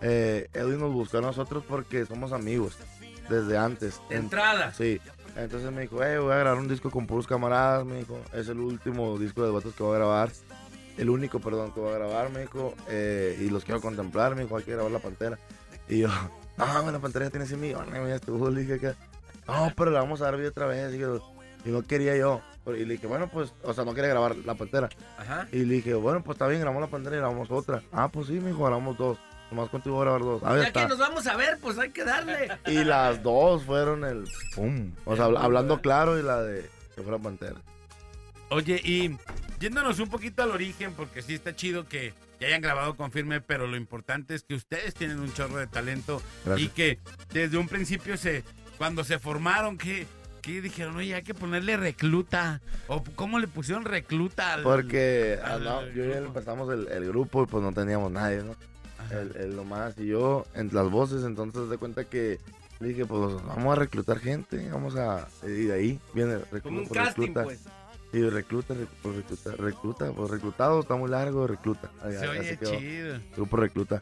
eh, 0.00 0.48
Edwin 0.54 0.78
nos 0.78 0.92
buscó 0.92 1.18
a 1.18 1.20
nosotros 1.22 1.64
porque 1.68 2.06
somos 2.06 2.30
amigos 2.32 2.76
desde 3.28 3.58
antes. 3.58 4.00
De 4.08 4.14
En- 4.16 4.22
entrada. 4.24 4.72
Sí. 4.74 5.00
Entonces 5.36 5.70
me 5.72 5.82
dijo, 5.82 6.02
eh, 6.04 6.18
voy 6.18 6.32
a 6.32 6.36
grabar 6.38 6.58
un 6.60 6.68
disco 6.68 6.90
con 6.90 7.06
puros 7.08 7.26
camaradas, 7.26 7.84
me 7.84 7.96
dijo. 7.98 8.20
Es 8.32 8.48
el 8.48 8.58
último 8.60 9.18
disco 9.18 9.44
de 9.44 9.50
vatos 9.50 9.74
que 9.74 9.82
voy 9.82 9.94
a 9.96 9.98
grabar. 9.98 10.30
El 10.96 11.10
único, 11.10 11.38
perdón, 11.40 11.72
que 11.72 11.80
voy 11.80 11.90
a 11.92 11.98
grabar, 11.98 12.30
me 12.30 12.40
dijo. 12.42 12.74
eh, 12.88 13.36
y 13.40 13.50
los 13.50 13.64
quiero 13.64 13.80
contemplar, 13.80 14.36
me 14.36 14.42
dijo, 14.44 14.56
hay 14.56 14.62
que 14.64 14.72
grabar 14.72 14.90
La 14.92 14.98
Pantera. 15.00 15.38
Y 15.88 15.98
yo, 15.98 16.08
no, 16.58 16.82
güey, 16.82 16.92
La 16.92 16.98
Pantera 16.98 17.24
ya 17.26 17.30
tiene 17.30 17.46
100 17.46 17.60
millones, 17.60 18.10
estuvo. 18.14 18.50
Le 18.50 18.60
dije 18.62 18.78
que, 18.78 18.94
no, 19.46 19.72
pero 19.76 19.90
le 19.90 19.98
vamos 19.98 20.20
a 20.20 20.24
dar 20.24 20.36
vida 20.36 20.48
otra 20.48 20.66
vez. 20.66 20.94
Y, 20.94 20.98
yo, 20.98 21.32
y 21.64 21.70
no 21.70 21.82
quería 21.82 22.16
yo. 22.16 22.40
Y 22.66 22.84
le 22.84 22.94
dije, 22.94 23.06
bueno, 23.06 23.28
pues, 23.32 23.52
o 23.62 23.72
sea, 23.72 23.84
no 23.84 23.94
quería 23.94 24.10
grabar 24.10 24.36
La 24.44 24.54
Pantera. 24.54 24.88
Ajá. 25.16 25.48
Y 25.52 25.60
le 25.64 25.74
dije, 25.76 25.94
bueno, 25.94 26.22
pues 26.22 26.36
está 26.36 26.46
bien, 26.46 26.60
grabamos 26.60 26.82
La 26.82 26.90
Pantera 26.90 27.16
y 27.16 27.18
grabamos 27.20 27.50
otra. 27.50 27.82
Ah, 27.92 28.08
pues 28.08 28.26
sí, 28.26 28.34
me 28.34 28.48
dijo, 28.50 28.64
grabamos 28.64 28.98
dos. 28.98 29.18
Nomás 29.50 29.70
contigo 29.70 29.94
voy 29.96 30.02
a 30.02 30.04
grabar 30.10 30.20
dos. 30.22 30.42
Ah, 30.44 30.50
ya 30.56 30.60
Ya 30.62 30.66
está. 30.68 30.82
que 30.82 30.88
nos 30.88 30.98
vamos 30.98 31.26
a 31.26 31.34
ver, 31.36 31.58
pues 31.62 31.78
hay 31.78 31.90
que 31.90 32.04
darle. 32.04 32.50
Y 32.66 32.84
las 32.84 33.22
dos 33.22 33.64
fueron 33.64 34.04
el 34.04 34.24
pum. 34.54 34.92
O 35.06 35.16
sea, 35.16 35.24
habla- 35.24 35.40
hablando 35.40 35.80
claro 35.80 36.18
y 36.18 36.22
la 36.22 36.42
de 36.42 36.68
que 36.94 37.02
fue 37.02 37.12
la 37.12 37.18
pantera. 37.18 37.54
Oye, 38.50 38.80
y 38.84 39.16
yéndonos 39.60 39.98
un 40.00 40.08
poquito 40.10 40.42
al 40.42 40.50
origen, 40.50 40.92
porque 40.94 41.22
sí 41.22 41.34
está 41.34 41.54
chido 41.56 41.86
que, 41.88 42.12
que 42.38 42.46
hayan 42.46 42.60
grabado 42.60 42.96
con 42.96 43.10
firme, 43.12 43.40
pero 43.40 43.66
lo 43.66 43.76
importante 43.76 44.34
es 44.34 44.42
que 44.42 44.54
ustedes 44.54 44.94
tienen 44.94 45.18
un 45.18 45.32
chorro 45.34 45.56
de 45.56 45.66
talento 45.66 46.22
Gracias. 46.44 46.66
y 46.66 46.70
que 46.72 46.98
desde 47.32 47.56
un 47.58 47.68
principio 47.68 48.16
se, 48.16 48.44
cuando 48.76 49.02
se 49.04 49.18
formaron, 49.18 49.76
que, 49.76 50.06
que 50.42 50.60
dijeron, 50.60 50.96
oye, 50.96 51.14
hay 51.14 51.22
que 51.22 51.34
ponerle 51.34 51.76
recluta. 51.76 52.60
O 52.86 53.02
cómo 53.16 53.38
le 53.38 53.48
pusieron 53.48 53.84
recluta 53.84 54.54
al. 54.54 54.62
Porque 54.62 55.38
al- 55.42 55.66
ah, 55.66 55.82
no, 55.82 55.86
yo 55.90 56.04
y 56.04 56.12
él 56.12 56.24
empezamos 56.26 56.72
el, 56.72 56.88
el 56.88 57.08
grupo 57.08 57.42
y 57.42 57.46
pues 57.46 57.62
no 57.62 57.72
teníamos 57.72 58.10
nadie, 58.12 58.42
¿no? 58.42 58.54
El, 59.10 59.34
el 59.36 59.56
Nomás 59.56 59.94
y 59.98 60.06
yo, 60.06 60.46
en 60.54 60.68
las 60.72 60.88
voces, 60.90 61.24
entonces 61.24 61.68
de 61.70 61.78
cuenta 61.78 62.04
que 62.04 62.38
le 62.80 62.88
dije, 62.88 63.06
pues 63.06 63.34
vamos 63.44 63.72
a 63.76 63.80
reclutar 63.80 64.18
gente, 64.20 64.68
vamos 64.70 64.94
a... 64.96 65.26
Y 65.44 65.64
de 65.64 65.72
ahí 65.72 66.00
viene 66.14 66.36
recluta. 66.38 66.60
Como 66.62 66.78
un 66.80 66.86
casting, 66.88 67.20
recluta. 67.22 67.42
pues. 67.44 67.60
Y 68.12 68.22
recluta, 68.22 68.74
rec- 68.74 68.86
por 69.02 69.14
recluta, 69.14 69.50
recluta, 69.56 70.12
pues 70.12 70.30
reclutado, 70.30 70.80
está 70.80 70.96
muy 70.96 71.10
largo, 71.10 71.46
recluta. 71.46 71.90
Ahí- 72.02 72.14
Se 72.16 72.26
oye 72.28 72.58
chido. 72.62 73.20
Grupo 73.36 73.56
recluta. 73.58 74.00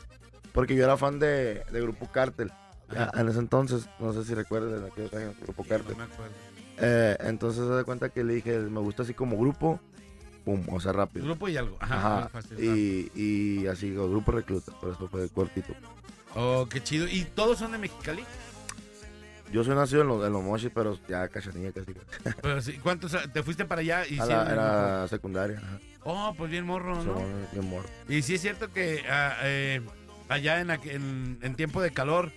Porque 0.53 0.75
yo 0.77 0.85
era 0.85 0.97
fan 0.97 1.19
de, 1.19 1.65
de 1.71 1.81
Grupo 1.81 2.11
Cártel. 2.11 2.53
Ya, 2.93 3.11
en 3.15 3.29
ese 3.29 3.41
entonces, 3.41 3.89
no 3.99 4.13
sé 4.13 4.25
si 4.25 4.33
recuerdan 4.35 4.81
de 4.83 4.89
aquellos 4.89 5.13
años, 5.13 5.35
Grupo 5.43 5.65
Cártel. 5.65 5.93
No 5.93 6.07
me 6.07 6.13
acuerdo. 6.13 6.33
Eh, 6.79 7.17
entonces 7.21 7.65
se 7.67 7.71
da 7.71 7.83
cuenta 7.85 8.11
que 8.11 8.23
le 8.23 8.35
dije, 8.35 8.59
me 8.59 8.81
gusta 8.81 9.03
así 9.03 9.13
como 9.13 9.37
grupo, 9.39 9.81
pum, 10.45 10.63
o 10.71 10.79
sea, 10.79 10.93
rápido. 10.93 11.25
Grupo 11.27 11.49
y 11.49 11.57
algo. 11.57 11.77
Ajá, 11.81 12.29
fácil, 12.29 12.59
y, 12.63 13.11
y 13.21 13.67
así, 13.67 13.91
grupo 13.93 14.31
recluta, 14.31 14.73
por 14.81 14.93
eso 14.93 15.09
fue 15.09 15.29
cortito. 15.31 15.73
Oh, 16.37 16.67
qué 16.71 16.83
chido. 16.83 17.09
¿Y 17.09 17.25
todos 17.25 17.59
son 17.59 17.73
de 17.73 17.79
Mexicali? 17.79 18.23
Yo 19.53 19.63
soy 19.65 19.75
nacido 19.77 20.03
en 20.03 20.09
los, 20.09 20.27
en 20.27 20.33
los 20.33 20.43
mochis, 20.43 20.71
pero 20.75 20.99
ya 21.09 21.29
cachanilla 21.29 21.73
casi. 21.73 21.95
Pero 22.43 22.61
sí, 22.61 22.75
¿Cuántos 22.83 23.17
te 23.33 23.43
fuiste 23.43 23.65
para 23.65 23.81
allá? 23.81 24.03
y 24.09 24.19
A 24.19 24.25
sí 24.25 24.29
la- 24.31 24.41
eres 24.43 24.53
era 24.53 25.09
secundaria. 25.09 25.59
ajá. 25.59 25.79
Oh, 26.05 26.35
pues 26.37 26.51
bien 26.51 26.65
morro, 26.65 26.95
¿no? 26.97 27.03
Son 27.05 27.47
bien 27.53 27.69
morro. 27.69 27.89
Y 28.09 28.23
sí 28.23 28.35
es 28.35 28.41
cierto 28.41 28.73
que 28.73 29.05
ah, 29.09 29.37
eh, 29.43 29.81
allá 30.29 30.61
en, 30.61 31.39
en 31.43 31.55
tiempo 31.57 31.81
de 31.83 31.91
calor, 31.93 32.33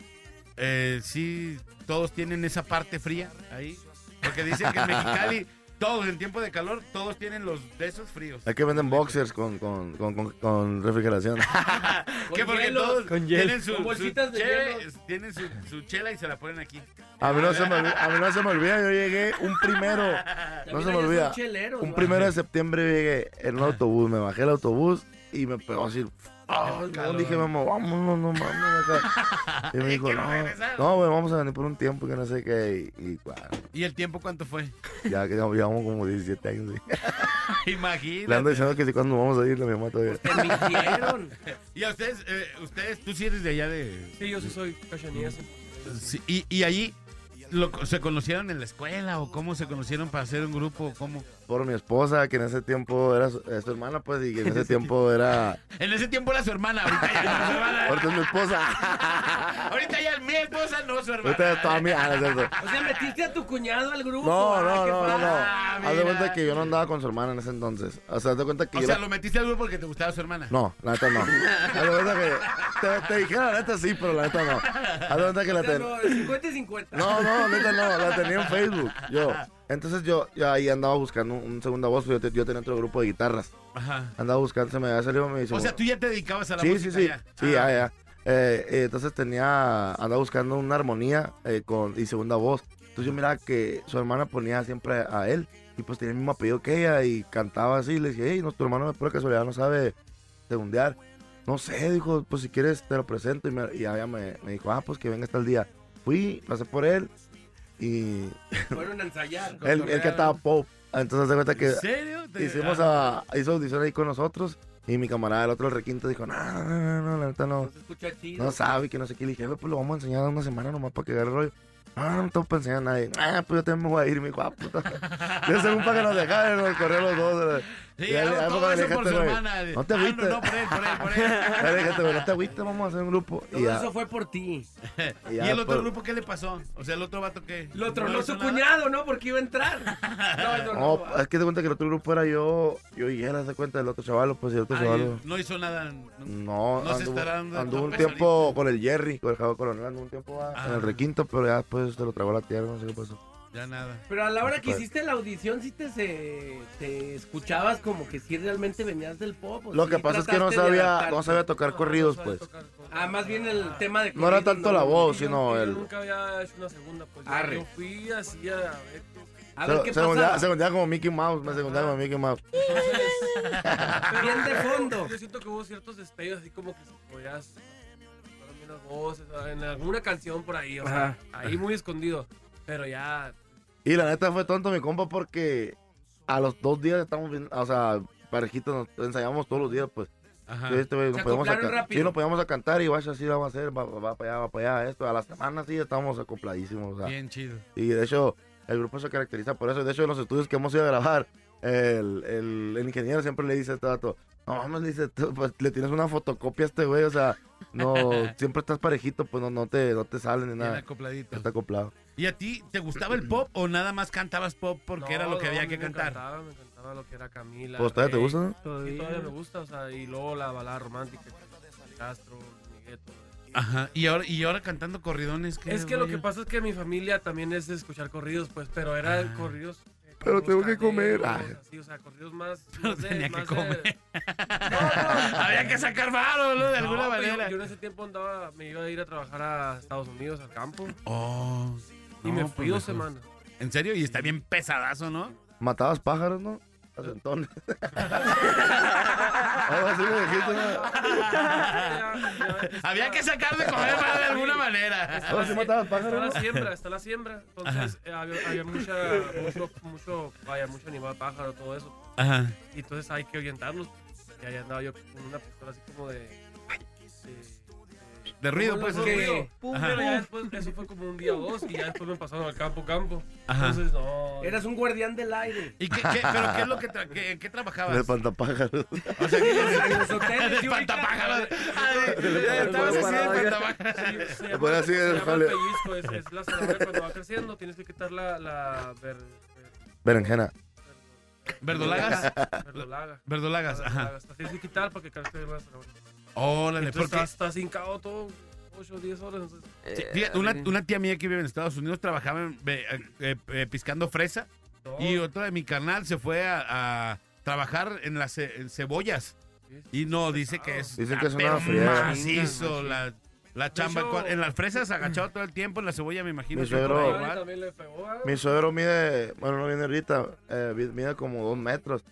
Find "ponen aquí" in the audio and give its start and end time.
16.37-16.81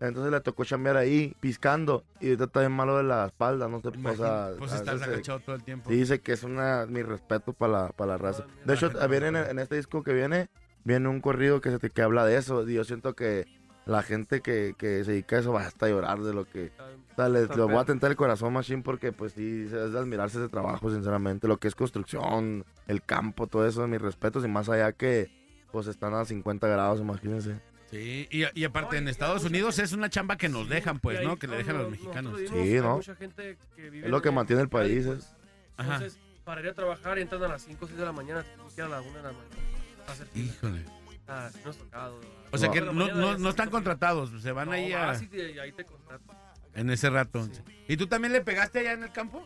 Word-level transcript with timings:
Entonces 0.00 0.30
le 0.30 0.40
tocó 0.40 0.64
chambear 0.64 0.96
ahí, 0.96 1.34
piscando. 1.40 2.04
Y 2.20 2.26
ahorita 2.26 2.44
está 2.44 2.60
bien 2.60 2.72
malo 2.72 2.96
de 2.96 3.04
la 3.04 3.26
espalda, 3.26 3.68
no 3.68 3.80
sé, 3.80 3.88
o 3.88 3.92
sea... 4.16 4.50
pues 4.58 4.72
a 4.72 4.76
estás 4.76 5.02
agachado 5.02 5.40
todo 5.40 5.56
el 5.56 5.62
tiempo. 5.62 5.90
Sí, 5.90 5.96
dice 5.96 6.20
que 6.20 6.32
es 6.32 6.42
una, 6.42 6.86
mi 6.86 7.02
respeto 7.02 7.52
para 7.52 7.72
la, 7.72 7.88
para 7.88 8.12
la 8.12 8.18
raza. 8.18 8.44
De 8.64 8.74
hecho, 8.74 8.90
viene 9.08 9.28
en, 9.28 9.36
en 9.36 9.58
este 9.58 9.76
disco 9.76 10.02
que 10.02 10.12
viene, 10.12 10.48
viene 10.84 11.08
un 11.08 11.20
corrido 11.20 11.60
que, 11.60 11.70
se 11.70 11.78
te, 11.78 11.90
que 11.90 12.02
habla 12.02 12.26
de 12.26 12.36
eso. 12.36 12.68
Y 12.68 12.74
yo 12.74 12.84
siento 12.84 13.14
que 13.14 13.46
la 13.86 14.02
gente 14.02 14.40
que, 14.40 14.74
que 14.76 15.04
se 15.04 15.12
dedica 15.12 15.36
a 15.36 15.38
eso 15.38 15.52
va 15.52 15.64
hasta 15.64 15.86
a 15.86 15.88
llorar 15.88 16.20
de 16.20 16.34
lo 16.34 16.44
que... 16.44 16.72
O 17.12 17.14
sea, 17.16 17.28
les, 17.30 17.48
voy 17.48 17.76
a 17.76 17.84
tentar 17.84 18.10
el 18.10 18.16
corazón, 18.16 18.52
Machine, 18.52 18.82
porque 18.82 19.12
pues 19.12 19.32
sí, 19.32 19.62
es 19.64 19.92
de 19.92 19.98
admirarse 19.98 20.38
ese 20.38 20.48
trabajo, 20.48 20.90
sinceramente. 20.90 21.48
Lo 21.48 21.56
que 21.56 21.68
es 21.68 21.74
construcción, 21.74 22.66
el 22.86 23.02
campo, 23.02 23.46
todo 23.46 23.66
eso, 23.66 23.86
mis 23.86 24.02
respetos. 24.02 24.44
Y 24.44 24.48
más 24.48 24.68
allá 24.68 24.92
que 24.92 25.30
pues 25.72 25.86
están 25.86 26.14
a 26.14 26.24
50 26.24 26.66
grados, 26.68 27.00
imagínense. 27.00 27.60
Sí, 27.90 28.28
y, 28.30 28.44
y 28.60 28.64
aparte 28.64 28.96
en 28.96 29.06
Estados 29.08 29.44
Unidos 29.44 29.78
es 29.78 29.92
una 29.92 30.10
chamba 30.10 30.36
que 30.36 30.48
nos 30.48 30.68
dejan, 30.68 30.98
pues, 30.98 31.18
ahí, 31.20 31.26
¿no? 31.26 31.36
Que 31.38 31.46
le 31.46 31.56
dejan 31.56 31.76
a 31.76 31.82
los 31.82 31.90
mexicanos. 31.92 32.38
Sí, 32.40 32.74
¿no? 32.80 32.96
mucha 32.96 33.14
gente 33.14 33.56
que 33.76 33.90
vive 33.90 34.06
Es 34.06 34.10
lo 34.10 34.20
que 34.20 34.28
en- 34.30 34.34
mantiene 34.34 34.62
el 34.62 34.68
país. 34.68 35.06
pues. 35.06 35.18
es- 35.18 35.34
Entonces, 35.78 36.18
para 36.44 36.60
ir 36.62 36.68
a 36.68 36.74
trabajar 36.74 37.18
entran 37.18 37.42
a 37.44 37.48
las 37.48 37.62
5 37.62 37.84
o 37.84 37.88
6 37.88 37.98
de 37.98 38.04
la 38.04 38.12
mañana, 38.12 38.44
que 38.74 38.82
a 38.82 38.88
la 38.88 39.00
1 39.00 39.16
de 39.16 39.22
la 39.22 39.32
mañana. 39.32 40.30
Híjole. 40.34 40.84
Ah, 41.28 41.50
sí 41.52 41.60
nos 41.64 41.76
tocado. 41.76 42.20
O 42.52 42.58
sea 42.58 42.70
que 42.70 42.80
no, 42.80 42.92
no, 42.92 43.38
no 43.38 43.48
están 43.50 43.70
contratados, 43.70 44.30
se 44.42 44.52
van 44.52 44.66
No, 44.66 44.72
ahí 44.72 44.92
a, 44.92 45.12
te- 45.18 45.52
y 45.52 45.58
ahí 45.58 45.72
te 45.72 45.84
contratan. 45.84 46.36
en 46.74 46.90
ese 46.90 47.10
rato. 47.10 47.48
¿Y 47.88 47.96
tú 47.96 48.06
también 48.06 48.32
le 48.32 48.40
pegaste 48.42 48.80
allá 48.80 48.92
en 48.92 49.02
el 49.04 49.12
campo? 49.12 49.44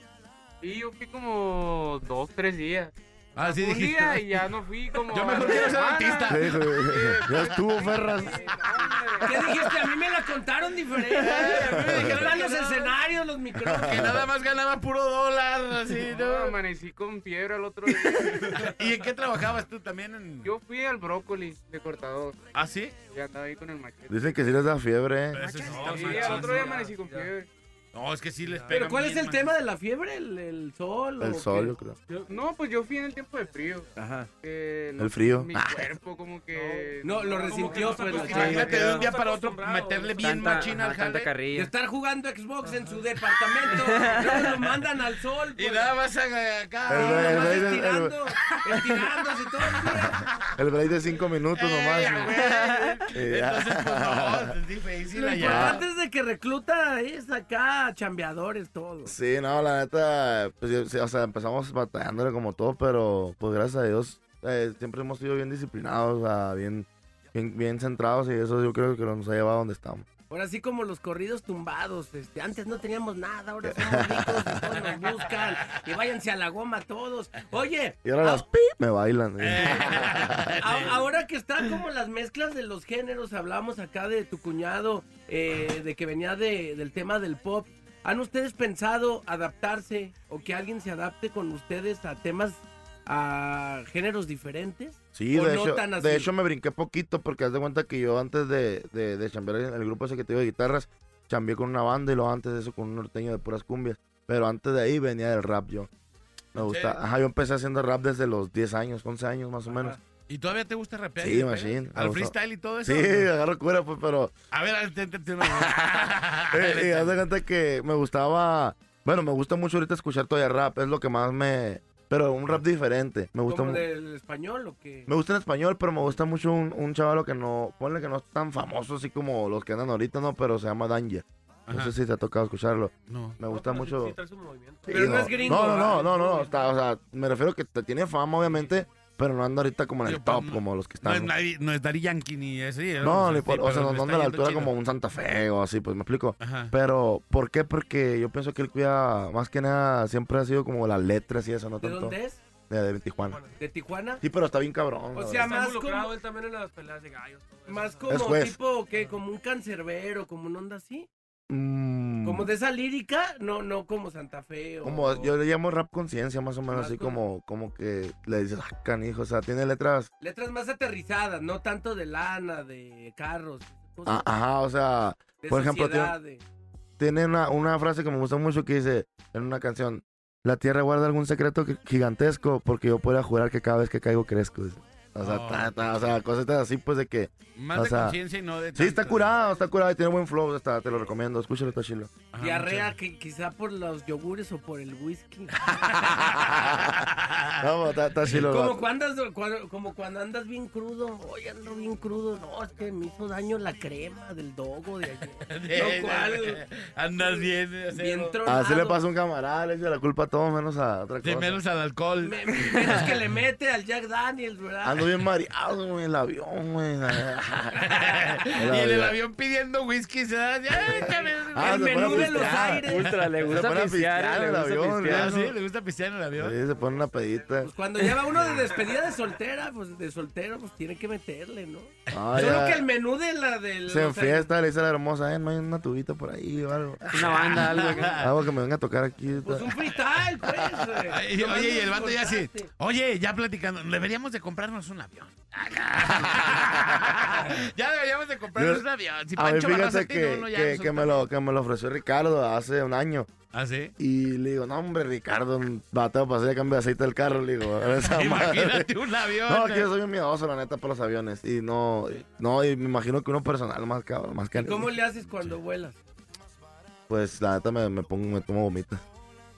Sí, 0.60 0.78
yo 0.78 0.92
fui 0.92 1.06
como 1.06 2.00
dos, 2.06 2.28
tres 2.36 2.56
días. 2.58 2.90
Ah, 3.40 3.52
sí 3.54 3.62
un 3.62 3.68
dijiste. 3.70 3.86
día 3.98 4.20
y 4.20 4.26
ya 4.28 4.48
no 4.50 4.62
fui 4.64 4.90
como. 4.90 5.16
Yo 5.16 5.24
mejor 5.24 5.46
quiero 5.46 5.70
ser 5.70 6.52
güey. 6.58 6.74
Ya 7.30 7.42
estuvo, 7.42 7.80
Ferras. 7.80 8.22
¿Qué 8.22 9.38
dijiste? 9.38 9.78
A 9.80 9.86
mí 9.86 9.96
me 9.96 10.10
la 10.10 10.22
contaron 10.24 10.76
diferente. 10.76 11.16
A 11.16 11.22
mí 11.22 11.84
me 11.86 11.94
dijeron 12.04 12.38
los 12.38 12.52
escenarios, 12.52 13.26
los 13.26 13.38
micrófonos. 13.38 13.86
Que 13.90 13.96
nada 14.02 14.26
más 14.26 14.42
ganaba 14.42 14.80
puro 14.80 15.02
dólar, 15.02 15.60
así, 15.82 15.98
No, 16.18 16.26
¿no? 16.26 16.36
amanecí 16.48 16.92
con 16.92 17.22
fiebre 17.22 17.54
al 17.54 17.64
otro 17.64 17.86
día. 17.86 17.96
¿Y 18.78 18.94
en 18.94 19.00
qué 19.02 19.14
trabajabas 19.14 19.66
tú 19.66 19.80
también? 19.80 20.14
En... 20.14 20.42
Yo 20.44 20.60
fui 20.60 20.84
al 20.84 20.98
brócoli 20.98 21.56
de 21.70 21.80
cortador. 21.80 22.34
¿Ah, 22.52 22.66
sí? 22.66 22.90
Ya 23.16 23.24
andaba 23.24 23.46
ahí 23.46 23.56
con 23.56 23.70
el 23.70 23.78
machete. 23.78 24.06
Dicen 24.10 24.34
que 24.34 24.44
sí 24.44 24.50
les 24.50 24.64
da 24.64 24.78
fiebre. 24.78 25.30
¿eh? 25.30 25.32
Eso 25.46 25.58
sí 25.58 25.64
al 26.18 26.32
otro 26.32 26.52
día 26.52 26.62
amanecí 26.62 26.94
con 26.94 27.08
fiebre. 27.08 27.46
No, 27.92 28.14
es 28.14 28.20
que 28.20 28.30
sí 28.30 28.46
les 28.46 28.60
pega 28.62 28.68
¿Pero 28.68 28.88
cuál 28.88 29.04
es 29.06 29.14
bien, 29.14 29.24
el 29.24 29.30
tema 29.32 29.52
de 29.54 29.62
la 29.62 29.76
fiebre? 29.76 30.16
¿El, 30.16 30.38
el 30.38 30.72
sol? 30.78 31.20
El 31.22 31.32
o 31.32 31.34
sol, 31.34 31.60
qué? 31.62 31.66
yo 31.68 31.76
creo. 31.76 31.94
Yo- 32.08 32.26
no, 32.28 32.54
pues 32.54 32.70
yo 32.70 32.84
fui 32.84 32.98
en 32.98 33.06
el 33.06 33.14
tiempo 33.14 33.36
de 33.36 33.46
frío. 33.46 33.84
Ajá. 33.96 34.28
Que 34.42 34.90
El 34.90 35.10
frío. 35.10 35.42
Mi 35.42 35.54
Ah. 35.56 35.66
cuerpo 35.74 36.16
como 36.16 36.42
que... 36.44 37.00
No, 37.04 37.22
lo 37.24 37.30
como 37.36 37.36
que 37.42 37.48
resintió, 37.48 37.90
no 37.90 37.96
pues. 37.96 38.30
Imagínate 38.30 38.78
de 38.78 38.94
un 38.94 39.00
día 39.00 39.10
No 39.10 39.16
para 39.16 39.32
otro 39.32 39.52
meterle 39.52 40.14
no 40.14 40.16
bien 40.18 40.30
Tanta, 40.44 40.54
machina 40.54 40.84
al 40.84 40.90
ajá, 40.92 41.02
jale. 41.24 41.42
De 41.44 41.58
estar 41.62 41.86
jugando 41.86 42.28
Xbox 42.30 42.72
en 42.74 42.86
su 42.86 43.02
departamento. 43.02 43.84
Luego 44.22 44.50
lo 44.50 44.58
mandan 44.60 45.00
al 45.00 45.16
sol. 45.18 45.54
Y 45.58 45.62
pues. 45.64 45.72
nada 45.74 45.94
más 45.96 46.16
a- 46.16 46.60
acá. 46.62 46.90
El- 46.94 47.26
el- 47.26 47.34
Nomás 47.34 47.46
el- 47.48 47.58
el- 47.58 47.66
estirando, 47.74 48.26
estirándose 48.72 49.44
todo 49.50 49.60
el 49.60 49.82
día. 49.82 50.38
El 50.58 50.70
break 50.70 50.88
de 50.90 51.00
5 51.00 51.28
minutos 51.28 51.68
Eh, 51.68 51.76
nomás. 51.76 53.10
Y. 53.10 53.18
Entonces, 53.18 53.74
pues 53.84 54.00
no, 54.00 54.54
es 54.54 54.68
difícil 54.68 55.20
Lo 55.22 55.28
allá. 55.30 55.36
importante 55.46 55.86
es 55.88 55.96
de 55.96 56.10
que 56.10 56.22
recluta 56.22 57.00
es 57.00 57.30
acá 57.30 57.79
chambeadores 57.94 58.70
todos. 58.70 59.10
Sí, 59.10 59.36
no, 59.40 59.62
la 59.62 59.80
neta, 59.80 60.50
pues, 60.58 60.94
o 60.94 61.08
sea, 61.08 61.22
empezamos 61.24 61.72
batallándole 61.72 62.32
como 62.32 62.52
todo, 62.52 62.74
pero 62.74 63.34
pues 63.38 63.54
gracias 63.54 63.76
a 63.76 63.86
Dios 63.86 64.20
eh, 64.42 64.72
siempre 64.78 65.02
hemos 65.02 65.18
sido 65.18 65.36
bien 65.36 65.50
disciplinados, 65.50 66.56
bien, 66.56 66.86
bien, 67.34 67.56
bien 67.56 67.80
centrados 67.80 68.28
y 68.28 68.32
eso 68.32 68.62
yo 68.62 68.72
creo 68.72 68.96
que 68.96 69.04
nos 69.04 69.28
ha 69.28 69.32
llevado 69.32 69.56
a 69.56 69.58
donde 69.58 69.74
estamos. 69.74 70.06
Ahora 70.30 70.46
sí 70.46 70.60
como 70.60 70.84
los 70.84 71.00
corridos 71.00 71.42
tumbados, 71.42 72.14
este, 72.14 72.40
antes 72.40 72.64
no 72.68 72.78
teníamos 72.78 73.16
nada, 73.16 73.50
ahora 73.50 73.72
somos 73.74 74.08
ricos 74.08 74.44
y 74.46 74.60
todos 74.60 74.82
nos 75.00 75.12
buscan, 75.12 75.56
y 75.86 75.92
váyanse 75.92 76.30
a 76.30 76.36
la 76.36 76.48
goma 76.50 76.80
todos. 76.82 77.32
Oye, 77.50 77.96
Y 78.04 78.10
ahora 78.10 78.24
las 78.26 78.44
pi 78.44 78.60
me 78.78 78.90
bailan. 78.90 79.36
Eh. 79.40 79.64
a- 80.62 80.94
ahora 80.94 81.26
que 81.26 81.34
están 81.34 81.68
como 81.68 81.90
las 81.90 82.08
mezclas 82.08 82.54
de 82.54 82.62
los 82.62 82.84
géneros, 82.84 83.32
hablamos 83.32 83.80
acá 83.80 84.06
de 84.06 84.24
tu 84.24 84.38
cuñado, 84.38 85.02
eh, 85.26 85.82
de 85.84 85.96
que 85.96 86.06
venía 86.06 86.36
de- 86.36 86.76
del 86.76 86.92
tema 86.92 87.18
del 87.18 87.36
pop. 87.36 87.66
¿Han 88.04 88.20
ustedes 88.20 88.52
pensado 88.52 89.24
adaptarse 89.26 90.12
o 90.28 90.38
que 90.38 90.54
alguien 90.54 90.80
se 90.80 90.92
adapte 90.92 91.30
con 91.30 91.50
ustedes 91.52 92.04
a 92.04 92.14
temas, 92.14 92.52
a 93.04 93.82
géneros 93.88 94.28
diferentes? 94.28 94.99
Sí, 95.12 95.38
¿O 95.38 95.44
de 95.44 95.54
no 95.54 95.62
hecho, 95.62 95.74
de 96.02 96.16
hecho 96.16 96.32
me 96.32 96.42
brinqué 96.42 96.70
poquito 96.70 97.20
porque 97.20 97.44
haz 97.44 97.52
de 97.52 97.58
cuenta 97.60 97.84
que 97.84 97.98
yo 98.00 98.18
antes 98.18 98.48
de, 98.48 98.84
de, 98.92 99.16
de 99.16 99.30
chambear 99.30 99.60
en 99.60 99.74
el 99.74 99.84
grupo 99.84 100.06
ese 100.06 100.16
que 100.16 100.24
te 100.24 100.32
digo 100.32 100.40
de 100.40 100.46
guitarras, 100.46 100.88
chambeé 101.28 101.56
con 101.56 101.68
una 101.70 101.82
banda 101.82 102.12
y 102.12 102.16
luego 102.16 102.30
antes 102.30 102.52
de 102.52 102.60
eso 102.60 102.72
con 102.72 102.88
un 102.88 102.96
norteño 102.96 103.32
de 103.32 103.38
puras 103.38 103.64
cumbias. 103.64 103.98
Pero 104.26 104.46
antes 104.46 104.72
de 104.72 104.80
ahí 104.80 104.98
venía 104.98 105.30
del 105.30 105.42
rap 105.42 105.68
yo. 105.68 105.88
Me 106.54 106.62
gusta. 106.62 106.92
serio? 106.92 107.04
Ajá, 107.04 107.18
yo 107.18 107.26
empecé 107.26 107.54
haciendo 107.54 107.82
rap 107.82 108.02
desde 108.02 108.26
los 108.26 108.52
10 108.52 108.74
años, 108.74 109.02
11 109.04 109.26
años 109.26 109.50
más 109.50 109.66
o 109.66 109.70
menos. 109.70 109.96
¿Y 110.28 110.38
todavía 110.38 110.64
te 110.64 110.76
gusta 110.76 110.96
rapear? 110.96 111.26
Sí, 111.26 111.40
y 111.40 111.44
machine. 111.44 111.90
¿Al 111.94 112.12
freestyle 112.12 112.52
y 112.52 112.56
todo 112.56 112.78
eso? 112.78 112.92
Sí, 112.92 113.00
¿no? 113.02 113.32
agarro 113.32 113.58
cura, 113.58 113.82
pues, 113.82 113.98
pero... 114.00 114.30
A 114.52 114.62
ver, 114.62 114.76
a 114.76 114.80
ver, 114.82 114.94
te- 114.94 115.08
te- 115.08 115.18
te- 115.18 115.32
Eh, 116.54 116.88
y 116.88 116.90
haz 116.92 117.06
de 117.06 117.14
cuenta 117.16 117.40
que 117.40 117.82
me 117.84 117.94
gustaba... 117.94 118.76
Bueno, 119.04 119.22
me 119.24 119.32
gusta 119.32 119.56
mucho 119.56 119.78
ahorita 119.78 119.94
escuchar 119.94 120.26
todavía 120.28 120.48
rap, 120.48 120.78
es 120.78 120.86
lo 120.86 121.00
que 121.00 121.08
más 121.08 121.32
me... 121.32 121.80
Pero 122.10 122.32
un 122.32 122.48
rap 122.48 122.60
diferente. 122.62 123.30
Me 123.34 123.42
gusta 123.42 123.58
¿Como 123.58 123.70
mu- 123.70 123.78
del 123.78 124.16
español 124.16 124.66
o 124.66 124.74
qué? 124.82 125.04
Me 125.06 125.14
gusta 125.14 125.32
en 125.34 125.38
español, 125.38 125.76
pero 125.78 125.92
me 125.92 126.00
gusta 126.00 126.24
mucho 126.24 126.52
un, 126.52 126.74
un 126.76 126.92
chavalo 126.92 127.24
que 127.24 127.34
no... 127.34 127.72
Ponle 127.78 128.00
que 128.00 128.08
no 128.08 128.16
es 128.16 128.24
tan 128.32 128.52
famoso 128.52 128.96
así 128.96 129.10
como 129.10 129.48
los 129.48 129.64
que 129.64 129.74
andan 129.74 129.90
ahorita, 129.90 130.20
¿no? 130.20 130.34
Pero 130.34 130.58
se 130.58 130.66
llama 130.66 130.88
Danger. 130.88 131.24
No 131.68 131.80
sé 131.84 131.92
si 131.92 132.04
te 132.04 132.12
ha 132.12 132.16
tocado 132.16 132.46
escucharlo. 132.46 132.90
No. 133.06 133.32
Me 133.38 133.46
gusta 133.46 133.72
mucho... 133.72 134.08
sí 134.08 134.12
trae 134.12 134.26
su 134.26 134.36
movimiento. 134.36 134.80
Sí, 134.84 134.90
Pero 134.92 135.08
no 135.08 135.18
es 135.20 135.28
gringo, 135.28 135.54
No, 135.54 135.66
no, 135.68 135.76
no, 135.76 136.02
no, 136.02 136.18
no, 136.18 136.36
no, 136.36 136.42
está, 136.42 136.66
o 136.68 136.74
sea, 136.74 136.98
me 137.12 137.28
refiero 137.28 137.54
que 137.54 137.64
te 137.64 137.84
tiene 137.84 138.08
fama, 138.08 138.38
obviamente, 138.38 138.88
pero 139.20 139.34
no 139.34 139.44
anda 139.44 139.60
ahorita 139.62 139.86
como 139.86 140.02
en 140.04 140.08
Sí, 140.08 140.14
el 140.16 140.22
top, 140.22 140.44
no- 140.44 140.52
como 140.52 140.74
los 140.74 140.88
que 140.88 140.98
No 141.02 141.10
es, 141.12 141.20
están. 141.20 141.28
Daddy- 141.28 141.58
no 141.60 141.72
es 141.72 141.80
Daddy 141.82 142.00
Yankee 142.00 142.36
ni 142.36 142.60
ese. 142.60 143.00
No, 143.00 143.30
ni 143.30 143.38
sí, 143.38 143.42
por, 143.42 143.60
o 143.60 143.64
sea, 143.70 143.74
pero 143.82 143.92
no 143.92 144.02
anda 144.02 144.14
a 144.16 144.18
la 144.18 144.24
altura 144.24 144.48
chido. 144.48 144.58
como 144.58 144.72
un 144.72 144.84
Santa 144.86 145.08
Fe 145.10 145.48
o 145.50 145.62
así, 145.62 145.80
pues 145.80 145.94
me 145.94 146.02
explico. 146.02 146.34
Ajá. 146.40 146.66
Pero, 146.72 147.22
¿por 147.30 147.50
qué? 147.50 147.62
Porque 147.64 148.18
yo 148.18 148.28
pienso 148.30 148.52
que 148.52 148.62
él 148.62 148.70
cuida, 148.70 149.30
más 149.30 149.48
que 149.48 149.60
nada, 149.60 150.08
siempre 150.08 150.38
ha 150.38 150.44
sido 150.44 150.64
como 150.64 150.86
las 150.88 151.00
letras 151.00 151.46
y 151.46 151.52
eso, 151.52 151.70
no 151.70 151.78
¿De 151.78 151.88
tanto. 151.88 152.00
dónde 152.00 152.24
es? 152.24 152.40
De, 152.70 152.80
de 152.92 153.00
Tijuana. 153.00 153.40
¿De 153.58 153.68
Tijuana? 153.68 154.18
Sí, 154.22 154.30
pero 154.30 154.46
está 154.46 154.58
bien 154.60 154.72
cabrón. 154.72 155.16
O 155.16 155.20
la 155.20 155.26
sea, 155.26 155.46
más 155.46 155.68
como, 155.70 156.12
él 156.12 156.20
también 156.20 156.46
en 156.46 156.52
las 156.52 156.70
peleas 156.70 157.02
de 157.02 157.10
gallos. 157.10 157.42
todo 157.42 157.58
eso. 157.66 157.72
más 157.72 157.96
como 157.96 158.34
tipo, 158.42 158.86
¿qué? 158.86 159.06
Como 159.08 159.30
un 159.32 159.38
cancerbero, 159.38 160.26
como 160.26 160.46
un 160.46 160.56
onda 160.56 160.76
así. 160.76 161.08
Mm, 161.52 162.24
Como 162.26 162.44
de 162.44 162.54
esa 162.54 162.70
lírica, 162.70 163.34
no, 163.40 163.62
no 163.62 163.84
como 163.86 164.10
Santa 164.10 164.42
Fe 164.42 164.78
o... 164.80 164.84
como 164.84 165.20
yo 165.22 165.36
le 165.36 165.44
llamo 165.46 165.70
rap 165.70 165.88
conciencia, 165.90 166.40
más 166.40 166.56
o 166.58 166.62
menos, 166.62 166.76
Más 166.76 166.86
así 166.86 166.96
como- 166.96 167.40
como, 167.44 167.66
como 167.68 167.74
que 167.74 168.12
le 168.26 168.42
dices, 168.42 168.58
ah, 168.62 168.82
canijo, 168.84 169.22
o 169.22 169.24
sea, 169.24 169.40
tiene 169.40 169.66
letras, 169.66 170.08
Letras 170.20 170.50
más 170.52 170.68
aterrizadas, 170.68 171.42
no 171.42 171.60
tanto 171.60 171.94
de 171.96 172.06
lana, 172.06 172.62
de 172.62 173.12
carros. 173.16 173.60
cosas 173.96 174.22
ah, 174.26 174.32
ajá, 174.32 174.60
o 174.60 174.70
sea, 174.70 175.16
por 175.48 175.60
ejemplo, 175.62 175.88
tiene, 175.90 176.38
tiene 176.98 177.24
una, 177.26 177.50
una 177.50 177.78
frase 177.78 178.04
que 178.04 178.10
me 178.10 178.18
gusta 178.18 178.36
mucho 178.36 178.64
que 178.64 178.74
dice 178.74 179.06
en 179.32 179.42
una 179.42 179.58
canción, 179.58 180.04
la 180.44 180.56
tierra 180.56 180.82
guarda 180.82 181.06
algún 181.06 181.26
secreto 181.26 181.66
gi- 181.66 181.78
gigantesco 181.84 182.60
porque 182.60 182.88
yo 182.88 182.98
puedo 183.00 183.20
jurar 183.22 183.50
que 183.50 183.60
cada 183.60 183.78
vez 183.78 183.90
que 183.90 184.00
caigo 184.00 184.24
crezco. 184.24 184.62
dice. 184.64 184.78
O 185.14 185.24
sea, 185.24 185.40
Oh. 185.40 185.48
ta- 185.48 185.70
ta- 185.72 185.96
o 185.96 186.00
sea, 186.00 186.20
cosas 186.22 186.48
así 186.50 186.76
pues 186.76 186.96
de 186.98 187.06
que... 187.06 187.30
Más 187.56 187.78
o 187.78 187.82
de 187.82 187.90
conciencia 187.90 188.38
y 188.38 188.42
no 188.42 188.58
de 188.60 188.72
Sí, 188.74 188.84
está 188.84 189.04
curado, 189.04 189.52
está 189.52 189.68
curado 189.68 189.90
y 189.90 189.94
tiene 189.94 190.10
buen 190.10 190.26
flow, 190.26 190.54
está, 190.56 190.80
te 190.80 190.90
lo 190.90 190.98
recomiendo, 190.98 191.40
escúchalo, 191.40 191.68
está 191.68 191.82
chilo. 191.82 192.08
Ajá, 192.32 192.42
Diarrea 192.42 192.94
que 192.94 193.18
quizá 193.18 193.50
por 193.50 193.70
los 193.70 194.06
yogures 194.06 194.50
o 194.52 194.58
por 194.58 194.80
el 194.80 194.94
whisky. 194.94 195.46
No, 197.62 197.90
está, 197.90 198.06
está 198.06 198.26
chilo. 198.26 198.50
el 198.52 198.56
como, 198.56 198.78
cuando 198.80 199.04
andas, 199.04 199.26
cuando, 199.34 199.68
como 199.68 199.94
cuando 199.94 200.20
andas 200.20 200.46
bien 200.46 200.66
crudo. 200.68 201.18
Oye, 201.28 201.50
ando 201.50 201.74
bien 201.74 201.94
crudo. 201.96 202.38
No, 202.38 202.62
es 202.64 202.70
que 202.72 202.90
me 202.90 203.06
hizo 203.06 203.28
daño 203.28 203.58
la 203.58 203.74
crema 203.74 204.32
del 204.32 204.54
dogo 204.56 204.98
de 204.98 205.06
ayer. 205.06 205.30
No, 206.00 206.06
¿cuál? 206.08 206.66
Andas 206.96 207.38
bien. 207.38 207.70
Bien 207.96 208.22
tronado. 208.32 208.60
Así 208.60 208.74
le 208.74 208.86
pasa 208.86 209.04
a 209.04 209.08
un 209.10 209.14
camarada, 209.14 209.66
le 209.66 209.74
echa 209.74 209.90
la 209.90 209.98
culpa 209.98 210.24
a 210.24 210.26
todo 210.28 210.50
menos 210.50 210.78
a 210.78 211.00
otra 211.04 211.18
Sí, 211.18 211.34
cosa. 211.34 211.38
menos 211.38 211.66
al 211.66 211.78
alcohol. 211.80 212.28
Me- 212.28 212.46
menos 212.46 213.02
que 213.02 213.14
le 213.16 213.28
mete 213.28 213.70
al 213.70 213.84
Jack 213.84 214.06
Daniels, 214.06 214.58
¿verdad? 214.58 214.84
Ando 215.00 215.06
bien 215.06 215.24
mareado, 215.24 215.86
güey, 215.88 216.04
en 216.04 216.10
el 216.10 216.16
avión, 216.16 216.72
güey. 216.72 216.94
y 218.44 218.50
en 218.78 218.90
el 218.90 219.02
avión 219.02 219.34
pidiendo 219.34 219.82
whisky. 219.84 220.26
se 220.26 220.36
da-. 220.36 220.60
Ah, 221.52 221.74
el 221.74 221.80
menú 221.80 222.14
de 222.14 222.30
los 222.30 222.42
aires. 222.44 222.92
Ultra, 222.94 223.28
le 223.28 223.42
gusta 223.42 223.74
pistear, 223.82 224.42
en 224.42 224.48
el 224.50 224.56
avión, 224.56 225.02
pistear. 225.02 225.20
Ah, 225.22 225.30
¿no? 225.30 225.36
sí, 225.36 225.50
le 225.52 225.62
gusta 225.62 225.80
pistear 225.82 226.12
en 226.12 226.18
el 226.18 226.22
avión. 226.22 226.50
Sí, 226.50 226.66
se 226.68 226.74
pone 226.76 226.94
una 226.96 227.08
pedita. 227.08 227.62
Pues 227.62 227.74
cuando 227.74 227.98
lleva 227.98 228.24
uno 228.24 228.42
de 228.44 228.54
despedida 228.54 229.04
de 229.04 229.12
soltera, 229.12 229.72
pues 229.74 229.98
de 229.98 230.10
soltero, 230.12 230.58
pues 230.60 230.72
tiene 230.76 230.94
que 230.96 231.08
meterle, 231.08 231.66
¿no? 231.66 231.80
Ah, 232.06 232.36
Solo 232.40 232.52
ya. 232.52 232.66
que 232.66 232.72
el 232.74 232.84
menú 232.84 233.16
de 233.18 233.32
la 233.34 233.58
del. 233.58 233.90
Se 233.90 234.04
enfiesta, 234.04 234.60
le 234.60 234.68
dice 234.68 234.78
a 234.78 234.84
la 234.84 234.90
hermosa, 234.90 235.34
eh, 235.34 235.38
no 235.40 235.50
hay 235.50 235.56
una 235.56 235.80
tubita 235.80 236.14
por 236.14 236.32
ahí 236.32 236.62
o 236.62 236.72
algo. 236.72 236.96
Una 237.18 237.28
banda, 237.28 237.70
algo. 237.70 237.94
que- 237.96 238.00
Algo 238.30 238.44
que 238.44 238.52
me 238.52 238.60
venga 238.62 238.76
a 238.76 238.78
tocar 238.78 239.02
aquí. 239.04 239.40
Pues 239.44 239.60
un 239.60 239.70
freestyle, 239.72 240.38
pues. 240.38 240.52
Oye, 241.56 241.70
y 241.74 241.78
el 241.78 241.90
vato 241.90 242.08
ya 242.10 242.22
cortaste. 242.22 242.70
Oye, 242.78 243.18
ya 243.18 243.34
platicando, 243.34 243.82
deberíamos 243.82 244.30
de 244.32 244.40
comprarnos 244.40 244.88
un 244.90 245.00
avión. 245.00 245.26
ya 247.76 247.90
deberíamos 247.90 248.28
de 248.28 248.38
comprarnos 248.38 248.76
Yo- 248.76 248.82
un 248.82 248.88
avión. 248.88 249.28
Si 249.28 249.34
a 249.36 249.44
mí 249.44 249.50
Pancho 249.50 249.68
fíjate 249.68 250.06
que, 250.06 250.34
uno, 250.38 250.48
ya 250.48 250.58
que, 250.58 250.78
que 250.78 250.92
me 250.92 251.06
lo, 251.06 251.26
que 251.28 251.40
me 251.40 251.52
lo 251.52 251.60
ofreció 251.60 251.90
Ricardo 251.90 252.48
hace 252.48 252.82
un 252.82 252.94
año. 252.94 253.26
¿Ah, 253.52 253.66
sí? 253.66 253.90
Y 253.98 254.38
le 254.38 254.50
digo, 254.50 254.66
no, 254.66 254.78
hombre, 254.78 255.02
Ricardo, 255.02 255.60
bateo 255.90 256.28
para 256.28 256.40
hacer 256.40 256.54
cambio 256.54 256.74
de 256.74 256.78
aceite 256.78 257.02
del 257.02 257.14
carro. 257.14 257.42
Le 257.42 257.58
digo, 257.58 257.82
esa 257.82 258.20
madre. 258.24 258.62
Imagínate 258.62 258.98
un 258.98 259.14
avión. 259.14 259.52
No, 259.52 259.64
que 259.66 259.80
yo 259.80 259.88
soy 259.88 260.00
un 260.02 260.10
miedoso, 260.10 260.46
la 260.46 260.54
neta, 260.54 260.76
por 260.76 260.90
los 260.90 261.00
aviones. 261.00 261.44
Y 261.44 261.60
no, 261.60 262.06
no, 262.38 262.62
y 262.62 262.76
me 262.76 262.84
imagino 262.84 263.22
que 263.22 263.30
uno 263.32 263.42
personal 263.42 263.84
más 263.86 264.04
cabrón, 264.04 264.36
más 264.36 264.48
que 264.48 264.64
¿Cómo 264.66 264.88
le 264.90 265.02
haces 265.02 265.26
cuando 265.26 265.58
vuelas? 265.58 265.94
Pues 267.08 267.42
la 267.42 267.54
neta 267.54 267.72
me, 267.72 267.88
me 267.88 268.04
pongo, 268.04 268.36
me 268.36 268.40
tomo 268.40 268.62
gomita. 268.62 269.00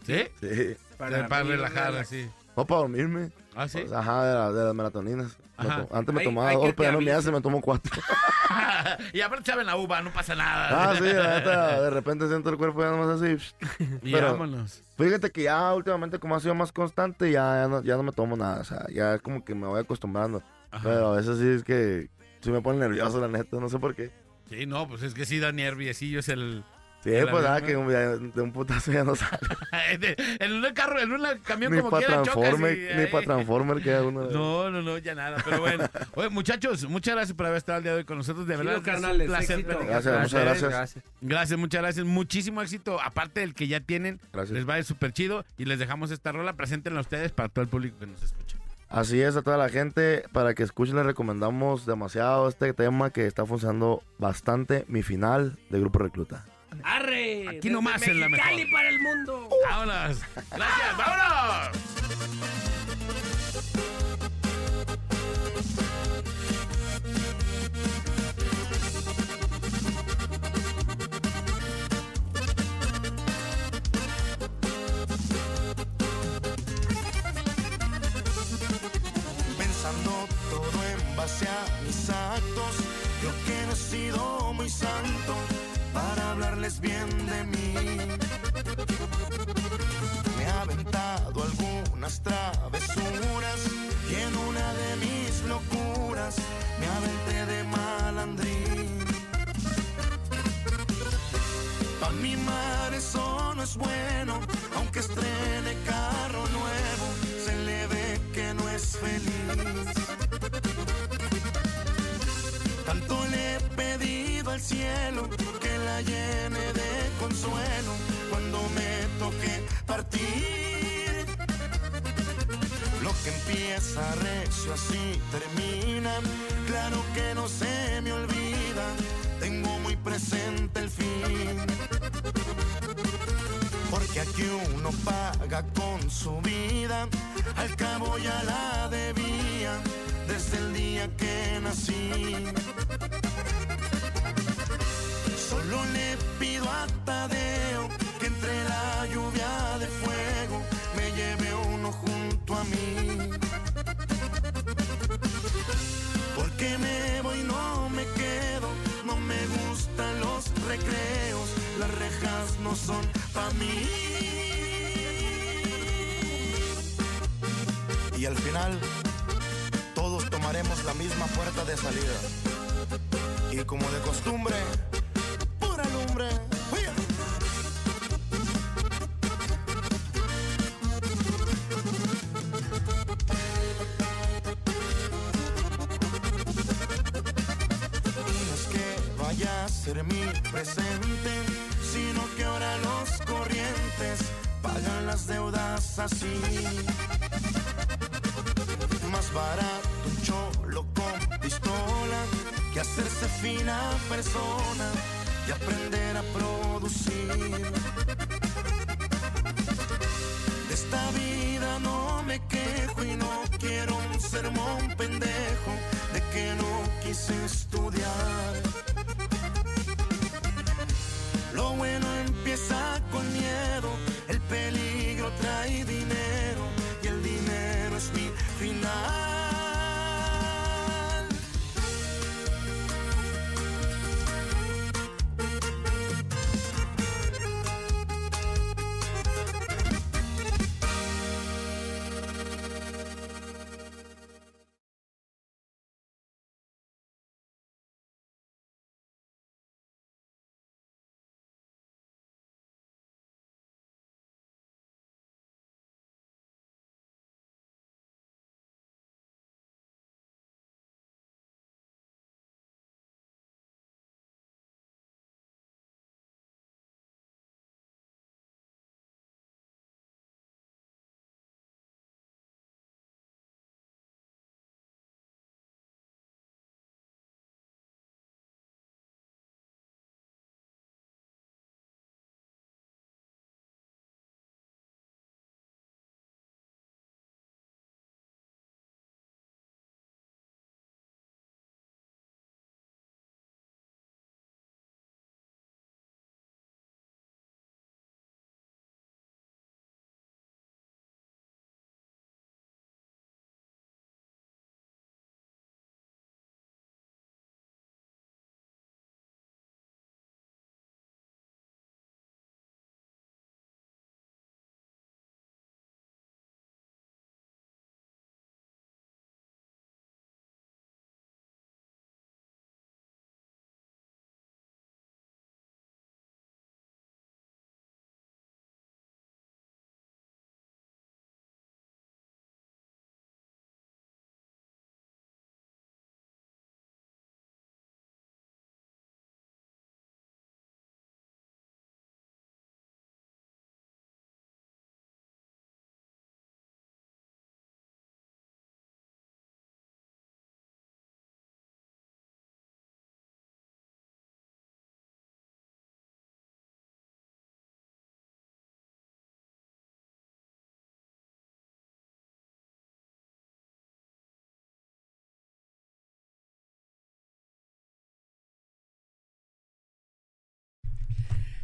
¿Sí? 0.07 0.25
Sí. 0.41 0.75
Para, 0.97 1.29
para 1.29 1.43
relajar, 1.43 1.95
así. 1.97 2.31
No, 2.57 2.67
para 2.67 2.81
dormirme. 2.83 3.31
¿Ah, 3.55 3.67
sí? 3.69 3.79
Pues, 3.81 3.93
ajá, 3.93 4.25
de, 4.27 4.35
la- 4.35 4.53
de 4.53 4.65
las 4.65 4.75
melatoninas. 4.75 5.37
Me 5.59 5.69
Ajá. 5.69 5.85
to- 5.87 5.95
Antes 5.97 6.15
me 6.15 6.25
tomaba 6.25 6.53
dos, 6.55 6.73
pero 6.77 6.91
ya 6.91 6.93
no 6.93 7.01
me 7.01 7.13
hace, 7.13 7.31
me 7.31 7.41
tomo 7.41 7.61
cuatro. 7.61 7.93
y 9.13 9.21
aparte 9.21 9.51
saben 9.51 9.67
la 9.67 9.77
uva, 9.77 10.01
no 10.03 10.13
pasa 10.13 10.35
nada. 10.35 10.91
Ah, 10.91 10.95
sí, 10.97 11.05
la 11.05 11.39
neta, 11.39 11.83
de 11.83 11.91
repente 11.91 12.27
siento 12.29 12.51
el 12.51 12.57
cuerpo 12.57 12.83
ya 12.83 12.91
nomás 12.91 13.21
así. 13.21 13.37
Y 14.03 14.13
pero 14.13 14.33
vámonos. 14.33 14.83
Fíjate 14.97 15.31
que 15.31 15.45
ya 15.45 15.73
últimamente, 15.75 16.19
como 16.19 16.35
ha 16.37 16.41
sido 16.41 16.55
más 16.55 16.73
constante, 16.73 17.31
ya, 17.31 17.63
ya, 17.63 17.69
no, 17.69 17.83
ya 17.83 17.97
no 17.97 18.03
me 18.03 18.13
tomo 18.13 18.37
nada. 18.37 18.61
O 18.61 18.65
sea, 18.65 18.87
ya 18.93 19.15
es 19.15 19.23
como 19.23 19.45
que 19.45 19.55
me 19.55 19.67
voy 19.67 19.81
acostumbrando. 19.81 20.43
Pero 20.83 21.13
a 21.13 21.17
veces 21.17 21.39
sí 21.39 21.47
es 21.49 21.65
que 21.65 22.09
sí 22.41 22.51
me 22.51 22.61
pone 22.63 22.79
nervioso, 22.79 23.21
la 23.21 23.29
neta, 23.29 23.59
no 23.59 23.69
sé 23.69 23.79
por 23.79 23.95
qué. 23.95 24.11
Sí, 24.49 24.67
no, 24.67 24.89
pues 24.89 25.03
es 25.03 25.15
que 25.15 25.25
sí 25.25 25.39
da 25.39 25.53
nerviosillo, 25.53 26.19
es 26.21 26.29
el... 26.29 26.65
Sí, 27.03 27.11
el 27.13 27.29
pues 27.29 27.43
¿no? 27.43 27.67
que 27.67 27.77
un- 27.77 28.33
de 28.33 28.41
un 28.41 28.53
putazo 28.53 28.93
ya 28.93 29.03
no 29.03 29.15
sale. 29.17 29.39
En 30.41 30.53
un 30.53 30.73
carro, 30.73 31.01
en 31.01 31.11
un 31.13 31.21
camión 31.45 31.73
ni 31.73 31.81
como 31.81 31.97
quiera 31.99 32.23
Transformer, 32.23 32.79
y- 32.79 33.01
ni 33.01 33.07
para 33.07 33.25
Transformer 33.25 33.83
queda 33.83 34.03
uno. 34.05 34.23
No, 34.31 34.71
no, 34.71 34.83
no, 34.83 34.99
ya 34.99 35.15
nada. 35.15 35.39
Pero 35.45 35.61
bueno. 35.61 35.85
Oye, 36.15 36.29
muchachos, 36.29 36.85
muchas 36.89 37.15
gracias 37.17 37.37
por 37.37 37.47
haber 37.47 37.59
estado 37.59 37.79
el 37.79 37.85
día 37.85 37.93
de 37.93 37.99
hoy 37.99 38.05
con 38.05 38.19
nosotros. 38.19 38.47
De 38.47 38.57
verdad, 38.57 38.75
es 38.75 38.79
un 38.79 38.85
carnales, 38.85 39.27
placer 39.27 39.65
Gracias, 39.65 40.21
muchas 40.21 40.45
gracias. 40.45 40.97
Gracias, 41.21 41.59
muchas 41.59 41.81
gracias. 41.83 42.07
Muchísimo 42.07 42.63
éxito. 42.63 43.01
Aparte 43.03 43.41
del 43.41 43.55
que 43.55 43.67
ya 43.67 43.81
tienen, 43.81 44.21
Gracias. 44.33 44.55
les 44.57 44.69
va 44.69 44.75
a 44.75 44.79
ir 44.79 44.85
súper 44.85 45.13
chido. 45.13 45.45
Y 45.59 45.65
les 45.65 45.79
dejamos 45.81 46.11
esta 46.13 46.31
rola. 46.33 46.53
Preséntenla 46.53 47.01
a 47.01 47.03
ustedes 47.03 47.33
para 47.33 47.49
todo 47.49 47.63
el 47.65 47.69
público 47.69 47.99
que 47.99 48.07
nos 48.07 48.23
escucha. 48.23 48.57
Así 48.89 49.21
es, 49.23 49.35
a 49.37 49.43
toda 49.43 49.57
la 49.57 49.71
gente, 49.71 50.23
para 50.33 50.55
que 50.55 50.63
escuchen, 50.63 50.97
les 50.97 51.07
recomendamos 51.07 51.87
demasiado 51.87 52.47
este 52.49 52.75
tema 52.75 53.09
que 53.11 53.27
está 53.27 53.47
funcionando 53.47 54.03
bastante, 54.19 54.85
mi 54.87 55.03
final 55.03 55.59
de 55.71 55.81
Grupo 55.81 55.99
Recluta. 55.99 56.45
¡Arre! 56.83 57.49
Aquí 57.49 57.71
nomás 57.71 58.03
en 58.03 58.21
la 58.21 58.29
mejor. 58.29 58.47
Mexicali 58.47 58.73
para 58.73 58.89
el 58.89 59.01
mundo. 59.01 59.49
¡Vámonos! 59.69 60.19
¡Gracias! 60.51 60.97
¡Vámonos! 60.97 61.79
Pensando 79.59 80.29
todo 80.51 80.85
en 80.85 81.17
base 81.17 81.47
a 81.49 81.83
mis 81.87 82.11
actos, 82.11 82.77
creo 83.21 83.33
que 83.47 83.67
no 83.67 83.73
he 83.73 83.77
sido 83.77 84.53
muy 84.55 84.69
santo 84.69 85.52
hablarles 86.33 86.81
bien 86.81 87.09
de 87.27 87.45
mí. 87.45 87.75
Me 90.39 90.45
ha 90.47 90.63
aventado 90.63 91.43
algunas 91.43 92.23
travesuras 92.23 93.61
y 94.11 94.15
en 94.15 94.37
una 94.49 94.67
de 94.81 94.97
mis 95.05 95.43
locuras 95.47 96.37
me 96.81 96.87
aventé 96.99 97.47
de 97.53 97.65
malandrín. 97.65 98.99
Pa' 102.01 102.11
mi 102.23 102.37
mar 102.37 102.95
eso 102.95 103.53
no 103.55 103.63
es 103.63 103.77
bueno, 103.77 104.41
aunque 104.77 105.01
estrene 105.01 105.77
carro 105.85 106.45
nuevo, 106.49 107.07
se 107.45 107.55
le 107.67 107.87
ve 107.89 108.21
que 108.33 108.55
no 108.55 108.69
es 108.71 108.97
feliz. 108.97 109.95
Tanto 112.87 113.25
le 113.27 113.61
pedido 113.77 114.32
al 114.53 114.61
cielo 114.61 115.29
que 115.61 115.79
la 115.79 116.03
llene 116.03 116.73
de 116.75 116.91
consuelo 117.19 117.93
cuando 118.29 118.59
me 118.77 119.19
toque 119.19 119.65
partir. 119.87 121.27
Lo 123.03 123.13
que 123.23 123.31
empieza 123.31 124.15
recio 124.17 124.75
así 124.75 125.21
termina, 125.31 126.13
claro 126.67 126.99
que 127.15 127.35
no 127.35 127.49
se 127.49 128.03
me 128.03 128.13
olvida, 128.13 128.87
tengo 129.41 129.79
muy 129.79 129.97
presente 129.97 130.81
el 130.81 130.91
fin. 130.91 131.57
Porque 133.91 134.21
aquí 134.21 134.45
uno 134.77 134.91
paga 135.03 135.65
con 135.75 136.11
su 136.11 136.41
vida, 136.43 137.09
al 137.57 137.75
cabo 137.77 138.19
ya 138.19 138.43
la 138.45 138.89
debía 138.91 139.81
desde 140.29 140.59
el 140.59 140.73
día 140.75 141.17
que 141.17 141.61
nací. 141.63 142.53
Solo 145.73 145.85
le 145.95 146.19
pido 146.39 146.71
a 146.71 146.87
Tadeo 147.07 147.89
que 148.21 148.27
entre 148.27 148.65
la 148.65 149.07
lluvia 149.07 149.79
de 149.79 149.87
fuego 149.87 150.61
me 150.95 151.11
lleve 151.13 151.55
uno 151.73 151.91
junto 151.91 152.55
a 152.55 152.65
mí. 152.65 153.31
Porque 156.37 156.77
me 156.77 157.23
voy, 157.23 157.43
no 157.45 157.89
me 157.89 158.05
quedo, 158.05 158.69
no 159.07 159.17
me 159.17 159.47
gustan 159.47 160.21
los 160.21 160.45
recreos, 160.69 161.49
las 161.79 161.91
rejas 161.95 162.59
no 162.63 162.77
son 162.77 163.07
pa' 163.33 163.51
mí. 163.53 163.89
Y 168.19 168.27
al 168.27 168.37
final, 168.37 168.79
todos 169.95 170.29
tomaremos 170.29 170.85
la 170.85 170.93
misma 170.93 171.25
puerta 171.29 171.65
de 171.65 171.79
salida. 171.79 172.19
Y 173.51 173.65
como 173.65 173.91
de 173.91 174.01
costumbre, 174.01 174.57
Y 176.13 176.15
no 188.45 188.55
es 188.55 188.67
que 188.71 188.85
vaya 189.23 189.65
a 189.65 189.69
ser 189.69 190.05
mi 190.05 190.27
presente, 190.51 191.33
sino 191.93 192.23
que 192.37 192.45
ahora 192.45 192.77
los 192.79 193.23
corrientes 193.23 194.21
pagan 194.61 195.07
las 195.07 195.27
deudas 195.27 195.99
así. 195.99 196.41
Más 199.11 199.33
barato 199.33 199.89
un 200.07 200.23
cholo 200.23 200.87
con 200.95 201.41
pistola 201.41 202.25
que 202.75 202.81
hacerse 202.81 203.29
fina 203.41 203.79
persona 204.11 204.91
y 205.47 205.51
aprender 205.51 206.17
a 206.17 206.23
producir. 206.23 207.29
De 210.69 210.75
esta 210.75 211.11
vida 211.11 211.79
no 211.81 212.23
me 212.23 212.41
quejo 212.47 213.05
y 213.05 213.17
no 213.17 213.43
quiero 213.59 213.97
un 213.97 214.21
sermón 214.21 214.95
pendejo 214.97 215.73
de 216.13 216.21
que 216.33 216.55
no 216.57 217.03
quise. 217.03 217.72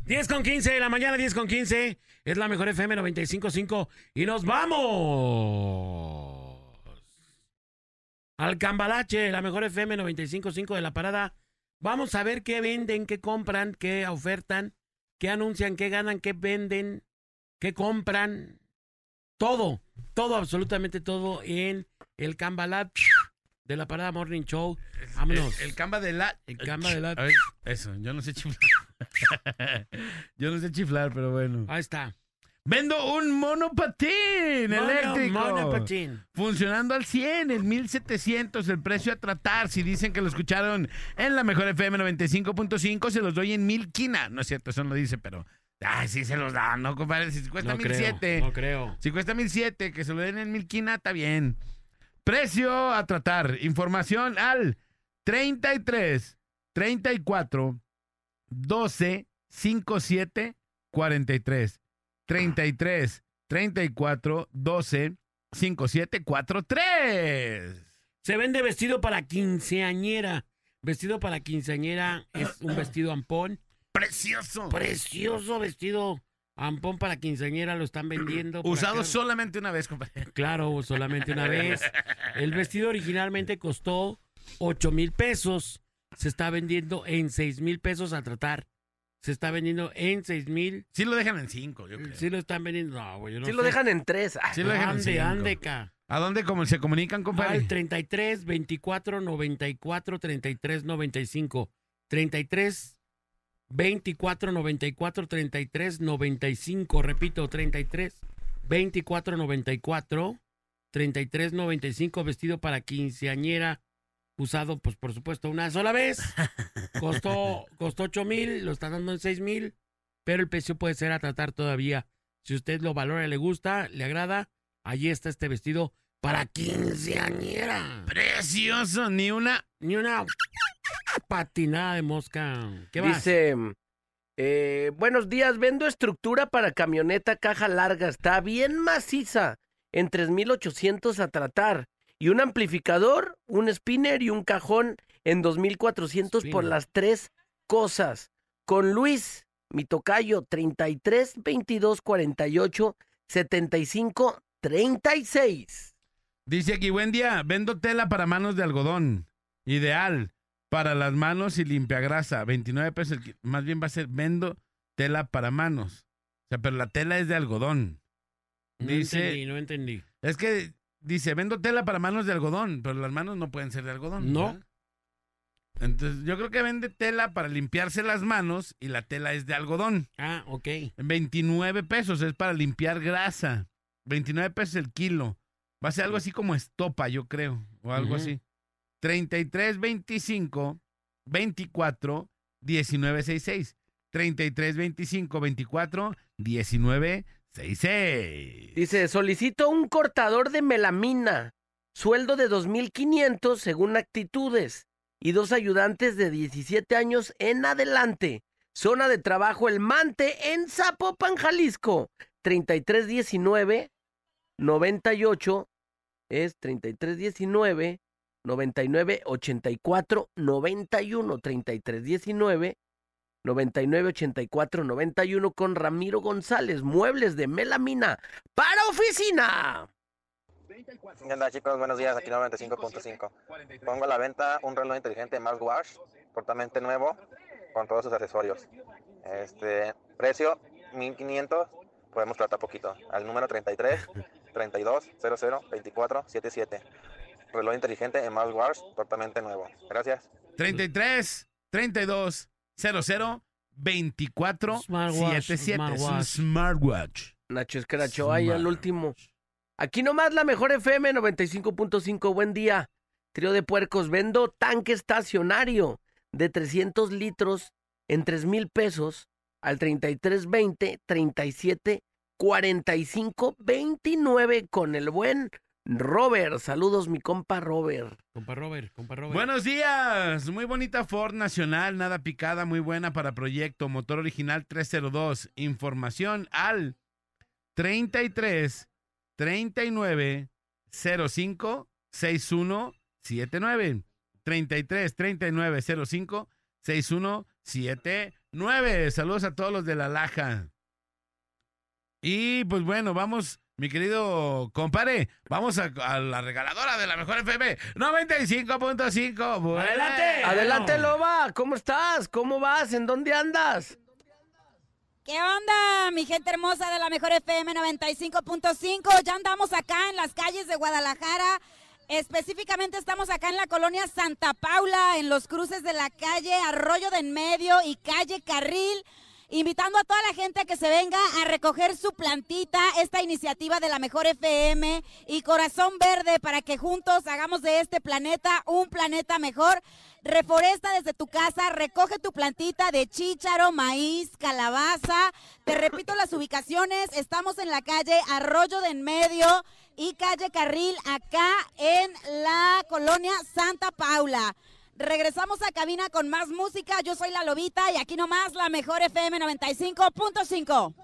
10 0.08 0.26
con 0.26 0.42
15 0.42 0.72
de 0.72 0.80
la 0.80 0.88
mañana, 0.88 1.18
10 1.18 1.34
con 1.34 1.46
15. 1.46 1.98
Es 2.24 2.38
la 2.38 2.48
mejor 2.48 2.66
FM 2.68 2.96
95.5. 2.96 3.88
Y 4.14 4.24
nos 4.24 4.46
vamos 4.46 4.78
al 8.38 8.56
Cambalache, 8.56 9.30
la 9.30 9.42
mejor 9.42 9.64
FM 9.64 9.98
95.5 9.98 10.74
de 10.74 10.80
la 10.80 10.94
parada. 10.94 11.34
Vamos 11.80 12.14
a 12.14 12.22
ver 12.22 12.42
qué 12.42 12.62
venden, 12.62 13.04
qué 13.04 13.20
compran, 13.20 13.76
qué 13.78 14.06
ofertan, 14.08 14.72
qué 15.18 15.28
anuncian, 15.28 15.76
qué 15.76 15.90
ganan, 15.90 16.20
qué 16.20 16.32
venden, 16.32 17.04
qué 17.60 17.74
compran. 17.74 18.58
Todo, 19.36 19.82
todo, 20.14 20.36
absolutamente 20.36 21.02
todo 21.02 21.42
en 21.44 21.86
el 22.16 22.36
Cambalache 22.36 23.04
de 23.68 23.76
la 23.76 23.86
parada 23.86 24.10
Morning 24.10 24.44
Show. 24.44 24.78
Vámonos. 25.16 25.60
El, 25.60 25.68
el 25.68 25.74
Camba 25.74 26.00
de 26.00 26.14
la. 26.14 26.40
El 26.46 26.56
Camba 26.56 26.88
de 26.94 27.00
la. 27.02 27.10
A 27.10 27.24
ver, 27.24 27.34
eso, 27.66 27.94
yo 27.96 28.14
no 28.14 28.22
sé 28.22 28.32
chiflar. 28.32 28.56
yo 30.36 30.50
no 30.50 30.58
sé 30.60 30.70
chiflar, 30.72 31.12
pero 31.12 31.30
bueno. 31.32 31.64
Ahí 31.68 31.80
está. 31.80 32.14
Vendo 32.64 33.14
un 33.14 33.30
monopatín 33.32 34.68
Mono- 34.70 34.90
eléctrico. 34.90 35.38
monopatín. 35.38 36.22
Funcionando 36.34 36.94
al 36.94 37.04
100, 37.06 37.50
en 37.50 37.66
1700 37.66 38.68
el 38.68 38.82
precio 38.82 39.12
a 39.12 39.16
tratar. 39.16 39.68
Si 39.70 39.82
dicen 39.82 40.12
que 40.12 40.20
lo 40.20 40.28
escucharon 40.28 40.88
en 41.16 41.34
la 41.34 41.44
mejor 41.44 41.66
FM 41.68 41.96
95.5, 41.98 43.10
se 43.10 43.22
los 43.22 43.34
doy 43.34 43.52
en 43.54 43.66
mil 43.66 43.90
quina. 43.90 44.28
No 44.28 44.42
es 44.42 44.48
cierto, 44.48 44.70
eso 44.70 44.84
no 44.84 44.90
lo 44.90 44.96
dice, 44.96 45.16
pero. 45.16 45.46
Ay, 45.80 46.08
sí 46.08 46.24
se 46.24 46.36
los 46.36 46.52
da, 46.52 46.76
¿no, 46.76 46.94
compadre? 46.96 47.30
Si 47.30 47.48
cuesta 47.48 47.70
No 47.70 47.78
mil 47.78 47.86
creo, 47.86 47.98
siete. 47.98 48.40
no 48.40 48.52
creo. 48.52 48.96
Si 49.00 49.12
cuesta 49.12 49.32
mil 49.32 49.48
siete, 49.48 49.92
que 49.92 50.04
se 50.04 50.12
lo 50.12 50.20
den 50.20 50.36
en 50.36 50.52
mil 50.52 50.66
quina, 50.66 50.96
está 50.96 51.12
bien. 51.12 51.56
Precio 52.24 52.92
a 52.92 53.06
tratar. 53.06 53.56
Información 53.62 54.36
al 54.38 54.76
33 55.24 56.36
34 56.74 57.80
12 58.50 59.26
57 59.48 60.56
43. 60.90 61.80
33 62.26 63.24
34 63.48 64.48
12 64.52 65.16
57 65.52 66.24
43. 66.24 67.86
Se 68.22 68.36
vende 68.36 68.62
vestido 68.62 69.00
para 69.00 69.22
quinceañera. 69.22 70.44
Vestido 70.82 71.18
para 71.18 71.40
quinceañera 71.40 72.26
es 72.34 72.60
un 72.60 72.76
vestido 72.76 73.10
ampón. 73.12 73.58
Precioso. 73.92 74.68
Precioso 74.68 75.58
vestido 75.58 76.20
ampón 76.54 76.98
para 76.98 77.16
quinceañera. 77.16 77.74
Lo 77.74 77.84
están 77.84 78.08
vendiendo. 78.08 78.60
Usado 78.64 78.96
acá. 78.96 79.04
solamente 79.04 79.58
una 79.58 79.70
vez, 79.72 79.88
compadre. 79.88 80.26
Claro, 80.34 80.82
solamente 80.82 81.32
una 81.32 81.48
vez. 81.48 81.80
El 82.36 82.52
vestido 82.52 82.90
originalmente 82.90 83.58
costó 83.58 84.20
8 84.58 84.92
mil 84.92 85.12
pesos. 85.12 85.80
Se 86.16 86.28
está 86.28 86.50
vendiendo 86.50 87.04
en 87.06 87.30
6 87.30 87.60
mil 87.60 87.80
pesos 87.80 88.12
a 88.12 88.22
tratar. 88.22 88.66
Se 89.22 89.32
está 89.32 89.50
vendiendo 89.50 89.90
en 89.94 90.24
6 90.24 90.48
mil. 90.48 90.86
Sí 90.92 91.04
lo 91.04 91.14
dejan 91.16 91.38
en 91.38 91.48
5, 91.48 91.88
yo 91.88 91.96
creo. 91.98 92.14
Sí 92.14 92.30
lo 92.30 92.38
están 92.38 92.62
vendiendo. 92.64 92.98
No, 93.02 93.18
güey, 93.18 93.34
yo 93.34 93.40
no 93.40 93.46
Sí 93.46 93.52
lo 93.52 93.60
sé. 93.62 93.66
dejan 93.66 93.88
en 93.88 94.04
tres. 94.04 94.38
Ah, 94.42 94.54
Sí 94.54 94.62
lo 94.62 94.70
dejan 94.70 94.84
en 94.84 94.90
Ande, 94.98 95.02
cinco. 95.12 95.22
ande, 95.24 95.56
ca. 95.56 95.92
¿A 96.08 96.18
dónde 96.20 96.44
como 96.44 96.64
se 96.66 96.78
comunican, 96.78 97.22
compadre? 97.22 97.58
Al 97.58 97.68
33 97.68 98.44
24 98.46 99.20
94 99.20 100.18
33 100.18 100.84
95. 100.84 101.70
33 102.08 102.96
24 103.68 104.52
94 104.52 105.26
33 105.26 106.00
95. 106.00 107.02
Repito, 107.02 107.48
33 107.48 108.14
24 108.68 109.36
94 109.36 110.38
33 110.90 111.52
95. 111.52 112.24
Vestido 112.24 112.58
para 112.58 112.80
quinceañera. 112.80 113.80
Usado, 114.38 114.78
pues 114.78 114.96
por 114.96 115.12
supuesto, 115.12 115.50
una 115.50 115.70
sola 115.70 115.92
vez. 115.92 116.20
Costó, 117.00 117.66
costó 117.78 118.04
8 118.04 118.24
mil, 118.24 118.64
lo 118.64 118.72
están 118.72 118.92
dando 118.92 119.12
en 119.12 119.18
6 119.18 119.40
mil. 119.40 119.74
Pero 120.24 120.42
el 120.42 120.48
precio 120.48 120.76
puede 120.76 120.94
ser 120.94 121.12
a 121.12 121.18
tratar 121.18 121.52
todavía. 121.52 122.06
Si 122.44 122.54
usted 122.54 122.80
lo 122.80 122.94
valora, 122.94 123.26
le 123.26 123.36
gusta, 123.36 123.88
le 123.88 124.04
agrada, 124.04 124.48
allí 124.84 125.10
está 125.10 125.28
este 125.28 125.48
vestido 125.48 125.92
para 126.20 126.46
quinceañera. 126.46 128.04
Precioso, 128.06 129.10
ni 129.10 129.30
una. 129.30 129.66
Ni 129.80 129.96
una 129.96 130.24
patinada 131.28 131.94
de 131.94 132.02
mosca. 132.02 132.88
¿Qué 132.92 133.00
vas? 133.00 133.16
Dice, 133.16 133.54
eh, 134.36 134.92
buenos 134.94 135.28
días, 135.28 135.58
vendo 135.58 135.86
estructura 135.86 136.46
para 136.46 136.72
camioneta 136.72 137.36
caja 137.36 137.66
larga, 137.66 138.08
está 138.08 138.40
bien 138.40 138.78
maciza, 138.78 139.56
en 139.92 140.10
3.800 140.10 141.18
a 141.18 141.28
tratar, 141.28 141.86
y 142.18 142.28
un 142.28 142.40
amplificador, 142.40 143.38
un 143.46 143.72
spinner 143.72 144.22
y 144.22 144.30
un 144.30 144.44
cajón 144.44 144.96
en 145.24 145.42
2.400 145.42 146.50
por 146.50 146.64
las 146.64 146.88
tres 146.90 147.30
cosas. 147.66 148.30
Con 148.64 148.92
Luis, 148.92 149.46
mi 149.70 149.84
tocayo, 149.84 150.42
33 150.42 151.34
22 151.44 152.02
48 152.02 152.96
75 153.28 154.42
36. 154.60 155.94
Dice 156.46 156.74
aquí, 156.74 156.90
buen 156.90 157.12
día, 157.12 157.42
vendo 157.44 157.78
tela 157.78 158.08
para 158.08 158.26
manos 158.26 158.56
de 158.56 158.62
algodón. 158.62 159.26
Ideal 159.66 160.32
para 160.70 160.94
las 160.94 161.12
manos 161.12 161.58
y 161.58 161.64
limpia 161.64 162.00
grasa. 162.00 162.44
29 162.44 162.92
pesos. 162.92 163.18
el 163.24 163.36
Más 163.42 163.64
bien 163.64 163.80
va 163.82 163.86
a 163.86 163.90
ser, 163.90 164.06
vendo 164.08 164.56
tela 164.96 165.28
para 165.28 165.50
manos. 165.50 166.06
O 166.46 166.48
sea, 166.50 166.58
pero 166.58 166.76
la 166.76 166.86
tela 166.88 167.18
es 167.18 167.28
de 167.28 167.34
algodón. 167.34 168.00
No 168.80 168.88
Dice, 168.88 169.18
entendí, 169.18 169.46
no 169.46 169.56
entendí. 169.58 170.02
es 170.22 170.36
que 170.36 170.72
dice, 171.08 171.34
vendo 171.34 171.60
tela 171.60 171.84
para 171.84 171.98
manos 171.98 172.26
de 172.26 172.32
algodón, 172.32 172.82
pero 172.82 172.94
las 172.94 173.10
manos 173.12 173.36
no 173.36 173.50
pueden 173.50 173.72
ser 173.72 173.84
de 173.84 173.90
algodón. 173.90 174.32
No. 174.32 174.46
¿verdad? 174.46 174.64
Entonces, 175.80 176.24
yo 176.24 176.36
creo 176.36 176.50
que 176.50 176.62
vende 176.62 176.88
tela 176.88 177.32
para 177.32 177.48
limpiarse 177.48 178.02
las 178.02 178.22
manos 178.22 178.74
y 178.80 178.88
la 178.88 179.02
tela 179.02 179.32
es 179.32 179.46
de 179.46 179.54
algodón. 179.54 180.08
Ah, 180.18 180.44
ok. 180.46 180.68
29 180.96 181.84
pesos 181.84 182.20
es 182.22 182.34
para 182.34 182.52
limpiar 182.52 183.00
grasa. 183.00 183.68
29 184.04 184.50
pesos 184.50 184.76
el 184.76 184.92
kilo. 184.92 185.38
Va 185.84 185.90
a 185.90 185.92
ser 185.92 186.04
algo 186.04 186.16
así 186.16 186.32
como 186.32 186.54
estopa, 186.56 187.08
yo 187.08 187.26
creo, 187.26 187.64
o 187.82 187.92
algo 187.92 188.14
Ujú. 188.14 188.22
así. 188.22 188.40
33, 189.00 189.78
25, 189.78 190.80
24, 191.26 192.28
19, 192.60 193.22
66. 193.22 193.76
33, 194.10 194.76
25, 194.76 195.40
24, 195.40 196.16
19, 196.38 197.26
66. 197.58 198.74
Dice, 198.74 199.08
solicito 199.08 199.68
un 199.68 199.88
cortador 199.88 200.50
de 200.50 200.62
melamina, 200.62 201.54
sueldo 201.92 202.36
de 202.36 202.48
2.500 202.48 203.56
según 203.56 203.96
actitudes 203.96 204.86
y 205.20 205.32
dos 205.32 205.50
ayudantes 205.50 206.16
de 206.16 206.30
17 206.30 206.94
años 206.94 207.34
en 207.38 207.64
adelante. 207.64 208.42
Zona 208.74 209.08
de 209.08 209.18
trabajo 209.18 209.68
El 209.68 209.80
Mante 209.80 210.52
en 210.52 210.68
Zapopan, 210.68 211.34
Jalisco. 211.34 212.10
3319 212.42 213.90
98 214.58 215.68
es 216.30 216.54
3319 216.60 217.98
99 218.44 219.22
84 219.24 220.30
91 220.36 221.38
3319 221.38 222.76
99 223.44 224.08
84 224.08 224.84
91 224.84 225.50
con 225.52 225.74
Ramiro 225.74 226.20
González, 226.20 226.82
muebles 226.82 227.36
de 227.36 227.46
melamina 227.46 228.18
para 228.54 228.86
oficina. 228.88 229.88
¿Qué 230.68 231.32
onda 231.32 231.50
chicos? 231.50 231.78
Buenos 231.78 231.98
días, 231.98 232.16
aquí 232.16 232.30
95.5. 232.30 233.30
Pongo 233.84 234.04
a 234.04 234.06
la 234.06 234.18
venta 234.18 234.58
un 234.62 234.76
reloj 234.76 234.96
inteligente 234.96 235.36
smartwatch, 235.36 235.88
totalmente 236.34 236.80
nuevo, 236.80 237.16
con 237.72 237.86
todos 237.86 238.04
sus 238.04 238.12
accesorios. 238.12 238.66
Este, 239.24 239.94
precio 240.16 240.58
1500, 240.92 241.68
podemos 242.12 242.36
tratar 242.36 242.58
poquito. 242.58 242.94
Al 243.10 243.26
número 243.26 243.48
33 243.48 244.08
32 244.52 245.10
00 245.20 245.60
24 245.70 246.24
77. 246.26 246.82
Reloj 247.52 247.74
inteligente 247.74 248.26
smartwatch, 248.26 248.78
totalmente 248.94 249.40
nuevo. 249.42 249.68
Gracias. 249.88 250.28
33, 250.56 251.46
32, 251.70 252.48
00, 252.78 253.42
24, 253.72 254.78
Smartwatch, 254.82 255.46
77. 255.46 255.94
Es 255.94 256.00
un 256.00 256.24
smartwatch. 256.24 256.26
smartwatch. 256.26 257.22
Nacho 257.48 257.78
Escaracho, 257.78 258.32
ahí 258.32 258.50
al 258.50 258.66
último. 258.66 259.14
Aquí 259.78 260.02
nomás 260.02 260.34
la 260.34 260.44
mejor 260.44 260.72
FM 260.72 261.14
95.5. 261.14 262.34
Buen 262.34 262.52
día. 262.52 262.90
Trío 263.32 263.52
de 263.52 263.62
puercos. 263.62 264.10
Vendo 264.10 264.48
tanque 264.58 264.92
estacionario 264.92 266.00
de 266.32 266.48
300 266.48 267.12
litros 267.12 267.72
en 268.08 268.24
3 268.24 268.44
mil 268.44 268.68
pesos 268.68 269.28
al 269.62 269.78
3320 269.78 271.00
37 271.06 272.02
45 272.36 273.56
29 273.58 274.68
con 274.68 274.94
el 274.94 275.10
buen 275.10 275.50
Robert. 275.88 276.58
Saludos, 276.58 277.08
mi 277.08 277.18
compa 277.18 277.60
Robert. 277.60 278.20
Compa 278.34 278.54
Robert, 278.54 278.92
compa 278.94 279.14
Robert. 279.14 279.34
Buenos 279.34 279.64
días, 279.64 280.48
muy 280.50 280.66
bonita 280.66 281.04
Ford 281.04 281.34
Nacional, 281.34 281.96
nada 281.96 282.18
picada, 282.18 282.66
muy 282.66 282.78
buena 282.78 283.12
para 283.12 283.32
proyecto, 283.32 283.88
motor 283.88 284.18
original 284.18 284.66
302, 284.66 285.50
información 285.56 286.46
al 286.50 286.96
33 287.74 288.88
39 289.36 290.50
05 290.92 291.88
61 292.12 292.92
79, 293.22 294.02
33 294.44 295.14
39 295.16 295.82
05 295.82 296.48
61 296.82 297.46
79. 297.62 298.38
9. 298.52 299.10
Saludos 299.10 299.44
a 299.44 299.54
todos 299.54 299.72
los 299.72 299.84
de 299.84 299.94
la 299.94 300.08
Laja. 300.08 300.70
Y 302.22 302.64
pues 302.64 302.82
bueno, 302.82 303.14
vamos, 303.14 303.60
mi 303.78 303.88
querido 303.88 304.70
compadre, 304.74 305.28
vamos 305.48 305.78
a, 305.78 305.90
a 306.02 306.18
la 306.18 306.40
regaladora 306.40 306.98
de 306.98 307.06
la 307.06 307.16
mejor 307.16 307.38
FM 307.38 307.78
95.5. 307.94 309.60
Bueno. 309.60 309.78
Adelante. 309.78 310.44
Adelante, 310.44 310.98
Loba. 310.98 311.52
¿Cómo 311.54 311.76
estás? 311.76 312.28
¿Cómo 312.28 312.58
vas? 312.58 312.92
¿En 312.92 313.06
dónde 313.06 313.32
andas? 313.32 313.96
¿Qué 315.24 315.40
onda, 315.40 316.10
mi 316.12 316.26
gente 316.26 316.50
hermosa 316.50 316.90
de 316.90 316.98
la 316.98 317.08
mejor 317.08 317.30
FM 317.32 317.72
95.5? 317.72 319.22
Ya 319.24 319.34
andamos 319.34 319.72
acá 319.72 320.10
en 320.10 320.16
las 320.16 320.34
calles 320.34 320.66
de 320.66 320.74
Guadalajara. 320.74 321.60
Específicamente 322.08 322.98
estamos 322.98 323.30
acá 323.30 323.48
en 323.50 323.56
la 323.56 323.66
colonia 323.68 324.08
Santa 324.08 324.54
Paula, 324.54 325.18
en 325.18 325.28
los 325.28 325.46
cruces 325.46 325.84
de 325.84 325.92
la 325.92 326.10
calle 326.10 326.54
Arroyo 326.66 327.10
de 327.10 327.18
en 327.18 327.32
Medio 327.32 327.76
y 327.84 327.94
calle 327.96 328.40
Carril. 328.40 329.04
Invitando 329.50 329.96
a 329.96 330.04
toda 330.04 330.20
la 330.28 330.34
gente 330.34 330.60
a 330.60 330.64
que 330.66 330.76
se 330.76 330.90
venga 330.90 331.18
a 331.40 331.46
recoger 331.46 331.96
su 331.96 332.12
plantita, 332.12 332.78
esta 333.00 333.22
iniciativa 333.22 333.80
de 333.80 333.88
la 333.88 333.98
Mejor 333.98 334.26
FM 334.26 335.02
y 335.26 335.40
Corazón 335.40 335.94
Verde 335.98 336.38
para 336.38 336.60
que 336.60 336.76
juntos 336.76 337.26
hagamos 337.26 337.62
de 337.62 337.80
este 337.80 338.02
planeta 338.02 338.62
un 338.66 338.90
planeta 338.90 339.38
mejor. 339.38 339.82
Reforesta 340.22 340.92
desde 340.92 341.14
tu 341.14 341.28
casa, 341.28 341.70
recoge 341.70 342.18
tu 342.18 342.30
plantita 342.30 342.90
de 342.90 343.06
chícharo, 343.06 343.72
maíz, 343.72 344.36
calabaza. 344.38 345.32
Te 345.64 345.74
repito 345.76 346.14
las 346.14 346.34
ubicaciones, 346.34 347.08
estamos 347.14 347.56
en 347.56 347.70
la 347.70 347.80
calle 347.80 348.20
Arroyo 348.28 348.82
de 348.82 348.88
en 348.88 349.02
Medio 349.02 349.46
y 349.96 350.12
calle 350.14 350.50
Carril, 350.50 350.94
acá 351.06 351.50
en 351.78 352.12
la 352.42 352.84
colonia 352.86 353.32
Santa 353.54 353.92
Paula. 353.92 354.54
Regresamos 354.98 355.62
a 355.62 355.70
cabina 355.70 356.08
con 356.10 356.28
más 356.28 356.48
música. 356.48 357.00
Yo 357.04 357.14
soy 357.14 357.30
la 357.30 357.44
Lobita 357.44 357.92
y 357.92 357.96
aquí 357.96 358.16
nomás 358.16 358.52
la 358.54 358.68
mejor 358.68 359.00
FM 359.00 359.38
95.5. 359.38 360.94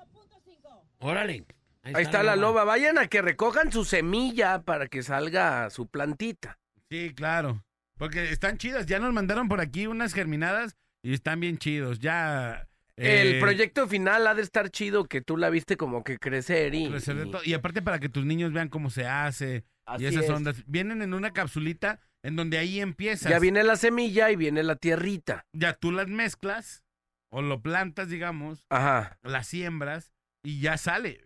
Órale. 0.99 1.45
Ahí 1.85 2.03
está, 2.03 2.23
la 2.23 2.35
loba. 2.35 2.65
Vayan 2.65 2.99
a 2.99 3.07
que 3.07 3.23
recojan 3.23 3.71
su 3.71 3.85
semilla 3.85 4.63
para 4.63 4.89
que 4.89 5.03
salga 5.03 5.71
su 5.71 5.87
plantita. 5.87 6.59
Sí, 6.91 7.13
claro. 7.15 7.63
Porque 7.97 8.33
están 8.33 8.59
chidas. 8.59 8.87
Ya 8.87 8.99
nos 8.99 9.13
mandaron 9.13 9.49
por 9.49 9.61
aquí 9.61 9.87
unas 9.87 10.13
germinadas 10.13 10.77
y 11.03 11.13
están 11.13 11.39
bien 11.39 11.59
chidos. 11.59 12.01
Ya. 12.01 12.67
El 12.97 13.37
eh, 13.37 13.41
proyecto 13.41 13.87
final 13.87 14.27
ha 14.27 14.35
de 14.35 14.43
estar 14.43 14.71
chido 14.71 15.05
que 15.05 15.21
tú 15.21 15.37
la 15.37 15.51
viste 15.51 15.77
como 15.77 16.03
que 16.03 16.19
crecer 16.19 16.75
y... 16.75 16.89
crecer 16.89 17.17
de 17.17 17.27
todo. 17.27 17.43
Y 17.45 17.53
aparte 17.53 17.83
para 17.83 18.01
que 18.01 18.09
tus 18.09 18.25
niños 18.25 18.53
vean 18.53 18.69
cómo 18.69 18.91
se 18.91 19.07
hace. 19.07 19.65
Así 19.85 20.05
y 20.05 20.07
esas 20.07 20.25
es. 20.25 20.31
ondas. 20.31 20.65
Vienen 20.67 21.03
en 21.03 21.13
una 21.13 21.33
capsulita 21.33 22.01
en 22.25 22.35
donde 22.35 22.59
ahí 22.59 22.81
empiezas. 22.81 23.31
Ya 23.31 23.39
viene 23.39 23.63
la 23.63 23.77
semilla 23.77 24.31
y 24.33 24.37
viene 24.37 24.63
la 24.65 24.75
tierrita. 24.77 25.45
Ya 25.53 25.75
tú 25.75 25.93
las 25.93 26.09
mezclas 26.09 26.83
o 27.31 27.43
lo 27.43 27.61
plantas, 27.63 28.09
digamos. 28.09 28.67
Ajá. 28.71 29.19
Las 29.23 29.47
siembras 29.47 30.13
y 30.43 30.61
ya 30.61 30.77
sale. 30.79 31.23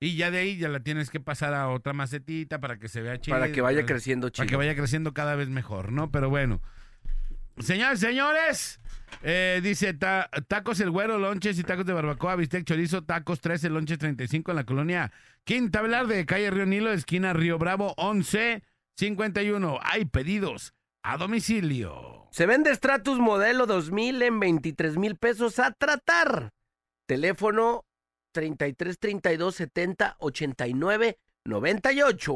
Y 0.00 0.16
ya 0.16 0.30
de 0.30 0.38
ahí 0.38 0.58
ya 0.58 0.68
la 0.68 0.80
tienes 0.80 1.08
que 1.10 1.20
pasar 1.20 1.54
a 1.54 1.68
otra 1.70 1.92
macetita 1.94 2.60
para 2.60 2.78
que 2.78 2.88
se 2.88 3.00
vea 3.00 3.18
chido. 3.18 3.34
Para 3.38 3.50
que 3.50 3.62
vaya 3.62 3.86
creciendo 3.86 4.26
Para 4.30 4.44
que 4.44 4.48
chido. 4.50 4.58
vaya 4.58 4.74
creciendo 4.76 5.14
cada 5.14 5.36
vez 5.36 5.48
mejor, 5.48 5.90
¿no? 5.92 6.10
Pero 6.10 6.28
bueno. 6.28 6.60
Señores, 7.58 8.00
señores, 8.00 8.80
eh, 9.22 9.60
dice 9.62 9.94
ta- 9.94 10.28
tacos 10.48 10.78
el 10.80 10.90
güero, 10.90 11.18
lonches 11.18 11.58
y 11.58 11.62
tacos 11.62 11.86
de 11.86 11.94
barbacoa, 11.94 12.36
bistec, 12.36 12.64
chorizo, 12.64 13.04
tacos 13.04 13.40
13, 13.40 13.70
lonches 13.70 13.98
35 13.98 14.50
en 14.52 14.56
la 14.56 14.64
colonia 14.64 15.10
Quinta 15.44 15.80
Velarde, 15.80 16.26
calle 16.26 16.50
Río 16.50 16.66
Nilo, 16.66 16.92
esquina 16.92 17.32
Río 17.32 17.56
Bravo 17.56 17.94
11 17.96 18.62
51. 18.96 19.78
Hay 19.82 20.04
pedidos 20.06 20.74
a 21.02 21.16
domicilio. 21.16 22.28
Se 22.32 22.46
vende 22.46 22.74
Stratus 22.74 23.18
modelo 23.18 23.66
2000 23.66 24.22
en 24.22 24.40
23 24.40 24.96
mil 24.96 25.16
pesos 25.16 25.58
a 25.58 25.72
tratar. 25.72 26.50
Teléfono 27.06 27.84
33 28.32 28.98
32 28.98 29.54
70 29.54 30.16
89 30.18 31.18
98. 31.44 32.32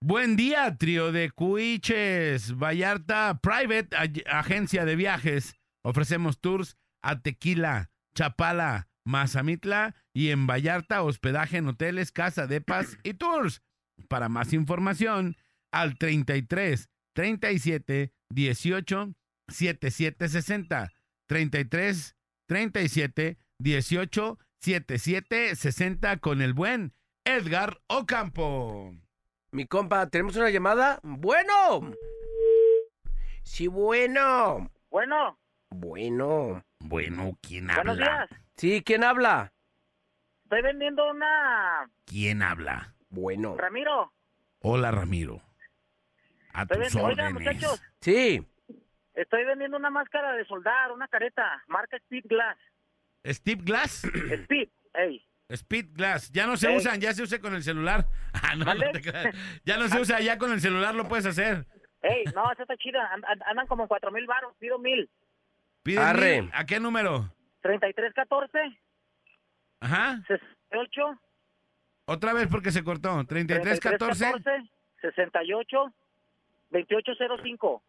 Buen 0.00 0.36
día, 0.36 0.76
trío 0.76 1.10
de 1.10 1.30
Cuiches, 1.30 2.56
Vallarta 2.56 3.40
Private 3.42 3.96
Ag- 3.96 4.24
Agencia 4.30 4.84
de 4.84 4.94
Viajes. 4.94 5.56
Ofrecemos 5.82 6.38
tours 6.40 6.76
a 7.02 7.20
Tequila, 7.20 7.90
Chapala, 8.14 8.88
Mazamitla 9.04 9.96
y 10.12 10.30
en 10.30 10.46
Vallarta 10.46 11.02
hospedaje 11.02 11.56
en 11.56 11.68
hoteles, 11.68 12.12
casa 12.12 12.46
de 12.46 12.60
paz 12.60 12.98
y 13.02 13.14
tours. 13.14 13.62
Para 14.08 14.28
más 14.28 14.52
información, 14.52 15.36
al 15.72 15.98
33 15.98 16.88
37 17.14 18.12
18 18.30 19.14
77 19.48 20.28
60. 20.28 20.92
33 21.26 22.16
37 22.46 23.38
18 23.58 24.38
77 24.60 25.56
60 25.56 26.16
con 26.18 26.42
el 26.42 26.54
buen 26.54 26.94
Edgar 27.24 27.80
Ocampo. 27.88 28.94
Mi 29.50 29.66
compa, 29.66 30.08
¿tenemos 30.08 30.36
una 30.36 30.50
llamada? 30.50 31.00
Bueno. 31.02 31.94
Sí, 33.42 33.66
bueno. 33.66 34.70
Bueno, 34.90 35.38
Bueno. 35.70 36.64
Bueno, 36.80 37.38
¿quién 37.42 37.66
buenos 37.66 37.96
días. 37.98 38.28
Sí, 38.56 38.82
¿quién 38.84 39.04
habla? 39.04 39.52
Estoy 40.44 40.62
vendiendo 40.62 41.10
una... 41.10 41.90
¿Quién 42.06 42.42
habla? 42.42 42.94
Bueno. 43.10 43.56
Ramiro, 43.56 44.12
Hola, 44.60 44.90
Ramiro. 44.90 45.40
A 46.52 46.62
estoy 46.62 46.82
tus. 46.84 46.96
Oigan, 46.96 47.36
órdenes. 47.36 47.54
muchachos, 47.54 47.82
Sí. 48.00 48.44
estoy 49.14 49.44
vendiendo 49.44 49.76
una 49.76 49.90
máscara 49.90 50.32
de 50.32 50.44
soldar, 50.46 50.90
una 50.92 51.06
careta, 51.08 51.62
marca 51.68 51.96
Speed 51.98 52.24
Glass. 52.26 52.58
Steve 53.24 53.62
Glass. 53.64 54.04
Speed, 54.42 54.68
ey. 54.94 55.24
Speed 55.50 55.86
Glass. 55.92 56.30
Ya 56.32 56.46
no 56.46 56.56
se 56.56 56.68
Ey. 56.70 56.76
usan, 56.76 57.00
ya 57.00 57.12
se 57.14 57.22
usa 57.22 57.40
con 57.40 57.54
el 57.54 57.62
celular. 57.62 58.06
Ah, 58.40 58.54
no, 58.54 58.60
no 58.60 58.66
¿Mande? 58.66 58.90
te 58.92 59.00
creas. 59.00 59.34
Ya 59.64 59.76
no 59.78 59.88
se 59.88 59.98
usa, 60.00 60.20
ya 60.20 60.38
con 60.38 60.52
el 60.52 60.60
celular 60.60 60.94
lo 60.94 61.08
puedes 61.08 61.26
hacer. 61.26 61.66
Ey, 62.02 62.24
no, 62.34 62.50
esa 62.52 62.62
está 62.62 62.76
chida. 62.76 63.04
and- 63.12 63.24
and- 63.26 63.42
Andan 63.46 63.66
como 63.66 63.82
en 63.84 63.88
cuatro 63.88 64.10
mil 64.12 64.26
baros, 64.26 64.54
pido 64.58 64.78
mil. 64.78 65.10
Pide 65.82 65.98
Arre. 66.00 66.42
mil. 66.42 66.50
¿A 66.54 66.64
qué 66.66 66.78
número? 66.80 67.32
3314, 67.62 68.78
Ajá. 69.80 70.22
68, 70.28 71.20
Otra 72.08 72.32
vez 72.32 72.48
porque 72.48 72.72
se 72.72 72.82
cortó. 72.82 73.24
33, 73.26 73.78
14, 73.80 74.24
3314, 74.24 74.70
68, 75.00 75.92
2805. 76.70 77.82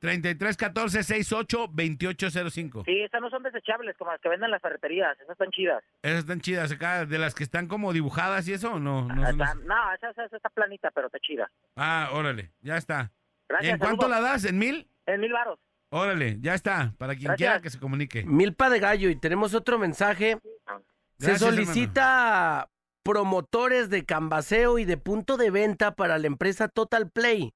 33, 0.00 0.56
14, 0.56 1.02
68, 1.02 1.58
2805. 1.72 2.84
Sí, 2.84 3.00
estas 3.00 3.20
no 3.20 3.30
son 3.30 3.42
desechables 3.42 3.96
como 3.96 4.12
las 4.12 4.20
que 4.20 4.28
venden 4.28 4.44
en 4.46 4.50
las 4.52 4.62
ferreterías, 4.62 5.16
esas 5.18 5.30
están 5.30 5.50
chidas. 5.50 5.82
Esas 6.02 6.18
están 6.20 6.40
chidas 6.40 6.70
acá, 6.70 7.04
de 7.04 7.18
las 7.18 7.34
que 7.34 7.42
están 7.42 7.66
como 7.66 7.92
dibujadas 7.92 8.46
y 8.46 8.52
eso, 8.52 8.74
¿o 8.74 8.78
no? 8.78 9.08
no, 9.08 9.28
Está- 9.28 9.54
no, 9.56 9.92
esa, 9.94 10.10
esa- 10.10 10.24
esa 10.26 10.36
está 10.36 10.50
planita, 10.50 10.92
pero 10.92 11.06
está 11.08 11.18
chida. 11.18 11.50
Ah, 11.74 12.10
órale, 12.12 12.52
ya 12.60 12.76
está. 12.76 13.10
Gracias, 13.48 13.72
¿En 13.72 13.78
cuánto 13.80 14.06
la 14.08 14.20
das? 14.20 14.44
¿En 14.44 14.56
mil? 14.58 14.86
En 15.06 15.20
mil 15.20 15.32
baros. 15.32 15.58
Órale, 15.90 16.36
ya 16.40 16.54
está. 16.54 16.92
Para 16.98 17.14
quien 17.14 17.28
Gracias. 17.28 17.36
quiera 17.50 17.60
que 17.62 17.70
se 17.70 17.80
comunique. 17.80 18.22
Milpa 18.24 18.70
de 18.70 18.78
gallo 18.78 19.08
y 19.08 19.16
tenemos 19.16 19.52
otro 19.54 19.78
mensaje. 19.80 20.38
Se 21.18 21.26
Gracias, 21.26 21.40
solicita 21.40 22.68
promotores 23.02 23.90
de 23.90 24.04
cambaseo 24.04 24.78
y 24.78 24.84
de 24.84 24.96
punto 24.96 25.36
de 25.36 25.50
venta 25.50 25.94
para 25.94 26.18
la 26.18 26.26
empresa 26.26 26.68
Total 26.68 27.10
Play. 27.10 27.52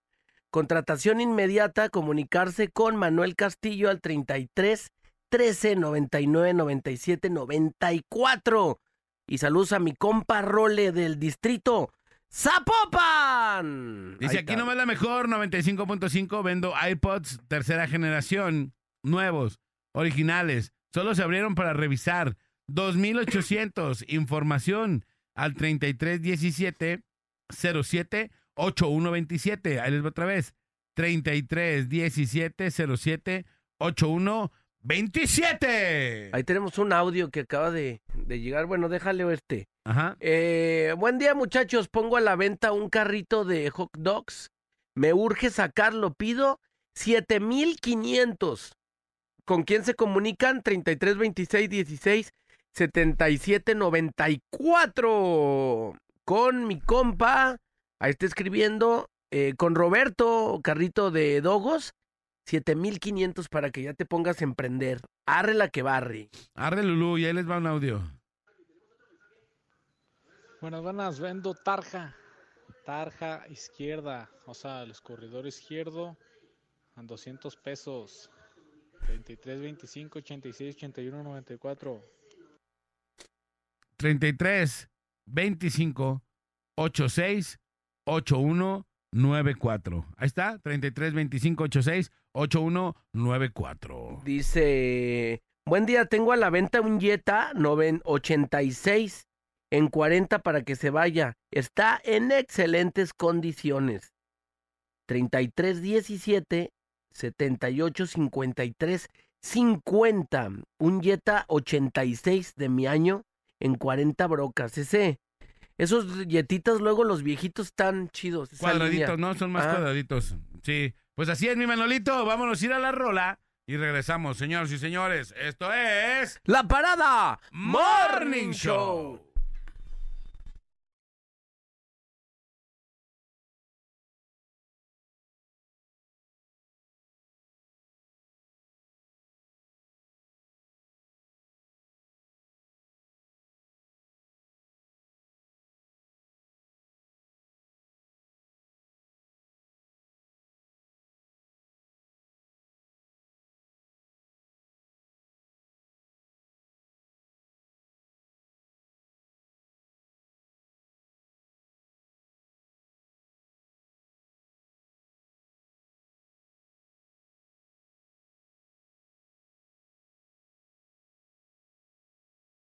Contratación 0.50 1.20
inmediata, 1.20 1.88
comunicarse 1.88 2.68
con 2.68 2.96
Manuel 2.96 3.36
Castillo 3.36 3.90
al 3.90 4.00
33 4.00 4.92
13 5.30 5.76
99 5.76 6.54
97 6.54 7.30
94. 7.30 8.80
Y 9.26 9.38
saludos 9.38 9.72
a 9.72 9.78
mi 9.78 9.94
compa 9.94 10.42
Role 10.42 10.92
del 10.92 11.18
distrito 11.18 11.90
Zapopan. 12.32 14.16
Dice 14.18 14.38
aquí 14.38 14.56
nomás 14.56 14.76
la 14.76 14.86
mejor, 14.86 15.28
95.5, 15.28 16.42
vendo 16.42 16.72
iPods 16.90 17.40
tercera 17.46 17.86
generación, 17.86 18.72
nuevos, 19.02 19.60
originales. 19.92 20.72
Solo 20.94 21.14
se 21.14 21.22
abrieron 21.22 21.54
para 21.54 21.74
revisar. 21.74 22.36
2800, 22.68 24.04
información 24.08 25.04
al 25.34 25.54
3317 25.54 27.02
07 27.50 28.30
8127. 28.54 29.80
Ahí 29.80 29.90
les 29.92 30.04
va 30.04 30.08
otra 30.08 30.26
vez. 30.26 30.54
3317 30.94 32.70
07 32.70 33.46
8127. 33.78 36.30
Ahí 36.32 36.44
tenemos 36.44 36.78
un 36.78 36.92
audio 36.92 37.30
que 37.30 37.40
acaba 37.40 37.70
de, 37.70 38.02
de 38.14 38.40
llegar. 38.40 38.66
Bueno, 38.66 38.88
déjale 38.88 39.30
este. 39.32 39.68
Ajá. 39.84 40.16
Eh, 40.20 40.94
buen 40.98 41.18
día, 41.18 41.34
muchachos. 41.34 41.88
Pongo 41.88 42.16
a 42.16 42.20
la 42.20 42.36
venta 42.36 42.70
un 42.72 42.88
carrito 42.88 43.44
de 43.44 43.68
hot 43.70 43.90
dogs. 43.98 44.52
Me 44.94 45.12
urge 45.12 45.50
sacarlo. 45.50 46.14
Pido 46.14 46.60
7500. 46.94 48.76
¿Con 49.44 49.64
quién 49.64 49.84
se 49.84 49.94
comunican? 49.94 50.62
33 50.62 51.16
26 52.74 53.16
16 53.18 53.40
77 53.64 53.74
94. 53.74 55.94
Con 56.24 56.66
mi 56.66 56.80
compa. 56.80 57.56
Ahí 58.00 58.10
está 58.10 58.26
escribiendo. 58.26 59.06
eh, 59.34 59.54
con 59.56 59.74
Roberto, 59.74 60.60
carrito 60.62 61.10
de 61.10 61.40
dogos. 61.40 61.92
7500 62.46 63.48
para 63.48 63.70
que 63.70 63.82
ya 63.82 63.94
te 63.94 64.04
pongas 64.04 64.40
a 64.40 64.44
emprender. 64.44 65.00
Arre 65.26 65.54
la 65.54 65.68
que 65.68 65.82
barre. 65.82 66.28
Arre 66.54 66.82
Lulú, 66.82 67.16
y 67.16 67.24
ahí 67.24 67.32
les 67.32 67.48
va 67.48 67.58
un 67.58 67.66
audio. 67.66 68.02
Buenas, 70.60 70.82
buenas, 70.82 71.20
vendo 71.20 71.54
tarja. 71.54 72.14
Tarja 72.84 73.44
izquierda, 73.48 74.28
o 74.44 74.54
sea, 74.54 74.82
el 74.82 74.90
escorredor 74.90 75.46
izquierdo 75.46 76.16
a 76.96 77.02
200 77.02 77.56
pesos. 77.56 78.28
33, 79.06 79.60
25, 79.60 80.18
86, 80.18 80.76
81, 80.76 81.22
94. 81.22 82.04
33 84.02 84.88
25 85.28 86.22
86 86.76 87.58
81 88.08 88.84
94. 89.14 90.04
Ahí 90.16 90.26
está, 90.26 90.58
33 90.58 91.14
25 91.14 91.64
86 91.64 92.10
81 92.34 92.96
94. 93.14 94.22
Dice, 94.24 95.40
buen 95.68 95.86
día, 95.86 96.06
tengo 96.06 96.32
a 96.32 96.36
la 96.36 96.50
venta 96.50 96.80
un 96.80 96.98
Jetta 97.00 97.52
noven- 97.54 98.00
86 98.04 99.28
en 99.70 99.86
40 99.86 100.40
para 100.40 100.62
que 100.62 100.74
se 100.74 100.90
vaya. 100.90 101.34
Está 101.52 102.00
en 102.04 102.32
excelentes 102.32 103.12
condiciones. 103.14 104.12
33 105.06 105.80
17 105.80 106.70
78 107.14 108.06
53 108.08 109.08
50. 109.44 110.50
Un 110.80 111.00
Jetta 111.02 111.44
86 111.46 112.54
de 112.56 112.68
mi 112.68 112.86
año 112.88 113.22
en 113.62 113.74
40 113.76 114.26
brocas. 114.26 114.76
Ese, 114.78 115.18
esos 115.78 116.06
Jetitas 116.28 116.80
luego 116.80 117.04
los 117.04 117.22
viejitos 117.22 117.66
están 117.68 118.08
chidos. 118.10 118.50
Cuadraditos, 118.58 119.10
línea. 119.10 119.16
¿no? 119.16 119.34
Son 119.38 119.50
más 119.52 119.66
Ah. 119.66 119.70
cuadraditos. 119.72 120.36
Sí. 120.62 120.94
Pues 121.14 121.28
así 121.28 121.48
es, 121.48 121.56
mi 121.56 121.66
Manolito. 121.66 122.24
Vámonos 122.24 122.60
a 122.62 122.64
ir 122.64 122.72
a 122.72 122.78
la 122.78 122.92
rola 122.92 123.38
y 123.66 123.76
regresamos, 123.76 124.36
señores 124.38 124.72
y 124.72 124.78
señores. 124.78 125.34
Esto 125.40 125.72
es. 125.72 126.40
La 126.44 126.64
parada 126.66 127.38
Morning 127.52 128.50
Show. 128.52 129.20